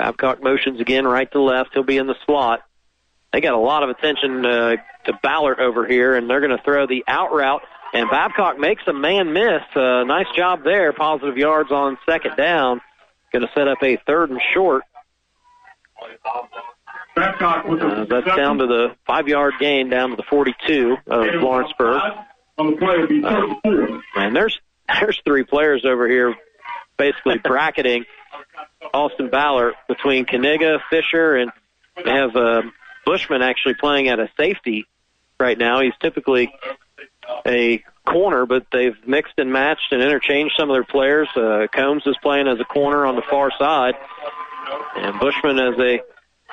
Babcock 0.00 0.42
motions 0.42 0.80
again 0.80 1.06
right 1.06 1.30
to 1.32 1.42
left. 1.42 1.74
He'll 1.74 1.82
be 1.82 1.98
in 1.98 2.06
the 2.06 2.14
slot. 2.24 2.62
They 3.34 3.42
got 3.42 3.52
a 3.52 3.58
lot 3.58 3.82
of 3.82 3.90
attention 3.90 4.46
uh, 4.46 4.76
to 5.04 5.12
Ballard 5.22 5.60
over 5.60 5.86
here, 5.86 6.16
and 6.16 6.28
they're 6.28 6.40
going 6.40 6.56
to 6.56 6.62
throw 6.64 6.86
the 6.86 7.04
out 7.06 7.34
route. 7.34 7.60
And 7.92 8.08
Babcock 8.08 8.58
makes 8.58 8.82
a 8.86 8.94
man 8.94 9.34
miss. 9.34 9.60
Uh, 9.76 10.04
nice 10.04 10.26
job 10.34 10.64
there. 10.64 10.94
Positive 10.94 11.36
yards 11.36 11.70
on 11.70 11.98
second 12.06 12.36
down. 12.36 12.80
Going 13.30 13.46
to 13.46 13.52
set 13.54 13.68
up 13.68 13.82
a 13.82 13.98
third 14.06 14.30
and 14.30 14.40
short. 14.54 14.84
Babcock 17.14 17.66
with 17.66 17.82
Uh, 17.82 18.06
that's 18.08 18.36
down 18.36 18.56
to 18.56 18.66
the 18.66 18.96
five 19.06 19.28
yard 19.28 19.52
gain, 19.60 19.90
down 19.90 20.10
to 20.10 20.16
the 20.16 20.24
42 20.30 20.96
of 21.08 21.26
Lawrenceburg. 21.42 22.00
on 22.56 22.70
the 22.70 22.76
play 22.78 23.04
be 23.06 23.20
third 23.20 24.00
and 24.16 24.34
there's 24.34 24.58
there's 25.00 25.20
three 25.26 25.44
players 25.44 25.84
over 25.84 26.08
here 26.08 26.34
basically 26.96 27.36
bracketing 27.38 28.06
Austin 28.92 29.30
Ballard 29.30 29.74
between 29.88 30.26
Kaniga, 30.26 30.80
Fisher, 30.90 31.36
and 31.36 31.50
they 32.04 32.10
have 32.10 32.34
uh, 32.36 32.62
Bushman 33.04 33.42
actually 33.42 33.74
playing 33.74 34.08
at 34.08 34.18
a 34.18 34.28
safety 34.36 34.86
right 35.38 35.58
now. 35.58 35.80
He's 35.80 35.92
typically 36.00 36.52
a 37.46 37.82
corner, 38.06 38.46
but 38.46 38.66
they've 38.72 38.96
mixed 39.06 39.34
and 39.38 39.52
matched 39.52 39.92
and 39.92 40.02
interchanged 40.02 40.54
some 40.58 40.70
of 40.70 40.74
their 40.74 40.84
players. 40.84 41.28
Uh, 41.36 41.66
Combs 41.72 42.02
is 42.06 42.16
playing 42.22 42.48
as 42.48 42.58
a 42.60 42.64
corner 42.64 43.06
on 43.06 43.16
the 43.16 43.22
far 43.22 43.50
side, 43.58 43.94
and 44.96 45.18
Bushman 45.20 45.58
as 45.58 45.78
a 45.78 46.00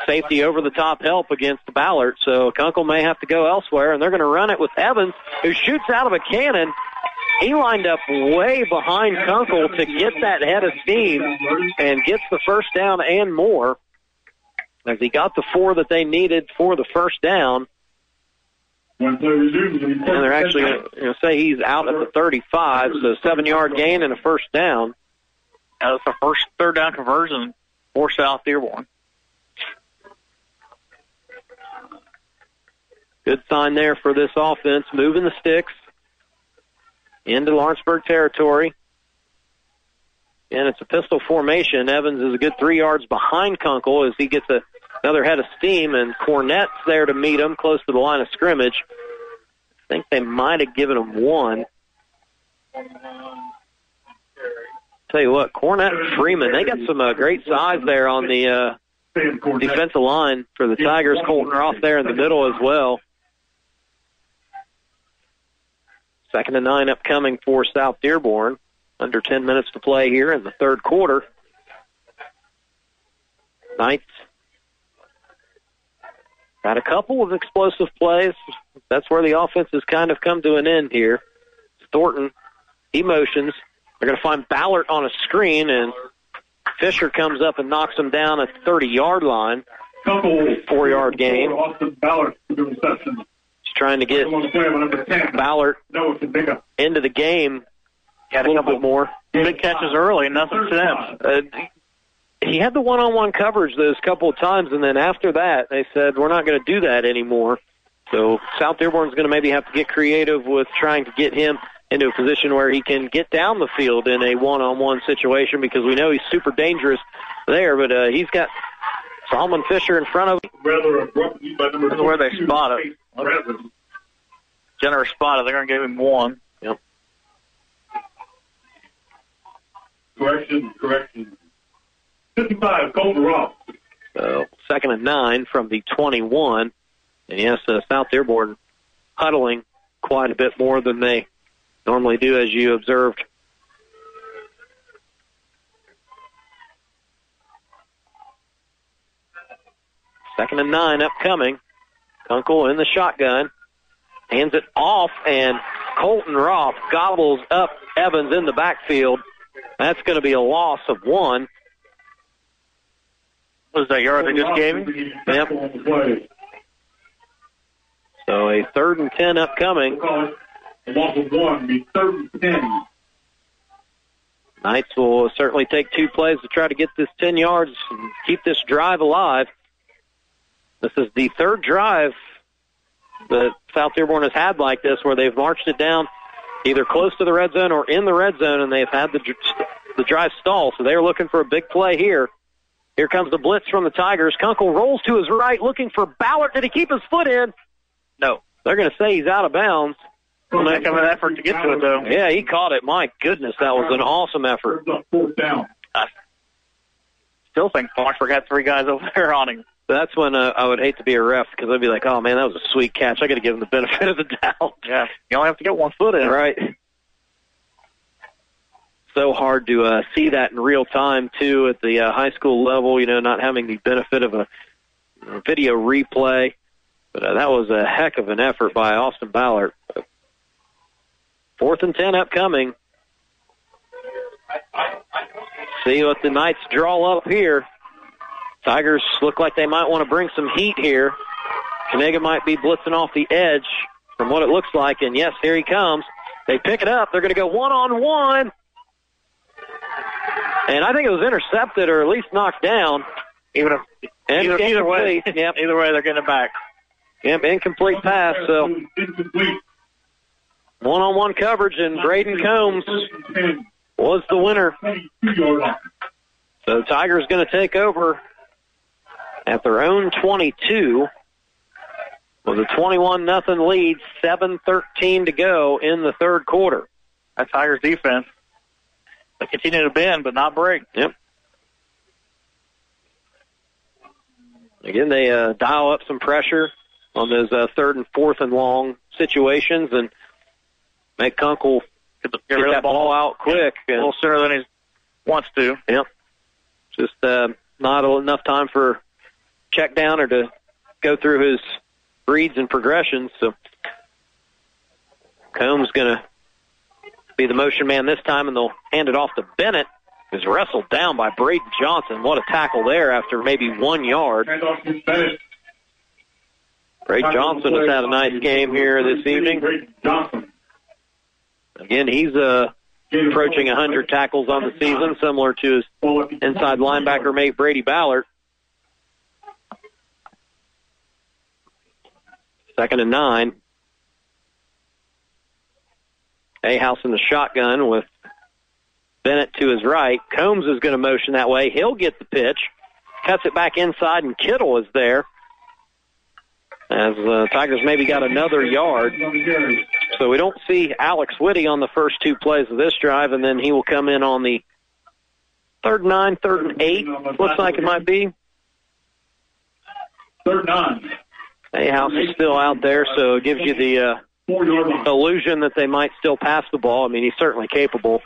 safety 0.06 0.44
over 0.44 0.62
the 0.62 0.70
top 0.70 1.02
help 1.02 1.32
against 1.32 1.64
Ballard. 1.74 2.16
So 2.24 2.52
Kunkel 2.52 2.84
may 2.84 3.02
have 3.04 3.20
to 3.22 3.26
go 3.26 3.48
elsewhere, 3.48 3.94
and 3.94 4.02
they're 4.02 4.12
going 4.12 4.20
to 4.20 4.26
run 4.26 4.50
it 4.50 4.60
with 4.60 4.72
Evans, 4.78 5.14
who 5.42 5.54
shoots 5.54 5.86
out 5.92 6.08
of 6.08 6.14
a 6.14 6.20
cannon. 6.20 6.72
He 7.40 7.54
lined 7.54 7.86
up 7.86 8.00
way 8.10 8.64
behind 8.64 9.18
Kunkel 9.26 9.70
to 9.70 9.86
get 9.86 10.14
that 10.22 10.42
head 10.42 10.64
of 10.64 10.72
steam 10.84 11.22
and 11.78 12.04
gets 12.04 12.24
the 12.32 12.40
first 12.46 12.70
down 12.76 13.00
and 13.02 13.34
more. 13.34 13.78
As 14.88 14.98
he 15.00 15.10
got 15.10 15.36
the 15.36 15.44
four 15.54 15.76
that 15.76 15.90
they 15.90 16.04
needed 16.04 16.50
for 16.58 16.76
the 16.76 16.86
first 16.94 17.22
down, 17.22 17.68
When 18.98 19.18
play 19.18 19.30
resumes, 19.30 19.76
it'll 19.76 19.88
be 19.88 19.94
and 19.94 20.02
they're 20.02 20.34
actually 20.34 20.64
going 20.64 20.84
to 20.94 21.16
say 21.22 21.38
he's 21.38 21.60
out 21.64 21.88
at 21.88 22.00
the 22.00 22.10
35, 22.14 22.92
so 23.02 23.16
seven 23.22 23.46
yard 23.46 23.76
gain 23.76 24.02
and 24.02 24.14
a 24.14 24.16
first 24.16 24.46
down. 24.54 24.96
That's 25.80 26.04
the 26.06 26.14
first 26.22 26.46
third 26.58 26.76
down 26.76 26.94
conversion 26.94 27.54
for 27.94 28.10
South 28.10 28.42
Dearborn. 28.46 28.88
Good 33.26 33.44
sign 33.50 33.76
there 33.76 33.96
for 33.96 34.14
this 34.14 34.32
offense, 34.36 34.86
moving 34.94 35.26
the 35.26 35.34
sticks 35.42 35.74
into 37.28 37.56
Lawrenceburg 37.56 38.04
territory. 38.06 38.74
And 40.50 40.68
it's 40.68 40.80
a 40.80 40.86
pistol 40.86 41.20
formation. 41.28 41.90
Evans 41.90 42.22
is 42.22 42.34
a 42.34 42.38
good 42.38 42.54
three 42.58 42.78
yards 42.78 43.06
behind 43.06 43.60
Kunkel 43.60 44.06
as 44.06 44.14
he 44.18 44.28
gets 44.28 44.50
a, 44.50 44.62
another 45.04 45.24
head 45.24 45.40
of 45.40 45.46
steam, 45.58 45.94
and 45.94 46.16
Cornett's 46.16 46.72
there 46.86 47.06
to 47.06 47.14
meet 47.14 47.40
him 47.40 47.56
close 47.58 47.80
to 47.86 47.92
the 47.92 48.00
line 48.00 48.22
of 48.22 48.28
scrimmage. 48.32 48.84
I 48.90 49.94
think 49.94 50.06
they 50.10 50.22
might 50.22 50.62
have 50.62 50.74
given 50.74 50.98
him 50.98 51.22
one. 51.22 51.66
Tell 55.12 55.22
you 55.22 55.32
what, 55.32 55.54
Cornett 55.54 56.16
Freeman, 56.18 56.52
they 56.52 56.64
got 56.64 56.80
some 56.86 57.00
uh, 57.00 57.14
great 57.14 57.46
size 57.46 57.80
there 57.86 58.08
on 58.08 58.28
the 58.28 58.48
uh, 58.48 58.76
defensive 59.60 60.02
line 60.02 60.46
for 60.56 60.68
the 60.68 60.76
Tigers. 60.76 61.18
Colton 61.26 61.52
Roth 61.52 61.78
there 61.82 61.98
in 61.98 62.06
the 62.06 62.14
middle 62.14 62.54
as 62.54 62.62
well. 62.62 63.00
Second 66.38 66.56
and 66.56 66.66
nine 66.66 66.88
upcoming 66.88 67.40
for 67.44 67.66
South 67.66 67.98
Dearborn. 68.00 68.60
Under 69.00 69.22
10 69.22 69.46
minutes 69.46 69.72
to 69.72 69.80
play 69.80 70.10
here 70.10 70.32
in 70.32 70.44
the 70.44 70.54
third 70.60 70.84
quarter. 70.84 71.24
Knights 73.80 74.06
got 76.64 76.78
a 76.78 76.82
couple 76.82 77.24
of 77.24 77.34
explosive 77.34 77.88
plays. 77.98 78.34
That's 78.88 79.10
where 79.10 79.24
the 79.24 79.40
offense 79.40 79.70
has 79.74 79.84
kind 79.86 80.12
of 80.12 80.22
come 80.22 80.44
to 80.44 80.58
an 80.58 80.68
end 80.68 80.92
here. 80.92 81.22
Thornton, 81.92 82.32
he 82.94 83.02
motions. 83.02 83.54
They're 84.00 84.08
going 84.08 84.18
to 84.18 84.22
find 84.22 84.48
Ballard 84.48 84.86
on 84.90 85.06
a 85.06 85.10
screen, 85.24 85.72
and 85.72 85.92
Fisher 86.80 87.10
comes 87.10 87.42
up 87.42 87.58
and 87.58 87.68
knocks 87.68 87.98
him 87.98 88.12
down 88.12 88.40
at 88.42 88.50
the 88.54 88.60
30 88.64 88.88
yard 88.88 89.24
line. 89.24 89.64
Four 90.68 90.90
yard 90.90 91.18
gain. 91.18 91.52
Austin 91.52 91.98
Ballard 92.00 92.36
for 92.48 92.56
the 92.56 92.64
reception. 92.66 93.26
Just 93.78 93.80
trying 93.80 94.00
to 94.00 94.06
get 94.06 94.26
On 94.28 94.42
the 94.42 94.50
play 94.50 94.64
by 94.64 94.80
number 94.80 95.04
10. 95.04 95.34
Ballard 95.34 95.76
No, 95.92 96.14
it's 96.14 96.24
a 96.24 96.28
big 96.28 96.50
up. 96.50 96.66
into 96.78 97.00
the 97.02 97.10
game 97.10 97.64
Got 98.32 98.46
a 98.46 98.48
a 98.48 98.50
little 98.50 98.64
couple 98.64 98.74
bit 98.74 98.82
more. 98.82 99.10
big 99.32 99.62
catches 99.62 99.94
early, 99.94 100.30
nothing 100.30 100.68
since. 100.70 101.22
Uh, 101.24 101.42
he 102.42 102.58
had 102.58 102.74
the 102.74 102.82
one-on-one 102.82 103.32
coverage 103.32 103.76
those 103.78 103.96
couple 104.04 104.30
of 104.30 104.38
times, 104.38 104.70
and 104.72 104.84
then 104.84 104.98
after 104.98 105.32
that, 105.34 105.70
they 105.70 105.86
said 105.94 106.18
we're 106.18 106.28
not 106.28 106.46
going 106.46 106.62
to 106.64 106.72
do 106.74 106.82
that 106.88 107.06
anymore. 107.06 107.60
So 108.12 108.40
South 108.60 108.78
Dearborn's 108.78 109.14
going 109.16 109.24
to 109.26 109.30
maybe 109.30 109.50
have 109.52 109.66
to 109.66 109.72
get 109.72 109.88
creative 109.88 110.46
with 110.46 110.68
trying 110.80 111.06
to 111.06 111.12
get 111.18 111.34
him 111.34 111.58
into 111.90 112.08
a 112.08 112.14
position 112.14 112.54
where 112.54 112.70
he 112.70 112.82
can 112.82 113.08
get 113.08 113.30
down 113.30 113.60
the 113.60 113.68
field 113.78 114.08
in 114.08 114.22
a 114.24 114.36
one-on-one 114.36 115.02
situation 115.06 115.62
because 115.62 115.84
we 115.86 115.96
know 115.96 116.12
he's 116.12 116.22
super 116.30 116.52
dangerous 116.52 117.00
there. 117.48 117.78
But 117.78 117.92
uh, 117.92 118.06
he's 118.08 118.30
got 118.30 118.50
Solomon 119.32 119.64
Fisher 119.70 119.98
in 119.98 120.06
front 120.06 120.32
of 120.32 120.40
him. 120.44 120.50
Rather 120.64 121.00
abruptly 121.00 121.56
by 121.56 121.70
number 121.70 121.90
That's 121.90 122.02
where 122.02 122.18
they 122.18 122.32
spot 122.44 122.80
it. 122.80 122.98
Chase 123.18 123.24
Bradley. 123.24 123.72
Generous 124.82 125.10
spot. 125.10 125.44
They're 125.44 125.54
going 125.54 125.68
to 125.68 125.74
give 125.74 125.84
him 125.84 125.98
one. 125.98 126.40
Yep. 126.62 126.80
Correction, 130.18 130.74
correction. 130.80 131.38
55, 132.36 132.94
Colton 132.94 133.24
Roth. 133.24 133.54
So 134.16 134.46
second 134.68 134.92
and 134.92 135.04
nine 135.04 135.46
from 135.52 135.70
the 135.70 135.84
21. 135.96 136.72
And 137.30 137.40
yes, 137.40 137.60
uh, 137.68 137.82
South 137.90 138.08
Dearborn 138.12 138.56
huddling 139.16 139.64
quite 140.02 140.32
a 140.32 140.36
bit 140.36 140.54
more 140.60 140.82
than 140.82 141.00
they 141.00 141.28
normally 141.86 142.18
do, 142.18 142.40
as 142.40 142.54
you 142.54 142.74
observed. 142.74 143.24
Second 150.38 150.60
and 150.60 150.72
nine 150.72 151.02
upcoming. 151.02 151.60
Kunkel 152.28 152.70
in 152.70 152.78
the 152.78 152.86
shotgun. 152.86 153.50
hands 154.30 154.54
it 154.54 154.64
off, 154.76 155.12
and 155.26 155.58
Colton 156.00 156.36
Roth 156.36 156.76
gobbles 156.92 157.40
up 157.50 157.72
Evans 157.96 158.36
in 158.36 158.46
the 158.46 158.54
backfield. 158.54 159.20
That's 159.80 160.02
going 160.04 160.16
to 160.18 160.22
be 160.22 160.34
a 160.34 160.42
loss 160.42 160.80
of 160.90 160.98
one. 161.04 161.48
Was 163.74 163.88
that 163.90 164.02
yard 164.02 164.26
they 164.26 164.34
just 164.34 164.56
gave 164.56 164.76
him? 164.76 165.12
Yep. 165.28 165.50
So 168.28 168.50
a 168.50 168.68
third 168.74 169.00
and 169.00 169.12
ten 169.12 169.38
upcoming. 169.38 170.00
Loss 170.00 171.18
of 171.18 171.32
one, 171.32 171.68
be 171.68 171.86
third 171.94 172.16
and 172.16 172.42
ten. 172.42 172.82
Knights 174.64 174.90
will 174.98 175.30
certainly 175.38 175.66
take 175.66 175.92
two 175.92 176.10
plays 176.10 176.40
to 176.42 176.48
try 176.48 176.68
to 176.68 176.76
get 176.76 176.90
this 176.98 177.08
10 177.20 177.38
yards 177.38 177.72
and 177.92 178.12
keep 178.26 178.44
this 178.44 178.62
drive 178.68 179.02
alive. 179.02 179.48
This 180.82 180.92
is 180.98 181.08
the 181.16 181.30
third 181.38 181.62
drive 181.64 182.12
that 183.30 183.52
South 183.74 183.94
Dearborn 183.96 184.24
has 184.24 184.34
had 184.34 184.60
like 184.60 184.82
this 184.82 185.00
where 185.04 185.16
they've 185.16 185.36
marched 185.36 185.68
it 185.68 185.78
down 185.78 186.08
either 186.66 186.86
close 186.86 187.16
to 187.18 187.26
the 187.26 187.34
red 187.34 187.54
zone 187.54 187.72
or 187.72 187.90
in 187.90 188.06
the 188.06 188.14
red 188.14 188.38
zone 188.40 188.62
and 188.62 188.72
they've 188.72 188.90
had 188.90 189.12
the, 189.12 189.20
the 189.98 190.04
drive 190.04 190.32
stall. 190.40 190.74
So 190.78 190.84
they're 190.84 191.02
looking 191.02 191.30
for 191.30 191.40
a 191.40 191.46
big 191.46 191.70
play 191.70 191.98
here. 191.98 192.30
Here 192.96 193.08
comes 193.08 193.32
the 193.32 193.38
blitz 193.38 193.68
from 193.70 193.84
the 193.84 193.90
Tigers. 193.90 194.36
Kunkel 194.40 194.74
rolls 194.74 195.02
to 195.04 195.18
his 195.18 195.30
right 195.30 195.62
looking 195.62 195.92
for 195.92 196.06
Ballard. 196.06 196.52
Did 196.54 196.64
he 196.64 196.70
keep 196.70 196.90
his 196.90 197.02
foot 197.10 197.28
in? 197.28 197.54
No. 198.20 198.42
They're 198.66 198.76
going 198.76 198.90
to 198.90 198.96
say 198.98 199.16
he's 199.16 199.28
out 199.28 199.46
of 199.46 199.54
bounds. 199.54 199.98
Well, 200.52 200.68
heck 200.68 200.86
of 200.86 200.96
an 200.96 201.06
effort 201.06 201.36
to 201.36 201.42
get 201.42 201.62
to 201.62 201.74
it, 201.74 201.82
though. 201.82 202.06
Yeah, 202.06 202.30
he 202.32 202.44
caught 202.44 202.72
it. 202.72 202.84
My 202.84 203.12
goodness, 203.20 203.56
that 203.60 203.72
was 203.72 203.92
an 203.94 204.02
awesome 204.02 204.46
effort. 204.46 204.86
Fourth 205.12 205.36
down. 205.36 205.68
I 205.94 206.06
still 207.52 207.70
think 207.70 207.90
Lawrenceburg 207.98 208.32
had 208.32 208.48
three 208.48 208.64
guys 208.64 208.88
over 208.88 209.12
there 209.16 209.34
on 209.34 209.50
him. 209.50 209.66
That's 209.88 210.16
when 210.18 210.36
uh, 210.36 210.54
I 210.56 210.68
would 210.68 210.80
hate 210.80 210.98
to 210.98 211.04
be 211.04 211.14
a 211.14 211.22
ref 211.22 211.48
because 211.52 211.70
I'd 211.70 211.80
be 211.80 211.88
like, 211.88 212.06
"Oh 212.06 212.20
man, 212.20 212.36
that 212.36 212.44
was 212.44 212.56
a 212.58 212.68
sweet 212.74 212.94
catch. 212.94 213.22
I 213.22 213.28
got 213.28 213.36
to 213.36 213.42
give 213.42 213.54
him 213.54 213.62
the 213.62 213.66
benefit 213.68 214.08
of 214.10 214.18
the 214.18 214.26
doubt." 214.26 214.78
Yeah, 214.86 215.08
you 215.30 215.38
only 215.38 215.48
have 215.48 215.58
to 215.58 215.64
get 215.64 215.78
one 215.78 215.92
foot 215.98 216.16
in. 216.16 216.28
Right. 216.28 216.76
So 219.14 219.34
hard 219.34 219.66
to 219.68 219.86
uh, 219.86 220.02
see 220.14 220.30
that 220.30 220.52
in 220.52 220.60
real 220.60 220.86
time 220.86 221.32
too 221.40 221.70
at 221.70 221.82
the 221.82 222.02
uh, 222.02 222.12
high 222.12 222.32
school 222.32 222.64
level. 222.64 223.00
You 223.00 223.06
know, 223.06 223.20
not 223.22 223.42
having 223.42 223.66
the 223.66 223.78
benefit 223.78 224.24
of 224.24 224.34
a, 224.34 224.48
a 225.26 225.42
video 225.46 225.76
replay, 225.76 226.54
but 227.14 227.24
uh, 227.24 227.34
that 227.36 227.50
was 227.50 227.70
a 227.70 227.86
heck 227.86 228.18
of 228.18 228.28
an 228.28 228.42
effort 228.42 228.74
by 228.74 228.96
Austin 228.96 229.30
Ballard. 229.30 229.72
Fourth 231.58 231.82
and 231.82 231.96
ten 231.96 232.14
upcoming. 232.14 232.76
See 235.86 236.04
what 236.04 236.18
the 236.22 236.30
Knights 236.30 236.60
draw 236.70 237.18
up 237.18 237.28
here. 237.28 237.66
Tigers 238.68 239.04
look 239.22 239.40
like 239.40 239.56
they 239.56 239.66
might 239.66 239.90
want 239.90 240.04
to 240.04 240.10
bring 240.10 240.30
some 240.36 240.50
heat 240.54 240.76
here. 240.78 241.14
Kaniga 241.94 242.22
might 242.22 242.46
be 242.46 242.58
blitzing 242.58 242.92
off 242.92 243.12
the 243.16 243.26
edge 243.32 243.66
from 244.18 244.30
what 244.30 244.44
it 244.44 244.50
looks 244.50 244.68
like. 244.74 244.98
And 245.02 245.16
yes, 245.16 245.32
here 245.42 245.56
he 245.56 245.64
comes. 245.64 246.04
They 246.48 246.60
pick 246.60 246.82
it 246.82 246.90
up. 246.90 247.10
They're 247.12 247.22
going 247.22 247.34
to 247.34 247.40
go 247.40 247.48
one 247.48 247.72
on 247.72 248.02
one. 248.02 248.52
And 250.68 250.84
I 250.84 250.92
think 250.92 251.08
it 251.08 251.12
was 251.12 251.26
intercepted 251.26 251.88
or 251.88 252.02
at 252.02 252.10
least 252.10 252.28
knocked 252.34 252.62
down. 252.62 253.06
Even 253.56 253.72
if 253.72 253.82
And 254.28 254.46
either, 254.46 254.62
either 254.62 254.86
way. 254.86 255.24
Yep. 255.26 255.56
either 255.58 255.78
way, 255.78 255.92
they're 255.94 256.02
getting 256.02 256.24
it 256.24 256.28
back. 256.28 256.52
Yep, 257.24 257.46
incomplete 257.46 258.04
pass. 258.04 258.36
So 258.48 258.68
one 260.82 261.02
on 261.02 261.16
one 261.16 261.34
coverage, 261.34 261.76
and 261.78 262.02
Braden 262.02 262.40
Combs 262.44 262.84
was 263.98 264.24
the 264.30 264.38
winner. 264.38 264.76
So 266.66 266.82
Tigers 266.84 267.26
going 267.30 267.46
to 267.46 267.52
take 267.52 267.78
over 267.78 268.20
at 269.48 269.64
their 269.64 269.82
own 269.82 270.12
22 270.22 271.08
with 272.46 272.60
a 272.60 272.66
21 272.76 273.26
nothing 273.26 273.60
lead, 273.60 273.98
7:13 274.24 275.26
to 275.26 275.32
go 275.32 275.80
in 275.82 276.02
the 276.02 276.14
third 276.20 276.46
quarter. 276.46 276.88
That's 277.36 277.52
Tigers 277.52 277.80
defense. 277.82 278.26
They 279.40 279.46
continue 279.48 279.84
to 279.84 279.90
bend, 279.90 280.24
but 280.24 280.34
not 280.34 280.56
break. 280.56 280.84
Yep. 280.96 281.12
Again, 284.84 285.10
they 285.10 285.30
uh, 285.30 285.54
dial 285.54 285.92
up 285.92 286.02
some 286.08 286.20
pressure 286.20 286.70
on 287.16 287.30
those 287.30 287.52
uh, 287.52 287.68
third 287.76 287.98
and 287.98 288.06
fourth 288.14 288.38
and 288.40 288.52
long 288.52 288.96
situations 289.18 289.90
and 289.92 290.10
make 291.20 291.36
Kunkel 291.36 291.82
Get, 292.24 292.32
the, 292.32 292.40
get 292.50 292.60
of 292.60 292.66
that 292.72 292.76
the 292.78 292.82
ball 292.82 293.12
out 293.12 293.38
quick. 293.38 293.76
a 293.88 293.92
little 293.92 294.14
sooner 294.22 294.40
than 294.40 294.60
he 294.60 295.30
wants 295.30 295.50
to. 295.56 295.78
Yep. 295.88 296.06
Just 296.98 297.14
uh, 297.24 297.50
not 297.80 298.06
enough 298.06 298.44
time 298.44 298.68
for 298.72 299.02
check 299.72 299.96
down 299.96 300.20
or 300.20 300.28
to 300.28 300.52
go 301.02 301.16
through 301.16 301.52
his 301.52 301.60
reads 302.28 302.58
and 302.58 302.70
progressions. 302.70 303.32
So 303.40 303.54
Combs 305.54 305.92
going 305.92 306.18
to 306.18 306.24
be 307.38 307.48
the 307.48 307.54
motion 307.54 307.88
man 307.88 308.06
this 308.06 308.20
time, 308.26 308.48
and 308.48 308.56
they'll 308.58 308.72
hand 308.92 309.10
it 309.10 309.16
off 309.16 309.32
to 309.36 309.46
Bennett. 309.58 309.88
Is 310.34 310.46
wrestled 310.46 310.90
down 310.90 311.16
by 311.16 311.30
Braden 311.30 311.66
Johnson. 311.82 312.22
What 312.22 312.38
a 312.38 312.42
tackle 312.52 312.84
there 312.84 313.14
after 313.14 313.42
maybe 313.42 313.70
one 313.70 314.04
yard. 314.04 314.50
Braden 317.08 317.32
Johnson 317.32 317.74
has 317.74 317.88
had 317.88 318.04
a 318.04 318.10
nice 318.10 318.38
game 318.42 318.76
here 318.76 319.02
this 319.04 319.26
evening. 319.26 319.64
Again, 321.78 322.10
he's 322.10 322.36
uh, 322.36 322.72
approaching 323.14 323.68
100 323.68 324.10
tackles 324.10 324.50
on 324.50 324.64
the 324.64 324.74
season, 324.80 325.16
similar 325.22 325.54
to 325.54 325.76
his 325.78 325.86
inside 326.42 326.80
linebacker 326.80 327.34
mate 327.34 327.56
Brady 327.56 327.82
Ballard. 327.82 328.26
Second 332.80 333.00
and 333.00 333.12
nine. 333.12 333.54
Ahouse 336.64 337.04
in 337.04 337.12
the 337.12 337.20
shotgun 337.30 337.88
with 337.88 338.06
Bennett 339.24 339.54
to 339.60 339.70
his 339.70 339.84
right. 339.84 340.20
Combs 340.36 340.66
is 340.66 340.80
going 340.80 340.94
to 340.94 340.98
motion 340.98 341.34
that 341.34 341.50
way. 341.50 341.70
He'll 341.70 341.96
get 341.96 342.20
the 342.20 342.26
pitch. 342.26 342.60
Cuts 343.26 343.44
it 343.46 343.54
back 343.54 343.78
inside, 343.78 344.24
and 344.24 344.38
Kittle 344.38 344.78
is 344.78 344.86
there. 344.94 345.26
As 346.90 347.18
uh, 347.18 347.48
Tigers 347.52 347.82
maybe 347.84 348.06
got 348.06 348.24
another 348.24 348.64
yard. 348.64 349.14
So 350.18 350.30
we 350.30 350.38
don't 350.38 350.58
see 350.70 350.94
Alex 350.98 351.36
Whitty 351.40 351.68
on 351.68 351.82
the 351.82 351.90
first 351.94 352.16
two 352.24 352.36
plays 352.36 352.68
of 352.72 352.78
this 352.78 352.94
drive, 353.02 353.34
and 353.34 353.44
then 353.44 353.60
he 353.60 353.74
will 353.74 353.84
come 353.84 354.08
in 354.08 354.24
on 354.24 354.44
the 354.44 354.64
third 355.84 356.02
and 356.02 356.10
nine, 356.10 356.38
third 356.42 356.66
and 356.66 356.82
eight. 356.82 357.06
Looks 357.06 357.60
like 357.60 357.78
it 357.78 357.84
might 357.84 358.06
be. 358.06 358.34
Third 360.46 360.66
nine. 360.66 361.10
Ahouse 361.78 362.24
is 362.24 362.32
still 362.32 362.58
out 362.58 362.82
there, 362.82 363.06
so 363.16 363.36
it 363.36 363.44
gives 363.44 363.62
you 363.62 363.74
the 363.74 364.00
uh, 364.00 364.16
illusion 365.06 365.62
that 365.62 365.74
they 365.76 365.88
might 365.88 366.12
still 366.20 366.38
pass 366.38 366.66
the 366.72 366.78
ball. 366.78 367.06
I 367.06 367.10
mean, 367.10 367.24
he's 367.24 367.34
certainly 367.38 367.68
capable, 367.68 368.22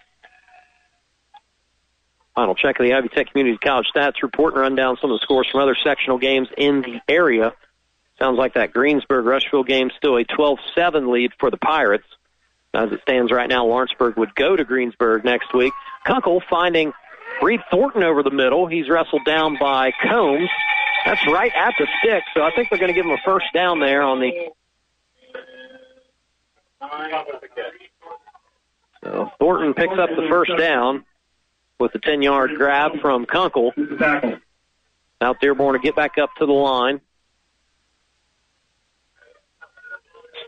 Final 2.35 2.55
check 2.55 2.77
of 2.79 2.85
the 2.85 2.93
Ivy 2.93 3.07
Tech 3.09 3.31
Community 3.31 3.57
College 3.57 3.87
stats 3.95 4.21
report 4.21 4.55
and 4.55 4.61
run 4.61 4.75
down 4.75 4.97
some 5.01 5.09
of 5.09 5.19
the 5.19 5.23
scores 5.23 5.47
from 5.49 5.61
other 5.61 5.77
sectional 5.81 6.17
games 6.17 6.49
in 6.57 6.81
the 6.81 6.99
area. 7.07 7.53
Sounds 8.19 8.37
like 8.37 8.55
that 8.55 8.73
Greensburg 8.73 9.25
Rushville 9.25 9.63
game 9.63 9.91
still 9.97 10.17
a 10.17 10.25
12-7 10.25 11.11
lead 11.11 11.31
for 11.39 11.49
the 11.49 11.57
Pirates. 11.57 12.05
As 12.73 12.91
it 12.91 13.01
stands 13.01 13.31
right 13.31 13.49
now, 13.49 13.65
Lawrenceburg 13.65 14.17
would 14.17 14.35
go 14.35 14.55
to 14.55 14.63
Greensburg 14.63 15.23
next 15.23 15.53
week. 15.53 15.73
Kunkel 16.05 16.41
finding 16.49 16.93
Reed 17.41 17.61
Thornton 17.71 18.03
over 18.03 18.21
the 18.21 18.31
middle. 18.31 18.67
He's 18.67 18.89
wrestled 18.89 19.25
down 19.25 19.57
by 19.59 19.91
Combs. 20.03 20.49
That's 21.05 21.25
right 21.27 21.51
at 21.55 21.73
the 21.79 21.87
stick, 21.99 22.23
so 22.33 22.41
I 22.43 22.51
think 22.51 22.69
they're 22.69 22.77
going 22.77 22.93
to 22.93 22.93
give 22.93 23.05
him 23.05 23.11
a 23.11 23.17
first 23.23 23.45
down 23.53 23.79
there 23.79 24.01
on 24.01 24.19
the. 24.19 24.49
So 29.03 29.31
Thornton 29.39 29.73
picks 29.73 29.97
up 29.97 30.09
the 30.09 30.27
first 30.29 30.51
down 30.57 31.05
with 31.79 31.93
the 31.93 31.99
10 31.99 32.21
yard 32.21 32.51
grab 32.57 32.99
from 33.01 33.25
Kunkel. 33.25 33.71
South 35.21 35.37
Dearborn 35.41 35.73
to 35.73 35.79
get 35.79 35.95
back 35.95 36.17
up 36.17 36.29
to 36.37 36.45
the 36.45 36.51
line. 36.53 37.01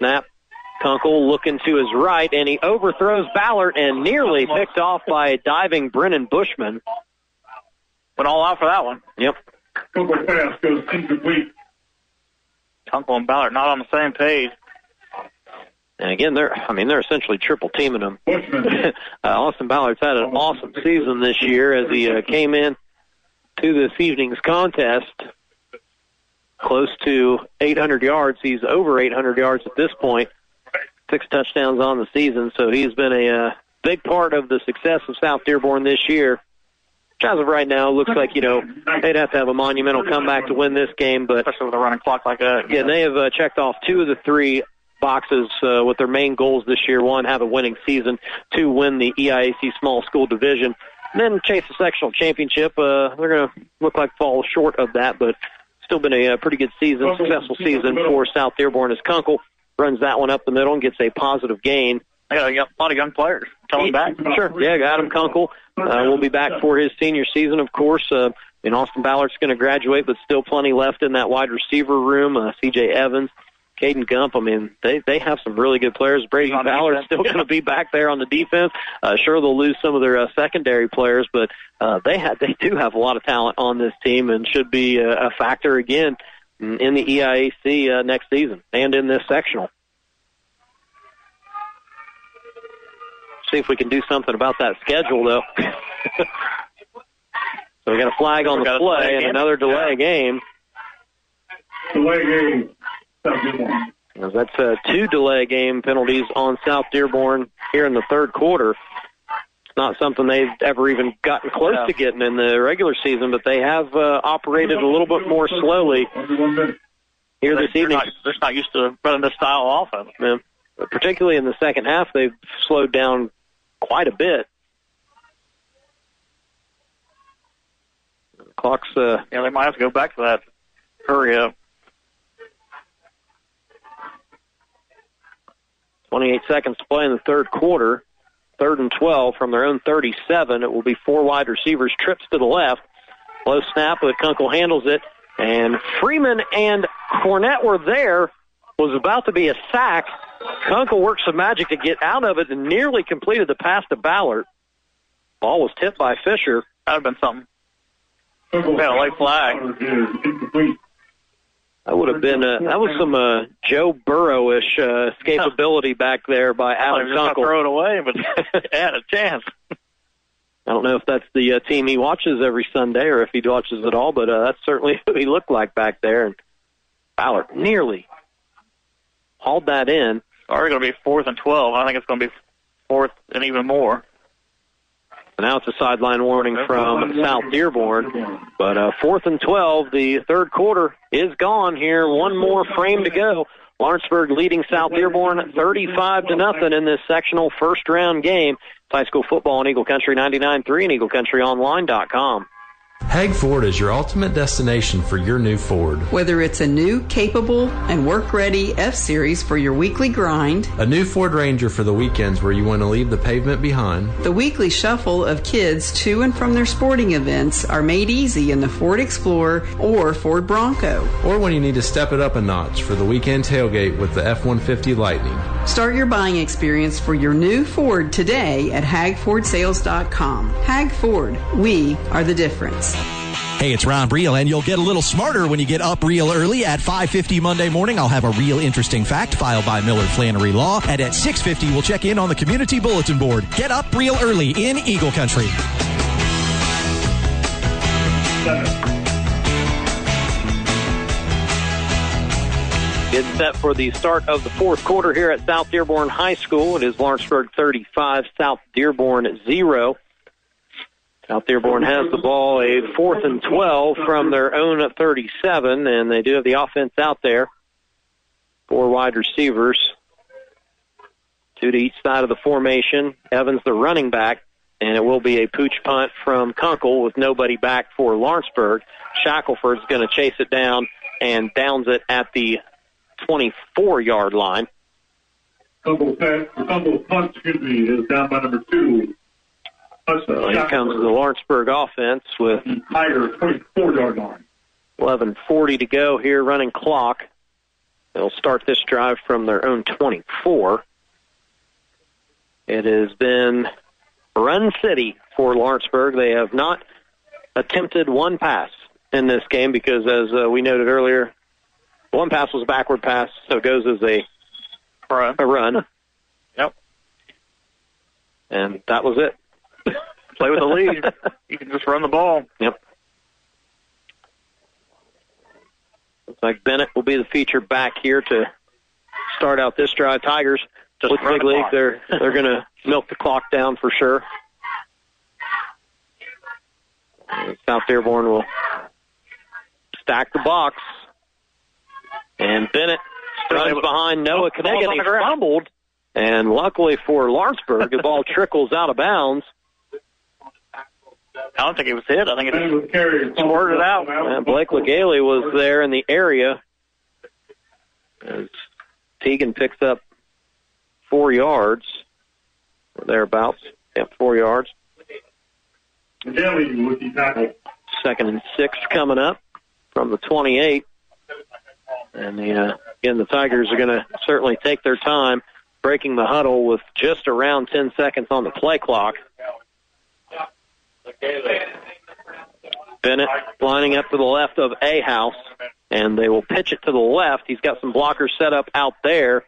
Snap. 0.01 0.25
Kunkel 0.81 1.29
looking 1.29 1.59
to 1.63 1.75
his 1.75 1.87
right, 1.93 2.33
and 2.33 2.49
he 2.49 2.57
overthrows 2.57 3.27
Ballard 3.35 3.77
and 3.77 4.03
nearly 4.03 4.47
picked 4.47 4.79
off 4.79 5.03
by 5.07 5.35
diving 5.35 5.89
Brennan 5.89 6.25
Bushman. 6.25 6.81
Went 8.17 8.27
all 8.27 8.43
out 8.43 8.57
for 8.57 8.67
that 8.67 8.83
one. 8.83 9.03
Yep. 9.19 9.35
Kunkel 9.93 10.25
pass 10.25 10.59
goes 10.59 10.83
incomplete. 10.91 11.51
Kunkel 12.89 13.15
and 13.15 13.27
Ballard 13.27 13.53
not 13.53 13.67
on 13.67 13.77
the 13.77 13.85
same 13.93 14.13
page. 14.13 14.49
And 15.99 16.09
again, 16.09 16.33
they're, 16.33 16.51
I 16.51 16.73
mean, 16.73 16.87
they're 16.87 16.99
essentially 16.99 17.37
triple 17.37 17.69
teaming 17.69 18.01
him. 18.01 18.17
uh, 18.27 18.91
Austin 19.23 19.67
Ballard's 19.67 19.99
had 20.01 20.17
an 20.17 20.35
awesome 20.35 20.73
season 20.83 21.21
this 21.21 21.43
year 21.43 21.73
as 21.73 21.91
he 21.91 22.09
uh, 22.09 22.23
came 22.23 22.55
in 22.55 22.75
to 23.61 23.73
this 23.73 23.91
evening's 23.99 24.39
contest 24.39 25.13
close 26.61 26.89
to 27.05 27.39
800 27.59 28.03
yards. 28.03 28.39
He's 28.41 28.63
over 28.67 28.99
800 28.99 29.37
yards 29.37 29.63
at 29.65 29.73
this 29.75 29.91
point. 29.99 30.29
Six 31.09 31.25
touchdowns 31.29 31.81
on 31.81 31.97
the 31.97 32.07
season, 32.13 32.51
so 32.55 32.71
he's 32.71 32.93
been 32.93 33.11
a 33.11 33.29
uh, 33.29 33.51
big 33.83 34.03
part 34.03 34.33
of 34.33 34.47
the 34.47 34.61
success 34.65 35.01
of 35.09 35.15
South 35.19 35.41
Dearborn 35.45 35.83
this 35.83 36.07
year. 36.07 36.39
As 37.23 37.37
of 37.37 37.45
right 37.45 37.67
now, 37.67 37.91
looks 37.91 38.09
like 38.15 38.33
you 38.33 38.41
know 38.41 38.63
they'd 39.01 39.15
have 39.15 39.29
to 39.31 39.37
have 39.37 39.47
a 39.47 39.53
monumental 39.53 40.03
comeback 40.03 40.47
to 40.47 40.55
win 40.55 40.73
this 40.73 40.89
game, 40.97 41.27
but 41.27 41.37
especially 41.37 41.65
with 41.65 41.75
a 41.75 41.77
running 41.77 41.99
clock 41.99 42.25
like 42.25 42.39
that. 42.39 42.69
Yeah, 42.69 42.81
they 42.81 43.01
have 43.01 43.15
uh, 43.15 43.29
checked 43.29 43.59
off 43.59 43.75
two 43.85 44.01
of 44.01 44.07
the 44.07 44.15
three 44.25 44.63
boxes 45.01 45.49
uh, 45.61 45.83
with 45.83 45.97
their 45.97 46.07
main 46.07 46.33
goals 46.35 46.63
this 46.65 46.87
year. 46.87 47.03
One, 47.03 47.25
have 47.25 47.41
a 47.41 47.45
winning 47.45 47.75
season. 47.85 48.17
Two, 48.55 48.71
win 48.71 48.97
the 48.97 49.13
EIAC 49.19 49.71
small 49.79 50.01
school 50.03 50.25
division. 50.27 50.73
And 51.13 51.21
then 51.21 51.41
chase 51.43 51.63
the 51.67 51.75
sectional 51.77 52.11
championship. 52.13 52.77
Uh, 52.79 53.15
they're 53.15 53.29
going 53.29 53.49
to 53.49 53.65
look 53.81 53.95
like 53.95 54.15
fall 54.17 54.43
short 54.43 54.77
of 54.77 54.93
that, 54.93 55.19
but 55.19 55.35
still 55.91 55.99
been 55.99 56.13
a, 56.13 56.29
uh 56.29 56.37
pretty 56.37 56.57
good 56.57 56.71
season, 56.79 57.13
successful 57.17 57.57
season 57.57 57.95
for 57.95 58.25
South 58.25 58.53
Dearborn 58.57 58.91
as 58.91 58.97
Kunkel 59.03 59.39
runs 59.77 59.99
that 59.99 60.19
one 60.19 60.29
up 60.29 60.45
the 60.45 60.51
middle 60.51 60.73
and 60.73 60.81
gets 60.81 60.95
a 61.01 61.09
positive 61.09 61.61
gain. 61.61 61.99
They 62.29 62.37
got 62.37 62.49
a 62.49 62.65
lot 62.79 62.91
of 62.91 62.97
young 62.97 63.11
players 63.11 63.43
coming 63.69 63.91
back. 63.91 64.13
Sure. 64.35 64.61
Yeah, 64.61 64.93
Adam 64.93 65.09
Kunkel 65.09 65.51
uh, 65.77 66.03
will 66.05 66.17
be 66.17 66.29
back 66.29 66.61
for 66.61 66.77
his 66.77 66.91
senior 66.97 67.25
season, 67.33 67.59
of 67.59 67.73
course. 67.73 68.09
Uh, 68.09 68.29
and 68.63 68.73
Austin 68.73 69.01
Ballard's 69.01 69.33
going 69.41 69.49
to 69.49 69.55
graduate, 69.55 70.05
but 70.05 70.15
still 70.23 70.43
plenty 70.43 70.71
left 70.71 71.03
in 71.03 71.13
that 71.13 71.29
wide 71.29 71.49
receiver 71.49 71.99
room. 71.99 72.37
Uh, 72.37 72.53
C.J. 72.61 72.89
Evans, 72.89 73.31
Caden 73.81 74.07
Gump. 74.07 74.35
I 74.35 74.39
mean, 74.39 74.71
they 74.83 75.01
they 75.05 75.19
have 75.19 75.39
some 75.43 75.59
really 75.59 75.79
good 75.79 75.95
players. 75.95 76.25
Brady 76.29 76.51
On 76.51 76.63
Ballard's 76.65 77.01
defense. 77.01 77.07
still 77.07 77.23
going 77.23 77.37
to 77.37 77.45
be 77.45 77.61
back 77.61 77.91
there 77.91 78.09
on 78.09 78.19
the 78.19 78.25
defense. 78.25 78.71
Uh, 79.01 79.15
sure, 79.17 79.41
they'll 79.41 79.57
lose 79.57 79.77
some 79.81 79.95
of 79.95 80.01
their 80.01 80.19
uh, 80.19 80.27
secondary 80.35 80.87
players, 80.87 81.27
but 81.33 81.49
uh, 81.79 81.99
they 82.05 82.17
have 82.17 82.39
they 82.39 82.55
do 82.59 82.75
have 82.75 82.93
a 82.93 82.99
lot 82.99 83.17
of 83.17 83.23
talent 83.23 83.55
on 83.57 83.77
this 83.77 83.93
team 84.03 84.29
and 84.29 84.47
should 84.47 84.69
be 84.69 84.97
a, 84.97 85.27
a 85.27 85.29
factor 85.37 85.77
again 85.77 86.15
in 86.59 86.79
in 86.79 86.93
the 86.93 87.03
EIAC 87.03 87.99
uh, 87.99 88.01
next 88.03 88.29
season 88.29 88.61
and 88.71 88.93
in 88.95 89.07
this 89.07 89.23
sectional. 89.27 89.69
See 93.51 93.57
if 93.57 93.67
we 93.67 93.75
can 93.75 93.89
do 93.89 94.01
something 94.07 94.33
about 94.33 94.55
that 94.59 94.75
schedule, 94.81 95.25
though. 95.25 95.41
so 97.83 97.91
we 97.91 97.97
got 97.97 98.07
a 98.07 98.17
flag 98.17 98.47
on 98.47 98.59
the 98.59 98.65
Got 98.65 98.79
play 98.79 99.17
and 99.17 99.25
another 99.25 99.57
delay 99.57 99.97
game. 99.97 100.39
Delay 101.93 102.23
game, 102.23 102.69
South 102.69 102.69
Dearborn. 102.69 102.69
As 102.69 103.00
That's 103.23 104.55
uh, 104.59 104.75
two 104.87 105.07
delay 105.07 105.45
game 105.45 105.81
penalties 105.81 106.25
on 106.35 106.57
South 106.65 106.85
Dearborn 106.91 107.49
here 107.71 107.85
in 107.85 107.93
the 107.93 108.03
third 108.09 108.33
quarter. 108.33 108.71
It's 108.71 109.77
not 109.77 109.97
something 109.99 110.27
they've 110.27 110.49
ever 110.61 110.89
even 110.89 111.13
gotten 111.21 111.49
close 111.49 111.75
Yeah. 111.75 111.85
to 111.85 111.93
getting 111.93 112.21
in 112.21 112.35
the 112.35 112.59
regular 112.61 112.93
season, 113.03 113.31
but 113.31 113.43
they 113.45 113.59
have 113.61 113.95
uh, 113.95 114.21
operated 114.23 114.77
a 114.77 114.85
little 114.87 115.07
bit 115.07 115.27
more 115.27 115.47
slowly 115.47 116.07
here 117.41 117.55
this 117.55 117.69
They're 117.73 117.83
evening. 117.83 117.97
not, 117.97 118.07
they're 118.23 118.33
not 118.41 118.53
used 118.53 118.71
to 118.73 118.97
running 119.03 119.21
this 119.21 119.33
style 119.33 119.61
of 119.67 119.87
offense. 119.87 120.09
Yeah. 120.19 120.37
But 120.77 120.91
particularly 120.91 121.37
in 121.37 121.45
the 121.45 121.55
second 121.59 121.85
half, 121.85 122.09
they've 122.13 122.33
slowed 122.67 122.91
down 122.91 123.31
quite 123.79 124.07
a 124.07 124.15
bit. 124.15 124.47
Clock's 128.57 128.89
uh, 128.95 129.23
Yeah, 129.31 129.41
they 129.41 129.49
might 129.49 129.65
have 129.65 129.73
to 129.75 129.79
go 129.79 129.89
back 129.89 130.15
to 130.15 130.21
that. 130.23 130.41
Hurry 131.07 131.35
up. 131.37 131.55
28 136.11 136.41
seconds 136.47 136.77
to 136.77 136.85
play 136.85 137.05
in 137.05 137.11
the 137.11 137.21
third 137.25 137.49
quarter. 137.49 138.03
Third 138.59 138.79
and 138.79 138.91
12 138.91 139.35
from 139.37 139.49
their 139.49 139.65
own 139.65 139.79
37. 139.79 140.61
It 140.61 140.71
will 140.71 140.83
be 140.83 140.95
four 141.05 141.23
wide 141.23 141.47
receivers, 141.47 141.93
trips 141.99 142.23
to 142.31 142.37
the 142.37 142.45
left. 142.45 142.81
Low 143.45 143.61
snap, 143.73 143.99
but 144.01 144.17
Kunkel 144.19 144.51
handles 144.51 144.83
it. 144.85 145.01
And 145.39 145.77
Freeman 145.99 146.41
and 146.53 146.85
Cornett 147.23 147.63
were 147.63 147.79
there. 147.79 148.31
Was 148.77 148.95
about 148.95 149.25
to 149.25 149.31
be 149.31 149.47
a 149.49 149.55
sack. 149.71 150.05
Kunkel 150.67 151.01
worked 151.01 151.21
some 151.25 151.35
magic 151.35 151.69
to 151.69 151.77
get 151.77 152.01
out 152.01 152.23
of 152.23 152.39
it 152.39 152.49
and 152.49 152.63
nearly 152.63 153.03
completed 153.03 153.47
the 153.47 153.55
pass 153.55 153.83
to 153.89 153.95
Ballard. 153.95 154.45
Ball 155.39 155.61
was 155.61 155.71
tipped 155.79 155.97
by 155.97 156.15
Fisher. 156.15 156.63
That 156.85 156.93
would 156.93 157.05
have 157.05 157.15
been 157.15 157.17
something. 157.19 157.47
We 158.53 158.81
had 158.81 158.89
a 158.89 158.99
late 158.99 159.13
flag. 159.17 159.57
That 161.85 161.97
would 161.97 162.09
have 162.09 162.21
been 162.21 162.43
uh, 162.43 162.59
that 162.59 162.79
was 162.79 162.91
some 162.99 163.15
uh, 163.15 163.45
Joe 163.67 163.91
Burrow-ish 163.93 164.77
uh, 164.77 165.09
escapability 165.25 165.97
back 165.97 166.27
there 166.27 166.53
by 166.53 166.75
I 166.75 166.77
thought 166.77 167.01
he 167.01 167.01
Adam 167.01 167.09
was 167.09 167.15
going 167.15 167.29
to 167.29 167.35
Kunkel. 167.35 167.43
throw 167.43 167.59
it 167.59 167.65
away, 167.65 168.01
but 168.53 168.63
had 168.71 168.93
a 168.93 169.01
chance. 169.07 169.43
I 169.71 170.73
don't 170.73 170.83
know 170.83 170.95
if 170.97 171.05
that's 171.07 171.25
the 171.33 171.53
uh, 171.53 171.59
team 171.59 171.87
he 171.87 171.97
watches 171.97 172.39
every 172.43 172.67
Sunday 172.71 173.05
or 173.05 173.23
if 173.23 173.31
he 173.33 173.41
watches 173.43 173.83
it 173.83 173.93
all, 173.95 174.11
but 174.11 174.29
uh, 174.29 174.45
that's 174.45 174.59
certainly 174.63 175.01
who 175.07 175.15
he 175.15 175.25
looked 175.25 175.49
like 175.49 175.73
back 175.73 176.01
there. 176.01 176.27
And 176.27 176.35
Ballard 177.17 177.47
nearly 177.55 178.07
hauled 179.37 179.65
that 179.65 179.89
in. 179.89 180.21
Already 180.47 180.69
going 180.75 180.81
to 180.83 180.91
be 180.91 180.97
fourth 181.03 181.25
and 181.27 181.37
12. 181.37 181.73
I 181.73 181.85
think 181.85 181.97
it's 181.97 182.05
going 182.05 182.19
to 182.19 182.27
be 182.27 182.33
fourth 182.87 183.11
and 183.33 183.43
even 183.43 183.65
more. 183.65 184.03
And 185.37 185.45
now 185.45 185.57
it's 185.57 185.67
a 185.67 185.73
sideline 185.79 186.23
warning 186.23 186.57
from 186.67 187.19
South 187.23 187.43
Dearborn. 187.51 188.11
But 188.57 188.77
uh, 188.77 188.91
fourth 189.01 189.25
and 189.25 189.39
12, 189.41 189.87
the 189.91 190.19
third 190.27 190.51
quarter 190.51 190.95
is 191.11 191.33
gone 191.35 191.75
here. 191.75 192.07
One 192.07 192.37
more 192.37 192.65
frame 192.75 193.03
to 193.05 193.09
go. 193.09 193.47
Lawrenceburg 193.79 194.29
leading 194.29 194.63
South 194.69 194.91
Dearborn 194.91 195.53
35 195.55 196.27
to 196.27 196.35
nothing 196.35 196.71
in 196.71 196.85
this 196.85 196.99
sectional 197.07 197.51
first 197.59 197.89
round 197.89 198.21
game. 198.21 198.55
It's 198.61 198.91
high 198.91 199.05
school 199.05 199.23
football 199.27 199.59
on 199.59 199.67
Eagle 199.67 199.85
Country 199.85 200.15
99.3 200.15 200.83
and 200.83 201.01
EagleCountryOnline.com. 201.01 202.45
Hag 203.07 203.33
Ford 203.33 203.65
is 203.65 203.77
your 203.77 203.91
ultimate 203.91 204.33
destination 204.33 205.01
for 205.01 205.17
your 205.17 205.37
new 205.37 205.57
Ford. 205.57 205.99
Whether 206.13 206.41
it's 206.41 206.61
a 206.61 206.67
new, 206.67 207.01
capable, 207.03 207.67
and 207.89 208.07
work 208.07 208.31
ready 208.31 208.73
F 208.77 208.95
Series 208.95 209.43
for 209.43 209.57
your 209.57 209.73
weekly 209.73 210.07
grind, 210.07 210.69
A 210.77 210.85
new 210.85 211.03
Ford 211.03 211.33
Ranger 211.33 211.69
for 211.69 211.83
the 211.83 211.93
weekends 211.93 212.41
where 212.41 212.53
you 212.53 212.63
want 212.63 212.81
to 212.81 212.85
leave 212.85 213.09
the 213.09 213.17
pavement 213.17 213.61
behind. 213.61 214.09
the 214.23 214.31
weekly 214.31 214.69
shuffle 214.69 215.25
of 215.25 215.43
kids 215.43 215.91
to 216.03 216.21
and 216.21 216.33
from 216.33 216.53
their 216.53 216.65
sporting 216.65 217.11
events 217.11 217.65
are 217.65 217.81
made 217.81 218.09
easy 218.09 218.49
in 218.51 218.61
the 218.61 218.69
Ford 218.69 219.01
Explorer 219.01 219.67
or 219.77 220.13
Ford 220.13 220.47
Bronco. 220.47 221.05
Or 221.25 221.37
when 221.37 221.51
you 221.51 221.59
need 221.59 221.75
to 221.75 221.81
step 221.81 222.13
it 222.13 222.21
up 222.21 222.37
a 222.37 222.41
notch 222.41 222.83
for 222.83 222.95
the 222.95 223.03
weekend 223.05 223.43
tailgate 223.43 223.97
with 223.99 224.15
the 224.15 224.25
F 224.25 224.45
150 224.45 224.95
Lightning. 224.95 225.37
Start 225.67 225.95
your 225.95 226.05
buying 226.05 226.37
experience 226.37 226.97
for 226.97 227.13
your 227.13 227.33
new 227.33 227.65
Ford 227.65 228.13
today 228.13 228.71
at 228.71 228.85
hagfordsales.com. 228.85 230.49
Hag 230.63 230.91
Ford, 230.93 231.37
we 231.57 231.97
are 232.11 232.23
the 232.23 232.33
difference. 232.33 232.90
Hey, 232.93 233.73
it's 233.73 233.85
Ron 233.85 234.09
Breel, 234.09 234.39
and 234.39 234.49
you'll 234.49 234.63
get 234.63 234.79
a 234.79 234.81
little 234.81 235.03
smarter 235.03 235.47
when 235.47 235.59
you 235.59 235.67
get 235.67 235.81
up 235.81 236.03
real 236.03 236.31
early. 236.31 236.65
At 236.65 236.79
5.50 236.79 237.39
Monday 237.41 237.69
morning, 237.69 237.99
I'll 237.99 238.07
have 238.07 238.23
a 238.23 238.31
real 238.31 238.57
interesting 238.57 239.05
fact 239.05 239.35
filed 239.35 239.65
by 239.65 239.81
Miller 239.81 240.05
Flannery 240.07 240.51
Law. 240.51 240.81
And 240.87 240.99
at 240.99 241.11
6.50, 241.11 241.71
we'll 241.71 241.83
check 241.83 242.03
in 242.03 242.17
on 242.17 242.27
the 242.27 242.33
community 242.33 242.79
bulletin 242.79 243.19
board. 243.19 243.45
Get 243.55 243.69
up 243.69 243.93
real 243.93 244.17
early 244.19 244.49
in 244.49 244.79
Eagle 244.79 245.11
Country. 245.11 245.45
It's 253.13 253.27
set 253.37 253.55
for 253.57 253.73
the 253.73 253.91
start 253.91 254.27
of 254.27 254.43
the 254.43 254.49
fourth 254.49 254.83
quarter 254.83 255.13
here 255.13 255.29
at 255.29 255.45
South 255.45 255.69
Dearborn 255.69 256.09
High 256.09 256.33
School. 256.33 256.77
It 256.77 256.83
is 256.83 256.97
Lawrenceburg 256.97 257.49
35, 257.55 258.25
South 258.39 258.59
Dearborn 258.73 259.39
0. 259.45 259.97
South 261.31 261.45
Dearborn 261.45 261.83
has 261.83 262.11
the 262.11 262.17
ball 262.17 262.61
a 262.61 262.93
fourth 262.93 263.23
and 263.23 263.41
12 263.41 263.95
from 264.05 264.31
their 264.31 264.53
own 264.53 264.85
37, 264.97 265.87
and 265.87 266.11
they 266.11 266.21
do 266.21 266.35
have 266.35 266.43
the 266.43 266.61
offense 266.61 266.91
out 266.97 267.19
there. 267.23 267.47
Four 268.67 268.89
wide 268.89 269.15
receivers, 269.15 269.79
two 271.61 271.71
to 271.71 271.77
each 271.77 271.93
side 272.03 272.23
of 272.23 272.29
the 272.29 272.35
formation. 272.43 273.15
Evans, 273.31 273.61
the 273.63 273.71
running 273.71 274.09
back, 274.09 274.41
and 274.81 274.97
it 274.97 275.05
will 275.05 275.21
be 275.21 275.41
a 275.41 275.47
pooch 275.47 275.75
punt 275.85 276.11
from 276.25 276.51
Kunkel 276.51 277.01
with 277.01 277.15
nobody 277.15 277.55
back 277.55 277.87
for 277.95 278.17
Lawrenceburg. 278.17 278.81
Shackelford's 279.23 279.85
going 279.87 280.05
to 280.05 280.13
chase 280.13 280.35
it 280.37 280.49
down 280.49 280.89
and 281.21 281.49
downs 281.55 281.87
it 281.87 282.01
at 282.09 282.27
the 282.33 282.59
24 283.25 284.01
yard 284.01 284.33
line. 284.33 284.67
Fumble 285.85 286.13
punt, 287.07 287.31
excuse 287.35 287.61
me, 287.61 287.87
is 287.87 288.05
down 288.09 288.29
by 288.29 288.41
number 288.41 288.61
two. 288.69 289.15
So 290.07 290.49
here 290.49 290.67
comes 290.67 290.95
the 290.95 291.07
Lawrenceburg 291.07 291.67
offense 291.69 292.23
with 292.39 292.63
Tiger, 292.91 293.29
24 293.37 293.93
yard 293.95 294.17
line. 294.17 294.45
11:40 294.99 295.79
to 295.79 295.85
go 295.85 296.17
here, 296.17 296.43
running 296.43 296.71
clock. 296.71 297.23
They'll 298.13 298.29
start 298.31 298.63
this 298.65 298.79
drive 298.81 299.17
from 299.25 299.45
their 299.45 299.65
own 299.65 299.83
24. 299.83 300.83
It 302.67 302.85
has 302.85 303.13
been 303.13 303.67
run 304.35 304.71
city 304.81 305.17
for 305.35 305.55
Lawrenceburg. 305.55 306.15
They 306.15 306.31
have 306.31 306.53
not 306.53 306.83
attempted 307.55 308.09
one 308.09 308.37
pass 308.37 308.69
in 309.11 309.27
this 309.27 309.43
game 309.49 309.71
because, 309.71 310.05
as 310.05 310.33
uh, 310.33 310.49
we 310.49 310.61
noted 310.61 310.87
earlier, 310.87 311.33
one 312.11 312.29
pass 312.29 312.53
was 312.53 312.63
a 312.63 312.65
backward 312.65 313.01
pass, 313.01 313.29
so 313.49 313.57
it 313.57 313.63
goes 313.63 313.85
as 313.87 314.01
a 314.03 314.25
run. 315.09 315.35
A 315.39 315.45
run. 315.45 315.85
Yep. 316.57 316.73
And 318.49 318.81
that 318.87 319.03
was 319.03 319.17
it. 319.17 319.35
Play 320.41 320.49
with 320.49 320.59
the 320.59 320.65
lead. 320.65 321.13
you 321.49 321.57
can 321.57 321.69
just 321.69 321.85
run 321.85 322.01
the 322.01 322.07
ball. 322.07 322.43
Yep. 322.59 322.83
Looks 326.27 326.39
like 326.41 326.63
Bennett 326.63 326.89
will 326.95 327.03
be 327.03 327.17
the 327.17 327.25
feature 327.25 327.61
back 327.61 327.93
here 328.01 328.21
to 328.21 328.45
start 329.37 329.59
out 329.59 329.77
this 329.77 329.91
drive. 329.93 330.23
Tigers 330.23 330.61
Just 330.99 331.11
with 331.11 331.21
big 331.21 331.41
the 331.41 331.47
league, 331.47 331.65
they're 331.71 332.01
they're 332.09 332.31
going 332.31 332.45
to 332.45 332.65
milk 332.85 333.07
the 333.07 333.15
clock 333.15 333.43
down 333.51 333.77
for 333.77 333.91
sure. 333.91 334.23
South 337.65 337.83
Dearborn 337.87 338.25
will 338.25 338.43
stack 340.01 340.33
the 340.33 340.39
box, 340.39 340.75
and 342.39 342.67
Bennett 342.73 342.99
runs 343.49 343.79
behind 343.79 344.23
Noah 344.23 344.49
on 344.49 344.93
He 344.93 344.99
fumbled, 345.03 345.69
and 346.15 346.49
luckily 346.49 346.97
for 347.05 347.29
Lawrenceburg, 347.29 347.91
the 347.91 347.99
ball 347.99 348.23
trickles 348.27 348.73
out 348.73 348.89
of 348.89 348.97
bounds. 348.97 349.45
I 351.35 351.63
don't 351.63 351.75
think 351.75 351.87
it 351.87 351.93
was 351.93 352.03
hit. 352.07 352.27
I 352.27 352.35
think 352.35 352.53
it 352.53 352.55
And 352.55 352.73
with 352.73 352.91
squirted 353.37 353.81
out. 353.81 354.07
And 354.09 354.45
Blake 354.45 354.69
Legale 354.69 355.23
was 355.23 355.53
there 355.55 355.81
in 355.81 355.91
the 355.91 356.03
area. 356.09 356.61
As 358.25 358.47
Tegan 359.21 359.53
picks 359.53 359.81
up 359.81 360.01
four 361.09 361.31
yards, 361.31 361.85
or 362.97 363.05
thereabouts. 363.05 363.59
Yep, 363.95 364.13
four 364.17 364.35
yards. 364.35 364.69
Daly 366.23 366.83
with 366.83 366.99
the. 366.99 367.55
Second 368.03 368.27
and 368.29 368.41
six 368.57 368.77
coming 368.89 369.17
up 369.17 369.39
from 369.91 370.11
the 370.11 370.17
28. 370.17 370.85
And 372.13 372.37
the, 372.37 372.53
uh, 372.53 372.77
again, 373.03 373.17
the 373.17 373.25
Tigers 373.25 373.69
are 373.71 373.77
going 373.77 373.89
to 373.89 374.05
certainly 374.25 374.57
take 374.63 374.83
their 374.83 374.97
time 374.97 375.41
breaking 375.81 376.15
the 376.15 376.25
huddle 376.25 376.65
with 376.65 376.81
just 376.95 377.27
around 377.27 377.67
10 377.67 377.91
seconds 377.97 378.27
on 378.29 378.43
the 378.43 378.51
play 378.51 378.77
clock. 378.77 379.15
Bennett 383.01 383.29
lining 383.59 383.95
up 383.95 384.09
to 384.09 384.17
the 384.17 384.23
left 384.23 384.59
of 384.59 384.71
Ahouse, 384.81 385.33
and 385.89 386.17
they 386.17 386.29
will 386.29 386.43
pitch 386.43 386.71
it 386.71 386.79
to 386.83 386.91
the 386.91 386.97
left. 386.97 387.43
He's 387.47 387.59
got 387.59 387.81
some 387.81 387.93
blockers 387.93 388.29
set 388.37 388.53
up 388.53 388.69
out 388.75 388.93
there. 389.03 389.43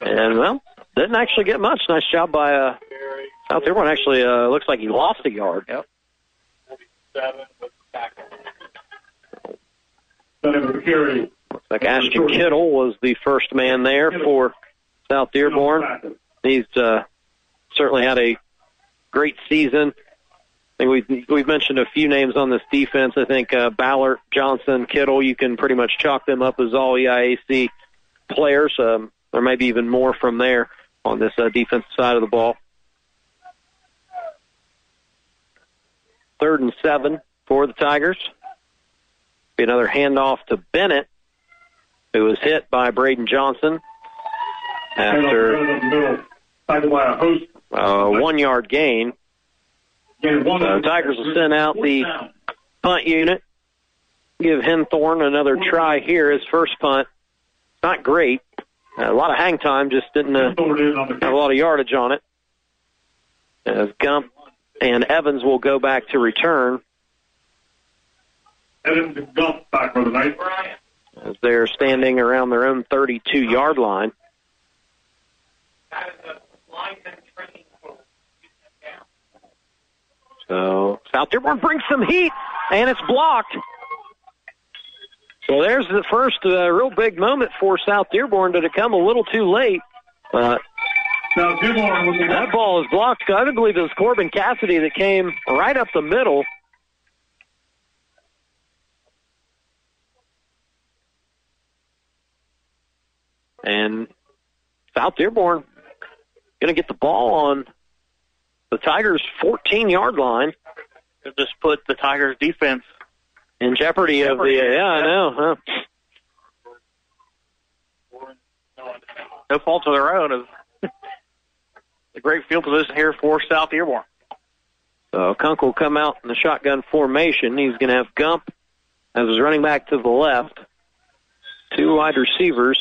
And, 0.00 0.38
well, 0.38 0.62
didn't 0.96 1.14
actually 1.14 1.44
get 1.44 1.60
much. 1.60 1.82
Nice 1.88 2.02
job 2.10 2.32
by 2.32 2.54
uh, 2.54 2.76
South 3.50 3.64
Dearborn. 3.64 3.88
Actually, 3.88 4.22
uh, 4.22 4.48
looks 4.48 4.66
like 4.66 4.80
he 4.80 4.88
lost 4.88 5.20
a 5.24 5.30
yard. 5.30 5.66
Yep. 5.68 5.86
Looks 6.70 6.82
Like 11.70 11.84
Ashton 11.84 12.28
Kittle 12.28 12.70
was 12.70 12.94
the 13.00 13.16
first 13.22 13.54
man 13.54 13.82
there 13.82 14.10
for 14.10 14.54
South 15.10 15.30
Dearborn. 15.32 16.16
He's 16.42 16.64
uh, 16.74 17.02
certainly 17.74 18.02
had 18.02 18.18
a 18.18 18.36
great 19.10 19.36
season. 19.48 19.92
Think 20.82 21.08
we've, 21.08 21.24
we've 21.28 21.46
mentioned 21.46 21.78
a 21.78 21.86
few 21.86 22.08
names 22.08 22.36
on 22.36 22.50
this 22.50 22.62
defense. 22.72 23.14
I 23.16 23.24
think 23.24 23.54
uh, 23.54 23.70
Ballard, 23.70 24.18
Johnson, 24.32 24.86
Kittle, 24.86 25.22
you 25.22 25.36
can 25.36 25.56
pretty 25.56 25.76
much 25.76 25.92
chalk 25.98 26.26
them 26.26 26.42
up 26.42 26.58
as 26.58 26.74
all 26.74 26.94
EIAC 26.94 27.68
players. 28.28 28.74
Um, 28.80 29.12
there 29.32 29.42
may 29.42 29.54
be 29.54 29.66
even 29.66 29.88
more 29.88 30.12
from 30.12 30.38
there 30.38 30.70
on 31.04 31.20
this 31.20 31.32
uh, 31.38 31.50
defensive 31.50 31.88
side 31.96 32.16
of 32.16 32.20
the 32.20 32.26
ball. 32.26 32.56
Third 36.40 36.60
and 36.62 36.72
seven 36.82 37.20
for 37.46 37.68
the 37.68 37.74
Tigers. 37.74 38.18
Be 39.56 39.62
another 39.62 39.86
handoff 39.86 40.38
to 40.48 40.56
Bennett, 40.56 41.06
who 42.12 42.24
was 42.24 42.38
hit 42.40 42.68
by 42.70 42.90
Braden 42.90 43.28
Johnson 43.28 43.78
after 44.96 46.24
a 47.70 48.10
one 48.10 48.40
yard 48.40 48.68
gain. 48.68 49.12
So 50.22 50.80
Tigers 50.80 51.16
will 51.16 51.34
send 51.34 51.52
out 51.52 51.76
the 51.80 52.04
punt 52.82 53.06
unit. 53.06 53.42
Give 54.40 54.60
Henthorn 54.60 55.26
another 55.26 55.56
try 55.56 56.00
here. 56.00 56.30
His 56.30 56.42
first 56.50 56.78
punt, 56.80 57.08
not 57.82 58.02
great. 58.02 58.40
A 58.98 59.12
lot 59.12 59.30
of 59.30 59.38
hang 59.38 59.58
time, 59.58 59.90
just 59.90 60.06
didn't 60.14 60.36
uh, 60.36 60.54
have 61.20 61.32
a 61.32 61.36
lot 61.36 61.50
of 61.50 61.56
yardage 61.56 61.92
on 61.92 62.12
it. 62.12 62.22
As 63.64 63.88
Gump 63.98 64.30
and 64.80 65.04
Evans 65.04 65.42
will 65.42 65.58
go 65.58 65.78
back 65.78 66.08
to 66.08 66.18
return. 66.18 66.80
Evans 68.84 69.16
and 69.16 69.34
Gump 69.34 69.70
back 69.70 69.94
for 69.94 70.04
the 70.04 70.10
night. 70.10 70.36
As 71.24 71.36
they're 71.40 71.66
standing 71.66 72.18
around 72.18 72.50
their 72.50 72.66
own 72.66 72.84
32 72.84 73.38
yard 73.38 73.78
line. 73.78 74.12
So 80.52 81.00
South 81.14 81.30
Dearborn 81.30 81.60
brings 81.60 81.82
some 81.90 82.06
heat, 82.06 82.30
and 82.70 82.90
it's 82.90 83.00
blocked. 83.08 83.56
So 85.46 85.62
there's 85.62 85.88
the 85.88 86.04
first 86.10 86.40
uh, 86.44 86.68
real 86.68 86.90
big 86.90 87.18
moment 87.18 87.52
for 87.58 87.78
South 87.78 88.08
Dearborn. 88.12 88.52
Did 88.52 88.64
it 88.64 88.74
come 88.74 88.92
a 88.92 88.98
little 88.98 89.24
too 89.24 89.50
late? 89.50 89.80
But 90.30 90.60
that 91.36 92.48
ball 92.52 92.82
is 92.82 92.86
blocked. 92.90 93.24
I 93.30 93.44
don't 93.44 93.54
believe 93.54 93.78
it 93.78 93.80
was 93.80 93.90
Corbin 93.96 94.28
Cassidy 94.28 94.76
that 94.80 94.94
came 94.94 95.32
right 95.48 95.74
up 95.74 95.88
the 95.94 96.02
middle. 96.02 96.44
And 103.64 104.06
South 104.94 105.14
Dearborn 105.16 105.64
going 106.60 106.74
to 106.74 106.78
get 106.78 106.88
the 106.88 106.94
ball 106.94 107.32
on 107.32 107.64
the 108.72 108.78
Tigers' 108.78 109.22
14 109.42 109.90
yard 109.90 110.16
line. 110.16 110.52
Could 111.22 111.36
just 111.38 111.52
put 111.60 111.80
the 111.86 111.94
Tigers' 111.94 112.36
defense 112.40 112.82
in 113.60 113.76
jeopardy, 113.76 114.22
Jeopardy, 114.22 114.58
of 114.58 114.64
the. 114.66 114.74
Yeah, 114.74 114.82
I 114.82 115.02
know. 115.02 115.32
Huh? 115.36 115.54
no 119.50 119.58
fault 119.58 119.86
of 119.86 119.94
their 119.94 120.16
own. 120.16 120.32
Of 120.32 120.46
the 122.14 122.20
great 122.20 122.46
field 122.48 122.64
position 122.64 122.96
here 122.96 123.12
for 123.12 123.40
South 123.48 123.70
Dearborn. 123.70 124.02
So 125.14 125.34
Kunk 125.34 125.60
will 125.60 125.74
come 125.74 125.98
out 125.98 126.16
in 126.24 126.28
the 126.28 126.34
shotgun 126.34 126.82
formation. 126.90 127.58
He's 127.58 127.76
going 127.76 127.90
to 127.90 127.96
have 127.96 128.14
Gump 128.14 128.50
as 129.14 129.28
his 129.28 129.38
running 129.38 129.62
back 129.62 129.88
to 129.88 129.98
the 129.98 130.08
left. 130.08 130.58
Two 131.76 131.96
wide 131.96 132.14
receivers 132.16 132.80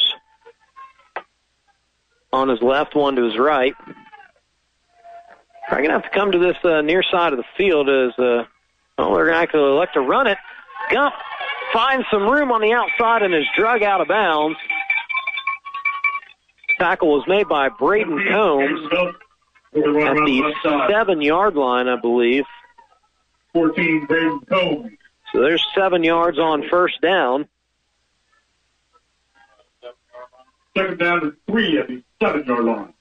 on 2.32 2.48
his 2.48 2.62
left, 2.62 2.96
one 2.96 3.18
to 3.18 3.24
his 3.26 3.38
right. 3.38 3.76
Probably 5.72 5.88
going 5.88 5.98
to 5.98 6.03
have 6.03 6.11
to 6.11 6.19
come 6.19 6.31
to 6.34 6.38
this 6.38 6.57
uh, 6.65 6.81
near 6.81 7.02
side 7.02 7.31
of 7.31 7.38
the 7.38 7.45
field 7.56 7.88
as, 7.88 8.11
uh, 8.19 8.43
well, 8.98 9.15
they're 9.15 9.27
going 9.27 9.35
to 9.35 9.41
actually 9.41 9.72
elect 9.72 9.93
to 9.93 10.02
run 10.02 10.27
it. 10.27 10.38
Gump 10.91 11.14
finds 11.72 12.06
some 12.11 12.23
room 12.27 12.52
on 12.52 12.60
the 12.60 12.73
outside 12.73 13.22
and 13.22 13.34
is 13.34 13.45
drug 13.56 13.81
out 13.81 14.02
of 14.02 14.10
bounds. 14.10 14.57
Tackle 16.77 17.07
was 17.14 17.23
made 17.26 17.48
by 17.48 17.69
Braden 17.69 18.22
Combs 18.30 18.81
at 18.91 19.14
the 19.73 20.88
seven 20.89 21.22
yard 21.22 21.56
line, 21.56 21.88
I 21.88 21.95
believe. 21.95 22.43
14, 23.53 24.07
Braden 24.07 24.41
Combs. 24.49 24.91
So 25.31 25.39
there's 25.39 25.65
seven 25.73 26.03
yards 26.03 26.38
on 26.38 26.68
first 26.68 26.99
down. 26.99 27.48
Second 30.77 30.99
down 30.99 31.27
is 31.27 31.34
three 31.49 31.80
at 31.80 31.88
the 31.88 32.03
seven 32.22 32.43
yard 32.45 32.65
line. 32.65 32.93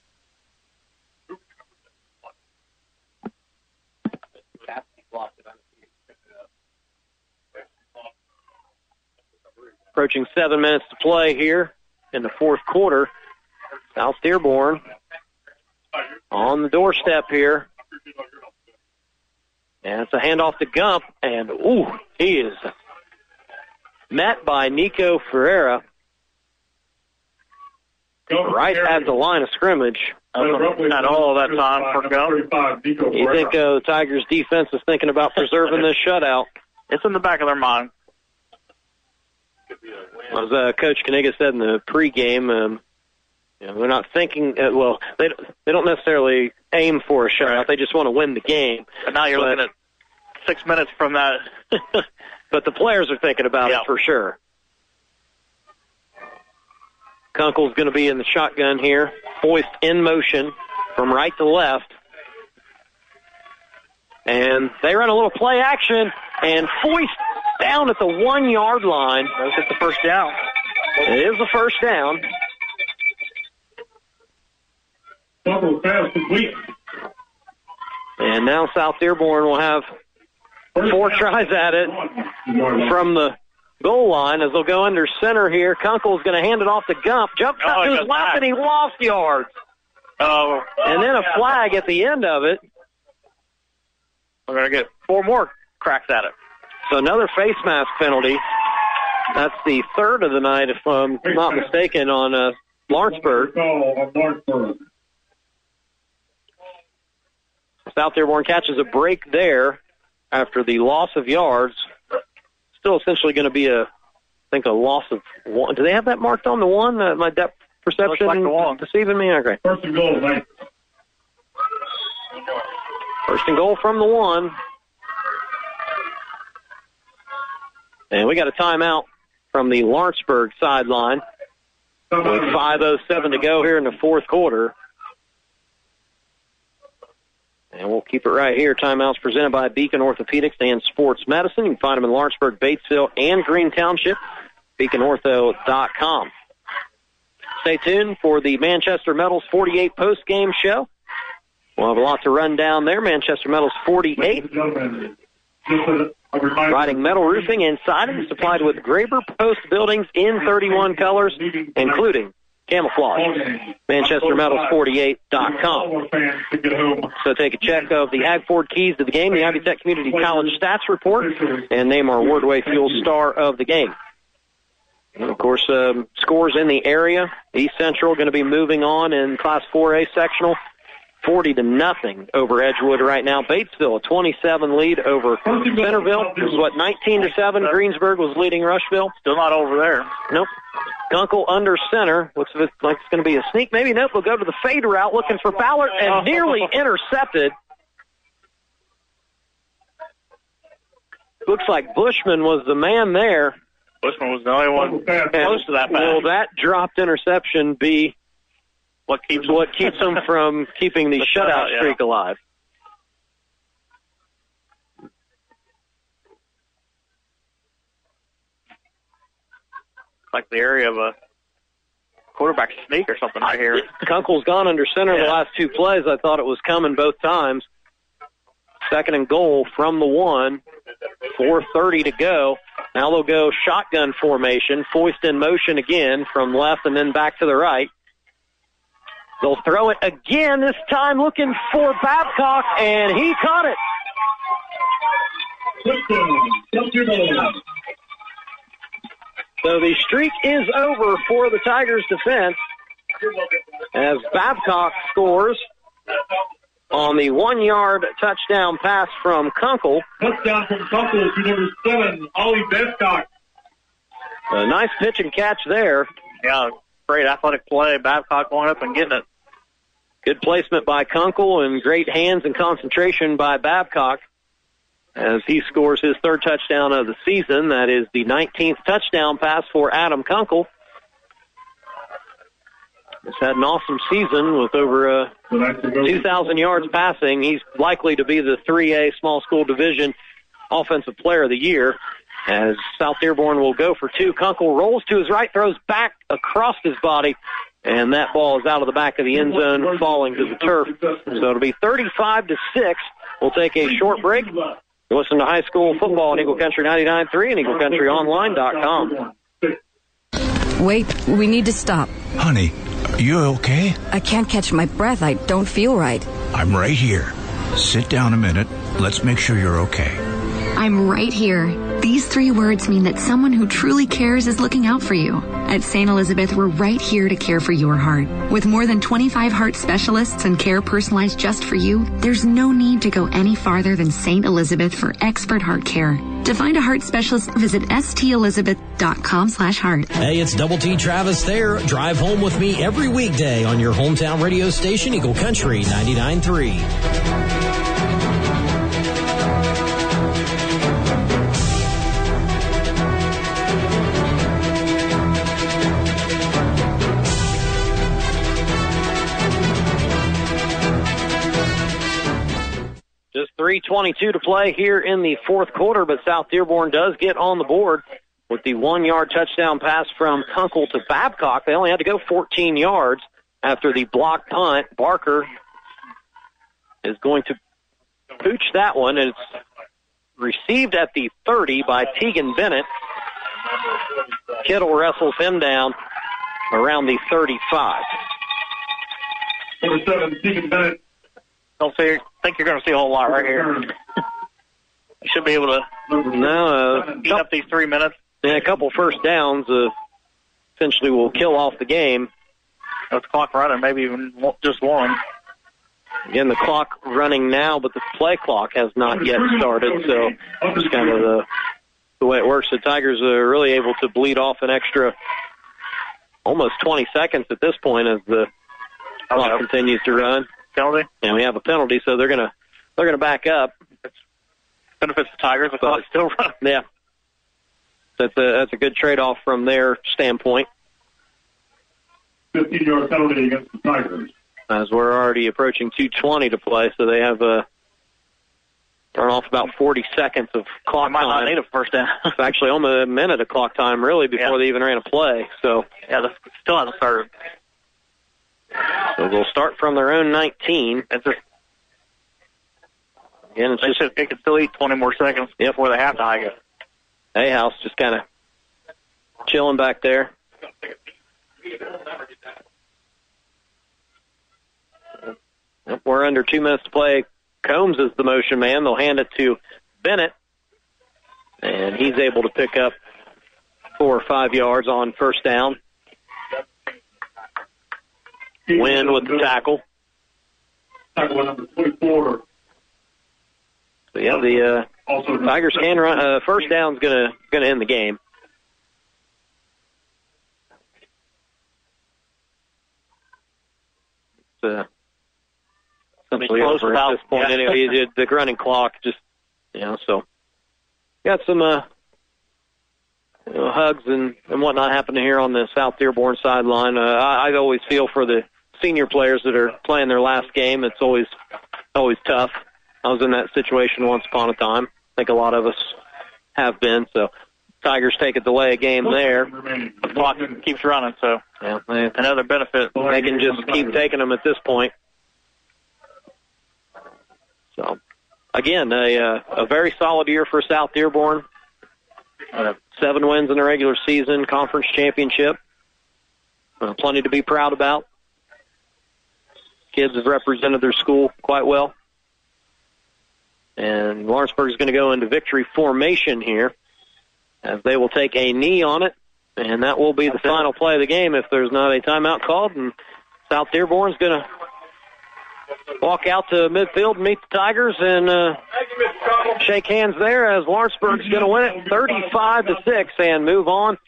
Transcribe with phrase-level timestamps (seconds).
[10.01, 11.75] Approaching seven minutes to play here
[12.15, 13.11] in the fourth quarter.
[13.95, 14.81] South Dearborn
[16.31, 17.69] on the doorstep here.
[19.85, 21.85] And it's a handoff to Gump, and ooh,
[22.19, 22.55] he is
[24.11, 25.83] met by Nico Ferreira
[28.31, 30.15] right at the line of scrimmage.
[30.35, 32.87] Not all that time for Gump.
[32.87, 36.47] You think uh, the Tigers' defense is thinking about preserving this shutout?
[36.89, 37.91] It's in the back of their mind.
[40.33, 42.81] As uh, Coach Kaniga said in the pregame, um,
[43.61, 44.59] you know, they're not thinking.
[44.59, 45.29] Uh, well, they
[45.67, 47.67] they don't necessarily aim for a shutout.
[47.67, 48.87] They just want to win the game.
[49.05, 49.71] But now you're But- looking at
[50.47, 51.41] six minutes from that.
[52.51, 53.81] but the players are thinking about Yeah.
[53.81, 54.39] it for sure.
[57.35, 59.13] Kunkel's going to be in the shotgun here.
[59.43, 60.53] Foist in motion
[60.97, 61.93] from right to left.
[64.27, 67.09] And they run a little play action, and Foist
[67.61, 69.27] down at the one yard line.
[69.43, 70.33] Let's get the first down.
[70.99, 72.21] It is the first down.
[75.45, 76.53] Double pass complete.
[78.19, 79.83] And now South Dearborn will have
[80.75, 81.89] four tries at it
[82.89, 83.31] from the
[83.83, 85.75] goal line as they'll go under center here.
[85.75, 87.31] Kunkel's going to hand it off to Gump.
[87.39, 88.35] Jumps Oh, to his left back.
[88.37, 89.49] and he lost yards.
[90.21, 92.61] Oh, And then a flag at the end of it.
[94.47, 96.33] we're gonna get four more cracks at it.
[96.91, 98.37] So another face mask penalty.
[99.35, 102.53] That's the third of the night, if I'm not mistaken, on uh,
[102.89, 103.53] Lawrenceburg.
[107.95, 109.81] South Dearborn catches a break there
[110.33, 111.75] after the loss of yards.
[112.79, 113.87] Still essentially going to be a, I
[114.51, 115.75] think, a loss of one.
[115.75, 117.01] Do they have that marked on the one?
[117.01, 118.77] Uh, my depth perception like the one.
[118.79, 119.31] deceiving me?
[119.33, 119.59] Okay.
[119.65, 120.45] First and goal, mate.
[123.27, 124.51] First and goal from the one.
[128.11, 129.05] And we got a timeout
[129.53, 131.21] from the Lawrenceburg sideline
[132.11, 134.75] with 5.07 to go here in the fourth quarter.
[137.73, 138.75] And we'll keep it right here.
[138.75, 141.65] Timeouts presented by Beacon Orthopedics and Sports Medicine.
[141.67, 144.17] You can find them in Lawrenceburg, Batesville, and Green Township.
[144.79, 146.33] BeaconOrtho.com.
[147.61, 150.89] Stay tuned for the Manchester Metals 48 post-game show.
[151.77, 153.01] We'll have a lot to run down there.
[153.01, 154.51] Manchester Metals 48.
[156.33, 161.37] Riding metal roofing and siding supplied with Graber Post buildings in 31 colors,
[161.77, 162.33] including
[162.69, 163.37] camouflage.
[163.89, 166.09] ManchesterMetals48.com.
[167.25, 169.81] So take a check of the Hag Ford keys to the game, the Ivy Tech
[169.81, 171.33] Community College stats report,
[171.71, 173.93] and name our Wardway Fuel star of the game.
[175.15, 177.33] And of course, um, scores in the area.
[177.53, 180.55] East Central going to be moving on in Class 4A sectional.
[181.25, 183.43] 40 to nothing over Edgewood right now.
[183.43, 186.33] Batesville, a 27 lead over Centerville.
[186.37, 187.67] It was what, 19 to 7?
[187.71, 189.11] Greensburg was leading Rushville.
[189.21, 190.05] Still not over there.
[190.33, 190.49] Nope.
[191.13, 192.33] Kunkel under center.
[192.37, 193.73] Looks like it's going to be a sneak.
[193.73, 194.13] Maybe nope.
[194.15, 197.53] We'll go to the fade route looking for Ballard and nearly intercepted.
[201.47, 203.57] Looks like Bushman was the man there.
[204.03, 206.01] Bushman was the only one close to that pass.
[206.01, 208.15] Will that dropped interception be
[209.11, 211.79] what keeps what keeps them from keeping the, The shutout shutout, yeah.
[211.81, 212.37] streak alive?
[220.33, 221.13] like the area of a
[222.35, 223.83] quarterback sneak or something right here.
[224.05, 226.05] Kunkel's gone under center the last two plays.
[226.07, 227.65] I thought it was coming both times.
[228.91, 230.63] Second and goal from the one.
[231.39, 232.57] 4.30 to go.
[232.95, 234.85] Now they'll go shotgun formation.
[234.93, 237.89] Foist in motion again from left and then back to the right.
[239.43, 243.77] They'll throw it again, this time looking for Babcock, and he caught it.
[249.65, 252.57] So the streak is over for the Tigers defense
[253.95, 255.59] as Babcock scores
[256.91, 260.03] on the one yard touchdown pass from Kunkel.
[260.21, 263.27] Touchdown from Kunkel to number seven, Ollie Babcock.
[264.53, 266.09] A nice pitch and catch there.
[266.43, 266.71] Yeah,
[267.11, 267.99] great athletic play.
[267.99, 269.25] Babcock going up and getting it.
[270.25, 274.21] Good placement by Kunkel and great hands and concentration by Babcock
[275.17, 277.71] as he scores his third touchdown of the season.
[277.71, 280.69] That is the 19th touchdown pass for Adam Kunkel.
[283.25, 287.43] He's had an awesome season with over uh, 2,000 yards passing.
[287.43, 290.15] He's likely to be the 3A small school division
[290.71, 291.97] offensive player of the year.
[292.47, 294.33] As South Dearborn will go for two.
[294.33, 297.37] Kunkel rolls to his right, throws back across his body,
[297.85, 300.57] and that ball is out of the back of the end zone, falling to the
[300.57, 300.89] turf.
[301.01, 303.01] So it'll be 35 to 6.
[303.41, 304.47] We'll take a short break.
[304.47, 304.77] You
[305.11, 309.33] listen to high school football on Eagle Country 99.3 and EagleCountryOnline.com.
[310.85, 312.09] Wait, we need to stop.
[312.37, 312.73] Honey,
[313.13, 313.95] are you okay?
[314.13, 315.23] I can't catch my breath.
[315.23, 316.27] I don't feel right.
[316.55, 317.33] I'm right here.
[317.77, 318.67] Sit down a minute.
[318.99, 320.17] Let's make sure you're okay.
[320.77, 321.67] I'm right here.
[322.01, 325.43] These three words mean that someone who truly cares is looking out for you.
[325.69, 326.09] At St.
[326.09, 328.27] Elizabeth, we're right here to care for your heart.
[328.51, 333.03] With more than 25 heart specialists and care personalized just for you, there's no need
[333.03, 334.47] to go any farther than St.
[334.47, 336.19] Elizabeth for expert heart care.
[336.45, 340.09] To find a heart specialist, visit stelizabeth.com slash heart.
[340.11, 341.79] Hey, it's Double T Travis there.
[341.81, 347.40] Drive home with me every weekday on your hometown radio station, Eagle Country 99.3.
[363.71, 367.65] 3.22 to play here in the fourth quarter, but South Dearborn does get on the
[367.65, 368.03] board
[368.49, 371.67] with the one yard touchdown pass from Kunkel to Babcock.
[371.67, 373.23] They only had to go 14 yards
[373.63, 374.87] after the block punt.
[374.97, 375.47] Barker
[377.05, 377.55] is going to
[378.41, 379.65] pooch that one, and it's
[380.37, 382.87] received at the 30 by Tegan Bennett.
[384.65, 385.95] Kittle wrestles him down
[386.73, 388.03] around the 35.
[389.83, 391.01] Number seven, Stephen Bennett.
[391.79, 393.83] Don't see, think you're going to see a whole lot right here.
[395.23, 396.67] You should be able to No,
[397.01, 398.15] uh, eat up these three minutes.
[398.43, 399.89] and a couple first downs uh,
[400.77, 402.29] essentially will kill off the game.
[403.11, 405.15] That's clock running, maybe even just one.
[406.29, 410.31] Again, the clock running now, but the play clock has not yet started, so
[410.63, 411.43] it's kind of the
[412.21, 412.69] the way it works.
[412.71, 415.15] The Tigers are really able to bleed off an extra
[416.45, 418.47] almost 20 seconds at this point as the
[419.31, 420.47] clock continues to run.
[420.75, 421.09] Penalty?
[421.23, 422.53] And we have a penalty, so they're gonna
[422.97, 423.75] they're gonna back up.
[425.01, 425.71] Benefits the Tigers.
[425.73, 426.53] The clock's still running.
[426.63, 426.81] Yeah,
[428.19, 430.69] that's a that's a good trade off from their standpoint.
[432.53, 434.31] 15 yard penalty against the Tigers.
[434.69, 437.67] As we're already approaching 2:20 to play, so they have a
[439.15, 441.45] turn off about 40 seconds of clock might time.
[441.45, 442.07] not need a first down.
[442.25, 445.49] It's actually almost a minute of clock time, really, before they even ran a play.
[445.63, 446.29] So yeah, they
[446.61, 447.31] still hasn't started.
[449.17, 451.05] So they'll start from their own 19.
[451.11, 451.39] It's just,
[453.53, 455.73] Again, it's they just should they could still eat 20 more seconds yep.
[455.73, 456.57] before they have to hike it.
[457.35, 458.21] Ahouse just kind of
[459.47, 460.31] chilling back there.
[465.87, 467.25] Yep, We're under two minutes to play.
[467.63, 468.85] Combs is the motion man.
[468.85, 469.57] They'll hand it to
[470.03, 470.33] Bennett,
[471.63, 472.93] and he's able to pick up
[473.99, 475.77] four or five yards on first down.
[478.79, 479.81] Win with the tackle.
[481.17, 482.43] Tackle number 24.
[484.13, 486.19] So yeah, the uh, Tigers can run.
[486.21, 488.19] Uh, first down's gonna gonna end the game.
[494.63, 494.85] It's, uh,
[496.33, 497.49] essentially close over without- at this point.
[497.49, 497.55] yeah.
[497.55, 499.19] Anyway, you the running clock just
[499.75, 500.25] you know so
[501.25, 501.83] got some uh
[503.47, 506.97] you know, hugs and and whatnot happening here on the South Dearborn sideline.
[506.97, 508.43] Uh, I, I always feel for the
[508.83, 510.85] senior players that are playing their last game.
[510.85, 511.27] It's always
[511.95, 512.51] always tough.
[513.05, 514.87] I was in that situation once upon a time.
[514.87, 515.75] I think a lot of us
[516.53, 517.07] have been.
[517.15, 517.29] So
[517.83, 519.47] Tigers take a delay a game there.
[519.47, 522.93] The clock keeps running, so Yeah, they, another benefit.
[522.95, 524.93] they can just keep taking them at this point.
[527.77, 527.99] So
[528.53, 531.45] again, a uh, a very solid year for South Dearborn.
[532.53, 535.57] Uh, seven wins in the regular season, conference championship.
[536.81, 538.07] Uh, plenty to be proud about.
[539.93, 541.95] Kids have represented their school quite well.
[543.77, 546.75] And Lawrenceburg is going to go into victory formation here
[547.63, 549.15] as they will take a knee on it.
[549.57, 552.43] And that will be the final play of the game if there's not a timeout
[552.43, 552.73] called.
[552.73, 552.93] And
[553.51, 554.47] South Dearborn's going to
[556.01, 558.55] walk out to midfield and meet the Tigers and uh,
[559.61, 563.99] shake hands there as Lawrenceburg's going to win it 35 to 6 and move on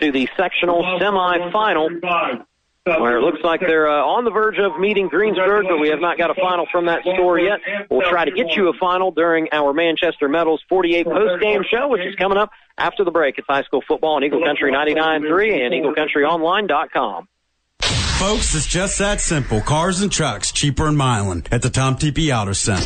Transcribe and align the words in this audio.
to 0.00 0.12
the 0.12 0.28
sectional 0.36 0.82
semifinal 1.00 2.44
where 2.86 3.18
it 3.18 3.22
looks 3.22 3.40
like 3.42 3.60
they're 3.60 3.88
uh, 3.88 4.04
on 4.04 4.24
the 4.24 4.30
verge 4.30 4.58
of 4.58 4.78
meeting 4.78 5.08
Greensburg, 5.08 5.66
but 5.68 5.78
we 5.78 5.88
have 5.88 6.00
not 6.00 6.18
got 6.18 6.30
a 6.30 6.34
final 6.34 6.66
from 6.70 6.86
that 6.86 7.00
score 7.02 7.38
yet. 7.38 7.58
We'll 7.90 8.08
try 8.08 8.24
to 8.24 8.30
get 8.30 8.54
you 8.54 8.68
a 8.68 8.72
final 8.78 9.10
during 9.10 9.48
our 9.52 9.72
Manchester 9.72 10.28
Metals 10.28 10.62
48 10.68 11.04
post-game 11.06 11.62
show, 11.68 11.88
which 11.88 12.02
is 12.02 12.14
coming 12.14 12.38
up 12.38 12.50
after 12.78 13.04
the 13.04 13.10
break. 13.10 13.38
It's 13.38 13.46
high 13.48 13.62
school 13.64 13.82
football 13.86 14.14
on 14.14 14.24
Eagle 14.24 14.44
Country 14.44 14.72
99.3 14.72 15.66
and 15.66 15.74
EagleCountryOnline.com. 15.74 17.28
Folks, 18.18 18.54
it's 18.54 18.66
just 18.66 18.98
that 18.98 19.20
simple. 19.20 19.60
Cars 19.60 20.00
and 20.00 20.10
trucks, 20.10 20.50
cheaper 20.50 20.88
in 20.88 20.96
Milan 20.96 21.44
at 21.52 21.60
the 21.60 21.68
Tom 21.68 21.96
Tepe 21.96 22.32
Auto 22.32 22.54
Center. 22.54 22.82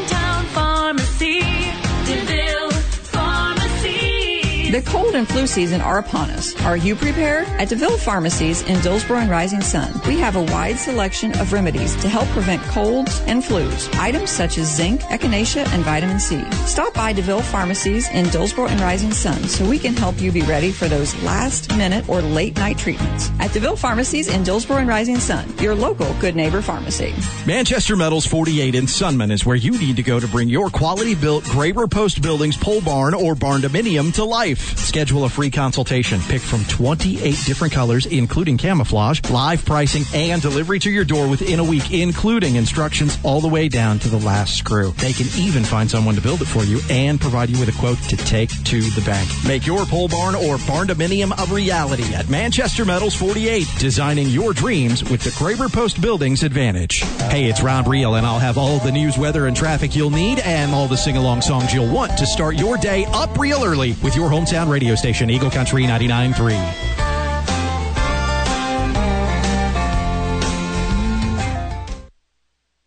The 4.77 4.83
cold 4.83 5.15
and 5.15 5.27
flu 5.27 5.47
season 5.47 5.81
are 5.81 5.97
upon 5.97 6.29
us. 6.29 6.55
Are 6.67 6.77
you 6.77 6.95
prepared? 6.95 7.49
At 7.59 7.71
DeVille 7.71 7.97
Pharmacies 7.97 8.61
in 8.61 8.79
Dillsboro 8.83 9.21
and 9.21 9.31
Rising 9.31 9.63
Sun, 9.63 10.03
we 10.07 10.19
have 10.19 10.37
a 10.37 10.43
wide 10.43 10.77
selection 10.77 11.33
of 11.41 11.55
remedies 11.55 11.97
to 12.03 12.11
help 12.11 12.29
prevent 12.29 12.63
colds 12.65 13.23
and 13.23 13.43
flus. 13.43 13.91
Items 13.99 14.29
such 14.29 14.59
as 14.59 14.77
zinc, 14.77 15.01
echinacea, 15.05 15.67
and 15.73 15.83
vitamin 15.83 16.21
C. 16.21 16.45
Stop 16.67 16.93
by 16.93 17.15
DeVille 17.15 17.41
Pharmacies 17.41 18.11
in 18.11 18.27
Dillsboro 18.27 18.67
and 18.67 18.79
Rising 18.83 19.13
Sun 19.13 19.45
so 19.45 19.67
we 19.67 19.79
can 19.79 19.97
help 19.97 20.21
you 20.21 20.31
be 20.31 20.43
ready 20.43 20.71
for 20.71 20.89
those 20.89 21.15
last 21.23 21.75
minute 21.79 22.07
or 22.07 22.21
late 22.21 22.55
night 22.57 22.77
treatments. 22.77 23.31
At 23.41 23.55
DeVille 23.55 23.77
Pharmacies 23.77 24.29
in 24.29 24.43
Dillsboro 24.43 24.77
and 24.77 24.89
Rising 24.89 25.21
Sun, 25.21 25.57
your 25.57 25.75
local 25.75 26.13
good 26.21 26.37
neighbor 26.37 26.61
pharmacy. 26.61 27.15
Manchester 27.47 27.97
Metals 27.97 28.27
48 28.27 28.75
in 28.75 28.85
Sunman 28.85 29.33
is 29.33 29.47
where 29.47 29.57
you 29.57 29.71
need 29.71 29.97
to 29.97 30.03
go 30.03 30.21
to 30.21 30.29
bring 30.29 30.51
your 30.51 30.69
quality 30.69 31.15
built 31.15 31.45
Graber 31.45 31.91
Post 31.91 32.21
Buildings 32.21 32.59
pole 32.59 32.83
barn 32.83 33.15
or 33.15 33.35
barn 33.35 33.63
dominium 33.63 34.13
to 34.13 34.25
life. 34.25 34.66
Schedule 34.77 35.25
a 35.25 35.29
free 35.29 35.51
consultation. 35.51 36.21
Pick 36.23 36.43
from 36.43 36.65
28 36.65 37.21
different 37.45 37.73
colors, 37.73 38.07
including 38.07 38.57
camouflage, 38.57 39.21
live 39.31 39.65
pricing, 39.65 40.05
and 40.15 40.41
delivery 40.41 40.79
to 40.81 40.91
your 40.91 41.05
door 41.05 41.29
within 41.29 41.59
a 41.59 41.65
week, 41.65 41.93
including 41.93 42.57
instructions 42.57 43.19
all 43.23 43.41
the 43.41 43.49
way 43.49 43.69
down 43.69 43.99
to 43.99 44.09
the 44.09 44.19
last 44.19 44.57
screw. 44.57 44.93
They 44.93 45.13
can 45.13 45.27
even 45.39 45.65
find 45.65 45.91
someone 45.91 46.15
to 46.15 46.21
build 46.21 46.43
it 46.43 46.47
for 46.47 46.65
you 46.65 46.81
and 46.91 47.21
provide 47.21 47.51
you 47.51 47.59
with 47.59 47.69
a 47.69 47.79
quote 47.79 47.99
to 48.09 48.17
take 48.17 48.51
to 48.65 48.81
the 48.81 49.03
bank. 49.05 49.29
Make 49.47 49.67
your 49.67 49.85
pole 49.87 50.09
barn 50.09 50.35
or 50.35 50.59
barn 50.67 50.89
dominium 50.89 51.33
a 51.37 51.55
reality 51.55 52.15
at 52.15 52.29
Manchester 52.29 52.85
Metals 52.85 53.15
48, 53.15 53.67
designing 53.79 54.29
your 54.29 54.53
dreams 54.53 55.03
with 55.05 55.23
the 55.23 55.31
Graber 55.31 55.73
Post 55.73 56.01
Buildings 56.01 56.43
advantage. 56.43 57.01
Hey, 57.31 57.47
it's 57.47 57.63
Ron 57.63 57.89
Real, 57.89 58.15
and 58.15 58.27
I'll 58.27 58.39
have 58.39 58.59
all 58.59 58.79
the 58.79 58.93
news, 58.93 59.19
weather, 59.19 59.47
and 59.47 59.57
traffic 59.57 59.95
you'll 59.95 60.11
need 60.11 60.39
and 60.41 60.73
all 60.73 60.89
the 60.89 60.97
sing 60.97 61.17
along 61.17 61.43
songs 61.43 61.73
you'll 61.73 61.93
want 61.93 62.17
to 62.19 62.27
start 62.27 62.57
your 62.57 62.77
day 62.77 63.05
up 63.13 63.37
real 63.39 63.65
early 63.65 63.95
with 64.03 64.17
your 64.17 64.31
hometown 64.47 64.71
radio 64.71 64.95
station, 64.95 65.31
Eagle 65.31 65.51
Country 65.51 65.85
99.3. 65.85 66.95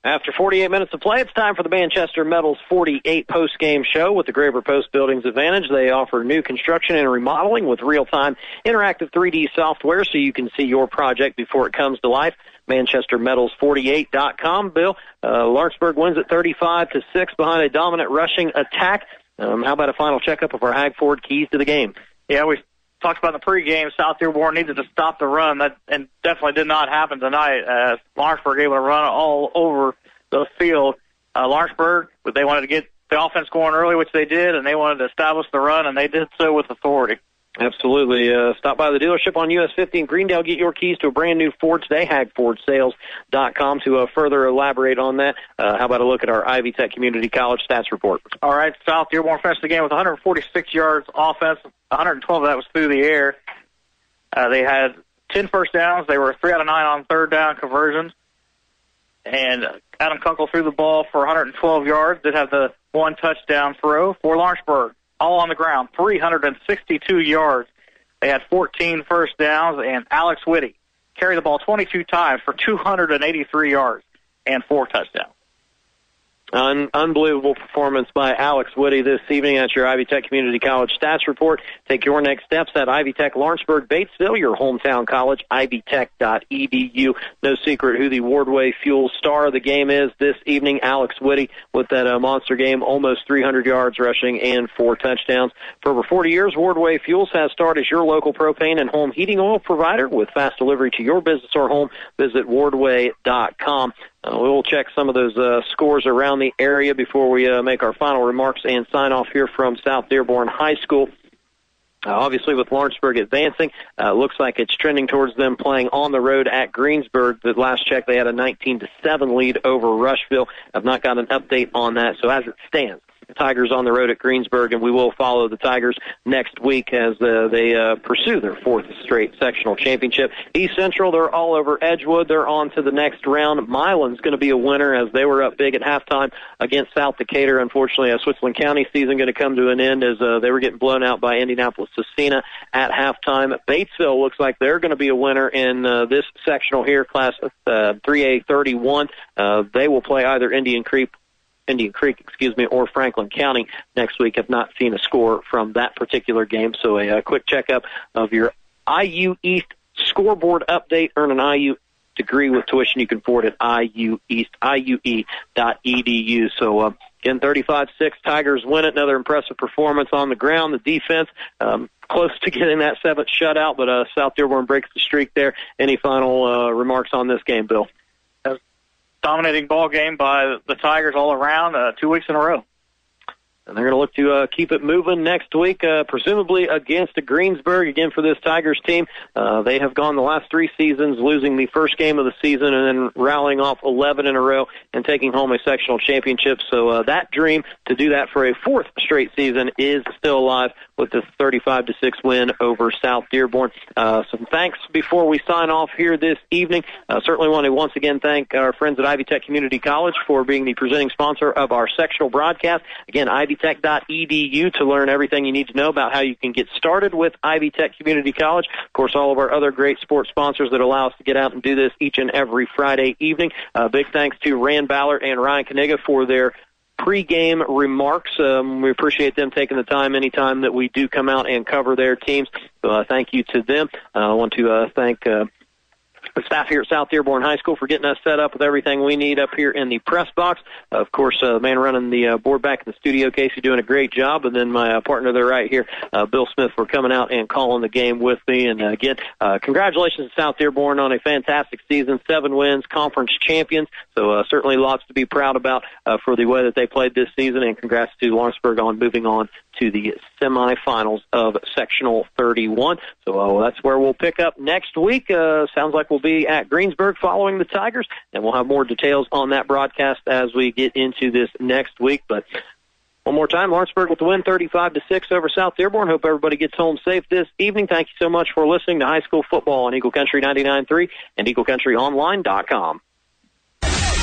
After 0.01 0.31
48 0.31 0.71
minutes 0.71 0.93
of 0.93 1.01
play, 1.01 1.21
it's 1.21 1.33
time 1.33 1.55
for 1.55 1.63
the 1.63 1.69
Manchester 1.69 2.23
Metals 2.23 2.57
48 2.69 3.27
post-game 3.27 3.83
show 3.83 4.13
with 4.13 4.25
the 4.25 4.33
Graber 4.33 4.65
Post 4.65 4.91
Buildings 4.91 5.25
Advantage. 5.25 5.69
They 5.69 5.91
offer 5.91 6.23
new 6.23 6.41
construction 6.41 6.95
and 6.95 7.11
remodeling 7.11 7.67
with 7.67 7.81
real-time 7.81 8.38
interactive 8.65 9.11
3D 9.11 9.49
software 9.53 10.03
so 10.05 10.17
you 10.17 10.33
can 10.33 10.49
see 10.57 10.63
your 10.63 10.88
project 10.88 11.35
before 11.35 11.67
it 11.67 11.73
comes 11.73 11.99
to 11.99 12.09
life. 12.09 12.33
ManchesterMetals48.com. 12.69 14.69
Bill, 14.69 14.95
uh, 15.23 15.47
Lawrenceburg 15.47 15.97
wins 15.97 16.17
at 16.17 16.29
35 16.29 16.91
to 16.91 17.01
6 17.13 17.33
behind 17.35 17.63
a 17.63 17.69
dominant 17.69 18.09
rushing 18.09 18.51
attack. 18.55 19.05
Um, 19.39 19.63
how 19.63 19.73
about 19.73 19.89
a 19.89 19.93
final 19.93 20.19
checkup 20.19 20.53
of 20.53 20.63
our 20.63 20.73
Hag 20.73 20.95
Ford 20.95 21.23
keys 21.23 21.47
to 21.51 21.57
the 21.57 21.65
game? 21.65 21.93
Yeah, 22.27 22.45
we 22.45 22.61
talked 23.01 23.19
about 23.19 23.33
in 23.33 23.41
the 23.43 23.45
pregame. 23.45 23.89
South 23.95 24.17
Dearborn 24.19 24.55
needed 24.55 24.75
to 24.75 24.83
stop 24.91 25.19
the 25.19 25.27
run. 25.27 25.59
That 25.59 25.77
and 25.87 26.09
definitely 26.23 26.53
did 26.53 26.67
not 26.67 26.89
happen 26.89 27.19
tonight. 27.19 27.61
As 27.61 27.99
Lawrenceburg 28.15 28.59
able 28.59 28.75
to 28.75 28.81
run 28.81 29.05
all 29.05 29.51
over 29.55 29.95
the 30.31 30.45
field. 30.57 30.95
Uh, 31.35 31.47
Lawrenceburg, 31.47 32.07
but 32.23 32.35
they 32.35 32.43
wanted 32.43 32.61
to 32.61 32.67
get 32.67 32.85
the 33.09 33.23
offense 33.23 33.47
going 33.49 33.73
early, 33.73 33.95
which 33.95 34.09
they 34.13 34.25
did, 34.25 34.55
and 34.55 34.65
they 34.65 34.75
wanted 34.75 34.97
to 34.97 35.05
establish 35.05 35.47
the 35.51 35.59
run, 35.59 35.85
and 35.85 35.97
they 35.97 36.07
did 36.07 36.27
so 36.39 36.53
with 36.53 36.69
authority. 36.69 37.15
Absolutely. 37.59 38.33
Uh, 38.33 38.53
stop 38.57 38.77
by 38.77 38.89
the 38.89 38.99
dealership 38.99 39.35
on 39.35 39.49
US 39.51 39.69
50 39.75 39.99
in 39.99 40.05
Greendale. 40.05 40.43
Get 40.43 40.57
your 40.57 40.71
keys 40.71 40.97
to 40.99 41.07
a 41.07 41.11
brand 41.11 41.38
new 41.38 41.51
Ford 41.59 41.83
today. 41.88 42.05
HagFordSales.com 42.05 43.81
to 43.81 43.97
uh, 43.97 44.07
further 44.15 44.45
elaborate 44.45 44.97
on 44.97 45.17
that. 45.17 45.35
Uh, 45.57 45.77
how 45.77 45.85
about 45.85 45.99
a 45.99 46.05
look 46.05 46.23
at 46.23 46.29
our 46.29 46.47
Ivy 46.47 46.71
Tech 46.71 46.91
Community 46.91 47.27
College 47.27 47.61
stats 47.69 47.91
report? 47.91 48.21
All 48.41 48.55
right, 48.55 48.73
South 48.88 49.07
Dearborn 49.11 49.39
finished 49.41 49.61
the 49.61 49.67
game 49.67 49.83
with 49.83 49.91
146 49.91 50.73
yards 50.73 51.07
offense. 51.13 51.59
112 51.89 52.43
of 52.43 52.47
that 52.47 52.55
was 52.55 52.65
through 52.73 52.88
the 52.88 53.01
air. 53.01 53.35
Uh, 54.31 54.47
they 54.47 54.61
had 54.61 54.95
10 55.31 55.47
first 55.47 55.73
downs. 55.73 56.07
They 56.07 56.17
were 56.17 56.35
3 56.39 56.53
out 56.53 56.61
of 56.61 56.67
9 56.67 56.85
on 56.85 57.03
third 57.05 57.31
down 57.31 57.57
conversions. 57.57 58.13
And 59.25 59.65
Adam 59.99 60.19
Kunkel 60.19 60.47
threw 60.47 60.63
the 60.63 60.71
ball 60.71 61.05
for 61.11 61.19
112 61.19 61.85
yards. 61.85 62.23
Did 62.23 62.35
have 62.35 62.49
the 62.51 62.73
one 62.93 63.15
touchdown 63.15 63.75
throw 63.81 64.13
for 64.13 64.38
Lawrenceburg. 64.38 64.93
All 65.19 65.39
on 65.39 65.49
the 65.49 65.56
ground, 65.56 65.89
362 65.95 67.19
yards. 67.19 67.69
They 68.22 68.30
had 68.30 68.41
14 68.49 69.03
first 69.03 69.38
downs, 69.38 69.81
and 69.85 70.06
Alex 70.11 70.45
Whitty 70.45 70.75
carried 71.15 71.38
the 71.38 71.41
ball 71.41 71.59
22 71.59 72.03
times 72.06 72.41
for 72.43 72.53
283 72.53 73.72
yards 73.72 74.03
and 74.45 74.64
four 74.64 74.88
touchdowns. 74.88 75.33
Un- 76.51 76.89
unbelievable 76.93 77.53
performance 77.53 78.07
by 78.13 78.33
Alex 78.33 78.71
Whitty 78.75 79.03
this 79.03 79.19
evening. 79.29 79.57
at 79.57 79.75
your 79.75 79.85
Ivy 79.85 80.05
Tech 80.05 80.23
Community 80.23 80.57
College 80.57 80.91
stats 80.99 81.27
report. 81.27 81.61
Take 81.87 82.05
your 82.05 82.21
next 82.21 82.45
steps 82.45 82.71
at 82.75 82.89
Ivy 82.89 83.13
Tech 83.13 83.35
Lawrenceburg, 83.35 83.87
Batesville, 83.87 84.37
your 84.37 84.55
hometown 84.55 85.05
college, 85.05 85.43
ivytech.edu. 85.51 87.13
No 87.43 87.55
secret 87.63 87.99
who 87.99 88.09
the 88.09 88.21
Wardway 88.21 88.73
Fuel 88.83 89.09
star 89.17 89.47
of 89.47 89.53
the 89.53 89.59
game 89.59 89.89
is 89.89 90.11
this 90.19 90.35
evening. 90.45 90.79
Alex 90.81 91.15
Whitty 91.21 91.49
with 91.73 91.89
that 91.89 92.07
uh, 92.07 92.19
monster 92.19 92.55
game, 92.55 92.81
almost 92.81 93.27
300 93.27 93.65
yards 93.65 93.99
rushing 93.99 94.41
and 94.41 94.69
four 94.75 94.95
touchdowns. 94.95 95.51
For 95.83 95.91
over 95.91 96.03
40 96.03 96.31
years, 96.31 96.55
Wardway 96.55 96.99
Fuels 97.03 97.29
has 97.33 97.51
started 97.51 97.81
as 97.81 97.91
your 97.91 98.03
local 98.03 98.33
propane 98.33 98.79
and 98.79 98.89
home 98.89 99.11
heating 99.11 99.39
oil 99.39 99.59
provider 99.59 100.07
with 100.07 100.29
fast 100.29 100.57
delivery 100.57 100.91
to 100.91 101.03
your 101.03 101.21
business 101.21 101.51
or 101.55 101.69
home. 101.69 101.89
Visit 102.17 102.47
wardway.com. 102.47 103.93
Uh, 104.23 104.38
we'll 104.38 104.64
check 104.64 104.88
some 104.93 105.07
of 105.07 105.15
those 105.15 105.38
uh, 105.38 105.61
scores 105.72 106.06
around 106.06 106.39
the 106.39 106.53
area 106.59 106.93
before 106.93 107.30
we 107.30 107.48
uh, 107.49 107.61
make 107.61 107.83
our 107.83 107.93
final 107.93 108.22
remarks 108.22 108.61
and 108.65 108.85
sign 108.91 109.14
off 109.14 109.27
here 109.31 109.48
from 109.48 109.77
South 109.77 110.09
Dearborn 110.09 110.48
High 110.48 110.75
School. 110.75 111.09
Uh, 112.06 112.11
obviously, 112.11 112.53
with 112.53 112.72
Lawrenceburg 112.72 113.17
advancing, 113.17 113.72
uh, 113.98 114.14
looks 114.14 114.35
like 114.39 114.59
it's 114.59 114.75
trending 114.75 115.07
towards 115.07 115.35
them 115.35 115.57
playing 115.57 115.89
on 115.89 116.11
the 116.11 116.22
road 116.22 116.48
at 116.48 116.72
Greensburg. 116.72 117.39
The 117.43 117.53
last 117.53 117.85
check, 117.85 118.07
they 118.07 118.15
had 118.15 118.27
a 118.27 118.31
19 118.31 118.80
to 118.80 118.89
7 119.03 119.35
lead 119.35 119.59
over 119.65 119.95
Rushville. 119.95 120.48
I've 120.73 120.85
not 120.85 121.01
got 121.01 121.17
an 121.17 121.27
update 121.27 121.72
on 121.73 121.95
that. 121.95 122.15
So 122.22 122.30
as 122.30 122.45
it 122.48 122.56
stands, 122.67 123.01
Tigers 123.38 123.72
on 123.72 123.85
the 123.85 123.91
road 123.91 124.09
at 124.09 124.19
Greensburg, 124.19 124.73
and 124.73 124.81
we 124.81 124.91
will 124.91 125.11
follow 125.11 125.48
the 125.48 125.57
Tigers 125.57 125.98
next 126.25 126.59
week 126.59 126.93
as 126.93 127.14
uh, 127.22 127.48
they 127.51 127.75
uh, 127.75 127.95
pursue 127.95 128.39
their 128.39 128.56
fourth 128.56 128.85
straight 129.03 129.33
sectional 129.39 129.75
championship. 129.75 130.31
East 130.53 130.75
Central, 130.75 131.11
they're 131.11 131.33
all 131.33 131.56
over 131.56 131.81
Edgewood. 131.81 132.27
They're 132.27 132.48
on 132.48 132.72
to 132.72 132.81
the 132.81 132.91
next 132.91 133.25
round. 133.25 133.67
Milan's 133.67 134.19
going 134.19 134.33
to 134.33 134.38
be 134.38 134.49
a 134.49 134.57
winner 134.57 134.93
as 134.93 135.11
they 135.14 135.25
were 135.25 135.43
up 135.43 135.57
big 135.57 135.75
at 135.75 135.81
halftime 135.81 136.31
against 136.59 136.93
South 136.93 137.17
Decatur. 137.17 137.59
Unfortunately, 137.59 138.11
uh, 138.11 138.17
Switzerland 138.23 138.56
County 138.56 138.88
season 138.93 139.17
going 139.17 139.27
to 139.27 139.33
come 139.33 139.56
to 139.56 139.69
an 139.69 139.80
end 139.80 140.03
as 140.03 140.22
uh, 140.22 140.39
they 140.39 140.51
were 140.51 140.59
getting 140.59 140.80
blown 140.80 141.03
out 141.03 141.22
by 141.22 141.38
Indianapolis 141.38 141.89
Scecina 141.98 142.41
at 142.73 142.91
halftime. 142.91 143.57
Batesville 143.67 144.22
looks 144.22 144.39
like 144.39 144.57
they're 144.59 144.80
going 144.80 144.91
to 144.91 144.95
be 144.95 145.09
a 145.09 145.15
winner 145.15 145.48
in 145.48 145.85
uh, 145.85 146.06
this 146.06 146.25
sectional 146.45 146.83
here, 146.83 147.06
class 147.06 147.33
uh, 147.43 147.93
3A 148.07 148.45
31. 148.45 149.07
Uh, 149.38 149.64
they 149.73 149.88
will 149.88 150.01
play 150.01 150.25
either 150.25 150.51
Indian 150.51 150.83
Creek 150.83 151.09
Indian 151.69 151.93
Creek, 151.93 152.19
excuse 152.19 152.56
me, 152.57 152.65
or 152.65 152.88
Franklin 152.88 153.30
County 153.30 153.67
next 153.95 154.19
week. 154.19 154.35
Have 154.38 154.49
not 154.49 154.69
seen 154.80 154.93
a 154.93 154.99
score 154.99 155.41
from 155.49 155.73
that 155.73 155.95
particular 155.95 156.45
game, 156.45 156.73
so 156.81 156.98
a, 156.98 157.19
a 157.19 157.22
quick 157.22 157.45
checkup 157.45 157.83
of 158.15 158.33
your 158.33 158.53
IU 158.88 159.35
East 159.43 159.67
scoreboard 159.95 160.64
update. 160.67 161.11
Earn 161.15 161.31
an 161.31 161.39
IU 161.39 161.75
degree 162.15 162.49
with 162.49 162.65
tuition 162.65 162.99
you 162.99 163.07
can 163.07 163.19
afford 163.19 163.45
at 163.45 163.56
IU 163.61 164.19
East, 164.27 164.49
IUE.edu. 164.61 165.25
So, 166.57 166.80
uh, 166.80 166.91
Again, 167.23 167.39
35-6, 167.41 167.88
Tigers 168.23 168.64
win 168.65 168.85
it. 168.85 168.93
Another 168.95 169.15
impressive 169.15 169.57
performance 169.57 170.09
on 170.14 170.30
the 170.30 170.35
ground. 170.35 170.73
The 170.73 170.77
defense, 170.77 171.27
um, 171.59 171.89
close 172.07 172.31
to 172.43 172.51
getting 172.51 172.80
that 172.80 172.98
seventh 173.03 173.27
shutout, 173.27 173.75
but 173.75 173.89
uh, 173.89 174.06
South 174.17 174.35
Dearborn 174.35 174.65
breaks 174.65 174.89
the 174.93 175.01
streak 175.01 175.33
there. 175.33 175.53
Any 175.77 175.98
final 175.98 176.45
uh, 176.45 176.69
remarks 176.69 177.09
on 177.11 177.27
this 177.27 177.43
game, 177.43 177.67
Bill? 177.67 177.88
Dominating 179.22 179.67
ball 179.67 179.89
game 179.89 180.17
by 180.17 180.57
the 180.67 180.75
Tigers 180.75 181.15
all 181.15 181.33
around, 181.33 181.75
uh, 181.75 181.91
two 181.93 182.09
weeks 182.09 182.25
in 182.30 182.35
a 182.35 182.39
row. 182.39 182.64
And 183.69 183.77
they're 183.77 183.85
going 183.85 183.93
to 183.93 183.99
look 183.99 184.14
to 184.15 184.31
uh, 184.31 184.48
keep 184.48 184.72
it 184.72 184.83
moving 184.83 185.23
next 185.23 185.53
week, 185.53 185.83
uh, 185.83 186.03
presumably 186.06 186.67
against 186.67 187.14
Greensburg 187.23 187.88
again 187.88 188.09
for 188.09 188.23
this 188.23 188.38
Tigers 188.43 188.81
team. 188.83 189.06
Uh, 189.35 189.61
they 189.61 189.77
have 189.77 189.93
gone 189.93 190.15
the 190.15 190.23
last 190.23 190.49
three 190.49 190.72
seasons, 190.75 191.19
losing 191.19 191.56
the 191.56 191.67
first 191.67 191.95
game 191.95 192.17
of 192.17 192.25
the 192.25 192.33
season 192.41 192.73
and 192.73 192.88
then 192.88 193.11
rallying 193.15 193.61
off 193.61 193.77
11 193.83 194.25
in 194.25 194.35
a 194.35 194.41
row 194.41 194.67
and 194.91 195.06
taking 195.06 195.31
home 195.31 195.51
a 195.51 195.59
sectional 195.59 195.99
championship. 195.99 196.59
So 196.72 196.89
uh, 196.89 197.03
that 197.03 197.30
dream 197.30 197.64
to 197.85 197.95
do 197.95 198.09
that 198.09 198.30
for 198.30 198.48
a 198.48 198.56
fourth 198.56 198.88
straight 198.98 199.30
season 199.35 199.69
is 199.77 200.03
still 200.17 200.39
alive 200.39 200.72
with 200.99 201.11
the 201.11 201.21
35 201.37 201.87
to 201.87 201.93
six 202.01 202.17
win 202.23 202.51
over 202.59 202.91
South 202.91 203.25
Dearborn. 203.31 203.71
Uh, 203.97 204.23
some 204.31 204.47
thanks 204.51 204.79
before 204.91 205.27
we 205.27 205.39
sign 205.47 205.69
off 205.69 205.89
here 205.97 206.17
this 206.17 206.37
evening. 206.51 206.83
Uh, 207.07 207.19
certainly 207.23 207.49
want 207.49 207.65
to 207.65 207.71
once 207.71 207.93
again 207.95 208.19
thank 208.19 208.53
our 208.53 208.73
friends 208.73 208.99
at 208.99 209.05
Ivy 209.05 209.23
Tech 209.23 209.43
Community 209.43 209.79
College 209.79 210.15
for 210.27 210.43
being 210.43 210.65
the 210.65 210.75
presenting 210.75 211.09
sponsor 211.09 211.51
of 211.51 211.71
our 211.71 211.87
sectional 211.87 212.29
broadcast. 212.29 212.83
Again, 213.07 213.27
Ivy 213.27 213.49
ivytech.edu 213.49 214.73
to 214.73 214.85
learn 214.85 215.09
everything 215.09 215.45
you 215.45 215.51
need 215.51 215.67
to 215.67 215.75
know 215.75 215.89
about 215.89 216.13
how 216.13 216.21
you 216.21 216.35
can 216.35 216.51
get 216.51 216.67
started 216.75 217.13
with 217.13 217.33
Ivy 217.43 217.71
Tech 217.71 217.97
Community 217.97 218.31
College. 218.31 218.65
Of 218.85 218.93
course, 218.93 219.13
all 219.15 219.31
of 219.31 219.37
our 219.37 219.51
other 219.51 219.71
great 219.71 219.99
sports 219.99 220.29
sponsors 220.29 220.71
that 220.71 220.81
allow 220.81 221.07
us 221.07 221.13
to 221.17 221.23
get 221.23 221.37
out 221.37 221.53
and 221.53 221.61
do 221.61 221.75
this 221.75 221.91
each 221.99 222.17
and 222.17 222.29
every 222.31 222.67
Friday 222.75 223.15
evening. 223.19 223.51
Uh, 223.73 223.87
big 223.87 224.11
thanks 224.11 224.37
to 224.39 224.55
Rand 224.55 224.87
Ballard 224.87 225.23
and 225.23 225.41
Ryan 225.41 225.65
Kaniga 225.65 225.99
for 225.99 226.25
their 226.25 226.53
pre-game 226.99 227.63
remarks. 227.67 228.31
Um, 228.39 228.81
we 228.81 228.91
appreciate 228.91 229.35
them 229.35 229.49
taking 229.49 229.77
the 229.77 229.83
time 229.83 230.15
anytime 230.15 230.61
that 230.61 230.73
we 230.73 230.89
do 230.89 231.07
come 231.07 231.29
out 231.29 231.49
and 231.49 231.65
cover 231.65 231.95
their 231.95 232.15
teams. 232.15 232.49
So 232.83 232.91
uh, 232.91 233.03
thank 233.07 233.33
you 233.33 233.43
to 233.55 233.63
them. 233.63 233.89
Uh, 234.13 234.19
I 234.19 234.33
want 234.33 234.53
to 234.53 234.69
uh, 234.69 234.89
thank 234.95 235.25
uh, 235.25 235.45
the 236.39 236.45
staff 236.45 236.69
here 236.69 236.81
at 236.81 236.87
South 236.87 237.09
Dearborn 237.09 237.41
High 237.41 237.57
School 237.57 237.75
for 237.75 237.87
getting 237.87 238.05
us 238.05 238.17
set 238.23 238.39
up 238.39 238.53
with 238.53 238.61
everything 238.61 239.03
we 239.03 239.17
need 239.17 239.39
up 239.39 239.49
here 239.55 239.71
in 239.71 239.89
the 239.89 239.99
press 239.99 240.29
box. 240.35 240.61
Of 240.91 241.11
course, 241.11 241.37
uh, 241.41 241.53
the 241.53 241.59
man 241.59 241.77
running 241.77 242.09
the 242.09 242.27
uh, 242.27 242.37
board 242.37 242.61
back 242.61 242.79
in 242.79 242.91
the 242.91 242.97
studio, 242.97 243.29
Casey, 243.29 243.59
doing 243.61 243.79
a 243.79 243.83
great 243.83 244.11
job. 244.11 244.45
And 244.45 244.55
then 244.55 244.71
my 244.71 244.95
uh, 244.95 245.01
partner 245.01 245.33
there 245.33 245.45
right 245.45 245.69
here, 245.69 245.85
uh, 246.13 246.25
Bill 246.25 246.47
Smith, 246.53 246.71
for 246.75 246.85
coming 246.85 247.11
out 247.11 247.33
and 247.33 247.49
calling 247.49 247.81
the 247.81 247.89
game 247.89 248.19
with 248.19 248.39
me. 248.47 248.67
And 248.67 248.81
uh, 248.81 248.87
again, 248.87 249.17
uh, 249.41 249.59
congratulations 249.61 250.29
to 250.29 250.41
South 250.41 250.57
Dearborn 250.57 250.99
on 250.99 251.11
a 251.11 251.19
fantastic 251.19 251.81
season, 251.89 252.21
seven 252.25 252.55
wins, 252.55 252.85
conference 252.85 253.31
champions. 253.39 253.89
So 254.17 254.31
uh, 254.31 254.43
certainly 254.49 254.77
lots 254.77 255.05
to 255.07 255.13
be 255.13 255.25
proud 255.25 255.57
about 255.57 255.83
uh, 256.05 256.17
for 256.23 256.37
the 256.37 256.45
way 256.45 256.63
that 256.63 256.75
they 256.75 256.87
played 256.87 257.13
this 257.15 257.27
season. 257.37 257.63
And 257.63 257.77
congrats 257.77 258.11
to 258.21 258.33
Lawrenceburg 258.33 258.79
on 258.79 258.97
moving 258.97 259.25
on 259.25 259.49
to 259.80 259.91
the 259.91 260.16
semifinals 260.41 261.22
of 261.33 261.58
sectional 261.75 262.27
31. 262.38 262.98
So 263.25 263.40
uh, 263.40 263.64
that's 263.64 263.83
where 263.83 263.98
we'll 263.98 264.14
pick 264.14 264.40
up 264.40 264.59
next 264.59 264.98
week. 264.98 265.32
Uh, 265.32 265.67
sounds 265.74 265.93
like 265.93 266.09
we'll 266.09 266.19
be 266.19 266.48
at 266.48 266.69
Greensburg 266.69 267.17
following 267.17 267.58
the 267.58 267.66
Tigers, 267.66 268.08
and 268.33 268.43
we'll 268.43 268.53
have 268.53 268.67
more 268.67 268.83
details 268.83 269.27
on 269.32 269.51
that 269.51 269.67
broadcast 269.67 270.22
as 270.27 270.53
we 270.53 270.72
get 270.72 270.95
into 270.95 271.32
this 271.32 271.49
next 271.59 271.99
week. 271.99 272.24
But 272.27 272.45
one 273.24 273.35
more 273.35 273.48
time, 273.48 273.72
Lawrenceburg 273.72 274.09
with 274.09 274.19
the 274.19 274.25
win, 274.25 274.43
35 274.43 274.93
to 274.93 275.01
six 275.08 275.27
over 275.32 275.49
South 275.49 275.75
Dearborn. 275.77 276.08
Hope 276.08 276.25
everybody 276.25 276.58
gets 276.58 276.75
home 276.75 276.98
safe 277.06 277.25
this 277.30 277.48
evening. 277.59 277.88
Thank 277.88 278.08
you 278.08 278.25
so 278.25 278.30
much 278.30 278.49
for 278.53 278.67
listening 278.67 278.99
to 279.01 279.06
High 279.06 279.22
School 279.22 279.43
Football 279.49 279.85
on 279.85 279.93
Eagle 279.93 280.11
Country 280.11 280.41
99.3 280.41 281.09
and 281.38 281.48
EagleCountryOnline.com. 281.48 283.01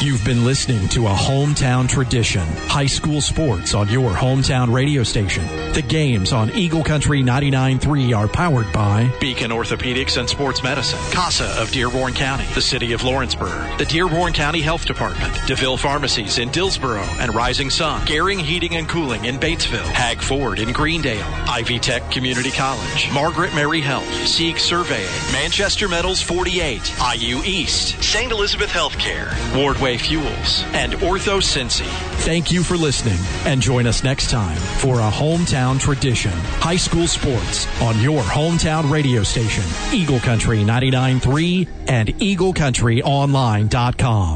You've 0.03 0.25
been 0.27 0.45
listening 0.45 0.89
to 0.91 1.07
a 1.07 1.11
hometown 1.11 1.89
tradition. 1.89 2.43
High 2.69 2.87
school 2.87 3.23
sports 3.23 3.73
on 3.73 3.89
your 3.89 4.11
hometown 4.11 4.71
radio 4.73 5.03
station. 5.03 5.43
The 5.73 5.81
games 5.83 6.35
on 6.35 6.51
Eagle 6.51 6.85
Country 6.85 7.23
99.3 7.23 8.15
are 8.17 8.29
powered 8.29 8.71
by 8.75 9.11
Beacon 9.21 9.51
Orthopedics 9.51 10.19
and 10.19 10.29
Sports 10.29 10.63
Medicine, 10.63 10.99
CASA 11.13 11.47
of 11.61 11.71
Dearborn 11.71 12.13
County, 12.13 12.45
the 12.55 12.61
City 12.61 12.93
of 12.93 13.05
Lawrenceburg, 13.05 13.79
the 13.79 13.87
Dearborn 13.87 14.35
County 14.35 14.61
Health 14.61 14.85
Department, 14.85 15.33
DeVille 15.47 15.79
Pharmacies 15.79 16.39
in 16.39 16.51
Dillsboro 16.51 17.03
and 17.19 17.35
Rising 17.35 17.71
Sun, 17.71 18.05
Garing 18.05 18.39
Heating 18.39 18.77
and 18.77 18.87
Cooling 18.87 19.25
in 19.25 19.37
Batesville, 19.39 19.81
Hag 19.81 20.21
Ford 20.21 20.59
in 20.59 20.73
Greendale, 20.73 21.25
Ivy 21.49 21.79
Tech 21.79 22.11
Community 22.11 22.51
College, 22.51 23.11
Margaret 23.15 23.55
Mary 23.55 23.81
Health, 23.81 24.07
Seig 24.25 24.59
Surveying, 24.59 25.09
Manchester 25.33 25.89
Metals 25.89 26.21
48, 26.21 26.95
IU 27.17 27.43
East, 27.45 28.03
St. 28.05 28.31
Elizabeth 28.31 28.69
Healthcare, 28.71 29.33
Fuels, 29.95 30.65
and 30.73 30.95
OrthoCincy. 30.95 31.87
Thank 32.25 32.51
you 32.51 32.65
for 32.65 32.77
listening 32.77 33.21
and 33.45 33.63
join 33.63 33.87
us 33.87 34.03
next 34.03 34.31
time 34.31 34.57
for 34.57 34.97
a 34.97 35.11
hometown 35.11 35.79
tradition. 35.79 36.33
High 36.33 36.75
school 36.77 37.07
sports 37.07 37.69
on 37.81 38.01
your 38.01 38.23
hometown 38.23 38.91
radio 38.91 39.23
station, 39.23 39.63
Eagle 39.97 40.19
Country 40.19 40.65
99.3 40.65 41.69
and 41.89 42.09
EagleCountryOnline.com. 42.09 44.17